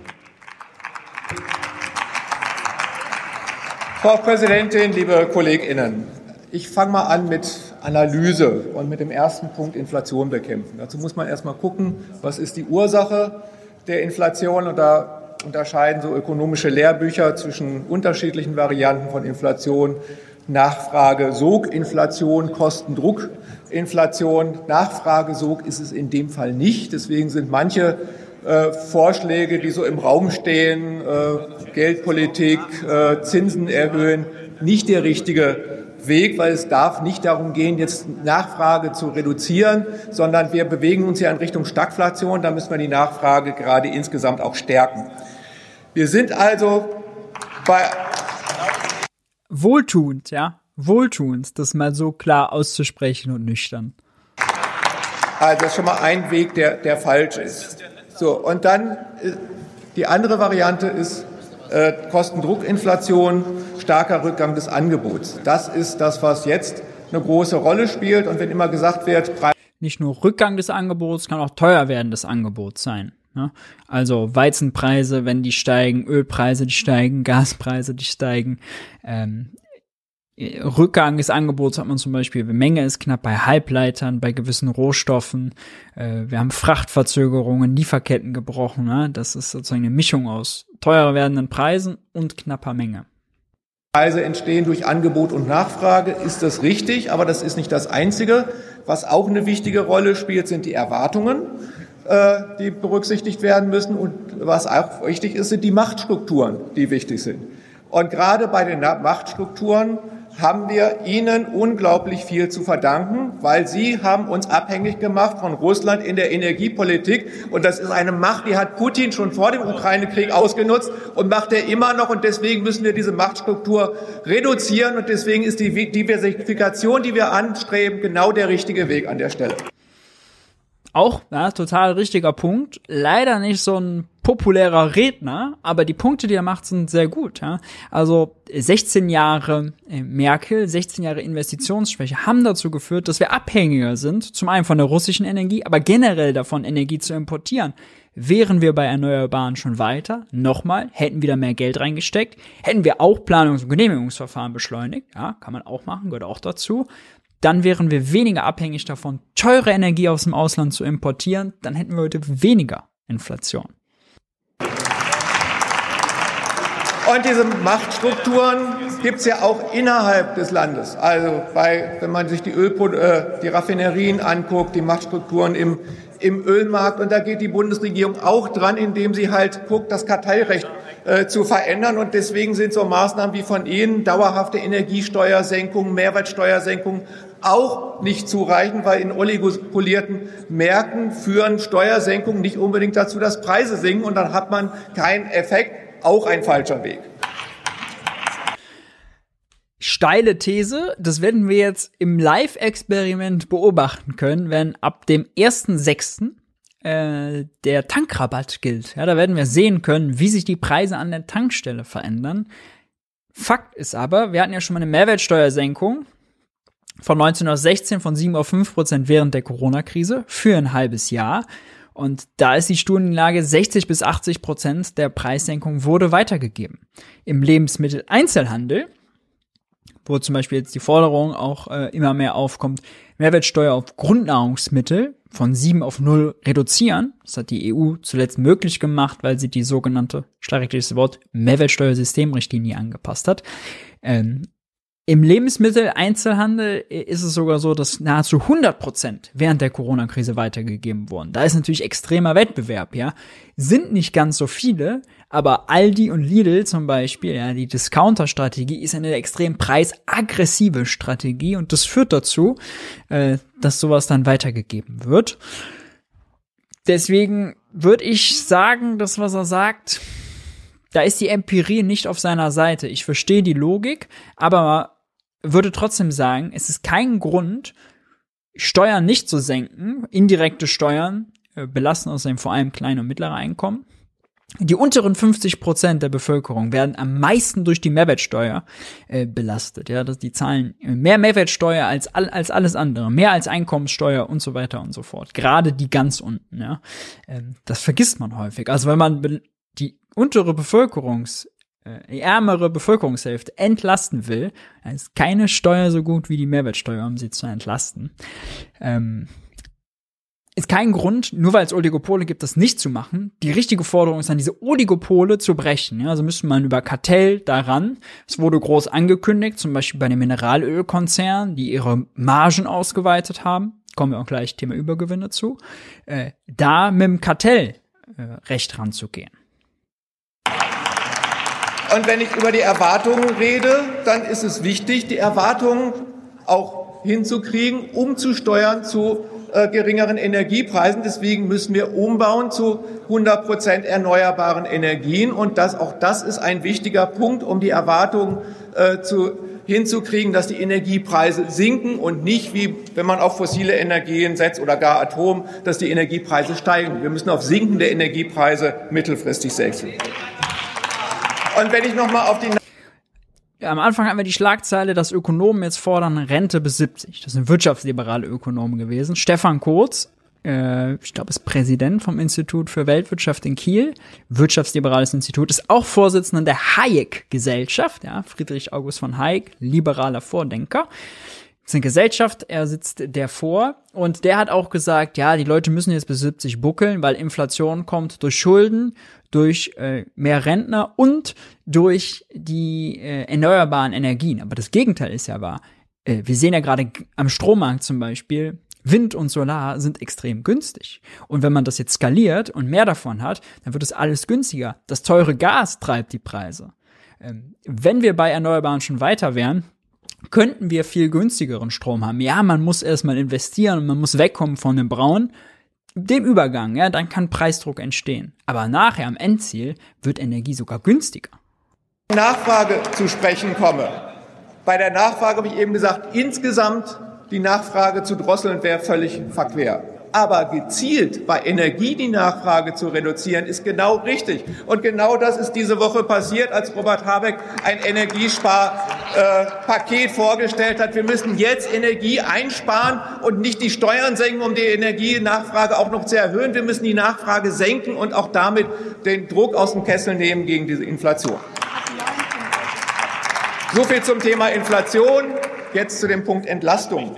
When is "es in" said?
25.80-26.08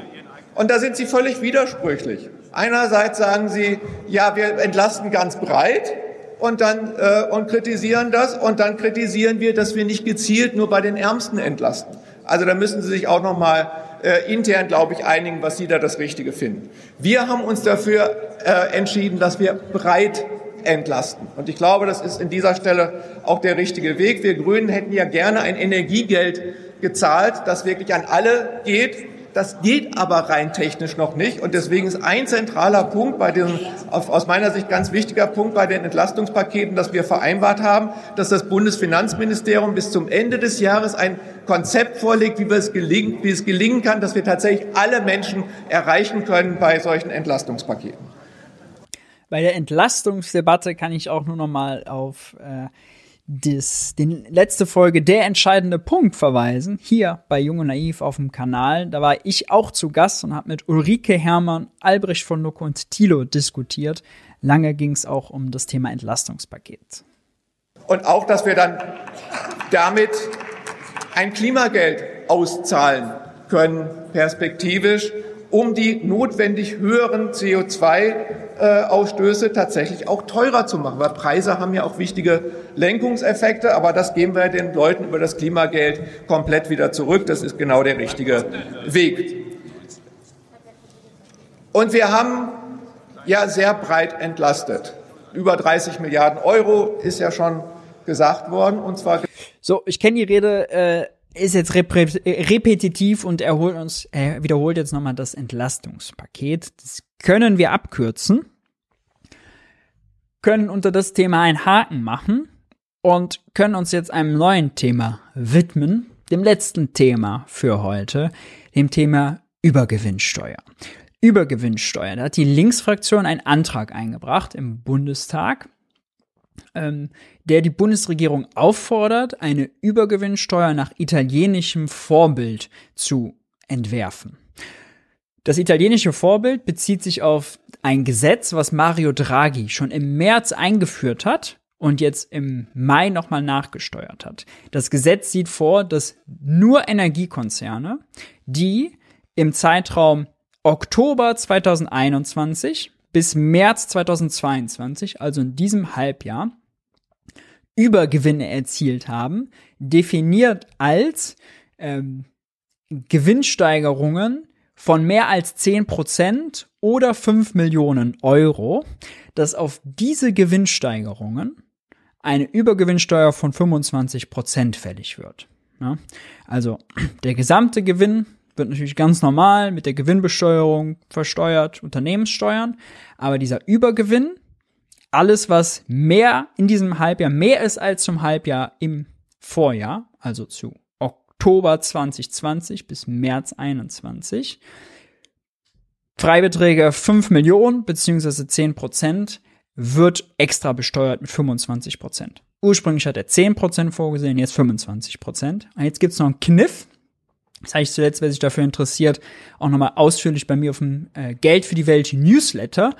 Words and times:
Und 0.57 0.69
da 0.69 0.81
sind 0.81 0.97
Sie 0.97 1.07
völlig 1.07 1.43
widersprüchlich. 1.43 2.29
Einerseits 2.53 3.19
sagen 3.19 3.49
sie, 3.49 3.79
ja, 4.07 4.35
wir 4.37 4.59
entlasten 4.59 5.11
ganz 5.11 5.37
breit 5.37 5.95
und 6.39 6.61
dann 6.61 6.95
äh, 6.97 7.31
und 7.31 7.49
kritisieren 7.49 8.11
das 8.11 8.37
und 8.37 8.61
dann 8.61 8.77
kritisieren 8.77 9.41
wir, 9.41 9.55
dass 9.55 9.75
wir 9.75 9.85
nicht 9.85 10.05
gezielt 10.05 10.57
nur 10.57 10.71
bei 10.71 10.81
den 10.81 10.97
Ärmsten 10.97 11.39
entlasten. 11.39 11.97
Also 12.25 12.45
da 12.45 12.55
müssen 12.55 12.83
Sie 12.83 12.89
sich 12.89 13.07
auch 13.07 13.23
noch 13.23 13.39
mal 13.39 13.71
äh, 14.03 14.33
intern, 14.33 14.69
glaube 14.69 14.95
ich, 14.95 15.05
einigen, 15.05 15.43
was 15.43 15.57
Sie 15.57 15.67
da 15.67 15.79
das 15.79 15.99
Richtige 15.99 16.33
finden. 16.33 16.71
Wir 16.99 17.27
haben 17.29 17.43
uns 17.43 17.63
dafür 17.63 18.17
äh, 18.45 18.77
entschieden, 18.77 19.19
dass 19.19 19.41
wir 19.41 19.55
breit 19.55 20.25
entlasten. 20.65 21.27
Und 21.37 21.49
ich 21.49 21.57
glaube, 21.57 21.87
das 21.87 22.01
ist 22.01 22.21
in 22.21 22.29
dieser 22.29 22.55
Stelle 22.55 23.03
auch 23.25 23.41
der 23.41 23.57
richtige 23.57 23.99
Weg. 23.99 24.23
Wir 24.23 24.35
Grünen 24.35 24.69
hätten 24.69 24.93
ja 24.93 25.05
gerne 25.05 25.41
ein 25.41 25.57
Energiegeld 25.57 26.43
gezahlt, 26.81 27.35
das 27.47 27.65
wirklich 27.65 27.95
an 27.95 28.05
alle 28.07 28.61
geht 28.65 29.18
das 29.39 29.61
geht 29.63 29.97
aber 29.97 30.17
rein 30.31 30.53
technisch 30.53 30.97
noch 30.97 31.15
nicht. 31.15 31.39
Und 31.39 31.55
deswegen 31.55 31.87
ist 31.87 32.03
ein 32.03 32.27
zentraler 32.27 32.83
Punkt 32.83 33.21
bei 33.21 33.31
dem, 33.31 33.61
aus 33.89 34.27
meiner 34.27 34.51
Sicht 34.51 34.69
ganz 34.69 34.91
wichtiger 34.91 35.29
Punkt 35.29 35.55
bei 35.55 35.69
den 35.69 35.85
Entlastungspaketen, 35.85 36.75
dass 36.75 36.93
wir 36.93 37.05
vereinbart 37.05 37.63
haben, 37.63 37.91
dass 38.17 38.31
das 38.31 38.49
Bundesfinanzministerium 38.49 39.77
bis 39.77 39.93
zum 39.93 40.09
Ende 40.09 40.41
des 40.41 40.59
Jahres 40.59 40.97
ein 40.97 41.21
Konzept 41.47 41.99
vorlegt, 41.99 42.41
wie, 42.41 42.53
es 42.53 42.73
gelingen, 42.73 43.23
wie 43.23 43.31
es 43.31 43.45
gelingen 43.45 43.81
kann, 43.81 44.01
dass 44.01 44.17
wir 44.17 44.25
tatsächlich 44.25 44.67
alle 44.75 45.03
Menschen 45.03 45.45
erreichen 45.69 46.25
können 46.25 46.57
bei 46.59 46.81
solchen 46.81 47.11
Entlastungspaketen. 47.11 48.09
Bei 49.31 49.41
der 49.41 49.55
Entlastungsdebatte 49.55 50.75
kann 50.75 50.91
ich 50.91 51.11
auch 51.11 51.25
nur 51.25 51.37
noch 51.37 51.47
mal 51.47 51.85
auf 51.85 52.35
äh, 52.41 52.67
das, 53.31 53.95
den 53.95 54.25
letzte 54.31 54.65
Folge 54.65 55.03
Der 55.03 55.27
entscheidende 55.27 55.79
Punkt 55.79 56.17
verweisen, 56.17 56.79
hier 56.83 57.23
bei 57.29 57.39
Jung 57.39 57.59
und 57.59 57.67
Naiv 57.67 58.01
auf 58.01 58.17
dem 58.17 58.33
Kanal. 58.33 58.87
Da 58.87 59.03
war 59.03 59.17
ich 59.25 59.51
auch 59.51 59.71
zu 59.71 59.91
Gast 59.91 60.25
und 60.25 60.35
habe 60.35 60.49
mit 60.49 60.67
Ulrike 60.67 61.13
Hermann, 61.13 61.69
Albrecht 61.81 62.25
von 62.25 62.43
Lucke 62.43 62.65
und 62.65 62.91
Thilo 62.91 63.25
diskutiert. 63.25 64.03
Lange 64.41 64.73
ging 64.73 64.93
es 64.93 65.05
auch 65.05 65.29
um 65.29 65.51
das 65.51 65.67
Thema 65.67 65.93
Entlastungspaket. 65.93 67.05
Und 67.87 68.07
auch, 68.07 68.25
dass 68.25 68.47
wir 68.47 68.55
dann 68.55 68.79
damit 69.71 70.11
ein 71.15 71.35
Klimageld 71.35 72.03
auszahlen 72.29 73.13
können, 73.49 73.89
perspektivisch, 74.13 75.13
um 75.51 75.75
die 75.75 76.05
notwendig 76.05 76.77
höheren 76.77 77.31
CO2-Ausstöße 77.31 79.53
tatsächlich 79.53 80.09
auch 80.09 80.23
teurer 80.23 80.67
zu 80.67 80.79
machen. 80.79 80.99
Weil 80.99 81.11
Preise 81.11 81.59
haben 81.59 81.75
ja 81.75 81.85
auch 81.85 81.99
wichtige 81.99 82.41
Lenkungseffekte, 82.77 83.75
aber 83.75 83.93
das 83.93 84.15
geben 84.15 84.35
wir 84.35 84.49
den 84.49 84.73
Leuten 84.75 85.05
über 85.05 85.19
das 85.19 85.37
Klimageld 85.37 86.01
komplett 86.27 86.71
wieder 86.71 86.93
zurück. 86.93 87.27
Das 87.27 87.43
ist 87.43 87.59
genau 87.59 87.83
der 87.83 87.99
richtige 87.99 88.47
Weg. 88.87 89.45
Und 91.73 91.93
wir 91.93 92.11
haben 92.11 92.49
ja 93.25 93.49
sehr 93.49 93.75
breit 93.75 94.21
entlastet. 94.21 94.95
Über 95.33 95.57
30 95.57 95.99
Milliarden 96.01 96.39
Euro 96.39 96.99
ist 97.03 97.21
ja 97.21 97.31
schon 97.31 97.63
gesagt 98.05 98.51
worden, 98.51 98.81
und 98.81 98.99
zwar. 98.99 99.23
So, 99.61 99.83
ich 99.87 100.01
kenne 100.01 100.17
die 100.17 100.25
Rede. 100.25 100.69
Äh 100.71 101.07
ist 101.39 101.55
jetzt 101.55 101.75
repetitiv 101.75 103.25
und 103.25 103.41
er, 103.41 103.57
holt 103.57 103.77
uns, 103.77 104.07
er 104.07 104.43
wiederholt 104.43 104.77
jetzt 104.77 104.93
nochmal 104.93 105.15
das 105.15 105.35
Entlastungspaket. 105.35 106.73
Das 106.83 107.03
können 107.19 107.59
wir 107.59 107.73
abkürzen, 107.73 108.47
können 110.43 110.71
unter 110.71 110.91
das 110.91 111.13
Thema 111.13 111.43
einen 111.43 111.65
Haken 111.65 112.03
machen 112.03 112.49
und 113.03 113.41
können 113.55 113.75
uns 113.75 113.93
jetzt 113.93 114.13
einem 114.13 114.37
neuen 114.37 114.75
Thema 114.75 115.21
widmen, 115.35 116.07
dem 116.31 116.43
letzten 116.43 116.93
Thema 116.93 117.45
für 117.47 117.83
heute, 117.83 118.31
dem 118.75 118.91
Thema 118.91 119.41
Übergewinnsteuer. 119.63 120.59
Übergewinnsteuer. 121.21 122.17
Da 122.17 122.25
hat 122.25 122.37
die 122.37 122.45
Linksfraktion 122.45 123.27
einen 123.27 123.41
Antrag 123.41 123.95
eingebracht 123.95 124.55
im 124.55 124.83
Bundestag 124.83 125.69
ähm, 126.75 127.11
der 127.45 127.63
die 127.63 127.71
Bundesregierung 127.71 128.47
auffordert, 128.55 129.41
eine 129.41 129.71
Übergewinnsteuer 129.81 130.75
nach 130.75 130.93
italienischem 130.97 131.89
Vorbild 131.89 132.71
zu 132.95 133.37
entwerfen. 133.69 134.39
Das 135.45 135.59
italienische 135.59 136.13
Vorbild 136.13 136.65
bezieht 136.67 137.03
sich 137.03 137.23
auf 137.23 137.59
ein 137.83 138.05
Gesetz, 138.05 138.53
was 138.53 138.73
Mario 138.73 139.13
Draghi 139.13 139.69
schon 139.69 139.91
im 139.91 140.17
März 140.17 140.53
eingeführt 140.53 141.25
hat 141.25 141.59
und 141.79 142.01
jetzt 142.01 142.33
im 142.33 142.67
Mai 142.75 143.09
nochmal 143.09 143.43
nachgesteuert 143.43 144.27
hat. 144.27 144.45
Das 144.73 144.91
Gesetz 144.91 145.33
sieht 145.33 145.49
vor, 145.49 145.85
dass 145.85 146.17
nur 146.27 146.89
Energiekonzerne, 146.89 148.01
die 148.47 148.99
im 149.37 149.53
Zeitraum 149.53 150.27
Oktober 150.65 151.35
2021 151.37 152.93
bis 153.13 153.35
März 153.35 153.89
2022, 153.89 155.21
also 155.21 155.41
in 155.41 155.57
diesem 155.57 155.97
Halbjahr, 155.97 156.53
Übergewinne 157.77 158.49
erzielt 158.49 159.09
haben, 159.09 159.51
definiert 159.79 160.67
als 160.79 161.37
ähm, 161.79 162.25
Gewinnsteigerungen 162.91 164.49
von 164.75 165.05
mehr 165.05 165.29
als 165.29 165.57
10% 165.57 166.67
oder 166.81 167.15
5 167.15 167.55
Millionen 167.55 168.17
Euro, 168.23 168.85
dass 169.35 169.55
auf 169.55 169.81
diese 169.85 170.33
Gewinnsteigerungen 170.33 171.63
eine 172.21 172.45
Übergewinnsteuer 172.45 173.33
von 173.33 173.53
25% 173.53 174.77
fällig 174.77 175.19
wird. 175.19 175.49
Ja? 175.81 175.99
Also 176.47 176.79
der 177.23 177.35
gesamte 177.35 177.83
Gewinn 177.83 178.27
wird 178.59 178.69
natürlich 178.69 178.97
ganz 178.97 179.23
normal 179.23 179.71
mit 179.71 179.87
der 179.87 179.95
Gewinnbesteuerung 179.95 180.97
versteuert, 181.09 181.83
Unternehmenssteuern, 181.83 182.77
aber 183.17 183.39
dieser 183.39 183.67
Übergewinn, 183.67 184.37
alles 185.11 185.49
was 185.49 185.85
mehr 185.87 186.49
in 186.57 186.69
diesem 186.69 186.99
Halbjahr, 186.99 187.31
mehr 187.31 187.63
ist 187.63 187.79
als 187.79 188.03
zum 188.03 188.23
Halbjahr 188.23 188.73
im 188.81 189.07
Vorjahr, 189.39 190.09
also 190.19 190.45
zu 190.45 190.75
Oktober 190.99 191.81
2020 191.81 192.87
bis 192.87 193.07
März 193.07 193.53
21, 193.53 194.61
Freibeträge 196.19 196.91
5 196.91 197.31
Millionen 197.31 197.85
beziehungsweise 197.85 198.47
10 198.47 198.75
Prozent 198.75 199.41
wird 199.77 200.35
extra 200.37 200.73
besteuert 200.73 201.21
mit 201.21 201.31
25 201.31 202.01
Prozent. 202.01 202.43
Ursprünglich 202.61 203.07
hat 203.07 203.17
er 203.17 203.29
10 203.29 203.55
Prozent 203.55 203.95
vorgesehen, 203.95 204.37
jetzt 204.37 204.53
25 204.53 205.21
Prozent. 205.21 205.69
Jetzt 205.79 206.01
gibt's 206.01 206.19
noch 206.19 206.27
einen 206.27 206.41
Kniff. 206.41 206.89
Das 207.63 207.75
habe 207.75 207.83
ich 207.83 207.91
zuletzt, 207.91 208.21
wer 208.21 208.31
sich 208.31 208.39
dafür 208.39 208.65
interessiert, 208.65 209.21
auch 209.59 209.69
nochmal 209.69 209.93
ausführlich 209.97 210.47
bei 210.47 210.57
mir 210.57 210.71
auf 210.71 210.79
dem 210.79 211.11
äh, 211.15 211.35
Geld 211.35 211.65
für 211.65 211.75
die 211.75 211.87
Welt 211.87 212.13
Newsletter. 212.13 212.95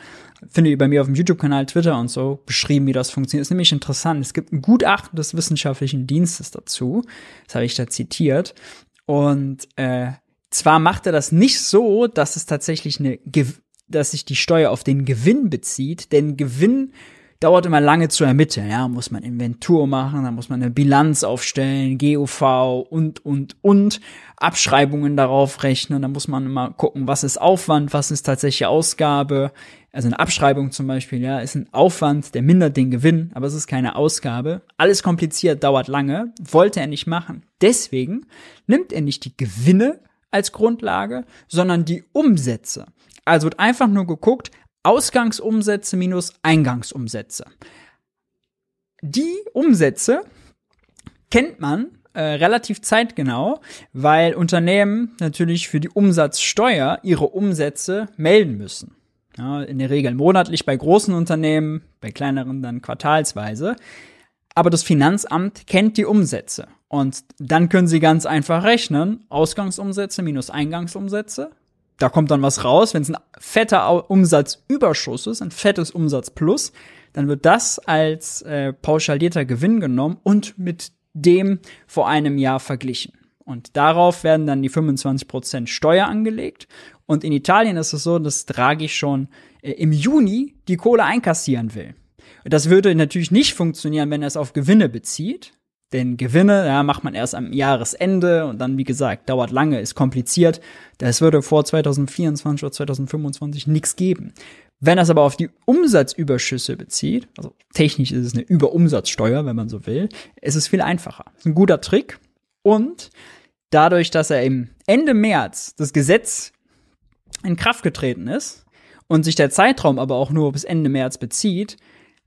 Findet 0.49 0.73
ihr 0.73 0.79
bei 0.79 0.89
mir 0.89 1.01
auf 1.01 1.07
dem 1.07 1.15
YouTube-Kanal, 1.15 1.67
Twitter 1.67 1.99
und 1.99 2.09
so 2.09 2.43
beschrieben, 2.47 2.87
wie 2.87 2.93
das 2.93 3.11
funktioniert. 3.11 3.43
ist 3.43 3.51
nämlich 3.51 3.73
interessant. 3.73 4.21
Es 4.21 4.35
gibt 4.35 4.53
ein 4.53 4.63
Gutachten 4.63 5.17
des 5.17 5.37
wissenschaftlichen 5.37 6.07
Dienstes 6.07 6.51
dazu. 6.51 7.05
Das 7.47 7.57
habe 7.57 7.65
ich 7.65 7.75
da 7.75 7.87
zitiert. 7.87 8.55
Und 9.07 9.69
äh, 9.77 10.13
zwar 10.51 10.79
macht 10.79 11.07
er 11.07 11.13
das 11.13 11.33
nicht 11.33 11.61
so, 11.61 12.07
dass 12.07 12.37
es 12.37 12.47
tatsächlich 12.47 13.01
eine, 13.01 13.19
dass 13.89 14.13
sich 14.13 14.25
die 14.25 14.37
Steuer 14.37 14.71
auf 14.71 14.85
den 14.85 15.05
Gewinn 15.05 15.51
bezieht, 15.51 16.13
denn 16.13 16.37
Gewinn 16.37 16.93
dauert 17.41 17.67
immer 17.67 17.81
lange 17.81 18.09
zu 18.09 18.25
ermitteln. 18.25 18.69
Ja, 18.69 18.89
muss 18.89 19.11
man 19.11 19.23
Inventur 19.23 19.87
machen, 19.87 20.25
dann 20.25 20.35
muss 20.35 20.49
man 20.49 20.61
eine 20.61 20.71
Bilanz 20.71 21.23
aufstellen, 21.23 21.99
GOV 21.99 22.87
und, 22.91 23.25
und, 23.25 23.57
und, 23.63 24.01
Abschreibungen 24.37 25.17
darauf 25.17 25.63
rechnen. 25.63 26.03
Dann 26.03 26.13
muss 26.13 26.29
man 26.29 26.47
immer 26.47 26.71
gucken, 26.73 27.07
was 27.07 27.25
ist 27.25 27.41
Aufwand, 27.41 27.93
was 27.93 28.11
ist 28.11 28.23
tatsächlich 28.23 28.67
Ausgabe. 28.67 29.53
Also 29.93 30.09
eine 30.09 30.19
Abschreibung 30.19 30.71
zum 30.71 30.87
Beispiel, 30.87 31.21
ja, 31.21 31.39
ist 31.39 31.55
ein 31.55 31.69
Aufwand, 31.73 32.35
der 32.35 32.43
mindert 32.43 32.77
den 32.77 32.91
Gewinn, 32.91 33.31
aber 33.35 33.47
es 33.47 33.55
ist 33.55 33.67
keine 33.67 33.97
Ausgabe. 33.97 34.63
Alles 34.77 35.03
kompliziert, 35.03 35.65
dauert 35.65 35.89
lange, 35.89 36.33
wollte 36.41 36.81
er 36.81 36.87
nicht 36.87 37.07
machen. 37.07 37.43
Deswegen 37.61 38.27
nimmt 38.67 38.93
er 38.93 39.01
nicht 39.01 39.25
die 39.25 39.37
Gewinne 39.37 40.01
als 40.31 40.53
Grundlage, 40.53 41.25
sondern 41.49 41.85
die 41.85 42.05
Umsätze. 42.13 42.87
Also 43.25 43.45
wird 43.45 43.59
einfach 43.59 43.89
nur 43.89 44.07
geguckt, 44.07 44.51
Ausgangsumsätze 44.83 45.97
minus 45.97 46.33
Eingangsumsätze. 46.43 47.45
Die 49.03 49.37
Umsätze 49.53 50.23
kennt 51.31 51.61
man 51.61 51.99
äh, 52.15 52.23
relativ 52.23 52.83
zeitgenau, 52.83 53.61
weil 53.93 54.35
Unternehmen 54.35 55.15
natürlich 55.21 55.69
für 55.69 55.79
die 55.81 55.89
Umsatzsteuer 55.89 56.99
ihre 57.03 57.29
Umsätze 57.29 58.07
melden 58.17 58.57
müssen. 58.59 58.97
Ja, 59.37 59.63
in 59.63 59.79
der 59.79 59.91
Regel 59.91 60.15
monatlich 60.15 60.67
bei 60.67 60.77
großen 60.77 61.15
Unternehmen, 61.15 61.83
bei 62.01 62.11
kleineren 62.11 62.61
dann 62.61 62.83
quartalsweise. 62.83 63.77
Aber 64.55 64.71
das 64.71 64.83
Finanzamt 64.83 65.69
kennt 65.69 65.97
die 65.97 66.05
Umsätze. 66.05 66.67
Und 66.89 67.23
dann 67.39 67.69
können 67.69 67.87
Sie 67.87 68.01
ganz 68.01 68.27
einfach 68.27 68.65
rechnen, 68.65 69.25
Ausgangsumsätze 69.29 70.23
minus 70.23 70.51
Eingangsumsätze 70.51 71.51
da 71.99 72.09
kommt 72.09 72.31
dann 72.31 72.43
was 72.43 72.65
raus. 72.65 72.95
Wenn 72.95 73.03
es 73.03 73.11
ein 73.11 73.17
fetter 73.39 74.11
Umsatzüberschuss 74.11 75.27
ist, 75.27 75.43
ein 75.43 75.51
fettes 75.51 75.91
Umsatzplus, 75.91 76.73
dann 77.13 77.29
wird 77.29 77.45
das 77.45 77.79
als 77.81 78.43
äh, 78.43 78.73
pauschalierter 78.73 79.45
Gewinn 79.45 79.81
genommen 79.81 80.19
und 80.23 80.59
mit 80.59 80.93
dem 81.15 81.59
vor 81.87 82.09
einem 82.09 82.39
Jahr 82.39 82.61
verglichen. 82.61 83.13
Und 83.45 83.77
darauf 83.77 84.25
werden 84.25 84.47
dann 84.47 84.63
die 84.63 84.71
25% 84.71 85.67
Steuer 85.67 86.07
angelegt. 86.07 86.69
Und 87.07 87.25
in 87.25 87.33
Italien 87.33 87.77
ist 87.77 87.95
es 87.95 88.03
so, 88.03 88.19
dass 88.19 88.47
Draghi 88.47 88.89
schon 88.89 89.29
äh, 89.63 89.73
im 89.73 89.93
Juni 89.93 90.55
die 90.69 90.77
Kohle 90.77 91.05
einkassieren 91.05 91.75
will. 91.75 91.95
Das 92.45 92.71
würde 92.71 92.95
natürlich 92.95 93.31
nicht 93.31 93.55
funktionieren, 93.55 94.11
wenn 94.11 94.23
er 94.23 94.29
es 94.29 94.37
auf 94.37 94.53
Gewinne 94.53 94.89
bezieht. 94.89 95.53
Denn 95.93 96.19
Gewinne, 96.19 96.67
ja, 96.67 96.83
macht 96.83 97.03
man 97.03 97.15
erst 97.15 97.35
am 97.35 97.53
Jahresende 97.53 98.47
und 98.47 98.59
dann, 98.59 98.77
wie 98.77 98.85
gesagt, 98.85 99.29
dauert 99.31 99.51
lange, 99.51 99.81
ist 99.81 99.95
kompliziert. 99.95 100.61
Das 100.99 101.21
würde 101.21 101.41
vor 101.41 101.65
2024 101.65 102.63
oder 102.63 102.73
2025 102.73 103.67
nichts 103.67 103.97
geben. 103.97 104.35
Wenn 104.81 104.99
das 104.99 105.11
aber 105.11 105.23
auf 105.23 105.37
die 105.37 105.51
Umsatzüberschüsse 105.65 106.77
bezieht, 106.77 107.29
also 107.37 107.55
technisch 107.73 108.13
ist 108.13 108.27
es 108.27 108.35
eine 108.35 108.43
Überumsatzsteuer, 108.43 109.47
wenn 109.47 109.57
man 109.57 109.69
so 109.69 109.87
will, 109.87 110.09
ist 110.41 110.55
es 110.55 110.69
viel 110.69 110.83
einfacher. 110.83 111.25
Das 111.33 111.41
ist 111.41 111.47
ein 111.47 111.55
guter 111.55 111.81
Trick. 111.81 112.21
Und 112.63 113.11
dadurch, 113.71 114.11
dass 114.11 114.31
er 114.31 114.45
im 114.45 114.69
Ende 114.87 115.15
März 115.15 115.75
das 115.75 115.93
Gesetz 115.93 116.53
in 117.43 117.57
Kraft 117.57 117.83
getreten 117.83 118.29
ist 118.29 118.67
und 119.09 119.25
sich 119.25 119.35
der 119.35 119.51
Zeitraum 119.51 119.99
aber 119.99 120.17
auch 120.17 120.31
nur 120.31 120.53
bis 120.53 120.65
Ende 120.65 120.91
März 120.91 121.19
bezieht, 121.19 121.77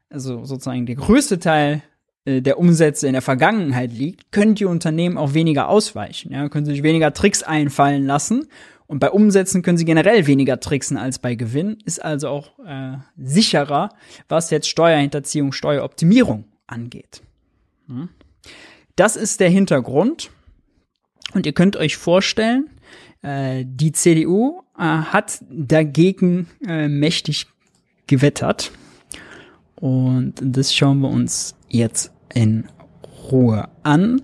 also 0.09 0.43
sozusagen 0.43 0.85
der 0.85 0.95
größte 0.95 1.39
Teil 1.39 1.83
der 2.25 2.59
Umsätze 2.59 3.07
in 3.07 3.13
der 3.13 3.21
Vergangenheit 3.23 3.91
liegt, 3.91 4.31
können 4.31 4.53
die 4.53 4.65
Unternehmen 4.65 5.17
auch 5.17 5.33
weniger 5.33 5.69
ausweichen. 5.69 6.31
Ja, 6.31 6.49
können 6.49 6.65
sich 6.65 6.83
weniger 6.83 7.13
Tricks 7.13 7.41
einfallen 7.41 8.05
lassen. 8.05 8.47
Und 8.85 8.99
bei 8.99 9.09
Umsätzen 9.09 9.61
können 9.61 9.77
sie 9.77 9.85
generell 9.85 10.27
weniger 10.27 10.59
tricksen 10.59 10.97
als 10.97 11.17
bei 11.17 11.35
Gewinn, 11.35 11.77
ist 11.85 12.03
also 12.03 12.27
auch 12.27 12.59
äh, 12.59 12.97
sicherer, 13.17 13.89
was 14.27 14.49
jetzt 14.49 14.67
Steuerhinterziehung, 14.67 15.53
Steueroptimierung 15.53 16.43
angeht. 16.67 17.21
Das 18.95 19.15
ist 19.15 19.39
der 19.39 19.49
Hintergrund. 19.49 20.31
Und 21.33 21.45
ihr 21.45 21.53
könnt 21.53 21.77
euch 21.77 21.95
vorstellen, 21.95 22.69
äh, 23.21 23.63
die 23.65 23.93
CDU 23.93 24.61
äh, 24.77 24.81
hat 24.81 25.39
dagegen 25.49 26.47
äh, 26.67 26.87
mächtig 26.87 27.47
gewettert. 28.07 28.71
Und 29.75 30.33
das 30.41 30.75
schauen 30.75 30.99
wir 30.99 31.09
uns 31.09 31.55
jetzt 31.71 32.11
in 32.33 32.67
Ruhe 33.31 33.69
an. 33.83 34.21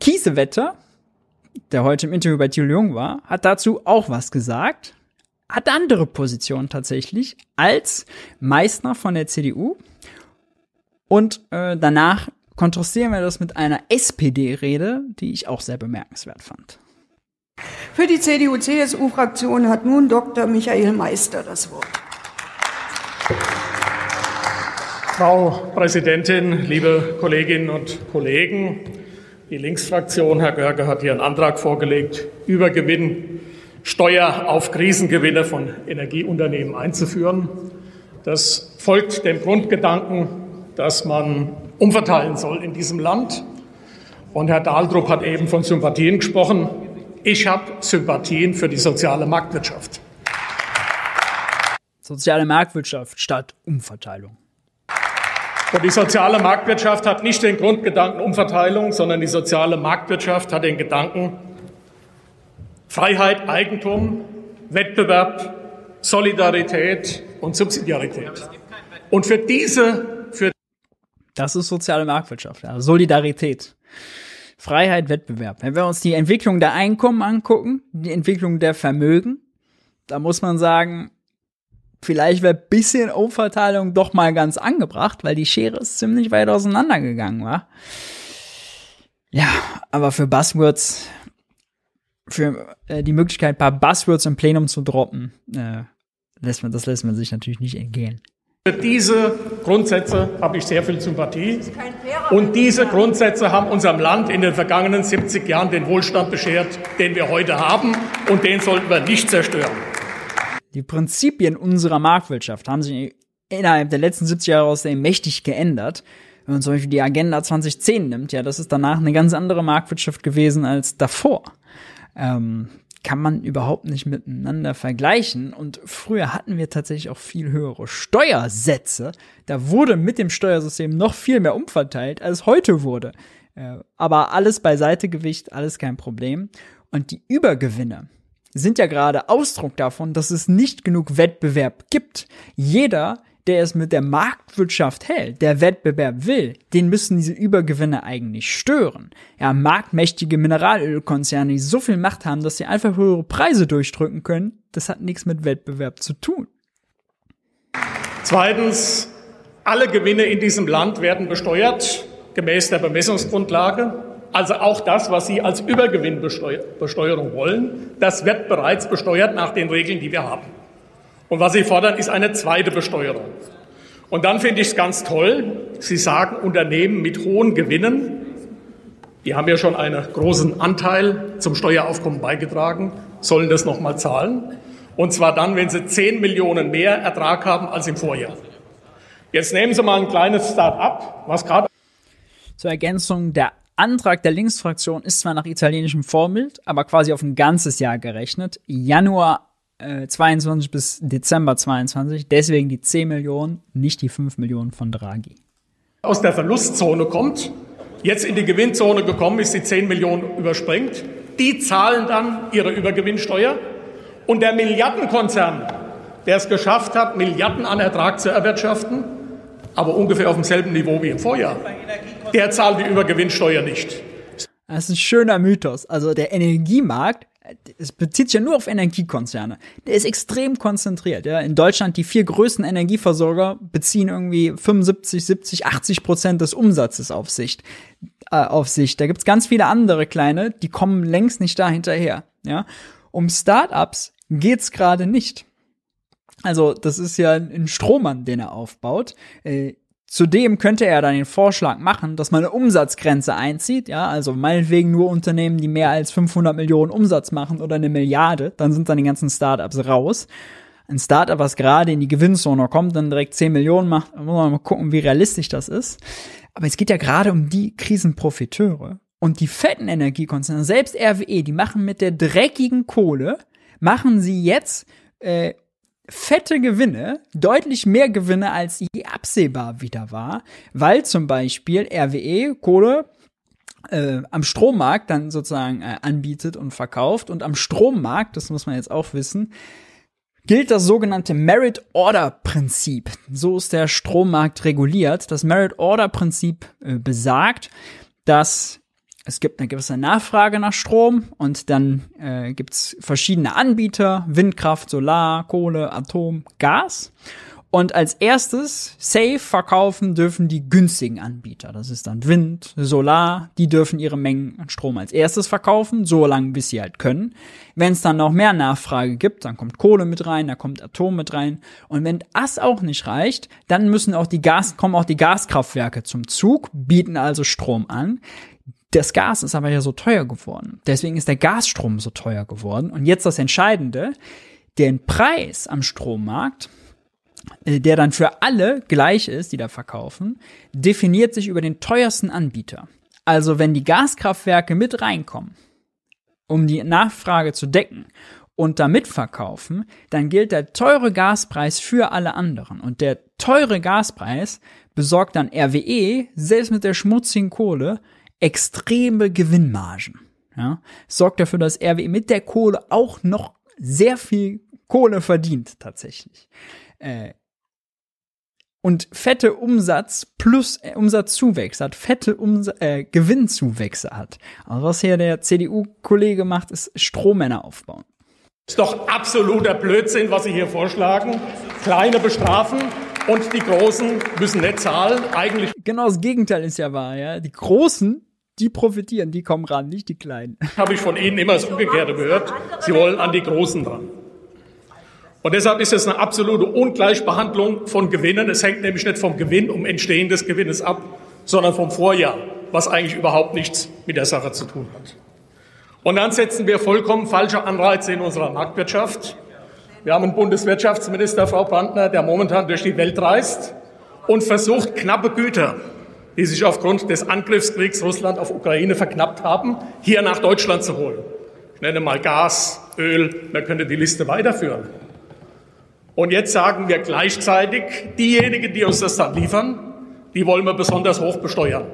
Kiesewetter, 0.00 0.76
der 1.72 1.84
heute 1.84 2.06
im 2.06 2.12
Interview 2.12 2.38
bei 2.38 2.48
Thilo 2.48 2.70
Jung 2.70 2.94
war, 2.94 3.22
hat 3.24 3.44
dazu 3.44 3.86
auch 3.86 4.08
was 4.08 4.30
gesagt. 4.30 4.94
Hat 5.48 5.68
andere 5.68 6.06
Positionen 6.06 6.68
tatsächlich 6.68 7.36
als 7.56 8.06
Meissner 8.38 8.94
von 8.94 9.14
der 9.14 9.26
CDU. 9.26 9.76
Und 11.08 11.40
äh, 11.50 11.76
danach 11.76 12.28
kontrastieren 12.56 13.12
wir 13.12 13.20
das 13.20 13.40
mit 13.40 13.56
einer 13.56 13.80
SPD-Rede, 13.88 15.02
die 15.18 15.32
ich 15.32 15.48
auch 15.48 15.60
sehr 15.60 15.76
bemerkenswert 15.76 16.42
fand. 16.42 16.78
Für 17.94 18.06
die 18.06 18.20
CDU-CSU-Fraktion 18.20 19.68
hat 19.68 19.84
nun 19.84 20.08
Dr. 20.08 20.46
Michael 20.46 20.92
Meister 20.92 21.42
das 21.42 21.70
Wort. 21.72 21.86
Frau 25.20 25.50
Präsidentin, 25.74 26.66
liebe 26.66 27.16
Kolleginnen 27.20 27.68
und 27.68 27.98
Kollegen! 28.10 28.80
Die 29.50 29.58
Linksfraktion, 29.58 30.40
Herr 30.40 30.52
Görge, 30.52 30.86
hat 30.86 31.02
hier 31.02 31.12
einen 31.12 31.20
Antrag 31.20 31.60
vorgelegt, 31.60 32.26
Übergewinnsteuer 32.46 34.48
auf 34.48 34.70
Krisengewinne 34.70 35.44
von 35.44 35.74
Energieunternehmen 35.86 36.74
einzuführen. 36.74 37.50
Das 38.24 38.74
folgt 38.78 39.26
dem 39.26 39.42
Grundgedanken, 39.42 40.28
dass 40.74 41.04
man 41.04 41.52
umverteilen 41.78 42.38
soll 42.38 42.64
in 42.64 42.72
diesem 42.72 42.98
Land. 42.98 43.44
Und 44.32 44.48
Herr 44.48 44.60
Dahldrup 44.60 45.10
hat 45.10 45.22
eben 45.22 45.48
von 45.48 45.62
Sympathien 45.62 46.20
gesprochen. 46.20 46.70
Ich 47.24 47.46
habe 47.46 47.64
Sympathien 47.80 48.54
für 48.54 48.70
die 48.70 48.78
soziale 48.78 49.26
Marktwirtschaft. 49.26 50.00
Soziale 52.00 52.46
Marktwirtschaft 52.46 53.20
statt 53.20 53.54
Umverteilung. 53.66 54.39
Und 55.72 55.84
die 55.84 55.90
soziale 55.90 56.40
Marktwirtschaft 56.40 57.06
hat 57.06 57.22
nicht 57.22 57.42
den 57.42 57.56
Grundgedanken 57.56 58.20
Umverteilung, 58.20 58.90
sondern 58.92 59.20
die 59.20 59.28
soziale 59.28 59.76
Marktwirtschaft 59.76 60.52
hat 60.52 60.64
den 60.64 60.76
Gedanken 60.76 61.38
Freiheit, 62.88 63.48
Eigentum, 63.48 64.24
Wettbewerb, 64.68 65.54
Solidarität 66.00 67.22
und 67.40 67.54
Subsidiarität. 67.54 68.50
Und 69.10 69.26
für 69.26 69.38
diese, 69.38 70.26
für 70.32 70.50
Das 71.34 71.54
ist 71.54 71.68
soziale 71.68 72.04
Marktwirtschaft, 72.04 72.64
ja. 72.64 72.80
Solidarität. 72.80 73.76
Freiheit, 74.58 75.08
Wettbewerb. 75.08 75.62
Wenn 75.62 75.76
wir 75.76 75.86
uns 75.86 76.00
die 76.00 76.14
Entwicklung 76.14 76.58
der 76.58 76.72
Einkommen 76.72 77.22
angucken, 77.22 77.82
die 77.92 78.12
Entwicklung 78.12 78.58
der 78.58 78.74
Vermögen, 78.74 79.38
da 80.08 80.18
muss 80.18 80.42
man 80.42 80.58
sagen, 80.58 81.12
vielleicht 82.02 82.42
wäre 82.42 82.54
bisschen 82.54 83.10
Umverteilung 83.10 83.94
doch 83.94 84.12
mal 84.12 84.32
ganz 84.32 84.56
angebracht, 84.56 85.24
weil 85.24 85.34
die 85.34 85.46
Schere 85.46 85.78
ist 85.78 85.98
ziemlich 85.98 86.30
weit 86.30 86.48
auseinandergegangen 86.48 87.44
war. 87.44 87.68
Ja, 89.30 89.48
aber 89.90 90.10
für 90.12 90.26
Buzzwords, 90.26 91.06
für 92.28 92.76
äh, 92.88 93.02
die 93.02 93.12
Möglichkeit, 93.12 93.56
ein 93.56 93.58
paar 93.58 93.78
Buzzwords 93.78 94.26
im 94.26 94.36
Plenum 94.36 94.66
zu 94.66 94.82
droppen, 94.82 95.32
äh, 95.54 95.82
lässt 96.40 96.62
man, 96.62 96.72
das 96.72 96.86
lässt 96.86 97.04
man 97.04 97.14
sich 97.14 97.30
natürlich 97.30 97.60
nicht 97.60 97.76
entgehen. 97.76 98.20
Für 98.68 98.74
diese 98.74 99.38
Grundsätze 99.64 100.28
habe 100.42 100.58
ich 100.58 100.66
sehr 100.66 100.82
viel 100.82 101.00
Sympathie. 101.00 101.60
Und 102.30 102.54
diese 102.54 102.84
Grundsätze 102.86 103.50
haben 103.50 103.68
unserem 103.68 103.98
Land 103.98 104.28
in 104.28 104.42
den 104.42 104.52
vergangenen 104.52 105.02
70 105.02 105.48
Jahren 105.48 105.70
den 105.70 105.86
Wohlstand 105.86 106.30
beschert, 106.30 106.66
den 106.98 107.14
wir 107.14 107.30
heute 107.30 107.56
haben. 107.56 107.96
Und 108.28 108.44
den 108.44 108.60
sollten 108.60 108.90
wir 108.90 109.00
nicht 109.00 109.30
zerstören. 109.30 109.89
Die 110.74 110.82
Prinzipien 110.82 111.56
unserer 111.56 111.98
Marktwirtschaft 111.98 112.68
haben 112.68 112.82
sich 112.82 113.14
innerhalb 113.48 113.90
der 113.90 113.98
letzten 113.98 114.26
70 114.26 114.46
Jahre 114.48 114.68
außerdem 114.68 115.00
mächtig 115.00 115.42
geändert. 115.42 116.04
Wenn 116.46 116.54
man 116.54 116.62
zum 116.62 116.74
Beispiel 116.74 116.90
die 116.90 117.02
Agenda 117.02 117.42
2010 117.42 118.08
nimmt, 118.08 118.32
ja, 118.32 118.42
das 118.42 118.58
ist 118.58 118.70
danach 118.72 118.98
eine 118.98 119.12
ganz 119.12 119.34
andere 119.34 119.62
Marktwirtschaft 119.64 120.22
gewesen 120.22 120.64
als 120.64 120.96
davor. 120.96 121.42
Ähm, 122.16 122.68
kann 123.02 123.18
man 123.18 123.42
überhaupt 123.42 123.86
nicht 123.86 124.06
miteinander 124.06 124.74
vergleichen. 124.74 125.52
Und 125.52 125.80
früher 125.84 126.34
hatten 126.34 126.58
wir 126.58 126.68
tatsächlich 126.70 127.08
auch 127.08 127.16
viel 127.16 127.50
höhere 127.50 127.86
Steuersätze. 127.86 129.12
Da 129.46 129.68
wurde 129.68 129.96
mit 129.96 130.18
dem 130.18 130.30
Steuersystem 130.30 130.90
noch 130.90 131.14
viel 131.14 131.40
mehr 131.40 131.54
umverteilt, 131.54 132.22
als 132.22 132.46
heute 132.46 132.82
wurde. 132.82 133.12
Äh, 133.54 133.78
aber 133.96 134.32
alles 134.32 134.60
beiseite 134.60 135.08
Gewicht, 135.08 135.52
alles 135.52 135.78
kein 135.78 135.96
Problem. 135.96 136.50
Und 136.90 137.10
die 137.10 137.22
Übergewinne 137.28 138.08
sind 138.52 138.78
ja 138.78 138.86
gerade 138.86 139.28
Ausdruck 139.28 139.76
davon, 139.76 140.12
dass 140.12 140.30
es 140.30 140.48
nicht 140.48 140.84
genug 140.84 141.16
Wettbewerb 141.16 141.84
gibt. 141.90 142.26
Jeder, 142.56 143.22
der 143.46 143.62
es 143.62 143.74
mit 143.74 143.92
der 143.92 144.02
Marktwirtschaft 144.02 145.08
hält, 145.08 145.42
der 145.42 145.60
Wettbewerb 145.60 146.26
will, 146.26 146.54
den 146.72 146.88
müssen 146.88 147.16
diese 147.16 147.32
Übergewinne 147.32 148.02
eigentlich 148.02 148.54
stören. 148.54 149.10
Ja, 149.38 149.52
marktmächtige 149.52 150.38
Mineralölkonzerne, 150.38 151.52
die 151.52 151.58
so 151.58 151.80
viel 151.80 151.96
Macht 151.96 152.24
haben, 152.24 152.42
dass 152.42 152.56
sie 152.56 152.66
einfach 152.66 152.96
höhere 152.96 153.24
Preise 153.24 153.66
durchdrücken 153.66 154.22
können, 154.22 154.62
das 154.72 154.88
hat 154.88 155.00
nichts 155.00 155.26
mit 155.26 155.44
Wettbewerb 155.44 156.02
zu 156.02 156.12
tun. 156.14 156.48
Zweitens, 158.22 159.08
alle 159.64 159.88
Gewinne 159.88 160.24
in 160.24 160.40
diesem 160.40 160.66
Land 160.66 161.00
werden 161.00 161.28
besteuert, 161.28 162.04
gemäß 162.34 162.70
der 162.70 162.78
Bemessungsgrundlage. 162.78 164.09
Also 164.32 164.54
auch 164.54 164.80
das, 164.80 165.10
was 165.10 165.26
Sie 165.26 165.40
als 165.40 165.60
Übergewinnbesteuerung 165.60 167.34
wollen, 167.34 167.90
das 167.98 168.24
wird 168.24 168.48
bereits 168.48 168.88
besteuert 168.88 169.34
nach 169.34 169.52
den 169.52 169.68
Regeln, 169.68 170.00
die 170.00 170.12
wir 170.12 170.22
haben. 170.22 170.46
Und 171.28 171.40
was 171.40 171.52
Sie 171.52 171.64
fordern, 171.64 171.98
ist 171.98 172.08
eine 172.08 172.32
zweite 172.32 172.70
Besteuerung. 172.70 173.26
Und 174.08 174.24
dann 174.24 174.40
finde 174.40 174.60
ich 174.60 174.68
es 174.68 174.76
ganz 174.76 175.04
toll, 175.04 175.68
Sie 175.80 175.96
sagen, 175.96 176.36
Unternehmen 176.36 177.02
mit 177.02 177.24
hohen 177.24 177.54
Gewinnen, 177.54 178.26
die 179.24 179.34
haben 179.34 179.48
ja 179.48 179.56
schon 179.56 179.76
einen 179.76 180.02
großen 180.12 180.60
Anteil 180.60 181.34
zum 181.38 181.54
Steueraufkommen 181.54 182.20
beigetragen, 182.20 182.92
sollen 183.20 183.50
das 183.50 183.64
nochmal 183.64 183.98
zahlen. 183.98 184.56
Und 184.96 185.12
zwar 185.12 185.34
dann, 185.34 185.56
wenn 185.56 185.68
sie 185.68 185.86
10 185.86 186.20
Millionen 186.20 186.70
mehr 186.70 186.96
Ertrag 186.96 187.44
haben 187.46 187.68
als 187.68 187.86
im 187.86 187.96
Vorjahr. 187.96 188.32
Jetzt 189.32 189.52
nehmen 189.52 189.72
Sie 189.74 189.82
mal 189.82 190.00
ein 190.00 190.08
kleines 190.08 190.50
Start-up, 190.50 191.24
was 191.26 191.44
gerade. 191.44 191.68
Zur 192.56 192.70
Ergänzung, 192.70 193.32
der 193.32 193.52
Antrag 193.80 194.22
der 194.22 194.32
Linksfraktion 194.32 195.02
ist 195.02 195.20
zwar 195.20 195.32
nach 195.32 195.46
italienischem 195.46 196.04
Vorbild, 196.04 196.60
aber 196.66 196.84
quasi 196.84 197.14
auf 197.14 197.22
ein 197.22 197.34
ganzes 197.34 197.78
Jahr 197.78 197.98
gerechnet. 197.98 198.60
Januar 198.66 199.48
äh, 199.78 200.06
22 200.06 200.70
bis 200.70 200.98
Dezember 201.00 201.56
22, 201.56 202.28
deswegen 202.28 202.68
die 202.68 202.82
10 202.82 203.08
Millionen, 203.08 203.62
nicht 203.72 204.02
die 204.02 204.10
5 204.10 204.36
Millionen 204.36 204.72
von 204.72 204.92
Draghi. 204.92 205.36
Aus 206.02 206.20
der 206.20 206.34
Verlustzone 206.34 207.06
kommt, 207.06 207.52
jetzt 208.02 208.26
in 208.26 208.34
die 208.34 208.44
Gewinnzone 208.44 209.02
gekommen 209.02 209.38
ist, 209.38 209.54
die 209.54 209.62
10 209.62 209.88
Millionen 209.88 210.36
überspringt. 210.36 211.02
Die 211.38 211.58
zahlen 211.58 212.06
dann 212.06 212.52
ihre 212.52 212.70
Übergewinnsteuer. 212.72 213.58
Und 214.26 214.40
der 214.40 214.52
Milliardenkonzern, 214.52 215.66
der 216.26 216.36
es 216.36 216.50
geschafft 216.50 216.94
hat, 216.94 217.16
Milliarden 217.16 217.64
an 217.64 217.80
Ertrag 217.80 218.20
zu 218.20 218.28
erwirtschaften, 218.28 219.04
aber 219.74 219.94
ungefähr 219.94 220.28
auf 220.28 220.36
demselben 220.36 220.72
Niveau 220.72 221.02
wie 221.02 221.10
im 221.10 221.18
Vorjahr, 221.18 221.56
der 222.32 222.50
zahlt 222.50 222.80
die 222.80 222.90
Übergewinnsteuer 222.90 223.62
nicht. 223.62 224.02
Das 224.66 224.84
ist 224.84 224.90
ein 224.90 224.96
schöner 224.96 225.38
Mythos. 225.38 225.86
Also 225.86 226.14
der 226.14 226.32
Energiemarkt, 226.32 227.26
es 227.78 227.90
bezieht 227.90 228.28
sich 228.28 228.34
ja 228.34 228.40
nur 228.40 228.54
auf 228.54 228.68
Energiekonzerne. 228.68 229.58
Der 229.86 229.94
ist 229.94 230.04
extrem 230.04 230.58
konzentriert. 230.58 231.26
Ja. 231.26 231.40
In 231.40 231.56
Deutschland 231.56 231.96
die 231.96 232.04
vier 232.04 232.22
größten 232.22 232.64
Energieversorger 232.64 233.58
beziehen 233.60 234.08
irgendwie 234.08 234.52
75, 234.56 235.24
70, 235.24 235.66
80 235.66 236.02
Prozent 236.04 236.40
des 236.40 236.54
Umsatzes 236.54 237.10
auf 237.10 237.28
sich. 237.30 237.58
Äh, 238.30 238.36
auf 238.36 238.68
sich. 238.68 238.96
Da 238.96 239.08
gibt's 239.08 239.24
ganz 239.24 239.48
viele 239.48 239.66
andere 239.66 240.06
kleine, 240.06 240.50
die 240.50 240.68
kommen 240.68 241.02
längst 241.02 241.40
nicht 241.40 241.58
da 241.58 241.68
hinterher. 241.68 242.24
Ja. 242.46 242.66
Um 243.10 243.28
Startups 243.28 244.12
geht's 244.30 244.70
gerade 244.70 245.06
nicht. 245.06 245.46
Also 246.42 246.72
das 246.74 246.98
ist 246.98 247.16
ja 247.16 247.32
ein 247.32 247.68
Strohmann, 247.68 248.24
den 248.24 248.40
er 248.40 248.52
aufbaut. 248.52 249.14
Äh, 249.44 249.74
Zudem 250.10 250.58
könnte 250.58 250.86
er 250.86 251.02
dann 251.02 251.14
den 251.14 251.24
Vorschlag 251.24 251.78
machen, 251.78 252.16
dass 252.16 252.32
man 252.32 252.42
eine 252.42 252.50
Umsatzgrenze 252.50 253.32
einzieht, 253.36 253.88
ja, 253.88 254.08
also 254.08 254.32
meinetwegen 254.32 254.90
nur 254.90 255.08
Unternehmen, 255.08 255.58
die 255.58 255.68
mehr 255.68 255.90
als 255.90 256.10
500 256.10 256.56
Millionen 256.56 256.90
Umsatz 256.90 257.30
machen 257.30 257.60
oder 257.60 257.76
eine 257.76 257.88
Milliarde, 257.88 258.52
dann 258.56 258.72
sind 258.72 258.88
dann 258.88 258.96
die 258.96 259.04
ganzen 259.04 259.30
Startups 259.30 259.86
raus. 259.86 260.26
Ein 260.88 260.98
Startup, 260.98 261.38
was 261.38 261.54
gerade 261.54 261.92
in 261.92 262.00
die 262.00 262.08
Gewinnzone 262.08 262.66
kommt, 262.66 262.96
dann 262.96 263.08
direkt 263.08 263.34
10 263.34 263.52
Millionen 263.52 263.88
macht, 263.88 264.16
muss 264.16 264.26
man 264.26 264.50
mal 264.50 264.58
gucken, 264.58 264.90
wie 264.90 264.98
realistisch 264.98 265.48
das 265.48 265.68
ist. 265.68 266.00
Aber 266.54 266.66
es 266.66 266.76
geht 266.76 266.90
ja 266.90 266.96
gerade 266.96 267.30
um 267.30 267.48
die 267.48 267.76
Krisenprofiteure 267.76 268.98
und 269.20 269.38
die 269.38 269.46
fetten 269.46 269.86
Energiekonzerne, 269.86 270.64
selbst 270.64 270.96
RWE, 270.96 271.44
die 271.44 271.52
machen 271.52 271.84
mit 271.84 272.00
der 272.00 272.10
dreckigen 272.10 272.88
Kohle, 272.88 273.38
machen 273.78 274.20
sie 274.20 274.42
jetzt 274.42 274.88
äh, 275.20 275.54
fette 276.10 276.60
Gewinne, 276.60 277.20
deutlich 277.32 277.86
mehr 277.86 278.10
Gewinne 278.10 278.52
als 278.52 278.80
je 278.80 279.04
absehbar 279.04 279.80
wieder 279.80 280.10
war, 280.10 280.42
weil 280.72 281.04
zum 281.04 281.26
Beispiel 281.26 281.88
RWE 281.92 282.54
Kohle 282.56 283.06
äh, 283.88 284.22
am 284.30 284.42
Strommarkt 284.42 285.08
dann 285.08 285.30
sozusagen 285.30 285.82
äh, 285.82 285.96
anbietet 286.02 286.56
und 286.56 286.72
verkauft 286.72 287.30
und 287.30 287.42
am 287.42 287.54
Strommarkt, 287.54 288.36
das 288.36 288.50
muss 288.50 288.66
man 288.66 288.74
jetzt 288.74 288.90
auch 288.90 289.14
wissen, 289.14 289.52
gilt 290.46 290.70
das 290.70 290.84
sogenannte 290.84 291.34
Merit 291.34 291.84
Order 291.92 292.30
Prinzip. 292.30 293.10
So 293.30 293.56
ist 293.56 293.72
der 293.72 293.88
Strommarkt 293.88 294.64
reguliert. 294.64 295.30
Das 295.30 295.44
Merit 295.44 295.78
Order 295.78 296.08
Prinzip 296.08 296.66
äh, 296.80 296.98
besagt, 296.98 297.70
dass 298.24 298.79
es 299.24 299.40
gibt 299.40 299.60
eine 299.60 299.68
gewisse 299.68 299.96
Nachfrage 299.96 300.58
nach 300.58 300.72
Strom 300.72 301.24
und 301.36 301.68
dann 301.70 302.04
äh, 302.18 302.54
gibt 302.54 302.72
es 302.74 302.96
verschiedene 303.00 303.54
Anbieter, 303.54 304.24
Windkraft, 304.28 304.90
Solar, 304.90 305.46
Kohle, 305.46 305.92
Atom, 305.92 306.44
Gas. 306.58 307.12
Und 307.72 307.94
als 307.94 308.14
erstes 308.14 308.96
safe 308.98 309.38
verkaufen 309.38 310.16
dürfen 310.16 310.48
die 310.48 310.68
günstigen 310.68 311.20
Anbieter. 311.20 311.72
Das 311.72 311.88
ist 311.88 312.08
dann 312.08 312.24
Wind, 312.24 312.74
Solar, 312.76 313.50
die 313.58 313.68
dürfen 313.68 314.00
ihre 314.00 314.16
Mengen 314.16 314.58
an 314.58 314.68
Strom 314.68 314.98
als 314.98 315.12
erstes 315.12 315.46
verkaufen, 315.46 316.04
so 316.04 316.26
lange 316.26 316.50
bis 316.50 316.70
sie 316.70 316.80
halt 316.80 316.98
können. 316.98 317.36
Wenn 317.76 317.92
es 317.92 318.02
dann 318.02 318.16
noch 318.16 318.32
mehr 318.32 318.52
Nachfrage 318.52 319.16
gibt, 319.16 319.44
dann 319.44 319.56
kommt 319.56 319.78
Kohle 319.78 320.04
mit 320.04 320.26
rein, 320.26 320.48
da 320.48 320.56
kommt 320.56 320.82
Atom 320.82 321.14
mit 321.14 321.32
rein. 321.32 321.60
Und 321.86 322.02
wenn 322.02 322.24
das 322.32 322.58
auch 322.58 322.82
nicht 322.82 323.06
reicht, 323.06 323.48
dann 323.68 323.88
müssen 323.88 324.14
auch 324.14 324.26
die 324.26 324.42
Gas, 324.42 324.76
kommen 324.76 324.96
auch 324.96 325.04
die 325.04 325.16
Gaskraftwerke 325.16 326.02
zum 326.02 326.26
Zug, 326.26 326.70
bieten 326.72 327.16
also 327.16 327.44
Strom 327.44 327.86
an. 327.88 328.20
Das 328.92 329.12
Gas 329.12 329.42
ist 329.42 329.54
aber 329.54 329.68
ja 329.68 329.80
so 329.80 329.92
teuer 329.92 330.24
geworden. 330.24 330.80
Deswegen 330.86 331.16
ist 331.16 331.28
der 331.28 331.36
Gasstrom 331.36 332.00
so 332.00 332.10
teuer 332.10 332.44
geworden. 332.44 332.90
Und 332.90 333.06
jetzt 333.06 333.24
das 333.24 333.38
Entscheidende, 333.38 334.12
den 334.78 335.04
Preis 335.06 335.68
am 335.68 335.82
Strommarkt, 335.82 336.68
äh, 337.64 337.80
der 337.80 337.96
dann 337.96 338.12
für 338.12 338.42
alle 338.42 338.82
gleich 338.88 339.28
ist, 339.28 339.52
die 339.52 339.56
da 339.56 339.68
verkaufen, 339.68 340.40
definiert 340.72 341.34
sich 341.34 341.48
über 341.48 341.60
den 341.60 341.80
teuersten 341.80 342.30
Anbieter. 342.30 342.88
Also 343.24 343.58
wenn 343.58 343.74
die 343.74 343.84
Gaskraftwerke 343.84 344.74
mit 344.74 345.00
reinkommen, 345.00 345.54
um 346.48 346.66
die 346.66 346.82
Nachfrage 346.82 347.52
zu 347.52 347.66
decken 347.66 348.06
und 348.56 348.80
da 348.80 348.88
mitverkaufen, 348.88 349.84
dann 350.10 350.28
gilt 350.30 350.50
der 350.50 350.72
teure 350.72 351.12
Gaspreis 351.12 351.78
für 351.78 352.10
alle 352.10 352.34
anderen. 352.34 352.80
Und 352.80 353.00
der 353.00 353.20
teure 353.38 353.80
Gaspreis 353.80 354.60
besorgt 354.96 355.36
dann 355.36 355.48
RWE, 355.48 356.26
selbst 356.34 356.72
mit 356.72 356.82
der 356.82 356.94
schmutzigen 356.94 357.50
Kohle, 357.50 358.00
extreme 358.40 359.30
Gewinnmargen. 359.30 360.20
Ja, 360.56 360.82
sorgt 361.06 361.40
dafür, 361.40 361.58
dass 361.58 361.80
RWE 361.80 362.08
mit 362.08 362.28
der 362.28 362.40
Kohle 362.40 362.90
auch 362.90 363.22
noch 363.22 363.54
sehr 363.78 364.16
viel 364.16 364.60
Kohle 364.88 365.20
verdient 365.20 365.78
tatsächlich. 365.78 366.48
Äh, 366.98 367.34
und 368.82 369.08
fette 369.12 369.54
Umsatz 369.54 370.26
plus 370.38 370.78
äh, 370.82 370.94
Umsatzzuwächse 370.94 371.84
hat, 371.84 371.94
fette 371.94 372.38
Ums 372.40 372.68
äh, 372.80 373.04
Gewinnzuwächse 373.04 374.10
hat. 374.10 374.38
Also 374.64 374.86
was 374.86 375.00
hier 375.00 375.16
der 375.16 375.40
CDU-Kollege 375.40 376.44
macht, 376.44 376.70
ist 376.70 376.90
Strohmänner 376.96 377.64
aufbauen. 377.64 378.04
Ist 378.66 378.78
doch 378.78 379.08
absoluter 379.08 379.74
Blödsinn, 379.74 380.30
was 380.30 380.44
Sie 380.44 380.52
hier 380.52 380.66
vorschlagen. 380.66 381.40
Kleine 381.82 382.20
bestrafen 382.20 382.78
und 383.28 383.52
die 383.52 383.58
Großen 383.58 384.18
müssen 384.38 384.60
nicht 384.60 384.80
zahlen. 384.80 385.22
Eigentlich. 385.34 385.72
Genau 385.84 386.06
das 386.06 386.20
Gegenteil 386.20 386.64
ist 386.64 386.78
ja 386.78 386.92
wahr, 386.92 387.16
ja. 387.16 387.40
Die 387.40 387.52
Großen 387.52 388.24
die 388.60 388.68
profitieren, 388.68 389.30
die 389.30 389.42
kommen 389.42 389.64
ran, 389.64 389.88
nicht 389.88 390.08
die 390.08 390.14
Kleinen. 390.14 390.56
Habe 390.76 390.94
ich 390.94 391.00
von 391.00 391.16
Ihnen 391.16 391.38
immer 391.38 391.54
das 391.54 391.64
Umgekehrte 391.64 392.14
gehört. 392.14 392.52
Sie 392.80 392.94
wollen 392.94 393.18
an 393.18 393.32
die 393.32 393.42
Großen 393.42 393.82
dran. 393.82 394.08
Und 395.42 395.54
deshalb 395.54 395.80
ist 395.80 395.94
es 395.94 396.06
eine 396.06 396.18
absolute 396.18 396.66
Ungleichbehandlung 396.66 397.86
von 397.86 398.10
Gewinnen. 398.10 398.50
Es 398.50 398.62
hängt 398.62 398.82
nämlich 398.82 399.06
nicht 399.06 399.18
vom 399.18 399.38
Gewinn, 399.38 399.70
um 399.70 399.86
Entstehen 399.86 400.28
des 400.28 400.46
Gewinnes 400.46 400.82
ab, 400.82 401.00
sondern 401.46 401.72
vom 401.72 401.90
Vorjahr, 401.90 402.36
was 402.72 402.88
eigentlich 402.88 403.16
überhaupt 403.16 403.54
nichts 403.54 403.88
mit 404.06 404.18
der 404.18 404.26
Sache 404.26 404.52
zu 404.52 404.66
tun 404.66 404.86
hat. 404.92 405.16
Und 406.02 406.16
dann 406.16 406.30
setzen 406.30 406.66
wir 406.66 406.78
vollkommen 406.78 407.26
falsche 407.26 407.64
Anreize 407.64 408.12
in 408.12 408.20
unserer 408.20 408.50
Marktwirtschaft. 408.50 409.36
Wir 410.04 410.14
haben 410.14 410.24
einen 410.24 410.34
Bundeswirtschaftsminister, 410.34 411.46
Frau 411.46 411.64
Brandner, 411.64 412.10
der 412.10 412.22
momentan 412.22 412.68
durch 412.68 412.82
die 412.82 412.96
Welt 412.96 413.18
reist 413.20 413.74
und 414.26 414.44
versucht, 414.44 414.94
knappe 414.94 415.30
Güter 415.30 415.76
die 416.40 416.46
sich 416.46 416.64
aufgrund 416.64 417.10
des 417.10 417.28
Angriffskriegs 417.28 418.02
Russland 418.02 418.38
auf 418.38 418.50
Ukraine 418.50 418.94
verknappt 418.94 419.44
haben, 419.44 419.76
hier 420.00 420.22
nach 420.22 420.38
Deutschland 420.38 420.82
zu 420.82 420.96
holen. 420.96 421.18
Ich 421.74 421.82
nenne 421.82 422.00
mal 422.00 422.18
Gas, 422.18 422.80
Öl, 422.96 423.50
man 423.52 423.62
könnte 423.64 423.84
die 423.84 423.96
Liste 423.96 424.26
weiterführen. 424.26 424.84
Und 426.14 426.32
jetzt 426.32 426.52
sagen 426.52 426.88
wir 426.88 427.00
gleichzeitig, 427.00 427.82
diejenigen, 428.18 428.72
die 428.72 428.84
uns 428.84 429.00
das 429.00 429.18
dann 429.18 429.34
liefern, 429.34 429.92
die 430.32 430.46
wollen 430.46 430.64
wir 430.64 430.72
besonders 430.72 431.20
hoch 431.20 431.36
besteuern. 431.36 431.84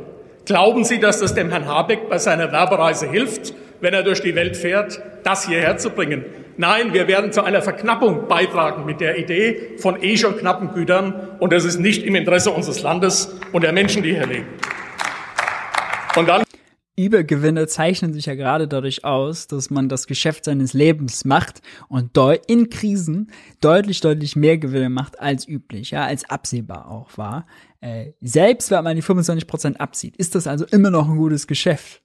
Glauben 0.44 0.84
Sie, 0.84 1.00
dass 1.00 1.18
das 1.18 1.34
dem 1.34 1.50
Herrn 1.50 1.66
Habeck 1.66 2.08
bei 2.08 2.18
seiner 2.18 2.52
Werbereise 2.52 3.10
hilft, 3.10 3.52
wenn 3.80 3.94
er 3.94 4.04
durch 4.04 4.20
die 4.20 4.36
Welt 4.36 4.56
fährt, 4.56 5.02
das 5.24 5.48
hierher 5.48 5.76
zu 5.76 5.90
bringen? 5.90 6.24
Nein, 6.58 6.94
wir 6.94 7.06
werden 7.06 7.32
zu 7.32 7.42
einer 7.42 7.60
Verknappung 7.60 8.28
beitragen 8.28 8.86
mit 8.86 9.00
der 9.00 9.18
Idee 9.18 9.76
von 9.76 10.02
eh 10.02 10.16
schon 10.16 10.38
knappen 10.38 10.72
Gütern. 10.72 11.36
Und 11.38 11.52
das 11.52 11.64
ist 11.64 11.78
nicht 11.78 12.02
im 12.04 12.14
Interesse 12.14 12.50
unseres 12.50 12.82
Landes 12.82 13.36
und 13.52 13.62
der 13.62 13.72
Menschen, 13.72 14.02
die 14.02 14.14
hier 14.14 14.26
leben. 14.26 14.46
Und 16.16 16.28
dann 16.28 16.44
Übergewinne 16.98 17.66
zeichnen 17.66 18.14
sich 18.14 18.24
ja 18.24 18.34
gerade 18.34 18.68
dadurch 18.68 19.04
aus, 19.04 19.48
dass 19.48 19.68
man 19.68 19.90
das 19.90 20.06
Geschäft 20.06 20.46
seines 20.46 20.72
Lebens 20.72 21.26
macht 21.26 21.60
und 21.88 22.16
in 22.46 22.70
Krisen 22.70 23.30
deutlich, 23.60 24.00
deutlich 24.00 24.34
mehr 24.34 24.56
Gewinne 24.56 24.88
macht 24.88 25.20
als 25.20 25.46
üblich, 25.46 25.90
ja, 25.90 26.06
als 26.06 26.28
absehbar 26.30 26.90
auch 26.90 27.18
war. 27.18 27.46
Äh, 27.82 28.12
selbst 28.22 28.70
wenn 28.70 28.82
man 28.82 28.96
die 28.96 29.02
25% 29.02 29.76
abzieht, 29.76 30.16
ist 30.16 30.34
das 30.34 30.46
also 30.46 30.64
immer 30.64 30.90
noch 30.90 31.06
ein 31.06 31.18
gutes 31.18 31.46
Geschäft. 31.46 32.02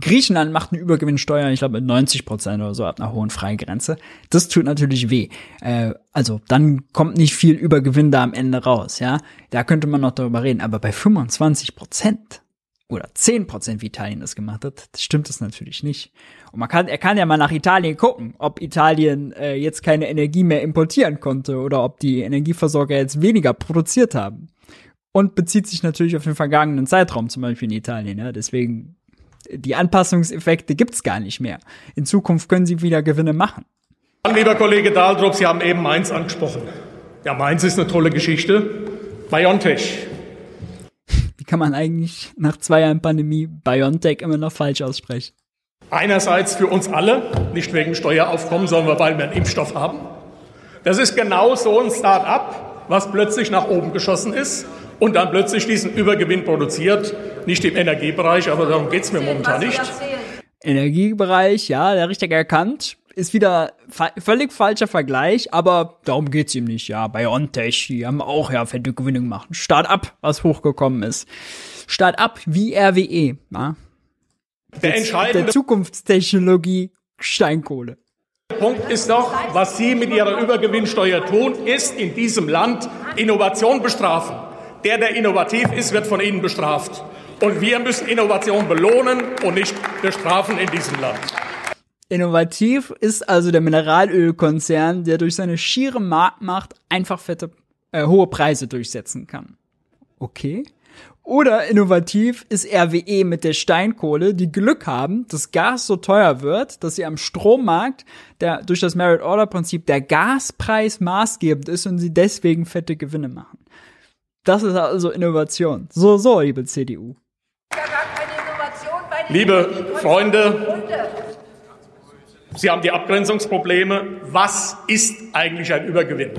Griechenland 0.00 0.52
macht 0.52 0.72
eine 0.72 0.80
Übergewinnsteuer, 0.80 1.50
ich 1.50 1.60
glaube 1.60 1.74
mit 1.74 1.84
90 1.84 2.24
Prozent 2.24 2.62
oder 2.62 2.74
so 2.74 2.84
ab 2.84 3.00
einer 3.00 3.12
hohen 3.12 3.30
Freigrenze. 3.30 3.96
Das 4.28 4.48
tut 4.48 4.64
natürlich 4.64 5.08
weh. 5.08 5.28
Äh, 5.60 5.94
also 6.12 6.40
dann 6.48 6.88
kommt 6.92 7.16
nicht 7.16 7.34
viel 7.34 7.54
Übergewinn 7.54 8.10
da 8.10 8.24
am 8.24 8.34
Ende 8.34 8.64
raus, 8.64 8.98
ja. 8.98 9.18
Da 9.50 9.62
könnte 9.62 9.86
man 9.86 10.00
noch 10.00 10.12
darüber 10.12 10.42
reden. 10.42 10.60
Aber 10.60 10.80
bei 10.80 10.90
25 10.90 11.76
Prozent 11.76 12.42
oder 12.88 13.08
10 13.14 13.46
Prozent, 13.46 13.82
wie 13.82 13.86
Italien 13.86 14.20
das 14.20 14.34
gemacht 14.34 14.64
hat, 14.64 14.88
das 14.92 15.02
stimmt 15.02 15.28
das 15.28 15.40
natürlich 15.40 15.82
nicht. 15.82 16.12
Und 16.52 16.58
man 16.58 16.68
kann, 16.68 16.88
er 16.88 16.98
kann 16.98 17.16
ja 17.16 17.26
mal 17.26 17.36
nach 17.36 17.52
Italien 17.52 17.96
gucken, 17.96 18.34
ob 18.38 18.60
Italien 18.60 19.32
äh, 19.32 19.54
jetzt 19.54 19.82
keine 19.82 20.08
Energie 20.08 20.44
mehr 20.44 20.62
importieren 20.62 21.20
konnte 21.20 21.58
oder 21.58 21.84
ob 21.84 22.00
die 22.00 22.20
Energieversorger 22.20 22.96
jetzt 22.96 23.22
weniger 23.22 23.52
produziert 23.54 24.14
haben. 24.14 24.48
Und 25.12 25.34
bezieht 25.34 25.66
sich 25.66 25.82
natürlich 25.82 26.16
auf 26.16 26.24
den 26.24 26.34
vergangenen 26.34 26.86
Zeitraum, 26.86 27.30
zum 27.30 27.42
Beispiel 27.42 27.70
in 27.70 27.78
Italien. 27.78 28.18
Ja. 28.18 28.32
Deswegen 28.32 28.95
die 29.50 29.74
Anpassungseffekte 29.74 30.74
gibt's 30.74 31.02
gar 31.02 31.20
nicht 31.20 31.40
mehr. 31.40 31.58
In 31.94 32.06
Zukunft 32.06 32.48
können 32.48 32.66
sie 32.66 32.82
wieder 32.82 33.02
Gewinne 33.02 33.32
machen. 33.32 33.64
Lieber 34.34 34.54
Kollege 34.56 34.90
Dahldrup, 34.90 35.34
Sie 35.34 35.46
haben 35.46 35.60
eben 35.60 35.82
Mainz 35.82 36.10
angesprochen. 36.10 36.62
Ja, 37.24 37.34
Mainz 37.34 37.62
ist 37.64 37.78
eine 37.78 37.88
tolle 37.88 38.10
Geschichte. 38.10 38.62
BioNTech. 39.30 40.06
Wie 41.36 41.44
kann 41.44 41.58
man 41.58 41.74
eigentlich 41.74 42.32
nach 42.36 42.56
zwei 42.56 42.80
Jahren 42.80 43.00
Pandemie 43.00 43.46
BioNTech 43.46 44.20
immer 44.22 44.36
noch 44.36 44.52
falsch 44.52 44.82
aussprechen? 44.82 45.32
Einerseits 45.90 46.56
für 46.56 46.66
uns 46.66 46.88
alle, 46.88 47.50
nicht 47.54 47.72
wegen 47.72 47.94
Steueraufkommen, 47.94 48.66
sondern 48.66 48.98
weil 48.98 49.16
wir 49.18 49.24
einen 49.24 49.36
Impfstoff 49.36 49.74
haben. 49.74 49.98
Das 50.82 50.98
ist 50.98 51.14
genau 51.14 51.54
so 51.54 51.80
ein 51.80 51.90
Start-up, 51.90 52.84
was 52.88 53.10
plötzlich 53.10 53.50
nach 53.50 53.68
oben 53.68 53.92
geschossen 53.92 54.32
ist 54.32 54.66
und 54.98 55.14
dann 55.14 55.30
plötzlich 55.30 55.66
diesen 55.66 55.94
Übergewinn 55.94 56.44
produziert. 56.44 57.14
Nicht 57.46 57.64
im 57.64 57.76
Energiebereich, 57.76 58.50
aber 58.50 58.66
darum 58.66 58.90
geht's 58.90 59.12
mir 59.12 59.20
momentan 59.20 59.60
nicht. 59.60 59.80
Energiebereich, 60.62 61.68
ja, 61.68 61.94
der 61.94 62.08
richtig 62.08 62.32
erkannt. 62.32 62.96
Ist 63.14 63.32
wieder 63.32 63.72
fa 63.88 64.10
völlig 64.18 64.52
falscher 64.52 64.88
Vergleich, 64.88 65.54
aber 65.54 66.00
darum 66.04 66.30
geht's 66.30 66.54
ihm 66.54 66.64
nicht. 66.64 66.88
Ja, 66.88 67.08
bei 67.08 67.28
OnTech, 67.28 67.86
die 67.86 68.06
haben 68.06 68.20
auch 68.20 68.52
ja 68.52 68.66
fette 68.66 68.92
Gewinne 68.92 69.20
gemacht. 69.20 69.48
Start-up, 69.52 70.14
was 70.20 70.44
hochgekommen 70.44 71.02
ist. 71.02 71.26
Start-up 71.86 72.40
wie 72.44 72.74
RWE, 72.76 73.38
ja. 73.50 73.76
Der, 74.82 74.96
entscheidende 74.96 75.44
der 75.44 75.52
Zukunftstechnologie 75.52 76.90
Steinkohle. 77.18 77.96
Punkt 78.58 78.90
ist 78.90 79.08
doch, 79.08 79.32
was 79.52 79.76
Sie 79.76 79.94
mit 79.94 80.10
Ihrer 80.10 80.38
Übergewinnsteuer 80.40 81.24
tun, 81.24 81.66
ist 81.66 81.98
in 81.98 82.14
diesem 82.14 82.48
Land 82.48 82.88
Innovation 83.16 83.82
bestrafen. 83.82 84.36
Der, 84.86 84.98
der 84.98 85.16
innovativ 85.16 85.72
ist, 85.72 85.92
wird 85.92 86.06
von 86.06 86.20
Ihnen 86.20 86.40
bestraft. 86.40 87.02
Und 87.42 87.60
wir 87.60 87.80
müssen 87.80 88.06
Innovation 88.06 88.68
belohnen 88.68 89.20
und 89.44 89.54
nicht 89.54 89.74
bestrafen 90.00 90.58
in 90.58 90.70
diesem 90.70 91.00
Land. 91.00 91.18
Innovativ 92.08 92.92
ist 93.00 93.28
also 93.28 93.50
der 93.50 93.62
Mineralölkonzern, 93.62 95.02
der 95.02 95.18
durch 95.18 95.34
seine 95.34 95.58
schiere 95.58 96.00
Marktmacht 96.00 96.74
einfach 96.88 97.18
fette, 97.18 97.50
äh, 97.90 98.06
hohe 98.06 98.28
Preise 98.28 98.68
durchsetzen 98.68 99.26
kann. 99.26 99.56
Okay. 100.20 100.62
Oder 101.24 101.66
innovativ 101.66 102.46
ist 102.48 102.72
RWE 102.72 103.24
mit 103.24 103.42
der 103.42 103.54
Steinkohle, 103.54 104.34
die 104.34 104.52
Glück 104.52 104.86
haben, 104.86 105.26
dass 105.26 105.50
Gas 105.50 105.88
so 105.88 105.96
teuer 105.96 106.42
wird, 106.42 106.84
dass 106.84 106.94
sie 106.94 107.04
am 107.04 107.16
Strommarkt 107.16 108.04
der, 108.40 108.62
durch 108.62 108.78
das 108.78 108.94
Merit-Order-Prinzip 108.94 109.84
der 109.86 110.00
Gaspreis 110.00 111.00
maßgebend 111.00 111.68
ist 111.68 111.86
und 111.86 111.98
sie 111.98 112.14
deswegen 112.14 112.66
fette 112.66 112.94
Gewinne 112.94 113.28
machen. 113.28 113.55
Das 114.46 114.62
ist 114.62 114.76
also 114.76 115.10
Innovation. 115.10 115.88
So, 115.92 116.18
so, 116.18 116.40
liebe 116.40 116.64
CDU. 116.64 117.16
Liebe 119.28 119.86
Freunde, 119.96 120.84
Sie 122.54 122.70
haben 122.70 122.80
die 122.80 122.92
Abgrenzungsprobleme. 122.92 124.20
Was 124.22 124.76
ist 124.86 125.16
eigentlich 125.32 125.72
ein 125.72 125.86
Übergewinn? 125.86 126.30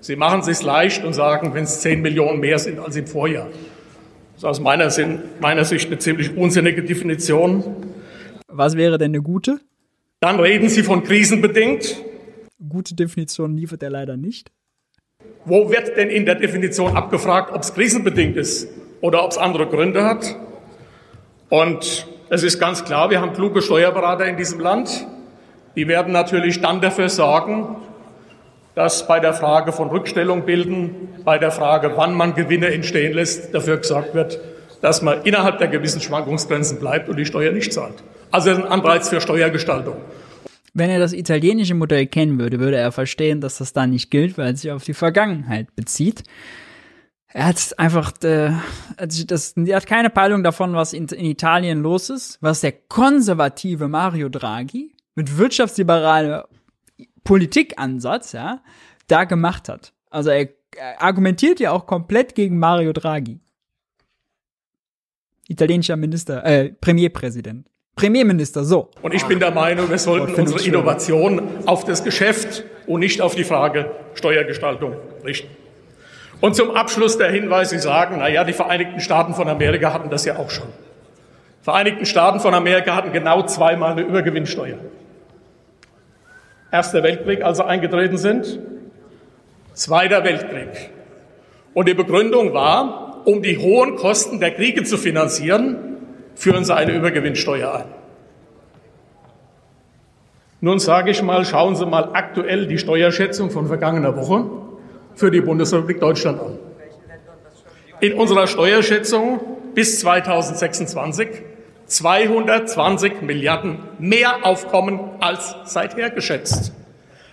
Sie 0.00 0.16
machen 0.16 0.40
es 0.40 0.46
sich 0.46 0.62
leicht 0.62 1.04
und 1.04 1.12
sagen, 1.12 1.52
wenn 1.52 1.64
es 1.64 1.82
10 1.82 2.00
Millionen 2.00 2.40
mehr 2.40 2.58
sind 2.58 2.78
als 2.78 2.96
im 2.96 3.06
Vorjahr. 3.06 3.48
Das 3.48 4.38
ist 4.38 4.44
aus 4.44 4.60
meiner, 4.60 4.88
Sinn, 4.88 5.20
meiner 5.38 5.66
Sicht 5.66 5.88
eine 5.88 5.98
ziemlich 5.98 6.34
unsinnige 6.34 6.82
Definition. 6.82 7.76
Was 8.48 8.78
wäre 8.78 8.96
denn 8.96 9.10
eine 9.10 9.20
gute? 9.20 9.60
Dann 10.20 10.40
reden 10.40 10.70
Sie 10.70 10.82
von 10.82 11.04
krisenbedingt. 11.04 12.02
Gute 12.66 12.94
Definition 12.94 13.54
liefert 13.54 13.82
er 13.82 13.90
leider 13.90 14.16
nicht. 14.16 14.50
Wo 15.44 15.70
wird 15.70 15.96
denn 15.96 16.08
in 16.08 16.24
der 16.24 16.36
Definition 16.36 16.96
abgefragt, 16.96 17.52
ob 17.52 17.62
es 17.62 17.74
krisenbedingt 17.74 18.36
ist 18.36 18.68
oder 19.00 19.24
ob 19.24 19.32
es 19.32 19.38
andere 19.38 19.66
Gründe 19.66 20.04
hat? 20.04 20.36
Und 21.48 22.06
es 22.30 22.42
ist 22.42 22.58
ganz 22.58 22.84
klar, 22.84 23.10
wir 23.10 23.20
haben 23.20 23.32
kluge 23.32 23.60
Steuerberater 23.60 24.24
in 24.26 24.36
diesem 24.36 24.60
Land. 24.60 25.06
Die 25.76 25.88
werden 25.88 26.12
natürlich 26.12 26.60
dann 26.60 26.80
dafür 26.80 27.08
sorgen, 27.08 27.76
dass 28.74 29.06
bei 29.06 29.20
der 29.20 29.34
Frage 29.34 29.72
von 29.72 29.88
Rückstellung 29.88 30.42
bilden, 30.42 31.08
bei 31.24 31.38
der 31.38 31.50
Frage, 31.50 31.92
wann 31.96 32.14
man 32.14 32.34
Gewinne 32.34 32.68
entstehen 32.72 33.12
lässt, 33.12 33.54
dafür 33.54 33.76
gesorgt 33.78 34.14
wird, 34.14 34.40
dass 34.80 35.02
man 35.02 35.22
innerhalb 35.24 35.58
der 35.58 35.68
gewissen 35.68 36.00
Schwankungsgrenzen 36.00 36.78
bleibt 36.78 37.08
und 37.08 37.16
die 37.16 37.26
Steuer 37.26 37.52
nicht 37.52 37.72
zahlt. 37.72 38.02
Also 38.30 38.50
ein 38.50 38.64
Anreiz 38.64 39.08
für 39.08 39.20
Steuergestaltung. 39.20 39.96
Wenn 40.74 40.90
er 40.90 40.98
das 40.98 41.12
italienische 41.12 41.74
Modell 41.74 42.06
kennen 42.06 42.38
würde, 42.38 42.58
würde 42.58 42.78
er 42.78 42.92
verstehen, 42.92 43.40
dass 43.40 43.58
das 43.58 43.72
da 43.72 43.86
nicht 43.86 44.10
gilt, 44.10 44.38
weil 44.38 44.54
es 44.54 44.62
sich 44.62 44.70
auf 44.70 44.84
die 44.84 44.94
Vergangenheit 44.94 45.74
bezieht. 45.74 46.22
Er 47.34 47.46
hat 47.46 47.78
einfach, 47.78 48.12
äh, 48.22 48.52
das, 48.98 49.52
er 49.56 49.76
hat 49.76 49.86
keine 49.86 50.10
Peilung 50.10 50.42
davon, 50.42 50.74
was 50.74 50.92
in, 50.92 51.06
in 51.08 51.24
Italien 51.24 51.82
los 51.82 52.10
ist, 52.10 52.38
was 52.42 52.60
der 52.60 52.72
konservative 52.72 53.88
Mario 53.88 54.28
Draghi 54.28 54.94
mit 55.14 55.38
wirtschaftsliberaler 55.38 56.48
Politikansatz, 57.24 58.32
ja, 58.32 58.62
da 59.06 59.24
gemacht 59.24 59.68
hat. 59.68 59.92
Also 60.10 60.30
er, 60.30 60.48
er 60.76 61.00
argumentiert 61.00 61.60
ja 61.60 61.72
auch 61.72 61.86
komplett 61.86 62.34
gegen 62.34 62.58
Mario 62.58 62.92
Draghi. 62.92 63.40
Italienischer 65.48 65.96
Minister, 65.96 66.44
äh, 66.44 66.70
Premierpräsident. 66.70 67.68
Premierminister, 67.96 68.64
so. 68.64 68.88
Und 69.02 69.14
ich 69.14 69.24
bin 69.24 69.38
der 69.38 69.50
Meinung, 69.50 69.90
wir 69.90 69.98
sollten 69.98 70.34
unsere 70.34 70.62
Innovation 70.64 71.42
auf 71.66 71.84
das 71.84 72.04
Geschäft 72.04 72.64
und 72.86 73.00
nicht 73.00 73.20
auf 73.20 73.34
die 73.34 73.44
Frage 73.44 73.90
Steuergestaltung 74.14 74.96
richten. 75.24 75.48
Und 76.40 76.56
zum 76.56 76.72
Abschluss 76.72 77.18
der 77.18 77.30
Hinweis, 77.30 77.70
Sie 77.70 77.78
sagen, 77.78 78.16
na 78.18 78.28
ja, 78.28 78.44
die 78.44 78.52
Vereinigten 78.52 79.00
Staaten 79.00 79.34
von 79.34 79.48
Amerika 79.48 79.92
hatten 79.92 80.10
das 80.10 80.24
ja 80.24 80.36
auch 80.36 80.50
schon. 80.50 80.66
Die 81.60 81.64
Vereinigten 81.64 82.06
Staaten 82.06 82.40
von 82.40 82.54
Amerika 82.54 82.96
hatten 82.96 83.12
genau 83.12 83.42
zweimal 83.42 83.92
eine 83.92 84.02
Übergewinnsteuer. 84.02 84.78
Erster 86.72 87.02
Weltkrieg, 87.02 87.44
als 87.44 87.58
sie 87.58 87.66
eingetreten 87.66 88.16
sind, 88.16 88.58
Zweiter 89.74 90.22
Weltkrieg. 90.22 90.90
Und 91.72 91.88
die 91.88 91.94
Begründung 91.94 92.52
war, 92.52 93.22
um 93.24 93.42
die 93.42 93.56
hohen 93.56 93.96
Kosten 93.96 94.38
der 94.38 94.50
Kriege 94.50 94.82
zu 94.82 94.98
finanzieren, 94.98 95.91
führen 96.34 96.64
sie 96.64 96.74
eine 96.74 96.92
Übergewinnsteuer 96.92 97.74
ein. 97.74 98.02
Nun 100.60 100.78
sage 100.78 101.10
ich 101.10 101.22
mal, 101.22 101.44
schauen 101.44 101.74
Sie 101.74 101.84
mal 101.84 102.10
aktuell 102.12 102.68
die 102.68 102.78
Steuerschätzung 102.78 103.50
von 103.50 103.66
vergangener 103.66 104.16
Woche 104.16 104.44
für 105.16 105.32
die 105.32 105.40
Bundesrepublik 105.40 105.98
Deutschland 105.98 106.40
an. 106.40 106.58
In 107.98 108.14
unserer 108.14 108.46
Steuerschätzung 108.46 109.40
bis 109.74 109.98
2026 110.00 111.28
220 111.86 113.22
Milliarden 113.22 113.78
mehr 113.98 114.46
Aufkommen 114.46 115.00
als 115.20 115.56
seither 115.64 116.10
geschätzt. 116.10 116.72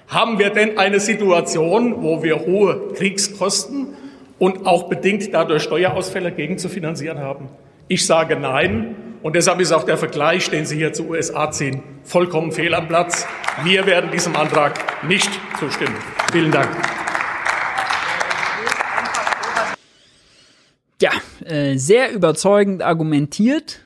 Haben 0.08 0.40
wir 0.40 0.50
denn 0.50 0.78
eine 0.78 1.00
Situation, 1.00 2.02
wo 2.02 2.24
wir 2.24 2.40
hohe 2.40 2.94
Kriegskosten 2.96 3.90
und 4.40 4.66
auch 4.66 4.90
bedingt 4.90 5.34
dadurch 5.34 5.64
Steuerausfälle 5.64 6.32
gegen 6.32 6.58
zu 6.58 6.68
finanzieren 6.68 7.20
haben? 7.20 7.50
Ich 7.92 8.06
sage 8.06 8.36
nein. 8.36 8.96
Und 9.24 9.36
deshalb 9.36 9.60
ist 9.60 9.72
auch 9.72 9.84
der 9.84 9.98
Vergleich, 9.98 10.52
den 10.52 10.64
Sie 10.64 10.78
hier 10.78 10.94
zu 10.94 11.10
USA 11.10 11.50
ziehen, 11.50 11.82
vollkommen 12.04 12.52
fehl 12.52 12.76
am 12.76 12.88
Platz. 12.88 13.26
Wir 13.64 13.88
werden 13.88 14.12
diesem 14.12 14.36
Antrag 14.36 15.04
nicht 15.04 15.28
zustimmen. 15.60 15.96
Vielen 16.32 16.52
Dank. 16.52 16.70
Ja, 21.02 21.12
äh, 21.44 21.78
sehr 21.78 22.12
überzeugend 22.12 22.84
argumentiert 22.84 23.80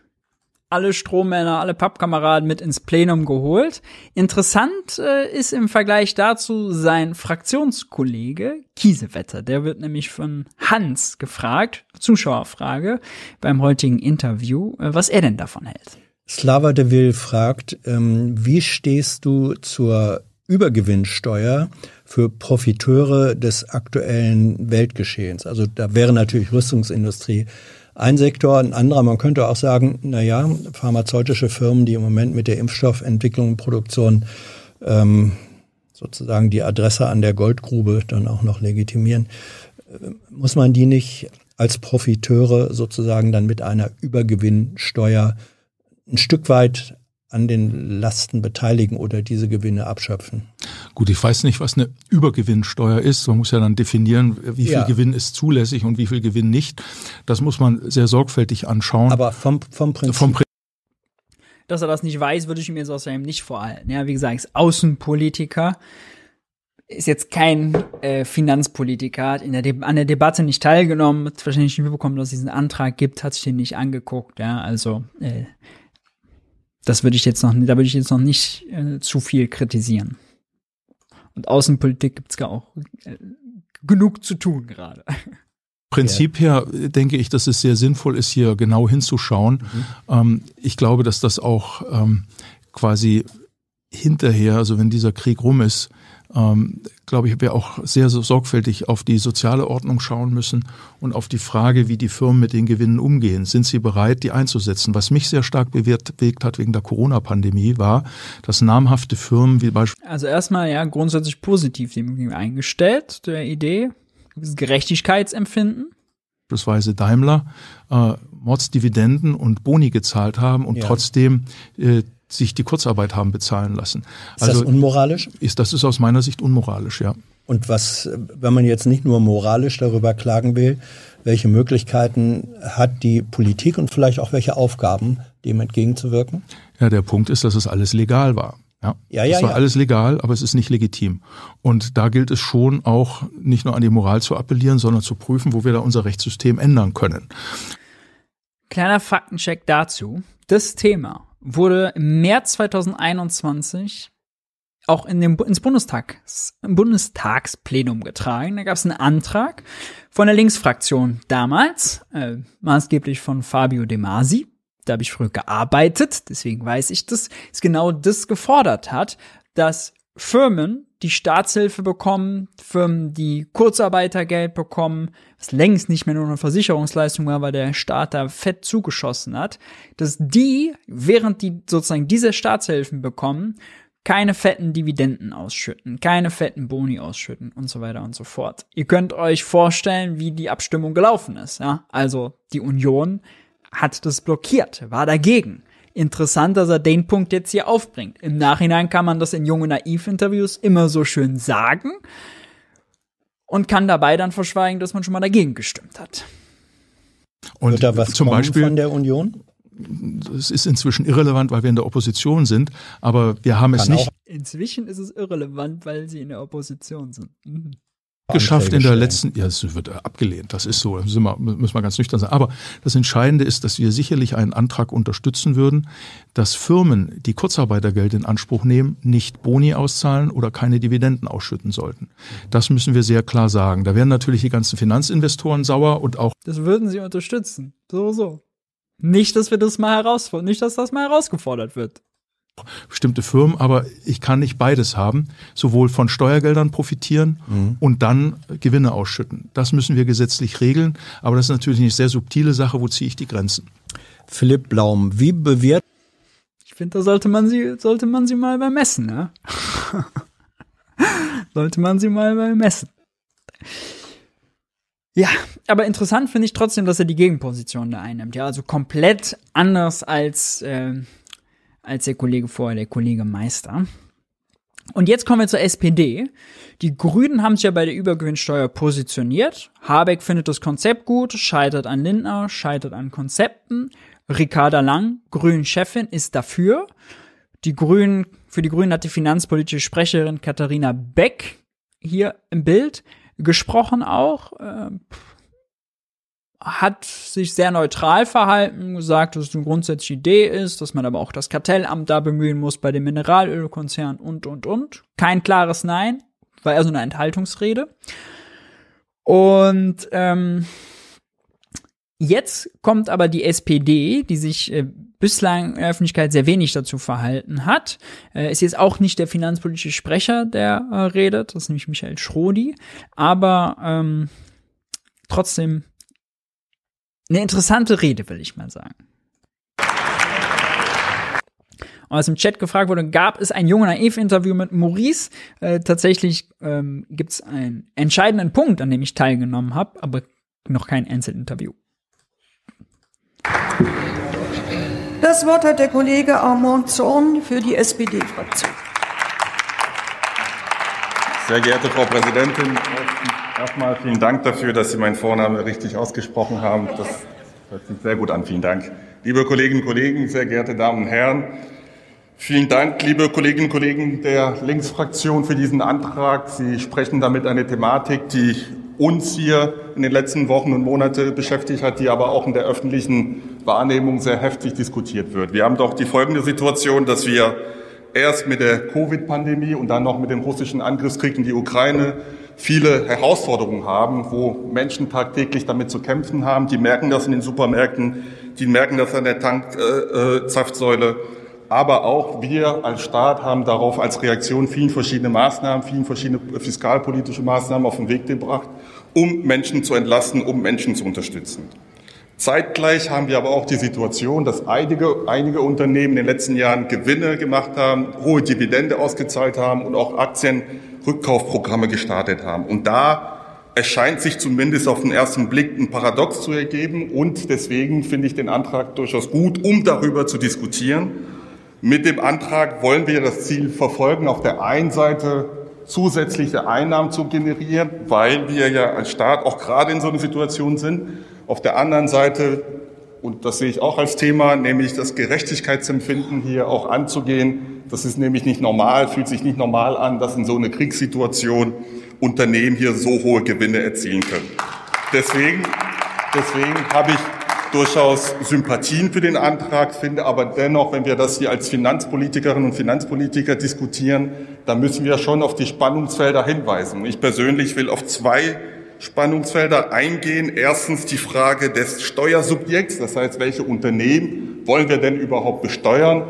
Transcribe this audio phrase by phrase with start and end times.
[0.73, 3.81] alle Strommänner, alle Pappkameraden mit ins Plenum geholt.
[4.15, 9.43] Interessant äh, ist im Vergleich dazu sein Fraktionskollege Kiesewetter.
[9.43, 12.99] Der wird nämlich von Hans gefragt, Zuschauerfrage
[13.39, 15.97] beim heutigen Interview, äh, was er denn davon hält.
[16.27, 21.69] Slava de Vil fragt, ähm, wie stehst du zur Übergewinnsteuer
[22.03, 25.45] für Profiteure des aktuellen Weltgeschehens?
[25.45, 27.45] Also da wäre natürlich Rüstungsindustrie
[27.95, 32.35] ein Sektor, ein anderer, man könnte auch sagen, na ja, pharmazeutische Firmen, die im Moment
[32.35, 34.25] mit der Impfstoffentwicklung und Produktion
[34.81, 35.33] ähm,
[35.93, 39.27] sozusagen die Adresse an der Goldgrube dann auch noch legitimieren,
[39.91, 45.37] äh, muss man die nicht als Profiteure sozusagen dann mit einer Übergewinnsteuer
[46.11, 46.97] ein Stück weit
[47.33, 50.43] an den Lasten beteiligen oder diese Gewinne abschöpfen.
[50.93, 53.27] Gut, ich weiß nicht, was eine Übergewinnsteuer ist.
[53.27, 54.83] Man muss ja dann definieren, wie viel ja.
[54.83, 56.83] Gewinn ist zulässig und wie viel Gewinn nicht.
[57.25, 59.11] Das muss man sehr sorgfältig anschauen.
[59.11, 60.15] Aber vom, vom Prinzip.
[60.15, 60.43] Vom Prinzip
[61.67, 63.89] dass er das nicht weiß, würde ich mir jetzt außerdem nicht vorhalten.
[63.89, 65.77] Ja, wie gesagt, ist Außenpolitiker,
[66.87, 71.77] ist jetzt kein äh, Finanzpolitiker, hat in der an der Debatte nicht teilgenommen, hat wahrscheinlich
[71.77, 74.39] nicht mitbekommen, dass es diesen Antrag gibt, hat sich den nicht angeguckt.
[74.39, 75.45] Ja, also äh,
[76.85, 80.17] das würde ich jetzt noch, da würde ich jetzt noch nicht äh, zu viel kritisieren.
[81.35, 83.17] Und Außenpolitik gibt's gar auch äh,
[83.83, 85.03] genug zu tun gerade.
[85.89, 89.61] Prinzip her denke ich, dass es sehr sinnvoll ist, hier genau hinzuschauen.
[89.61, 89.85] Mhm.
[90.07, 92.25] Ähm, ich glaube, dass das auch ähm,
[92.71, 93.25] quasi
[93.91, 95.89] hinterher, also wenn dieser Krieg rum ist,
[96.35, 100.65] ähm, glaube ich, wir auch sehr so sorgfältig auf die soziale Ordnung schauen müssen
[100.99, 103.45] und auf die Frage, wie die Firmen mit den Gewinnen umgehen.
[103.45, 104.95] Sind sie bereit, die einzusetzen?
[104.95, 108.03] Was mich sehr stark bewegt hat wegen der Corona-Pandemie, war,
[108.41, 110.09] dass namhafte Firmen wie beispielsweise.
[110.09, 113.89] Also erstmal ja grundsätzlich positiv dem eingestellt, der Idee,
[114.35, 115.91] Gerechtigkeitsempfinden
[116.53, 117.45] beispielsweise Daimler
[117.89, 120.85] äh, Mordsdividenden und Boni gezahlt haben und ja.
[120.85, 121.45] trotzdem
[121.77, 124.03] äh, sich die Kurzarbeit haben bezahlen lassen.
[124.37, 125.29] Ist also, das unmoralisch?
[125.39, 127.15] Ist, das ist aus meiner Sicht unmoralisch, ja.
[127.45, 130.79] Und was, wenn man jetzt nicht nur moralisch darüber klagen will,
[131.25, 136.43] welche Möglichkeiten hat die Politik und vielleicht auch welche Aufgaben, dem entgegenzuwirken?
[136.79, 138.57] Ja, der Punkt ist, dass es alles legal war.
[138.81, 139.37] Ja, ja, ja.
[139.37, 139.55] Es war ja.
[139.55, 141.21] alles legal, aber es ist nicht legitim.
[141.61, 145.15] Und da gilt es schon auch nicht nur an die Moral zu appellieren, sondern zu
[145.15, 147.29] prüfen, wo wir da unser Rechtssystem ändern können.
[148.69, 150.23] Kleiner Faktencheck dazu.
[150.47, 154.11] Das Thema wurde im März 2021
[154.87, 158.57] auch in dem, ins Bundestags, Bundestagsplenum getragen.
[158.57, 159.63] Da gab es einen Antrag
[160.09, 164.47] von der Linksfraktion damals, äh, maßgeblich von Fabio De Masi.
[164.85, 169.17] Da habe ich früher gearbeitet, deswegen weiß ich das, ist genau das gefordert hat,
[169.53, 176.37] dass Firmen, die Staatshilfe bekommen, Firmen, die Kurzarbeitergeld bekommen, was längst nicht mehr nur eine
[176.37, 179.57] Versicherungsleistung war, weil der Staat da fett zugeschossen hat,
[179.97, 183.55] dass die, während die sozusagen diese Staatshilfen bekommen,
[184.03, 188.65] keine fetten Dividenden ausschütten, keine fetten Boni ausschütten und so weiter und so fort.
[188.75, 191.85] Ihr könnt euch vorstellen, wie die Abstimmung gelaufen ist, ja?
[191.89, 193.21] Also, die Union
[193.71, 195.63] hat das blockiert, war dagegen.
[195.93, 198.17] Interessant, dass er den Punkt jetzt hier aufbringt.
[198.21, 201.91] Im Nachhinein kann man das in junge Naiv-Interviews immer so schön sagen
[203.45, 206.25] und kann dabei dann verschweigen, dass man schon mal dagegen gestimmt hat.
[207.59, 209.43] Und da was zum Beispiel von der Union?
[210.35, 212.71] Es ist inzwischen irrelevant, weil wir in der Opposition sind,
[213.01, 217.13] aber wir haben es Kann nicht Inzwischen ist es irrelevant, weil sie in der Opposition
[217.13, 217.29] sind.
[217.45, 217.71] Mhm.
[218.31, 218.99] Geschafft in der stellen.
[218.99, 222.19] letzten, ja, es wird abgelehnt, das ist so, da sind wir, müssen wir ganz nüchtern
[222.19, 222.29] sein.
[222.29, 222.49] Aber
[222.83, 225.89] das Entscheidende ist, dass wir sicherlich einen Antrag unterstützen würden,
[226.33, 232.09] dass Firmen, die Kurzarbeitergeld in Anspruch nehmen, nicht Boni auszahlen oder keine Dividenden ausschütten sollten.
[232.49, 233.83] Das müssen wir sehr klar sagen.
[233.83, 237.73] Da werden natürlich die ganzen Finanzinvestoren sauer und auch Das würden sie unterstützen.
[237.91, 238.41] So, so.
[238.99, 242.01] Nicht, dass wir das mal herausfordern, nicht, dass das mal herausgefordert wird.
[242.87, 247.39] Bestimmte Firmen, aber ich kann nicht beides haben, sowohl von Steuergeldern profitieren
[247.79, 249.49] und dann Gewinne ausschütten.
[249.53, 253.07] Das müssen wir gesetzlich regeln, aber das ist natürlich eine sehr subtile Sache, wo ziehe
[253.07, 253.67] ich die Grenzen?
[254.27, 255.89] Philipp Blaum, wie bewertet
[256.65, 259.31] Ich finde, da sollte man sie, sollte man sie mal bemessen, ne?
[261.53, 262.89] sollte man sie mal bemessen.
[265.15, 265.29] Ja,
[265.67, 268.35] aber interessant finde ich trotzdem, dass er die Gegenposition da einnimmt.
[268.35, 270.93] Ja, also komplett anders als, äh,
[271.83, 273.85] als der Kollege vorher, der Kollege Meister.
[274.93, 276.29] Und jetzt kommen wir zur SPD.
[276.81, 279.71] Die Grünen haben sich ja bei der Übergewinnsteuer positioniert.
[279.81, 283.91] Habeck findet das Konzept gut, scheitert an Lindner, scheitert an Konzepten.
[284.29, 286.87] Ricarda Lang, Grünen-Chefin, ist dafür.
[287.63, 291.59] Die Grünen, für die Grünen hat die finanzpolitische Sprecherin Katharina Beck
[291.99, 293.03] hier im Bild
[293.37, 294.59] gesprochen auch.
[294.59, 294.91] Äh,
[296.63, 301.19] hat sich sehr neutral verhalten, gesagt, dass es eine grundsätzliche Idee ist, dass man aber
[301.19, 305.03] auch das Kartellamt da bemühen muss bei dem Mineralölkonzern und, und, und.
[305.17, 306.23] Kein klares Nein,
[306.63, 307.93] war eher so eine Enthaltungsrede.
[309.23, 310.65] Und ähm,
[312.17, 314.85] jetzt kommt aber die SPD, die sich äh,
[315.19, 317.97] bislang in der Öffentlichkeit sehr wenig dazu verhalten hat.
[318.33, 322.17] Äh, ist jetzt auch nicht der finanzpolitische Sprecher, der äh, redet, das ist nämlich Michael
[322.17, 322.75] Schrodi,
[323.15, 324.29] aber ähm,
[325.29, 325.83] trotzdem
[327.29, 328.95] eine interessante Rede, will ich mal sagen.
[332.09, 335.31] Und was im Chat gefragt wurde, gab es ein junge Naiv-Interview mit Maurice.
[335.61, 340.21] Äh, tatsächlich ähm, gibt es einen entscheidenden Punkt, an dem ich teilgenommen habe, aber
[340.67, 341.73] noch kein Einzelinterview.
[345.21, 348.69] Das Wort hat der Kollege Armand Zorn für die SPD-Fraktion.
[351.47, 352.77] Sehr geehrte Frau Präsidentin,
[353.59, 356.87] erstmal vielen Dank dafür, dass Sie meinen Vornamen richtig ausgesprochen haben.
[356.97, 357.07] Das
[357.69, 358.45] hört sich sehr gut an.
[358.45, 358.91] Vielen Dank.
[359.23, 361.45] Liebe Kolleginnen und Kollegen, sehr geehrte Damen und Herren,
[362.35, 366.49] vielen Dank, liebe Kolleginnen und Kollegen der Linksfraktion, für diesen Antrag.
[366.49, 368.55] Sie sprechen damit eine Thematik, die
[368.97, 372.63] uns hier in den letzten Wochen und Monaten beschäftigt hat, die aber auch in der
[372.63, 375.53] öffentlichen Wahrnehmung sehr heftig diskutiert wird.
[375.53, 377.55] Wir haben doch die folgende Situation, dass wir
[378.13, 382.17] erst mit der Covid-Pandemie und dann noch mit dem russischen Angriffskrieg in die Ukraine
[382.55, 386.67] viele Herausforderungen haben, wo Menschen tagtäglich damit zu kämpfen haben.
[386.67, 388.23] Die merken das in den Supermärkten,
[388.59, 391.05] die merken das an der Tanksaftsäule.
[391.05, 391.15] Äh, äh,
[391.69, 397.41] aber auch wir als Staat haben darauf als Reaktion vielen verschiedene Maßnahmen, vielen verschiedene fiskalpolitische
[397.41, 398.69] Maßnahmen auf den Weg gebracht,
[399.15, 401.69] um Menschen zu entlasten, um Menschen zu unterstützen.
[402.37, 406.87] Zeitgleich haben wir aber auch die Situation, dass einige, einige Unternehmen in den letzten Jahren
[406.89, 410.17] Gewinne gemacht haben, hohe Dividende ausgezahlt haben und auch
[411.03, 412.65] Aktienrückkaufprogramme gestartet haben.
[412.65, 413.37] Und da
[413.75, 417.11] erscheint sich zumindest auf den ersten Blick ein Paradox zu ergeben.
[417.11, 421.11] Und deswegen finde ich den Antrag durchaus gut, um darüber zu diskutieren.
[421.81, 425.49] Mit dem Antrag wollen wir das Ziel verfolgen, auf der einen Seite
[425.85, 430.77] zusätzliche Einnahmen zu generieren, weil wir ja als Staat auch gerade in so einer Situation
[430.77, 431.23] sind.
[431.45, 432.63] Auf der anderen Seite,
[433.23, 437.81] und das sehe ich auch als Thema, nämlich das Gerechtigkeitsempfinden hier auch anzugehen.
[437.89, 441.73] Das ist nämlich nicht normal, fühlt sich nicht normal an, dass in so einer Kriegssituation
[442.19, 444.49] Unternehmen hier so hohe Gewinne erzielen können.
[445.13, 445.63] Deswegen,
[446.35, 447.17] deswegen habe ich
[447.71, 452.75] durchaus Sympathien für den Antrag, finde aber dennoch, wenn wir das hier als Finanzpolitikerinnen und
[452.75, 454.31] Finanzpolitiker diskutieren,
[454.65, 457.05] dann müssen wir schon auf die Spannungsfelder hinweisen.
[457.05, 458.57] Ich persönlich will auf zwei
[459.03, 460.49] Spannungsfelder eingehen.
[460.55, 466.23] Erstens die Frage des Steuersubjekts, das heißt, welche Unternehmen wollen wir denn überhaupt besteuern?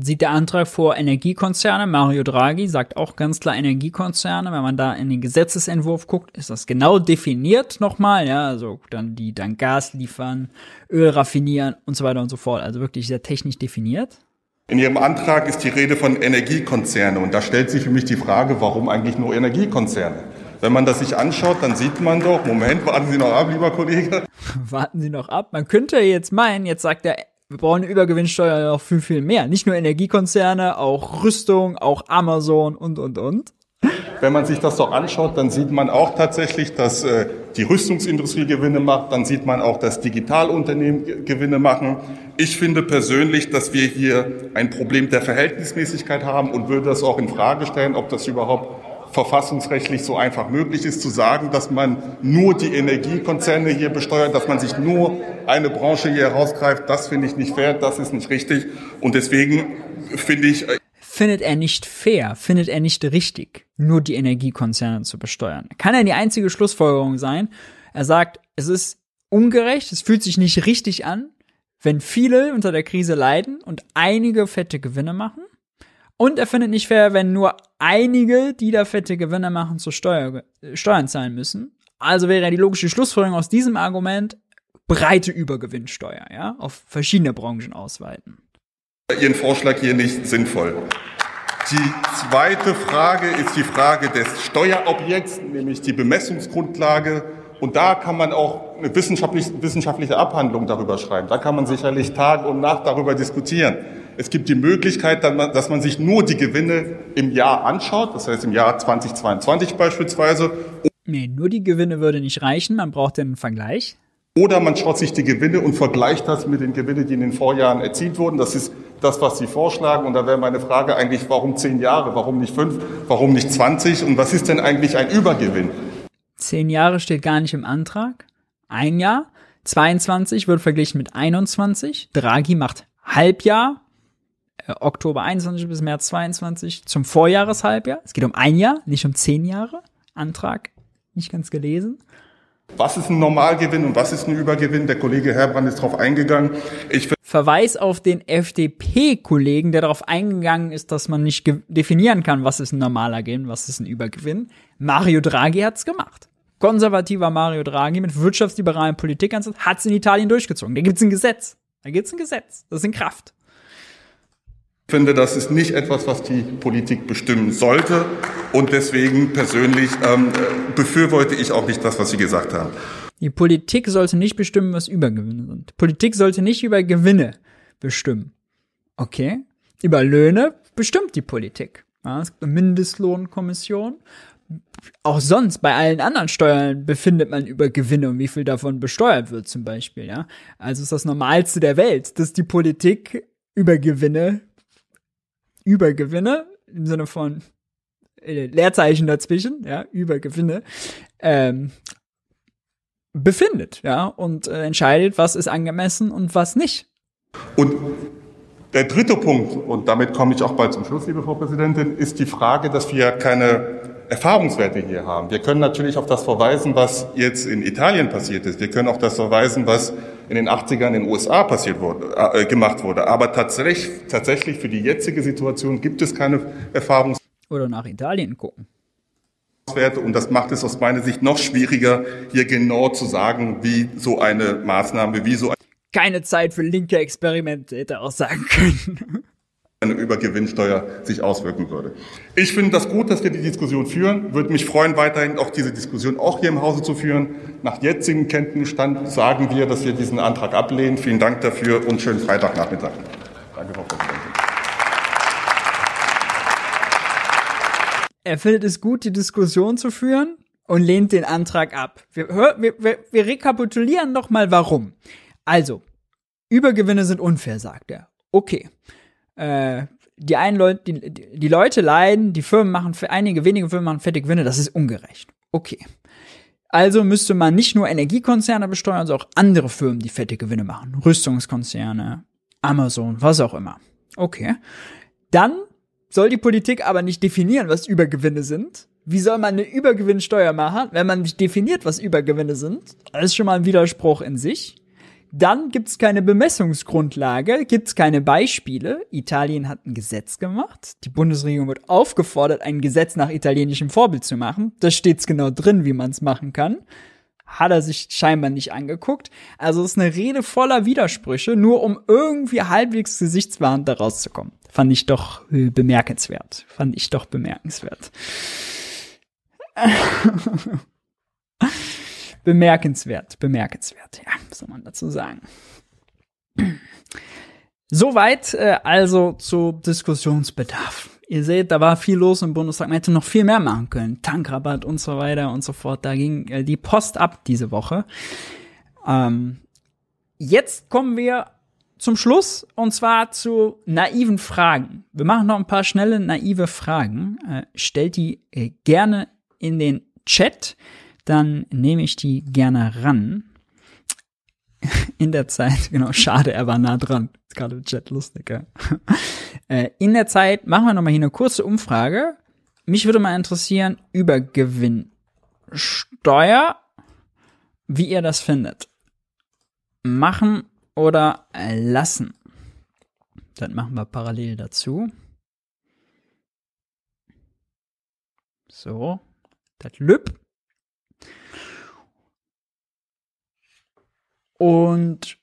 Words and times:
sieht 0.00 0.22
der 0.22 0.30
Antrag 0.30 0.66
vor 0.68 0.96
Energiekonzerne. 0.96 1.86
Mario 1.86 2.22
Draghi 2.22 2.66
sagt 2.66 2.96
auch 2.96 3.14
ganz 3.14 3.40
klar 3.40 3.56
Energiekonzerne. 3.56 4.50
Wenn 4.50 4.62
man 4.62 4.78
da 4.78 4.94
in 4.94 5.10
den 5.10 5.20
Gesetzesentwurf 5.20 6.06
guckt, 6.06 6.34
ist 6.34 6.48
das 6.48 6.66
genau 6.66 6.98
definiert 6.98 7.78
nochmal. 7.78 8.26
Ja, 8.26 8.48
also 8.48 8.80
dann 8.88 9.14
die 9.14 9.34
dann 9.34 9.58
Gas 9.58 9.92
liefern, 9.92 10.48
Öl 10.90 11.10
raffinieren 11.10 11.76
und 11.84 11.94
so 11.94 12.04
weiter 12.04 12.22
und 12.22 12.30
so 12.30 12.38
fort. 12.38 12.62
Also 12.62 12.80
wirklich 12.80 13.06
sehr 13.06 13.22
technisch 13.22 13.58
definiert. 13.58 14.18
In 14.68 14.78
Ihrem 14.78 14.96
Antrag 14.96 15.46
ist 15.46 15.58
die 15.58 15.68
Rede 15.68 15.94
von 15.94 16.16
Energiekonzerne 16.16 17.18
und 17.18 17.34
da 17.34 17.42
stellt 17.42 17.70
sich 17.70 17.82
für 17.84 17.90
mich 17.90 18.06
die 18.06 18.16
Frage, 18.16 18.60
warum 18.60 18.88
eigentlich 18.88 19.18
nur 19.18 19.34
Energiekonzerne? 19.34 20.24
Wenn 20.60 20.72
man 20.72 20.86
das 20.86 21.00
sich 21.00 21.16
anschaut, 21.16 21.58
dann 21.60 21.76
sieht 21.76 22.00
man 22.00 22.20
doch, 22.20 22.44
Moment, 22.44 22.86
warten 22.86 23.10
Sie 23.10 23.18
noch 23.18 23.32
ab, 23.32 23.48
lieber 23.50 23.70
Kollege. 23.70 24.24
warten 24.70 25.00
Sie 25.00 25.10
noch 25.10 25.28
ab. 25.28 25.52
Man 25.52 25.68
könnte 25.68 25.98
jetzt 25.98 26.32
meinen, 26.32 26.66
jetzt 26.66 26.82
sagt 26.82 27.04
der 27.04 27.16
wir 27.48 27.58
brauchen 27.58 27.84
eine 27.84 27.92
Übergewinnsteuer 27.92 28.72
noch 28.72 28.80
viel, 28.80 29.00
viel 29.00 29.22
mehr. 29.22 29.46
Nicht 29.46 29.68
nur 29.68 29.76
Energiekonzerne, 29.76 30.78
auch 30.78 31.22
Rüstung, 31.22 31.78
auch 31.78 32.02
Amazon 32.08 32.74
und, 32.74 32.98
und, 32.98 33.18
und. 33.18 33.52
Wenn 34.20 34.32
man 34.32 34.46
sich 34.46 34.58
das 34.58 34.76
doch 34.76 34.90
anschaut, 34.90 35.36
dann 35.36 35.50
sieht 35.50 35.70
man 35.70 35.88
auch 35.88 36.16
tatsächlich, 36.16 36.74
dass 36.74 37.04
äh, 37.04 37.26
die 37.56 37.62
Rüstungsindustrie 37.62 38.46
Gewinne 38.46 38.80
macht. 38.80 39.12
Dann 39.12 39.24
sieht 39.24 39.46
man 39.46 39.62
auch, 39.62 39.78
dass 39.78 40.00
Digitalunternehmen 40.00 41.24
Gewinne 41.24 41.60
machen. 41.60 41.98
Ich 42.36 42.56
finde 42.56 42.82
persönlich, 42.82 43.50
dass 43.50 43.72
wir 43.72 43.86
hier 43.86 44.50
ein 44.54 44.70
Problem 44.70 45.10
der 45.10 45.22
Verhältnismäßigkeit 45.22 46.24
haben 46.24 46.50
und 46.50 46.68
würde 46.68 46.88
das 46.88 47.04
auch 47.04 47.18
in 47.18 47.28
Frage 47.28 47.66
stellen, 47.66 47.94
ob 47.94 48.08
das 48.08 48.26
überhaupt 48.26 48.85
verfassungsrechtlich 49.16 50.04
so 50.04 50.18
einfach 50.18 50.50
möglich 50.50 50.84
ist, 50.84 51.00
zu 51.00 51.08
sagen, 51.08 51.50
dass 51.50 51.70
man 51.70 52.18
nur 52.20 52.54
die 52.54 52.74
Energiekonzerne 52.74 53.70
hier 53.70 53.88
besteuert, 53.88 54.34
dass 54.34 54.46
man 54.46 54.58
sich 54.58 54.76
nur 54.76 55.22
eine 55.46 55.70
Branche 55.70 56.12
hier 56.12 56.28
herausgreift, 56.28 56.82
das 56.86 57.08
finde 57.08 57.26
ich 57.26 57.34
nicht 57.34 57.54
fair, 57.54 57.72
das 57.72 57.98
ist 57.98 58.12
nicht 58.12 58.28
richtig. 58.28 58.66
Und 59.00 59.14
deswegen 59.14 59.78
finde 60.16 60.48
ich. 60.48 60.68
Äh, 60.68 60.76
findet 61.00 61.40
er 61.40 61.56
nicht 61.56 61.86
fair, 61.86 62.34
findet 62.36 62.68
er 62.68 62.80
nicht 62.80 63.02
richtig, 63.04 63.66
nur 63.78 64.02
die 64.02 64.16
Energiekonzerne 64.16 65.00
zu 65.00 65.18
besteuern. 65.18 65.70
Kann 65.78 65.94
er 65.94 66.04
die 66.04 66.12
einzige 66.12 66.50
Schlussfolgerung 66.50 67.16
sein? 67.16 67.48
Er 67.94 68.04
sagt, 68.04 68.38
es 68.54 68.68
ist 68.68 68.98
ungerecht, 69.30 69.92
es 69.92 70.02
fühlt 70.02 70.22
sich 70.22 70.36
nicht 70.36 70.66
richtig 70.66 71.06
an, 71.06 71.30
wenn 71.80 72.02
viele 72.02 72.52
unter 72.52 72.70
der 72.70 72.82
Krise 72.82 73.14
leiden 73.14 73.62
und 73.64 73.82
einige 73.94 74.46
fette 74.46 74.78
Gewinne 74.78 75.14
machen. 75.14 75.42
Und 76.18 76.38
er 76.38 76.46
findet 76.46 76.70
nicht 76.70 76.88
fair, 76.88 77.12
wenn 77.12 77.32
nur 77.32 77.56
einige, 77.78 78.54
die 78.54 78.70
da 78.70 78.84
fette 78.84 79.16
Gewinne 79.16 79.50
machen, 79.50 79.78
zu 79.78 79.90
Steuer, 79.90 80.42
Steuern 80.74 81.08
zahlen 81.08 81.34
müssen. 81.34 81.76
Also 81.98 82.28
wäre 82.28 82.50
die 82.50 82.56
logische 82.56 82.88
Schlussfolgerung 82.88 83.38
aus 83.38 83.48
diesem 83.48 83.76
Argument 83.76 84.36
breite 84.88 85.30
Übergewinnsteuer, 85.30 86.26
ja, 86.30 86.56
auf 86.58 86.84
verschiedene 86.86 87.32
Branchen 87.32 87.72
ausweiten. 87.72 88.38
Ihren 89.20 89.34
Vorschlag 89.34 89.80
hier 89.80 89.94
nicht 89.94 90.26
sinnvoll. 90.26 90.82
Die 91.70 91.92
zweite 92.14 92.74
Frage 92.74 93.26
ist 93.26 93.56
die 93.56 93.64
Frage 93.64 94.08
des 94.08 94.44
Steuerobjekts, 94.44 95.40
nämlich 95.40 95.80
die 95.80 95.92
Bemessungsgrundlage. 95.92 97.24
Und 97.60 97.74
da 97.74 97.94
kann 97.94 98.16
man 98.16 98.32
auch 98.32 98.76
eine 98.78 98.94
wissenschaftliche, 98.94 99.50
wissenschaftliche 99.62 100.16
Abhandlung 100.16 100.66
darüber 100.66 100.98
schreiben. 100.98 101.26
Da 101.28 101.38
kann 101.38 101.56
man 101.56 101.66
sicherlich 101.66 102.12
Tag 102.12 102.46
und 102.46 102.60
Nacht 102.60 102.86
darüber 102.86 103.14
diskutieren. 103.14 103.78
Es 104.18 104.30
gibt 104.30 104.48
die 104.48 104.54
Möglichkeit, 104.54 105.22
dass 105.24 105.68
man 105.68 105.82
sich 105.82 105.98
nur 105.98 106.24
die 106.24 106.36
Gewinne 106.36 106.96
im 107.14 107.32
Jahr 107.32 107.64
anschaut, 107.64 108.14
das 108.14 108.28
heißt 108.28 108.44
im 108.44 108.52
Jahr 108.52 108.78
2022 108.78 109.74
beispielsweise. 109.74 110.52
Nee, 111.04 111.28
nur 111.28 111.48
die 111.48 111.62
Gewinne 111.62 112.00
würde 112.00 112.20
nicht 112.20 112.40
reichen, 112.42 112.76
man 112.76 112.90
braucht 112.90 113.18
einen 113.18 113.36
Vergleich. 113.36 113.96
Oder 114.38 114.60
man 114.60 114.76
schaut 114.76 114.98
sich 114.98 115.12
die 115.12 115.24
Gewinne 115.24 115.60
und 115.60 115.74
vergleicht 115.74 116.28
das 116.28 116.46
mit 116.46 116.60
den 116.60 116.74
Gewinnen, 116.74 117.06
die 117.06 117.14
in 117.14 117.20
den 117.20 117.32
Vorjahren 117.32 117.80
erzielt 117.80 118.18
wurden. 118.18 118.36
Das 118.36 118.54
ist 118.54 118.70
das, 119.00 119.20
was 119.22 119.38
Sie 119.38 119.46
vorschlagen. 119.46 120.06
Und 120.06 120.12
da 120.12 120.26
wäre 120.26 120.36
meine 120.36 120.60
Frage 120.60 120.94
eigentlich, 120.94 121.22
warum 121.28 121.56
zehn 121.56 121.80
Jahre, 121.80 122.14
warum 122.14 122.38
nicht 122.38 122.54
fünf, 122.54 122.78
warum 123.08 123.32
nicht 123.32 123.50
20? 123.50 124.04
Und 124.04 124.18
was 124.18 124.34
ist 124.34 124.48
denn 124.48 124.60
eigentlich 124.60 124.96
ein 124.98 125.08
Übergewinn? 125.08 125.70
Zehn 126.36 126.68
Jahre 126.68 127.00
steht 127.00 127.22
gar 127.22 127.40
nicht 127.40 127.54
im 127.54 127.64
Antrag. 127.64 128.26
Ein 128.68 129.00
Jahr. 129.00 129.30
22 129.64 130.48
wird 130.48 130.60
verglichen 130.60 130.98
mit 130.98 131.14
21. 131.14 132.10
Draghi 132.12 132.56
macht 132.56 132.86
Halbjahr. 133.04 133.80
Oktober 134.68 135.22
21 135.22 135.68
bis 135.68 135.80
März 135.80 136.06
22 136.06 136.86
zum 136.86 137.04
Vorjahreshalbjahr. 137.04 138.00
Es 138.04 138.12
geht 138.12 138.24
um 138.24 138.34
ein 138.34 138.56
Jahr, 138.56 138.80
nicht 138.86 139.04
um 139.04 139.14
zehn 139.14 139.44
Jahre. 139.44 139.82
Antrag 140.14 140.70
nicht 141.14 141.30
ganz 141.30 141.50
gelesen. 141.50 141.98
Was 142.76 142.96
ist 142.96 143.10
ein 143.10 143.18
Normalgewinn 143.18 143.84
und 143.84 143.96
was 143.96 144.12
ist 144.12 144.26
ein 144.26 144.36
Übergewinn? 144.36 144.86
Der 144.86 144.98
Kollege 144.98 145.32
Herbrand 145.32 145.68
ist 145.68 145.78
darauf 145.78 145.94
eingegangen. 145.94 146.50
Ich 146.90 147.08
Verweis 147.22 147.76
auf 147.76 148.00
den 148.00 148.26
FDP-Kollegen, 148.26 149.72
der 149.72 149.80
darauf 149.80 150.06
eingegangen 150.06 150.70
ist, 150.70 150.92
dass 150.92 151.08
man 151.08 151.22
nicht 151.22 151.44
definieren 151.68 152.22
kann, 152.22 152.44
was 152.44 152.60
ist 152.60 152.72
ein 152.72 152.78
normaler 152.78 153.22
Gewinn, 153.22 153.48
was 153.48 153.68
ist 153.68 153.80
ein 153.80 153.86
Übergewinn. 153.86 154.48
Mario 154.78 155.20
Draghi 155.20 155.60
hat's 155.60 155.84
gemacht. 155.84 156.28
Konservativer 156.60 157.30
Mario 157.30 157.62
Draghi 157.64 158.00
mit 158.00 158.18
wirtschaftsliberalen 158.18 158.96
Politikansatz 158.96 159.56
hat's 159.58 159.86
in 159.86 159.92
Italien 159.92 160.28
durchgezogen. 160.28 160.74
Da 160.74 160.82
gibt's 160.82 161.02
ein 161.02 161.10
Gesetz. 161.10 161.56
Da 161.82 161.90
gibt's 161.90 162.12
ein 162.12 162.18
Gesetz. 162.18 162.64
Das 162.70 162.78
ist 162.78 162.84
in 162.84 162.92
Kraft. 162.92 163.34
Ich 164.88 164.94
finde, 164.94 165.14
das 165.14 165.36
ist 165.36 165.50
nicht 165.50 165.72
etwas, 165.72 166.06
was 166.06 166.22
die 166.22 166.42
Politik 166.42 167.08
bestimmen 167.08 167.50
sollte. 167.50 168.04
Und 168.52 168.72
deswegen 168.72 169.32
persönlich 169.32 169.90
ähm, 170.04 170.28
befürworte 170.76 171.34
ich 171.34 171.50
auch 171.50 171.66
nicht 171.66 171.84
das, 171.84 171.98
was 171.98 172.10
Sie 172.10 172.16
gesagt 172.16 172.52
haben. 172.52 172.70
Die 173.20 173.30
Politik 173.30 173.88
sollte 173.88 174.16
nicht 174.16 174.36
bestimmen, 174.36 174.72
was 174.72 174.86
Übergewinne 174.86 175.44
sind. 175.44 175.76
Politik 175.76 176.14
sollte 176.14 176.40
nicht 176.40 176.62
über 176.62 176.84
Gewinne 176.84 177.32
bestimmen. 177.80 178.32
Okay? 178.96 179.40
Über 179.82 180.04
Löhne 180.04 180.54
bestimmt 180.76 181.16
die 181.16 181.22
Politik. 181.22 181.84
Ja, 182.04 182.20
es 182.20 182.30
gibt 182.30 182.44
eine 182.44 182.52
Mindestlohnkommission. 182.52 183.96
Auch 185.02 185.20
sonst 185.20 185.58
bei 185.58 185.74
allen 185.74 186.00
anderen 186.00 186.28
Steuern 186.28 186.86
befindet 186.86 187.28
man 187.28 187.48
über 187.48 187.70
Gewinne 187.70 188.10
und 188.10 188.20
wie 188.20 188.28
viel 188.28 188.44
davon 188.44 188.78
besteuert 188.78 189.32
wird 189.32 189.48
zum 189.48 189.64
Beispiel. 189.64 190.04
Ja, 190.04 190.28
also 190.58 190.84
ist 190.84 190.92
das 190.92 191.04
Normalste 191.04 191.58
der 191.58 191.76
Welt, 191.76 192.20
dass 192.20 192.32
die 192.32 192.44
Politik 192.44 193.26
über 193.56 193.78
Gewinne 193.78 194.42
Übergewinne 195.66 196.46
im 196.66 196.86
Sinne 196.86 197.06
von 197.06 197.42
äh, 198.22 198.46
Leerzeichen 198.46 199.06
dazwischen, 199.06 199.62
ja, 199.66 199.84
Übergewinne, 199.90 200.62
ähm, 201.18 201.72
befindet, 203.12 203.80
ja, 203.82 204.06
und 204.06 204.46
äh, 204.46 204.62
entscheidet, 204.62 205.18
was 205.18 205.36
ist 205.36 205.48
angemessen 205.48 206.10
und 206.10 206.34
was 206.34 206.54
nicht. 206.56 206.86
Und 207.56 207.74
der 208.72 208.84
dritte 208.84 209.16
Punkt, 209.16 209.56
und 209.56 209.88
damit 209.88 210.12
komme 210.14 210.34
ich 210.34 210.42
auch 210.42 210.52
bald 210.52 210.72
zum 210.72 210.84
Schluss, 210.84 211.06
liebe 211.06 211.22
Frau 211.22 211.34
Präsidentin, 211.34 211.96
ist 211.96 212.18
die 212.18 212.26
Frage, 212.26 212.70
dass 212.70 212.92
wir 212.92 213.12
keine 213.12 213.80
Erfahrungswerte 214.08 214.80
hier 214.80 215.04
haben. 215.04 215.30
Wir 215.30 215.40
können 215.40 215.60
natürlich 215.60 215.96
auf 215.96 216.06
das 216.06 216.22
verweisen, 216.22 216.74
was 216.74 217.06
jetzt 217.16 217.46
in 217.46 217.62
Italien 217.62 218.08
passiert 218.08 218.46
ist. 218.46 218.60
Wir 218.60 218.70
können 218.70 218.88
auf 218.88 218.98
das 218.98 219.16
verweisen, 219.16 219.66
was 219.66 219.92
in 220.28 220.36
den 220.36 220.48
80ern 220.48 220.88
in 220.88 220.92
den 220.94 221.08
USA 221.08 221.44
passiert 221.44 221.80
wurde, 221.80 222.14
äh, 222.34 222.46
gemacht 222.46 222.82
wurde. 222.82 223.06
Aber 223.06 223.32
tatsächlich, 223.32 223.90
tatsächlich 224.08 224.58
für 224.58 224.68
die 224.68 224.80
jetzige 224.80 225.22
Situation 225.22 225.80
gibt 225.80 226.02
es 226.02 226.14
keine 226.14 226.52
Erfahrungs 226.72 227.18
Oder 227.48 227.68
nach 227.68 227.86
Italien 227.86 228.36
gucken. 228.36 228.66
Und 230.02 230.12
das 230.12 230.30
macht 230.30 230.52
es 230.52 230.62
aus 230.62 230.78
meiner 230.78 231.02
Sicht 231.02 231.22
noch 231.22 231.38
schwieriger, 231.38 232.04
hier 232.32 232.44
genau 232.44 232.88
zu 232.90 233.04
sagen, 233.04 233.58
wie 233.62 233.88
so 233.96 234.20
eine 234.20 234.54
Maßnahme, 234.54 235.24
wie 235.24 235.34
so 235.34 235.52
Keine 235.92 236.22
Zeit 236.22 236.54
für 236.54 236.62
linke 236.62 236.98
Experimente 236.98 237.76
hätte 237.76 238.00
auch 238.00 238.12
sagen 238.12 238.46
können 238.48 239.24
eine 239.82 239.92
Übergewinnsteuer 239.92 241.04
sich 241.04 241.22
auswirken 241.22 241.68
würde. 241.68 241.94
Ich 242.34 242.54
finde 242.54 242.70
das 242.70 242.88
gut, 242.88 243.10
dass 243.10 243.22
wir 243.22 243.30
die 243.30 243.42
Diskussion 243.42 243.86
führen. 243.86 244.32
Würde 244.32 244.50
mich 244.50 244.64
freuen, 244.64 244.96
weiterhin 244.96 245.38
auch 245.38 245.50
diese 245.50 245.70
Diskussion 245.70 246.18
auch 246.18 246.40
hier 246.40 246.48
im 246.48 246.62
Hause 246.62 246.82
zu 246.82 246.94
führen. 246.94 247.34
Nach 247.62 247.82
jetzigem 247.82 248.26
Kenntnisstand 248.26 249.10
sagen 249.10 249.50
wir, 249.54 249.66
dass 249.66 249.84
wir 249.84 249.92
diesen 249.92 250.18
Antrag 250.18 250.54
ablehnen. 250.54 250.96
Vielen 250.96 251.18
Dank 251.18 251.42
dafür 251.42 251.86
und 251.86 252.00
schönen 252.00 252.20
Freitagnachmittag. 252.20 252.92
Danke, 253.54 253.74
Frau 253.74 253.82
Präsidentin. 253.82 254.36
er 258.24 258.38
findet 258.38 258.64
es 258.64 258.80
gut, 258.80 259.04
die 259.04 259.12
Diskussion 259.12 259.76
zu 259.76 259.90
führen 259.90 260.36
und 260.64 260.82
lehnt 260.82 261.12
den 261.12 261.24
Antrag 261.24 261.76
ab. 261.76 262.02
Wir, 262.12 262.28
wir, 262.28 262.74
wir, 262.78 262.98
wir 263.12 263.26
rekapitulieren 263.26 264.12
noch 264.12 264.30
mal 264.30 264.50
warum. 264.50 264.94
Also, 265.44 265.82
Übergewinne 266.48 267.04
sind 267.04 267.20
unfair, 267.20 267.60
sagt 267.60 267.90
er. 267.90 268.08
Okay. 268.32 268.68
Äh, 269.36 269.86
die 270.16 270.36
einen 270.36 270.56
Leute, 270.56 270.92
die, 270.92 271.10
die 271.38 271.48
Leute 271.48 271.82
leiden, 271.82 272.32
die 272.32 272.42
Firmen 272.42 272.72
machen, 272.72 272.94
einige 273.08 273.44
wenige 273.44 273.68
Firmen 273.68 273.84
machen 273.84 274.00
fette 274.00 274.22
Gewinne, 274.22 274.44
das 274.44 274.58
ist 274.58 274.68
ungerecht. 274.68 275.30
Okay. 275.52 275.78
Also 276.68 277.04
müsste 277.04 277.34
man 277.34 277.54
nicht 277.54 277.76
nur 277.76 277.88
Energiekonzerne 277.88 278.66
besteuern, 278.68 279.06
sondern 279.06 279.26
auch 279.26 279.30
andere 279.34 279.68
Firmen, 279.68 280.00
die 280.00 280.08
fette 280.08 280.36
Gewinne 280.36 280.64
machen. 280.64 281.00
Rüstungskonzerne, 281.04 282.24
Amazon, 282.62 283.16
was 283.20 283.40
auch 283.40 283.54
immer. 283.54 283.78
Okay. 284.16 284.56
Dann 285.30 285.52
soll 286.08 286.28
die 286.28 286.36
Politik 286.36 286.86
aber 286.86 287.02
nicht 287.02 287.22
definieren, 287.22 287.68
was 287.68 287.86
Übergewinne 287.86 288.42
sind. 288.42 288.88
Wie 289.04 289.20
soll 289.20 289.38
man 289.38 289.54
eine 289.54 289.70
Übergewinnsteuer 289.70 290.52
machen, 290.52 290.88
wenn 290.92 291.06
man 291.06 291.22
nicht 291.22 291.38
definiert, 291.38 291.84
was 291.84 292.00
Übergewinne 292.00 292.56
sind? 292.56 292.96
Das 293.12 293.26
ist 293.26 293.36
schon 293.36 293.46
mal 293.46 293.54
ein 293.54 293.64
Widerspruch 293.64 294.20
in 294.20 294.36
sich. 294.36 294.76
Dann 295.38 295.68
gibt's 295.68 295.98
keine 295.98 296.22
Bemessungsgrundlage, 296.22 297.66
gibt's 297.66 297.94
keine 297.94 298.22
Beispiele. 298.22 299.06
Italien 299.10 299.68
hat 299.68 299.84
ein 299.84 299.92
Gesetz 299.92 300.38
gemacht. 300.38 301.04
Die 301.04 301.10
Bundesregierung 301.10 301.68
wird 301.68 301.90
aufgefordert, 301.90 302.62
ein 302.62 302.80
Gesetz 302.80 303.16
nach 303.16 303.28
italienischem 303.28 303.90
Vorbild 303.90 304.24
zu 304.24 304.38
machen. 304.38 304.72
Da 304.80 304.90
steht's 304.90 305.26
genau 305.26 305.50
drin, 305.50 305.84
wie 305.84 305.92
man's 305.92 306.22
machen 306.22 306.54
kann. 306.54 306.78
Hat 307.44 307.70
er 307.70 307.82
sich 307.82 308.06
scheinbar 308.08 308.48
nicht 308.48 308.72
angeguckt. 308.72 309.30
Also 309.58 309.84
ist 309.84 309.98
eine 309.98 310.14
Rede 310.14 310.42
voller 310.42 310.86
Widersprüche, 310.86 311.54
nur 311.54 311.82
um 311.82 311.98
irgendwie 312.08 312.62
halbwegs 312.62 313.18
gesichtswahrend 313.18 313.86
da 313.86 313.92
rauszukommen. 313.92 314.54
Fand 314.70 314.90
ich 314.90 315.04
doch 315.04 315.42
äh, 315.52 315.68
bemerkenswert. 315.68 316.64
Fand 316.66 316.96
ich 316.96 317.10
doch 317.10 317.26
bemerkenswert. 317.26 318.10
Bemerkenswert, 322.46 323.40
bemerkenswert. 323.40 324.22
Ja, 324.24 324.30
soll 324.52 324.68
man 324.68 324.84
dazu 324.84 325.10
sagen? 325.10 325.40
Soweit 327.90 328.54
äh, 328.54 328.78
also 328.84 329.32
zu 329.32 329.72
Diskussionsbedarf. 329.84 331.10
Ihr 331.26 331.42
seht, 331.42 331.72
da 331.72 331.80
war 331.80 331.96
viel 331.96 332.14
los 332.14 332.42
im 332.42 332.54
Bundestag. 332.54 332.86
Man 332.86 332.94
hätte 332.94 333.10
noch 333.10 333.24
viel 333.24 333.42
mehr 333.42 333.58
machen 333.58 333.90
können. 333.90 334.22
Tankrabatt 334.22 334.84
und 334.84 335.00
so 335.00 335.18
weiter 335.18 335.50
und 335.50 335.64
so 335.64 335.72
fort. 335.72 336.04
Da 336.04 336.14
ging 336.14 336.46
äh, 336.46 336.62
die 336.62 336.76
Post 336.76 337.18
ab 337.18 337.44
diese 337.46 337.72
Woche. 337.72 338.04
Ähm, 339.04 339.56
jetzt 340.38 340.88
kommen 340.88 341.16
wir 341.16 341.46
zum 341.98 342.16
Schluss 342.16 342.64
und 342.76 342.92
zwar 342.92 343.32
zu 343.32 343.82
naiven 343.86 344.38
Fragen. 344.38 345.04
Wir 345.12 345.24
machen 345.24 345.48
noch 345.48 345.56
ein 345.56 345.66
paar 345.66 345.82
schnelle 345.82 346.20
naive 346.20 346.68
Fragen. 346.68 347.38
Äh, 347.50 347.62
stellt 347.74 348.14
die 348.14 348.44
äh, 348.52 348.70
gerne 348.84 349.26
in 349.58 349.80
den 349.80 350.02
Chat 350.26 350.76
dann 351.26 351.66
nehme 351.70 352.02
ich 352.02 352.16
die 352.16 352.42
gerne 352.42 353.02
ran. 353.02 353.44
In 355.18 355.32
der 355.32 355.48
Zeit, 355.48 355.88
genau, 355.90 356.12
schade, 356.12 356.52
er 356.52 356.66
war 356.66 356.78
nah 356.78 356.96
dran. 356.96 357.28
Ist 357.48 357.56
gerade 357.56 357.76
im 357.76 357.84
Chat 357.84 358.08
lustig, 358.10 358.48
ja. 358.48 358.64
Äh, 359.68 359.90
in 359.98 360.14
der 360.14 360.28
Zeit 360.28 360.68
machen 360.68 360.86
wir 360.86 360.94
nochmal 360.94 361.10
hier 361.10 361.18
eine 361.18 361.30
kurze 361.30 361.64
Umfrage. 361.64 362.36
Mich 362.84 363.04
würde 363.04 363.18
mal 363.18 363.34
interessieren 363.34 364.00
über 364.12 364.40
Gewinnsteuer, 364.40 366.76
wie 367.88 368.08
ihr 368.08 368.22
das 368.22 368.38
findet. 368.38 368.88
Machen 370.04 370.70
oder 370.94 371.48
lassen. 371.52 372.34
Das 373.56 373.70
machen 373.70 373.94
wir 373.94 374.04
parallel 374.04 374.54
dazu. 374.54 375.10
So, 378.68 379.18
das 379.78 379.98
Lüb. 379.98 380.45
Und 384.58 385.38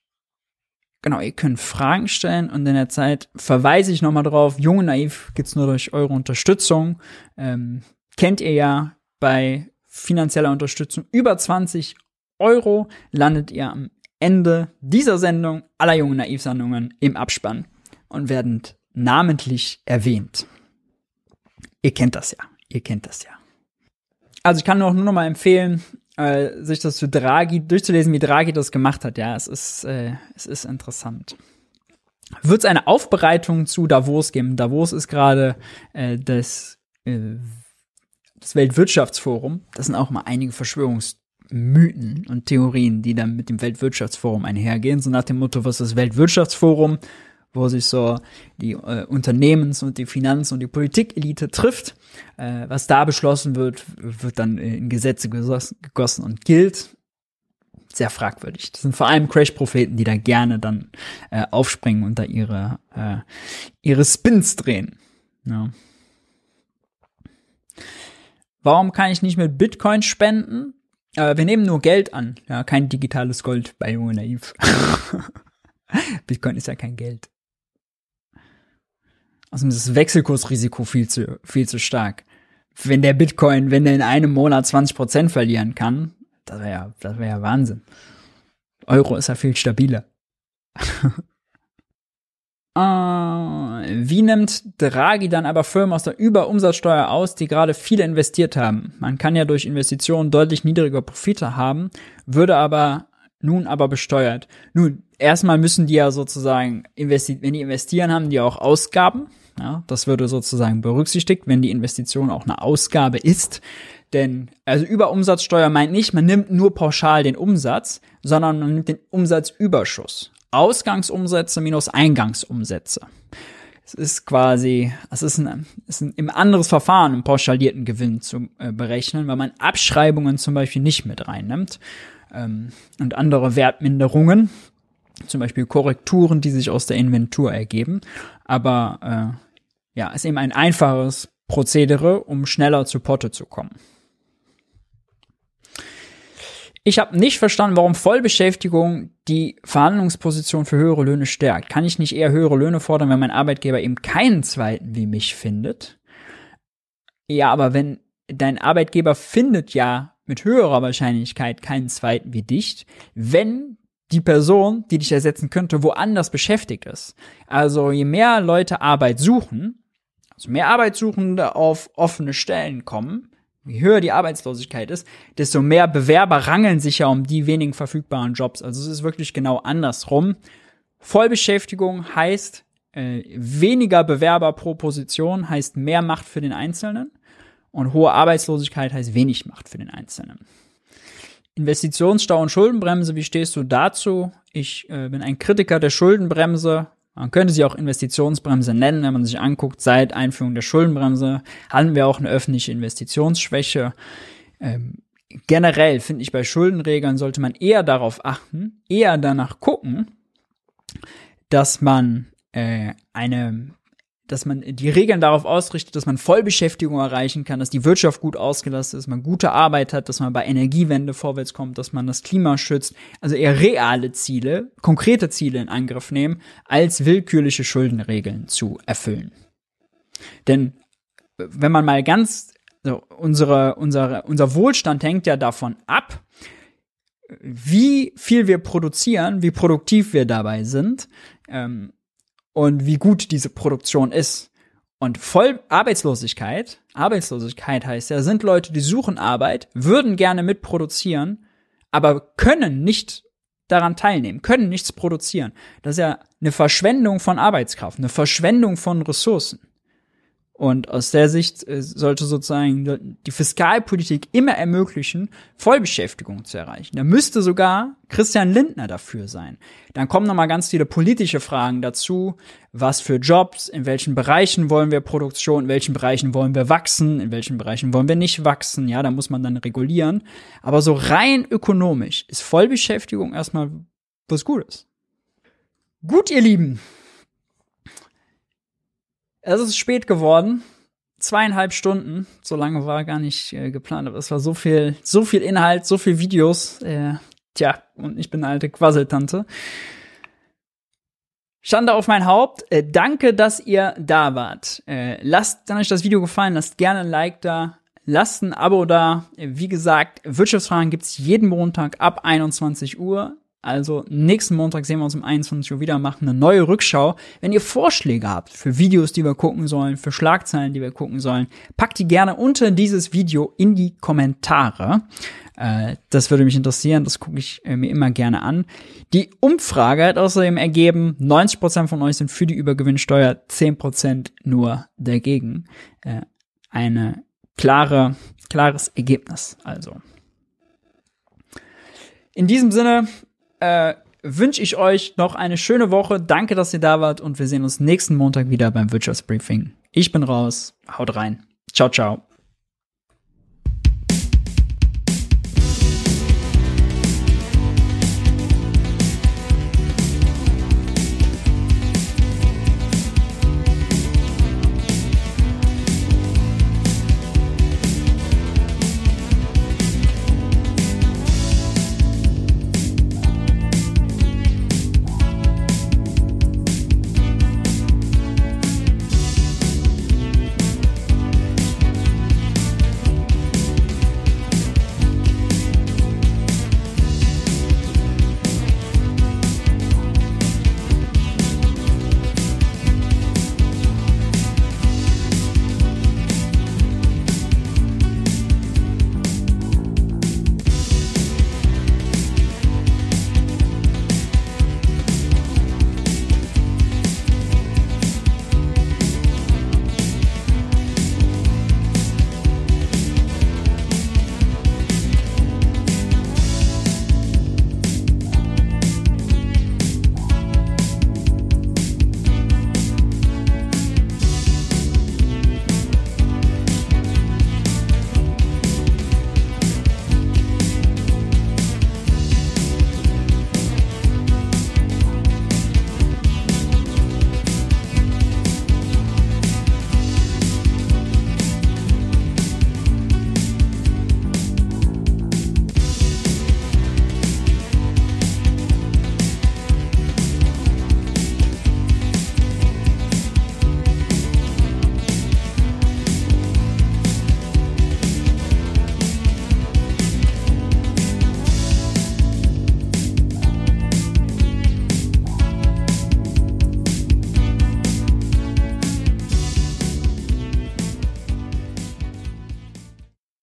genau, 1.02 1.20
ihr 1.20 1.32
könnt 1.32 1.60
Fragen 1.60 2.08
stellen 2.08 2.50
und 2.50 2.66
in 2.66 2.74
der 2.74 2.90
Zeit 2.90 3.30
verweise 3.36 3.92
ich 3.92 4.02
nochmal 4.02 4.24
drauf, 4.24 4.60
Junge 4.60 4.84
Naiv 4.84 5.32
gibt's 5.36 5.56
nur 5.56 5.68
durch 5.68 5.94
eure 5.94 6.14
Unterstützung. 6.14 7.02
Ähm, 7.38 7.82
kennt 8.18 8.42
ihr 8.42 8.54
ja 8.54 8.96
bei 9.20 9.70
finanzieller 9.88 10.52
Unterstützung 10.52 11.06
über 11.12 11.38
20 11.38 11.96
Euro 12.40 12.88
landet 13.12 13.52
ihr 13.52 13.70
am 13.70 13.92
Ende 14.20 14.74
dieser 14.82 15.18
Sendung 15.18 15.64
aller 15.78 15.94
Junge 15.94 16.16
Naiv-Sendungen 16.16 16.94
im 17.00 17.16
Abspann 17.16 17.68
und 18.08 18.30
werden 18.30 18.62
namentlich 18.94 19.82
erwähnt. 19.86 20.48
Ihr 21.82 21.94
kennt 21.94 22.16
das 22.16 22.32
ja. 22.32 22.38
Ihr 22.70 22.82
kennt 22.82 23.06
das 23.06 23.24
ja. 23.24 23.32
Also 24.44 24.60
ich 24.60 24.66
kann 24.66 24.82
auch 24.82 24.94
nur 24.94 25.04
noch 25.04 25.14
mal 25.14 25.28
empfehlen, 25.28 25.84
äh, 26.18 26.64
sich 26.64 26.80
das 26.80 26.98
zu 26.98 27.08
Draghi 27.08 27.60
durchzulesen, 27.60 28.14
wie 28.14 28.20
Draghi 28.20 28.54
das 28.54 28.72
gemacht 28.72 29.06
hat. 29.06 29.18
Ja, 29.18 29.36
es 29.36 29.48
ist, 29.48 29.84
äh, 29.84 30.14
es 30.36 30.46
ist 30.46 30.66
interessant. 30.66 31.36
Wird 32.42 32.60
es 32.60 32.66
eine 32.66 32.88
Aufbereitung 32.88 33.66
zu 33.66 33.88
Davos 33.88 34.32
geben? 34.32 34.56
Davos 34.56 34.94
ist 34.94 35.08
gerade 35.08 35.56
äh, 35.94 36.18
das, 36.18 36.78
äh, 37.06 37.36
das 38.40 38.56
Weltwirtschaftsforum. 38.56 39.62
Das 39.76 39.88
sind 39.88 39.96
auch 39.96 40.10
mal 40.10 40.24
einige 40.26 40.52
Verschwörungsmythen 40.52 42.26
und 42.30 42.46
Theorien, 42.46 43.02
die 43.02 43.14
dann 43.14 43.36
mit 43.36 43.50
dem 43.50 43.62
Weltwirtschaftsforum 43.62 44.46
einhergehen. 44.46 45.00
So 45.00 45.10
nach 45.10 45.24
dem 45.24 45.38
Motto, 45.38 45.66
was 45.66 45.82
ist 45.82 45.92
das 45.92 45.96
Weltwirtschaftsforum? 45.96 46.98
Wo 47.54 47.68
sich 47.70 47.86
so 47.86 48.20
die 48.58 48.72
äh, 48.72 49.06
Unternehmens- 49.06 49.84
und 49.84 49.98
die 49.98 50.06
Finanz- 50.06 50.52
und 50.52 50.60
die 50.60 50.68
Politikelite 50.68 51.50
trifft. 51.50 51.96
Äh, 52.38 52.66
was 52.68 52.88
da 52.88 53.06
beschlossen 53.06 53.56
wird, 53.56 53.86
wird 53.98 54.40
dann 54.40 54.58
in 54.58 54.90
Gesetze 54.90 55.30
gegossen 55.30 56.24
und 56.24 56.44
gilt. 56.46 56.90
Sehr 57.94 58.10
fragwürdig. 58.10 58.72
Das 58.72 58.82
sind 58.82 58.96
vor 58.96 59.08
allem 59.08 59.30
Crash-Propheten, 59.30 59.98
die 59.98 60.04
da 60.04 60.18
gerne 60.18 60.58
dann 60.58 60.90
äh, 61.30 61.46
aufspringen 61.52 62.04
und 62.04 62.18
da 62.18 62.24
ihre, 62.24 62.80
äh, 62.96 63.18
ihre 63.84 64.04
Spins 64.04 64.56
drehen. 64.56 64.98
Ja. 65.46 65.70
Warum 68.64 68.94
kann 68.94 69.12
ich 69.12 69.22
nicht 69.22 69.38
mit 69.38 69.60
Bitcoin 69.60 70.02
spenden? 70.02 70.74
Äh, 71.16 71.38
wir 71.38 71.46
nehmen 71.46 71.66
nur 71.66 71.82
Geld 71.82 72.16
an, 72.16 72.36
ja, 72.48 72.64
kein 72.64 72.90
digitales 72.90 73.44
Gold 73.44 73.78
bei 73.78 73.92
Junge 73.92 74.14
Naiv. 74.14 74.54
Bitcoin 76.26 76.56
ist 76.56 76.68
ja 76.68 76.76
kein 76.76 76.96
Geld. 76.96 77.30
Außerdem 79.54 79.70
ist 79.70 79.88
das 79.88 79.96
Wechselkursrisiko 79.96 80.84
viel 80.84 81.08
zu, 81.08 81.40
viel 81.44 81.70
zu 81.70 81.78
stark. 81.78 82.24
Wenn 82.84 83.04
der 83.04 83.14
Bitcoin, 83.14 83.70
wenn 83.70 83.84
der 83.84 83.94
in 83.94 84.02
einem 84.02 84.34
Monat 84.34 84.66
20% 84.66 85.30
verlieren 85.30 85.76
kann, 85.76 86.14
das 86.46 86.60
wäre 86.60 86.72
ja, 86.72 86.92
das 87.00 87.20
wäre 87.20 87.30
ja 87.30 87.42
Wahnsinn. 87.44 87.84
Euro 88.88 89.16
ist 89.16 89.28
ja 89.28 89.36
viel 89.36 89.56
stabiler. 89.56 90.06
äh, 92.76 92.80
wie 94.10 94.24
nimmt 94.24 94.64
Draghi 94.82 95.30
dann 95.30 95.46
aber 95.46 95.64
Firmen 95.64 95.94
aus 95.94 96.04
der 96.04 96.18
Überumsatzsteuer 96.18 97.10
aus, 97.10 97.36
die 97.36 97.48
gerade 97.48 97.76
viele 97.76 98.04
investiert 98.04 98.58
haben? 98.58 98.96
Man 99.00 99.20
kann 99.20 99.36
ja 99.36 99.46
durch 99.46 99.66
Investitionen 99.66 100.32
deutlich 100.32 100.64
niedriger 100.64 101.04
Profite 101.04 101.56
haben, 101.56 101.92
würde 102.26 102.56
aber 102.56 103.06
nun 103.40 103.68
aber 103.68 103.88
besteuert. 103.88 104.48
Nun, 104.74 105.04
erstmal 105.20 105.60
müssen 105.60 105.86
die 105.86 105.94
ja 105.94 106.10
sozusagen, 106.10 106.86
investi 106.96 107.38
wenn 107.42 107.54
die 107.54 107.62
investieren, 107.62 108.12
haben 108.12 108.32
die 108.32 108.40
auch 108.40 108.58
Ausgaben. 108.58 109.28
Ja, 109.60 109.84
das 109.88 110.08
würde 110.08 110.28
sozusagen 110.28 110.82
berücksichtigt, 110.82 111.44
wenn 111.46 111.62
die 111.62 111.72
Investition 111.72 112.32
auch 112.32 112.44
eine 112.44 112.62
Ausgabe 112.62 113.20
ist. 113.20 113.62
Denn, 114.12 114.50
also 114.66 114.86
Überumsatzsteuer 114.86 115.70
meint 115.70 115.92
nicht, 115.92 116.14
man 116.14 116.26
nimmt 116.26 116.52
nur 116.52 116.74
pauschal 116.74 117.24
den 117.24 117.36
Umsatz, 117.36 118.02
sondern 118.24 118.60
man 118.60 118.74
nimmt 118.74 118.88
den 118.88 119.00
Umsatzüberschuss. 119.10 120.32
Ausgangsumsätze 120.52 121.62
minus 121.62 121.90
Eingangsumsätze. 121.90 123.02
Es 123.86 123.94
ist 123.96 124.26
quasi, 124.26 124.94
es 125.10 125.24
ist 125.24 125.40
ein, 125.40 125.66
es 125.88 126.02
ist 126.02 126.18
ein, 126.18 126.30
anderes 126.30 126.68
Verfahren, 126.68 127.14
einen 127.14 127.24
pauschalierten 127.24 127.86
Gewinn 127.86 128.22
zu 128.22 128.48
äh, 128.58 128.72
berechnen, 128.72 129.28
weil 129.28 129.36
man 129.36 129.52
Abschreibungen 129.60 130.38
zum 130.38 130.54
Beispiel 130.54 130.82
nicht 130.82 131.06
mit 131.06 131.28
reinnimmt 131.28 131.80
ähm, 132.34 132.70
und 133.00 133.16
andere 133.16 133.56
Wertminderungen, 133.56 134.50
zum 135.28 135.40
Beispiel 135.42 135.66
Korrekturen, 135.66 136.40
die 136.40 136.52
sich 136.52 136.70
aus 136.70 136.86
der 136.86 136.98
Inventur 136.98 137.52
ergeben. 137.52 138.02
Aber 138.46 139.36
äh, 139.96 140.00
ja, 140.00 140.12
ist 140.12 140.26
eben 140.26 140.38
ein 140.38 140.52
einfaches 140.52 141.30
Prozedere, 141.48 142.24
um 142.24 142.46
schneller 142.46 142.86
zu 142.86 143.00
Potte 143.00 143.32
zu 143.32 143.46
kommen. 143.46 143.72
Ich 146.86 147.00
habe 147.00 147.18
nicht 147.18 147.40
verstanden, 147.40 147.78
warum 147.78 147.96
Vollbeschäftigung 147.96 149.12
die 149.30 149.58
Verhandlungsposition 149.64 150.66
für 150.66 150.76
höhere 150.76 151.04
Löhne 151.04 151.26
stärkt. 151.26 151.70
Kann 151.70 151.86
ich 151.86 151.98
nicht 151.98 152.14
eher 152.14 152.32
höhere 152.32 152.58
Löhne 152.58 152.82
fordern, 152.82 153.10
wenn 153.10 153.20
mein 153.20 153.32
Arbeitgeber 153.32 153.80
eben 153.80 153.96
keinen 153.96 154.44
zweiten 154.44 154.94
wie 154.94 155.06
mich 155.06 155.34
findet? 155.34 155.98
Ja, 157.28 157.52
aber 157.52 157.74
wenn 157.74 158.00
dein 158.28 158.58
Arbeitgeber 158.58 159.16
findet 159.16 159.74
ja 159.74 160.16
mit 160.26 160.44
höherer 160.44 160.82
Wahrscheinlichkeit 160.82 161.62
keinen 161.62 161.88
zweiten 161.88 162.34
wie 162.34 162.44
dich, 162.44 162.86
wenn 163.16 163.78
die 164.14 164.22
Person, 164.22 164.86
die 164.90 165.00
dich 165.00 165.12
ersetzen 165.12 165.50
könnte, 165.50 165.84
woanders 165.84 166.30
beschäftigt 166.30 166.86
ist. 166.86 167.16
Also 167.48 167.92
je 167.92 168.06
mehr 168.06 168.42
Leute 168.42 168.82
Arbeit 168.82 169.20
suchen, 169.20 169.84
also 170.34 170.50
mehr 170.50 170.68
Arbeitssuchende 170.68 171.56
auf 171.56 171.90
offene 171.96 172.34
Stellen 172.34 172.86
kommen, 172.86 173.30
je 173.66 173.82
höher 173.82 174.02
die 174.02 174.12
Arbeitslosigkeit 174.12 174.92
ist, 174.92 175.08
desto 175.38 175.62
mehr 175.62 175.88
Bewerber 175.88 176.38
rangeln 176.38 176.80
sich 176.80 177.00
ja 177.00 177.08
um 177.08 177.26
die 177.26 177.48
wenigen 177.48 177.74
verfügbaren 177.74 178.34
Jobs. 178.34 178.62
Also 178.62 178.82
es 178.82 178.88
ist 178.88 179.04
wirklich 179.04 179.34
genau 179.34 179.58
andersrum. 179.58 180.36
Vollbeschäftigung 181.00 182.16
heißt 182.16 182.66
äh, 182.94 183.24
weniger 183.36 184.04
Bewerber 184.04 184.54
pro 184.54 184.76
Position, 184.76 185.50
heißt 185.50 185.78
mehr 185.78 186.02
Macht 186.02 186.26
für 186.26 186.42
den 186.42 186.54
Einzelnen. 186.54 187.12
Und 187.72 187.94
hohe 187.94 188.12
Arbeitslosigkeit 188.12 188.94
heißt 188.94 189.16
wenig 189.16 189.48
Macht 189.48 189.68
für 189.68 189.80
den 189.80 189.90
Einzelnen. 189.90 190.40
Investitionsstau 191.56 192.42
und 192.42 192.50
Schuldenbremse, 192.50 193.16
wie 193.16 193.24
stehst 193.24 193.56
du 193.56 193.64
dazu? 193.64 194.32
Ich 194.52 194.90
äh, 194.90 195.10
bin 195.10 195.22
ein 195.22 195.38
Kritiker 195.38 195.80
der 195.80 195.90
Schuldenbremse. 195.90 196.88
Man 197.16 197.30
könnte 197.30 197.54
sie 197.54 197.64
auch 197.64 197.76
Investitionsbremse 197.76 198.74
nennen, 198.74 199.04
wenn 199.04 199.14
man 199.14 199.26
sich 199.26 199.40
anguckt, 199.40 199.82
seit 199.82 200.14
Einführung 200.14 200.56
der 200.56 200.64
Schuldenbremse 200.64 201.44
hatten 201.70 201.94
wir 201.94 202.08
auch 202.08 202.20
eine 202.20 202.30
öffentliche 202.30 202.72
Investitionsschwäche. 202.72 203.94
Ähm, 204.60 204.96
generell 205.46 206.00
finde 206.00 206.24
ich, 206.24 206.32
bei 206.32 206.44
Schuldenregeln 206.44 207.18
sollte 207.18 207.40
man 207.40 207.54
eher 207.54 207.84
darauf 207.84 208.26
achten, 208.26 208.82
eher 208.90 209.20
danach 209.20 209.60
gucken, 209.60 210.12
dass 211.50 211.82
man 211.82 212.28
äh, 212.52 212.94
eine 213.14 213.70
dass 214.28 214.46
man 214.46 214.62
die 214.62 214.90
Regeln 214.90 215.20
darauf 215.20 215.44
ausrichtet, 215.44 215.96
dass 215.96 216.06
man 216.06 216.18
Vollbeschäftigung 216.18 216.98
erreichen 216.98 217.44
kann, 217.44 217.60
dass 217.60 217.70
die 217.70 217.84
Wirtschaft 217.84 218.22
gut 218.22 218.38
ausgelastet 218.38 219.00
ist, 219.00 219.06
dass 219.06 219.10
man 219.10 219.24
gute 219.24 219.52
Arbeit 219.52 219.92
hat, 219.92 220.08
dass 220.08 220.20
man 220.20 220.32
bei 220.32 220.46
Energiewende 220.46 221.14
vorwärts 221.14 221.54
kommt, 221.54 221.78
dass 221.78 221.92
man 221.92 222.08
das 222.08 222.24
Klima 222.24 222.58
schützt. 222.58 222.96
Also 223.20 223.36
eher 223.36 223.60
reale 223.60 224.14
Ziele, 224.14 224.72
konkrete 224.82 225.30
Ziele 225.30 225.60
in 225.60 225.70
Angriff 225.70 226.12
nehmen, 226.12 226.42
als 226.66 227.06
willkürliche 227.06 227.66
Schuldenregeln 227.66 228.48
zu 228.48 228.80
erfüllen. 228.86 229.34
Denn 230.48 230.74
wenn 231.38 231.72
man 231.72 231.84
mal 231.84 232.04
ganz, 232.04 232.54
also 232.84 233.02
unsere, 233.18 233.76
unsere, 233.76 234.24
unser 234.24 234.56
Wohlstand 234.56 235.04
hängt 235.04 235.28
ja 235.28 235.36
davon 235.36 235.76
ab, 235.86 236.24
wie 237.42 238.14
viel 238.16 238.48
wir 238.48 238.60
produzieren, 238.60 239.42
wie 239.42 239.52
produktiv 239.52 240.14
wir 240.14 240.26
dabei 240.26 240.64
sind. 240.64 241.10
Ähm, 241.48 241.94
und 242.54 242.86
wie 242.86 242.98
gut 242.98 243.32
diese 243.32 243.50
Produktion 243.50 244.12
ist. 244.12 244.52
Und 245.00 245.18
voll 245.18 245.60
Arbeitslosigkeit, 245.68 246.80
Arbeitslosigkeit 246.94 247.86
heißt 247.86 248.10
ja, 248.10 248.22
sind 248.22 248.42
Leute, 248.44 248.72
die 248.72 248.80
suchen 248.80 249.18
Arbeit, 249.18 249.68
würden 249.74 250.16
gerne 250.16 250.44
mitproduzieren, 250.44 251.46
aber 251.92 252.22
können 252.38 252.84
nicht 252.84 253.24
daran 253.68 253.96
teilnehmen, 253.96 254.42
können 254.42 254.70
nichts 254.70 254.94
produzieren. 254.94 255.52
Das 255.82 255.96
ist 255.96 256.00
ja 256.00 256.20
eine 256.40 256.52
Verschwendung 256.52 257.20
von 257.20 257.40
Arbeitskraft, 257.40 257.98
eine 257.98 258.10
Verschwendung 258.10 258.78
von 258.78 259.02
Ressourcen. 259.02 259.60
Und 260.64 260.88
aus 260.88 261.12
der 261.12 261.28
Sicht 261.28 261.68
äh, 261.68 261.82
sollte 261.82 262.24
sozusagen 262.24 263.18
die 263.28 263.32
Fiskalpolitik 263.32 264.30
immer 264.32 264.54
ermöglichen, 264.54 265.30
Vollbeschäftigung 265.58 266.46
zu 266.46 266.58
erreichen. 266.58 266.96
Da 266.96 267.04
müsste 267.04 267.42
sogar 267.42 267.98
Christian 268.08 268.54
Lindner 268.54 268.88
dafür 268.88 269.28
sein. 269.28 269.58
Dann 269.94 270.08
kommen 270.08 270.26
nochmal 270.26 270.48
ganz 270.48 270.70
viele 270.70 270.86
politische 270.86 271.42
Fragen 271.42 271.82
dazu. 271.82 272.38
Was 272.72 273.02
für 273.02 273.16
Jobs, 273.18 273.68
in 273.68 273.86
welchen 273.86 274.16
Bereichen 274.16 274.70
wollen 274.70 274.90
wir 274.90 275.02
Produktion, 275.02 275.64
in 275.64 275.68
welchen 275.68 275.94
Bereichen 275.94 276.34
wollen 276.34 276.56
wir 276.56 276.70
wachsen, 276.70 277.20
in 277.20 277.34
welchen 277.34 277.58
Bereichen 277.58 277.94
wollen 277.94 278.08
wir 278.08 278.16
nicht 278.16 278.46
wachsen. 278.46 278.88
Ja, 278.88 279.04
da 279.04 279.12
muss 279.12 279.30
man 279.30 279.44
dann 279.44 279.58
regulieren. 279.58 280.24
Aber 280.62 280.82
so 280.82 280.94
rein 280.94 281.46
ökonomisch 281.52 282.24
ist 282.30 282.42
Vollbeschäftigung 282.42 283.34
erstmal 283.34 283.70
was 284.30 284.46
Gutes. 284.46 284.88
Gut, 286.08 286.32
ihr 286.32 286.40
Lieben. 286.40 286.80
Es 289.46 289.60
ist 289.60 289.78
spät 289.78 290.08
geworden. 290.08 290.64
Zweieinhalb 291.20 291.74
Stunden. 291.74 292.28
So 292.42 292.56
lange 292.56 292.86
war 292.86 293.04
gar 293.04 293.20
nicht 293.20 293.54
äh, 293.54 293.72
geplant, 293.72 294.08
aber 294.08 294.18
es 294.18 294.32
war 294.32 294.40
so 294.40 294.54
viel, 294.54 294.96
so 295.04 295.26
viel 295.26 295.42
Inhalt, 295.42 295.86
so 295.86 295.98
viel 295.98 296.18
Videos. 296.18 296.82
Äh, 296.82 297.16
tja, 297.54 297.84
und 297.96 298.18
ich 298.18 298.30
bin 298.30 298.44
eine 298.44 298.54
alte 298.54 298.70
Quasseltante. 298.70 299.46
Schande 301.62 301.94
auf 301.94 302.08
mein 302.08 302.26
Haupt. 302.26 302.64
Äh, 302.72 302.84
danke, 302.90 303.34
dass 303.34 303.60
ihr 303.60 303.94
da 304.00 304.34
wart. 304.34 304.82
Äh, 304.88 305.22
lasst, 305.22 305.68
wenn 305.68 305.78
euch 305.78 305.90
das 305.90 306.06
Video 306.06 306.22
gefallen, 306.22 306.54
lasst 306.54 306.78
gerne 306.78 307.02
ein 307.02 307.10
Like 307.10 307.42
da. 307.42 307.78
Lasst 308.06 308.44
ein 308.44 308.54
Abo 308.54 308.86
da. 308.86 309.26
Wie 309.38 309.70
gesagt, 309.70 310.22
Wirtschaftsfragen 310.24 310.90
gibt's 310.90 311.18
jeden 311.18 311.48
Montag 311.48 312.00
ab 312.00 312.22
21 312.24 313.00
Uhr. 313.00 313.38
Also 313.64 314.04
nächsten 314.10 314.58
Montag 314.58 314.86
sehen 314.86 315.00
wir 315.00 315.06
uns 315.06 315.16
um 315.16 315.24
21 315.24 315.72
Uhr 315.72 315.80
wieder, 315.80 315.98
machen 315.98 316.28
eine 316.28 316.38
neue 316.38 316.68
Rückschau. 316.68 317.16
Wenn 317.40 317.54
ihr 317.54 317.62
Vorschläge 317.62 318.28
habt 318.28 318.50
für 318.50 318.78
Videos, 318.78 319.14
die 319.14 319.24
wir 319.24 319.36
gucken 319.36 319.70
sollen, 319.70 319.96
für 319.96 320.12
Schlagzeilen, 320.12 320.74
die 320.74 320.82
wir 320.82 320.92
gucken 320.92 321.22
sollen, 321.22 321.48
packt 321.78 321.98
die 321.98 322.08
gerne 322.08 322.36
unter 322.36 322.72
dieses 322.72 323.14
Video 323.14 323.54
in 323.58 323.74
die 323.74 323.96
Kommentare. 323.96 325.04
Äh, 325.56 325.96
das 326.10 326.30
würde 326.30 326.44
mich 326.44 326.58
interessieren, 326.58 327.06
das 327.06 327.22
gucke 327.22 327.40
ich 327.40 327.62
äh, 327.64 327.78
mir 327.78 327.90
immer 327.90 328.12
gerne 328.12 328.42
an. 328.42 328.66
Die 329.14 329.30
Umfrage 329.40 330.04
hat 330.04 330.18
außerdem 330.18 330.58
ergeben, 330.58 331.16
90% 331.22 331.88
von 331.88 332.02
euch 332.02 332.18
sind 332.18 332.32
für 332.32 332.46
die 332.46 332.56
Übergewinnsteuer, 332.56 333.44
10% 333.50 334.32
nur 334.44 334.88
dagegen. 334.98 335.70
Äh, 336.02 336.24
eine 336.70 337.24
klare, 337.56 338.18
klares 338.50 338.90
Ergebnis 338.90 339.56
also. 339.64 339.96
In 342.36 342.48
diesem 342.48 342.72
Sinne, 342.72 343.08
äh, 343.64 343.96
wünsche 344.24 344.62
ich 344.62 344.76
euch 344.76 345.16
noch 345.18 345.36
eine 345.36 345.58
schöne 345.58 345.92
Woche. 345.92 346.20
Danke, 346.20 346.56
dass 346.56 346.74
ihr 346.74 346.80
da 346.80 347.00
wart 347.00 347.22
und 347.22 347.40
wir 347.40 347.48
sehen 347.48 347.64
uns 347.64 347.80
nächsten 347.80 348.16
Montag 348.16 348.50
wieder 348.50 348.72
beim 348.72 348.92
Wirtschaftsbriefing. 348.92 349.72
Ich 349.92 350.12
bin 350.12 350.24
raus. 350.24 350.74
Haut 350.98 351.16
rein. 351.16 351.44
Ciao, 351.72 351.90
ciao. 351.90 352.33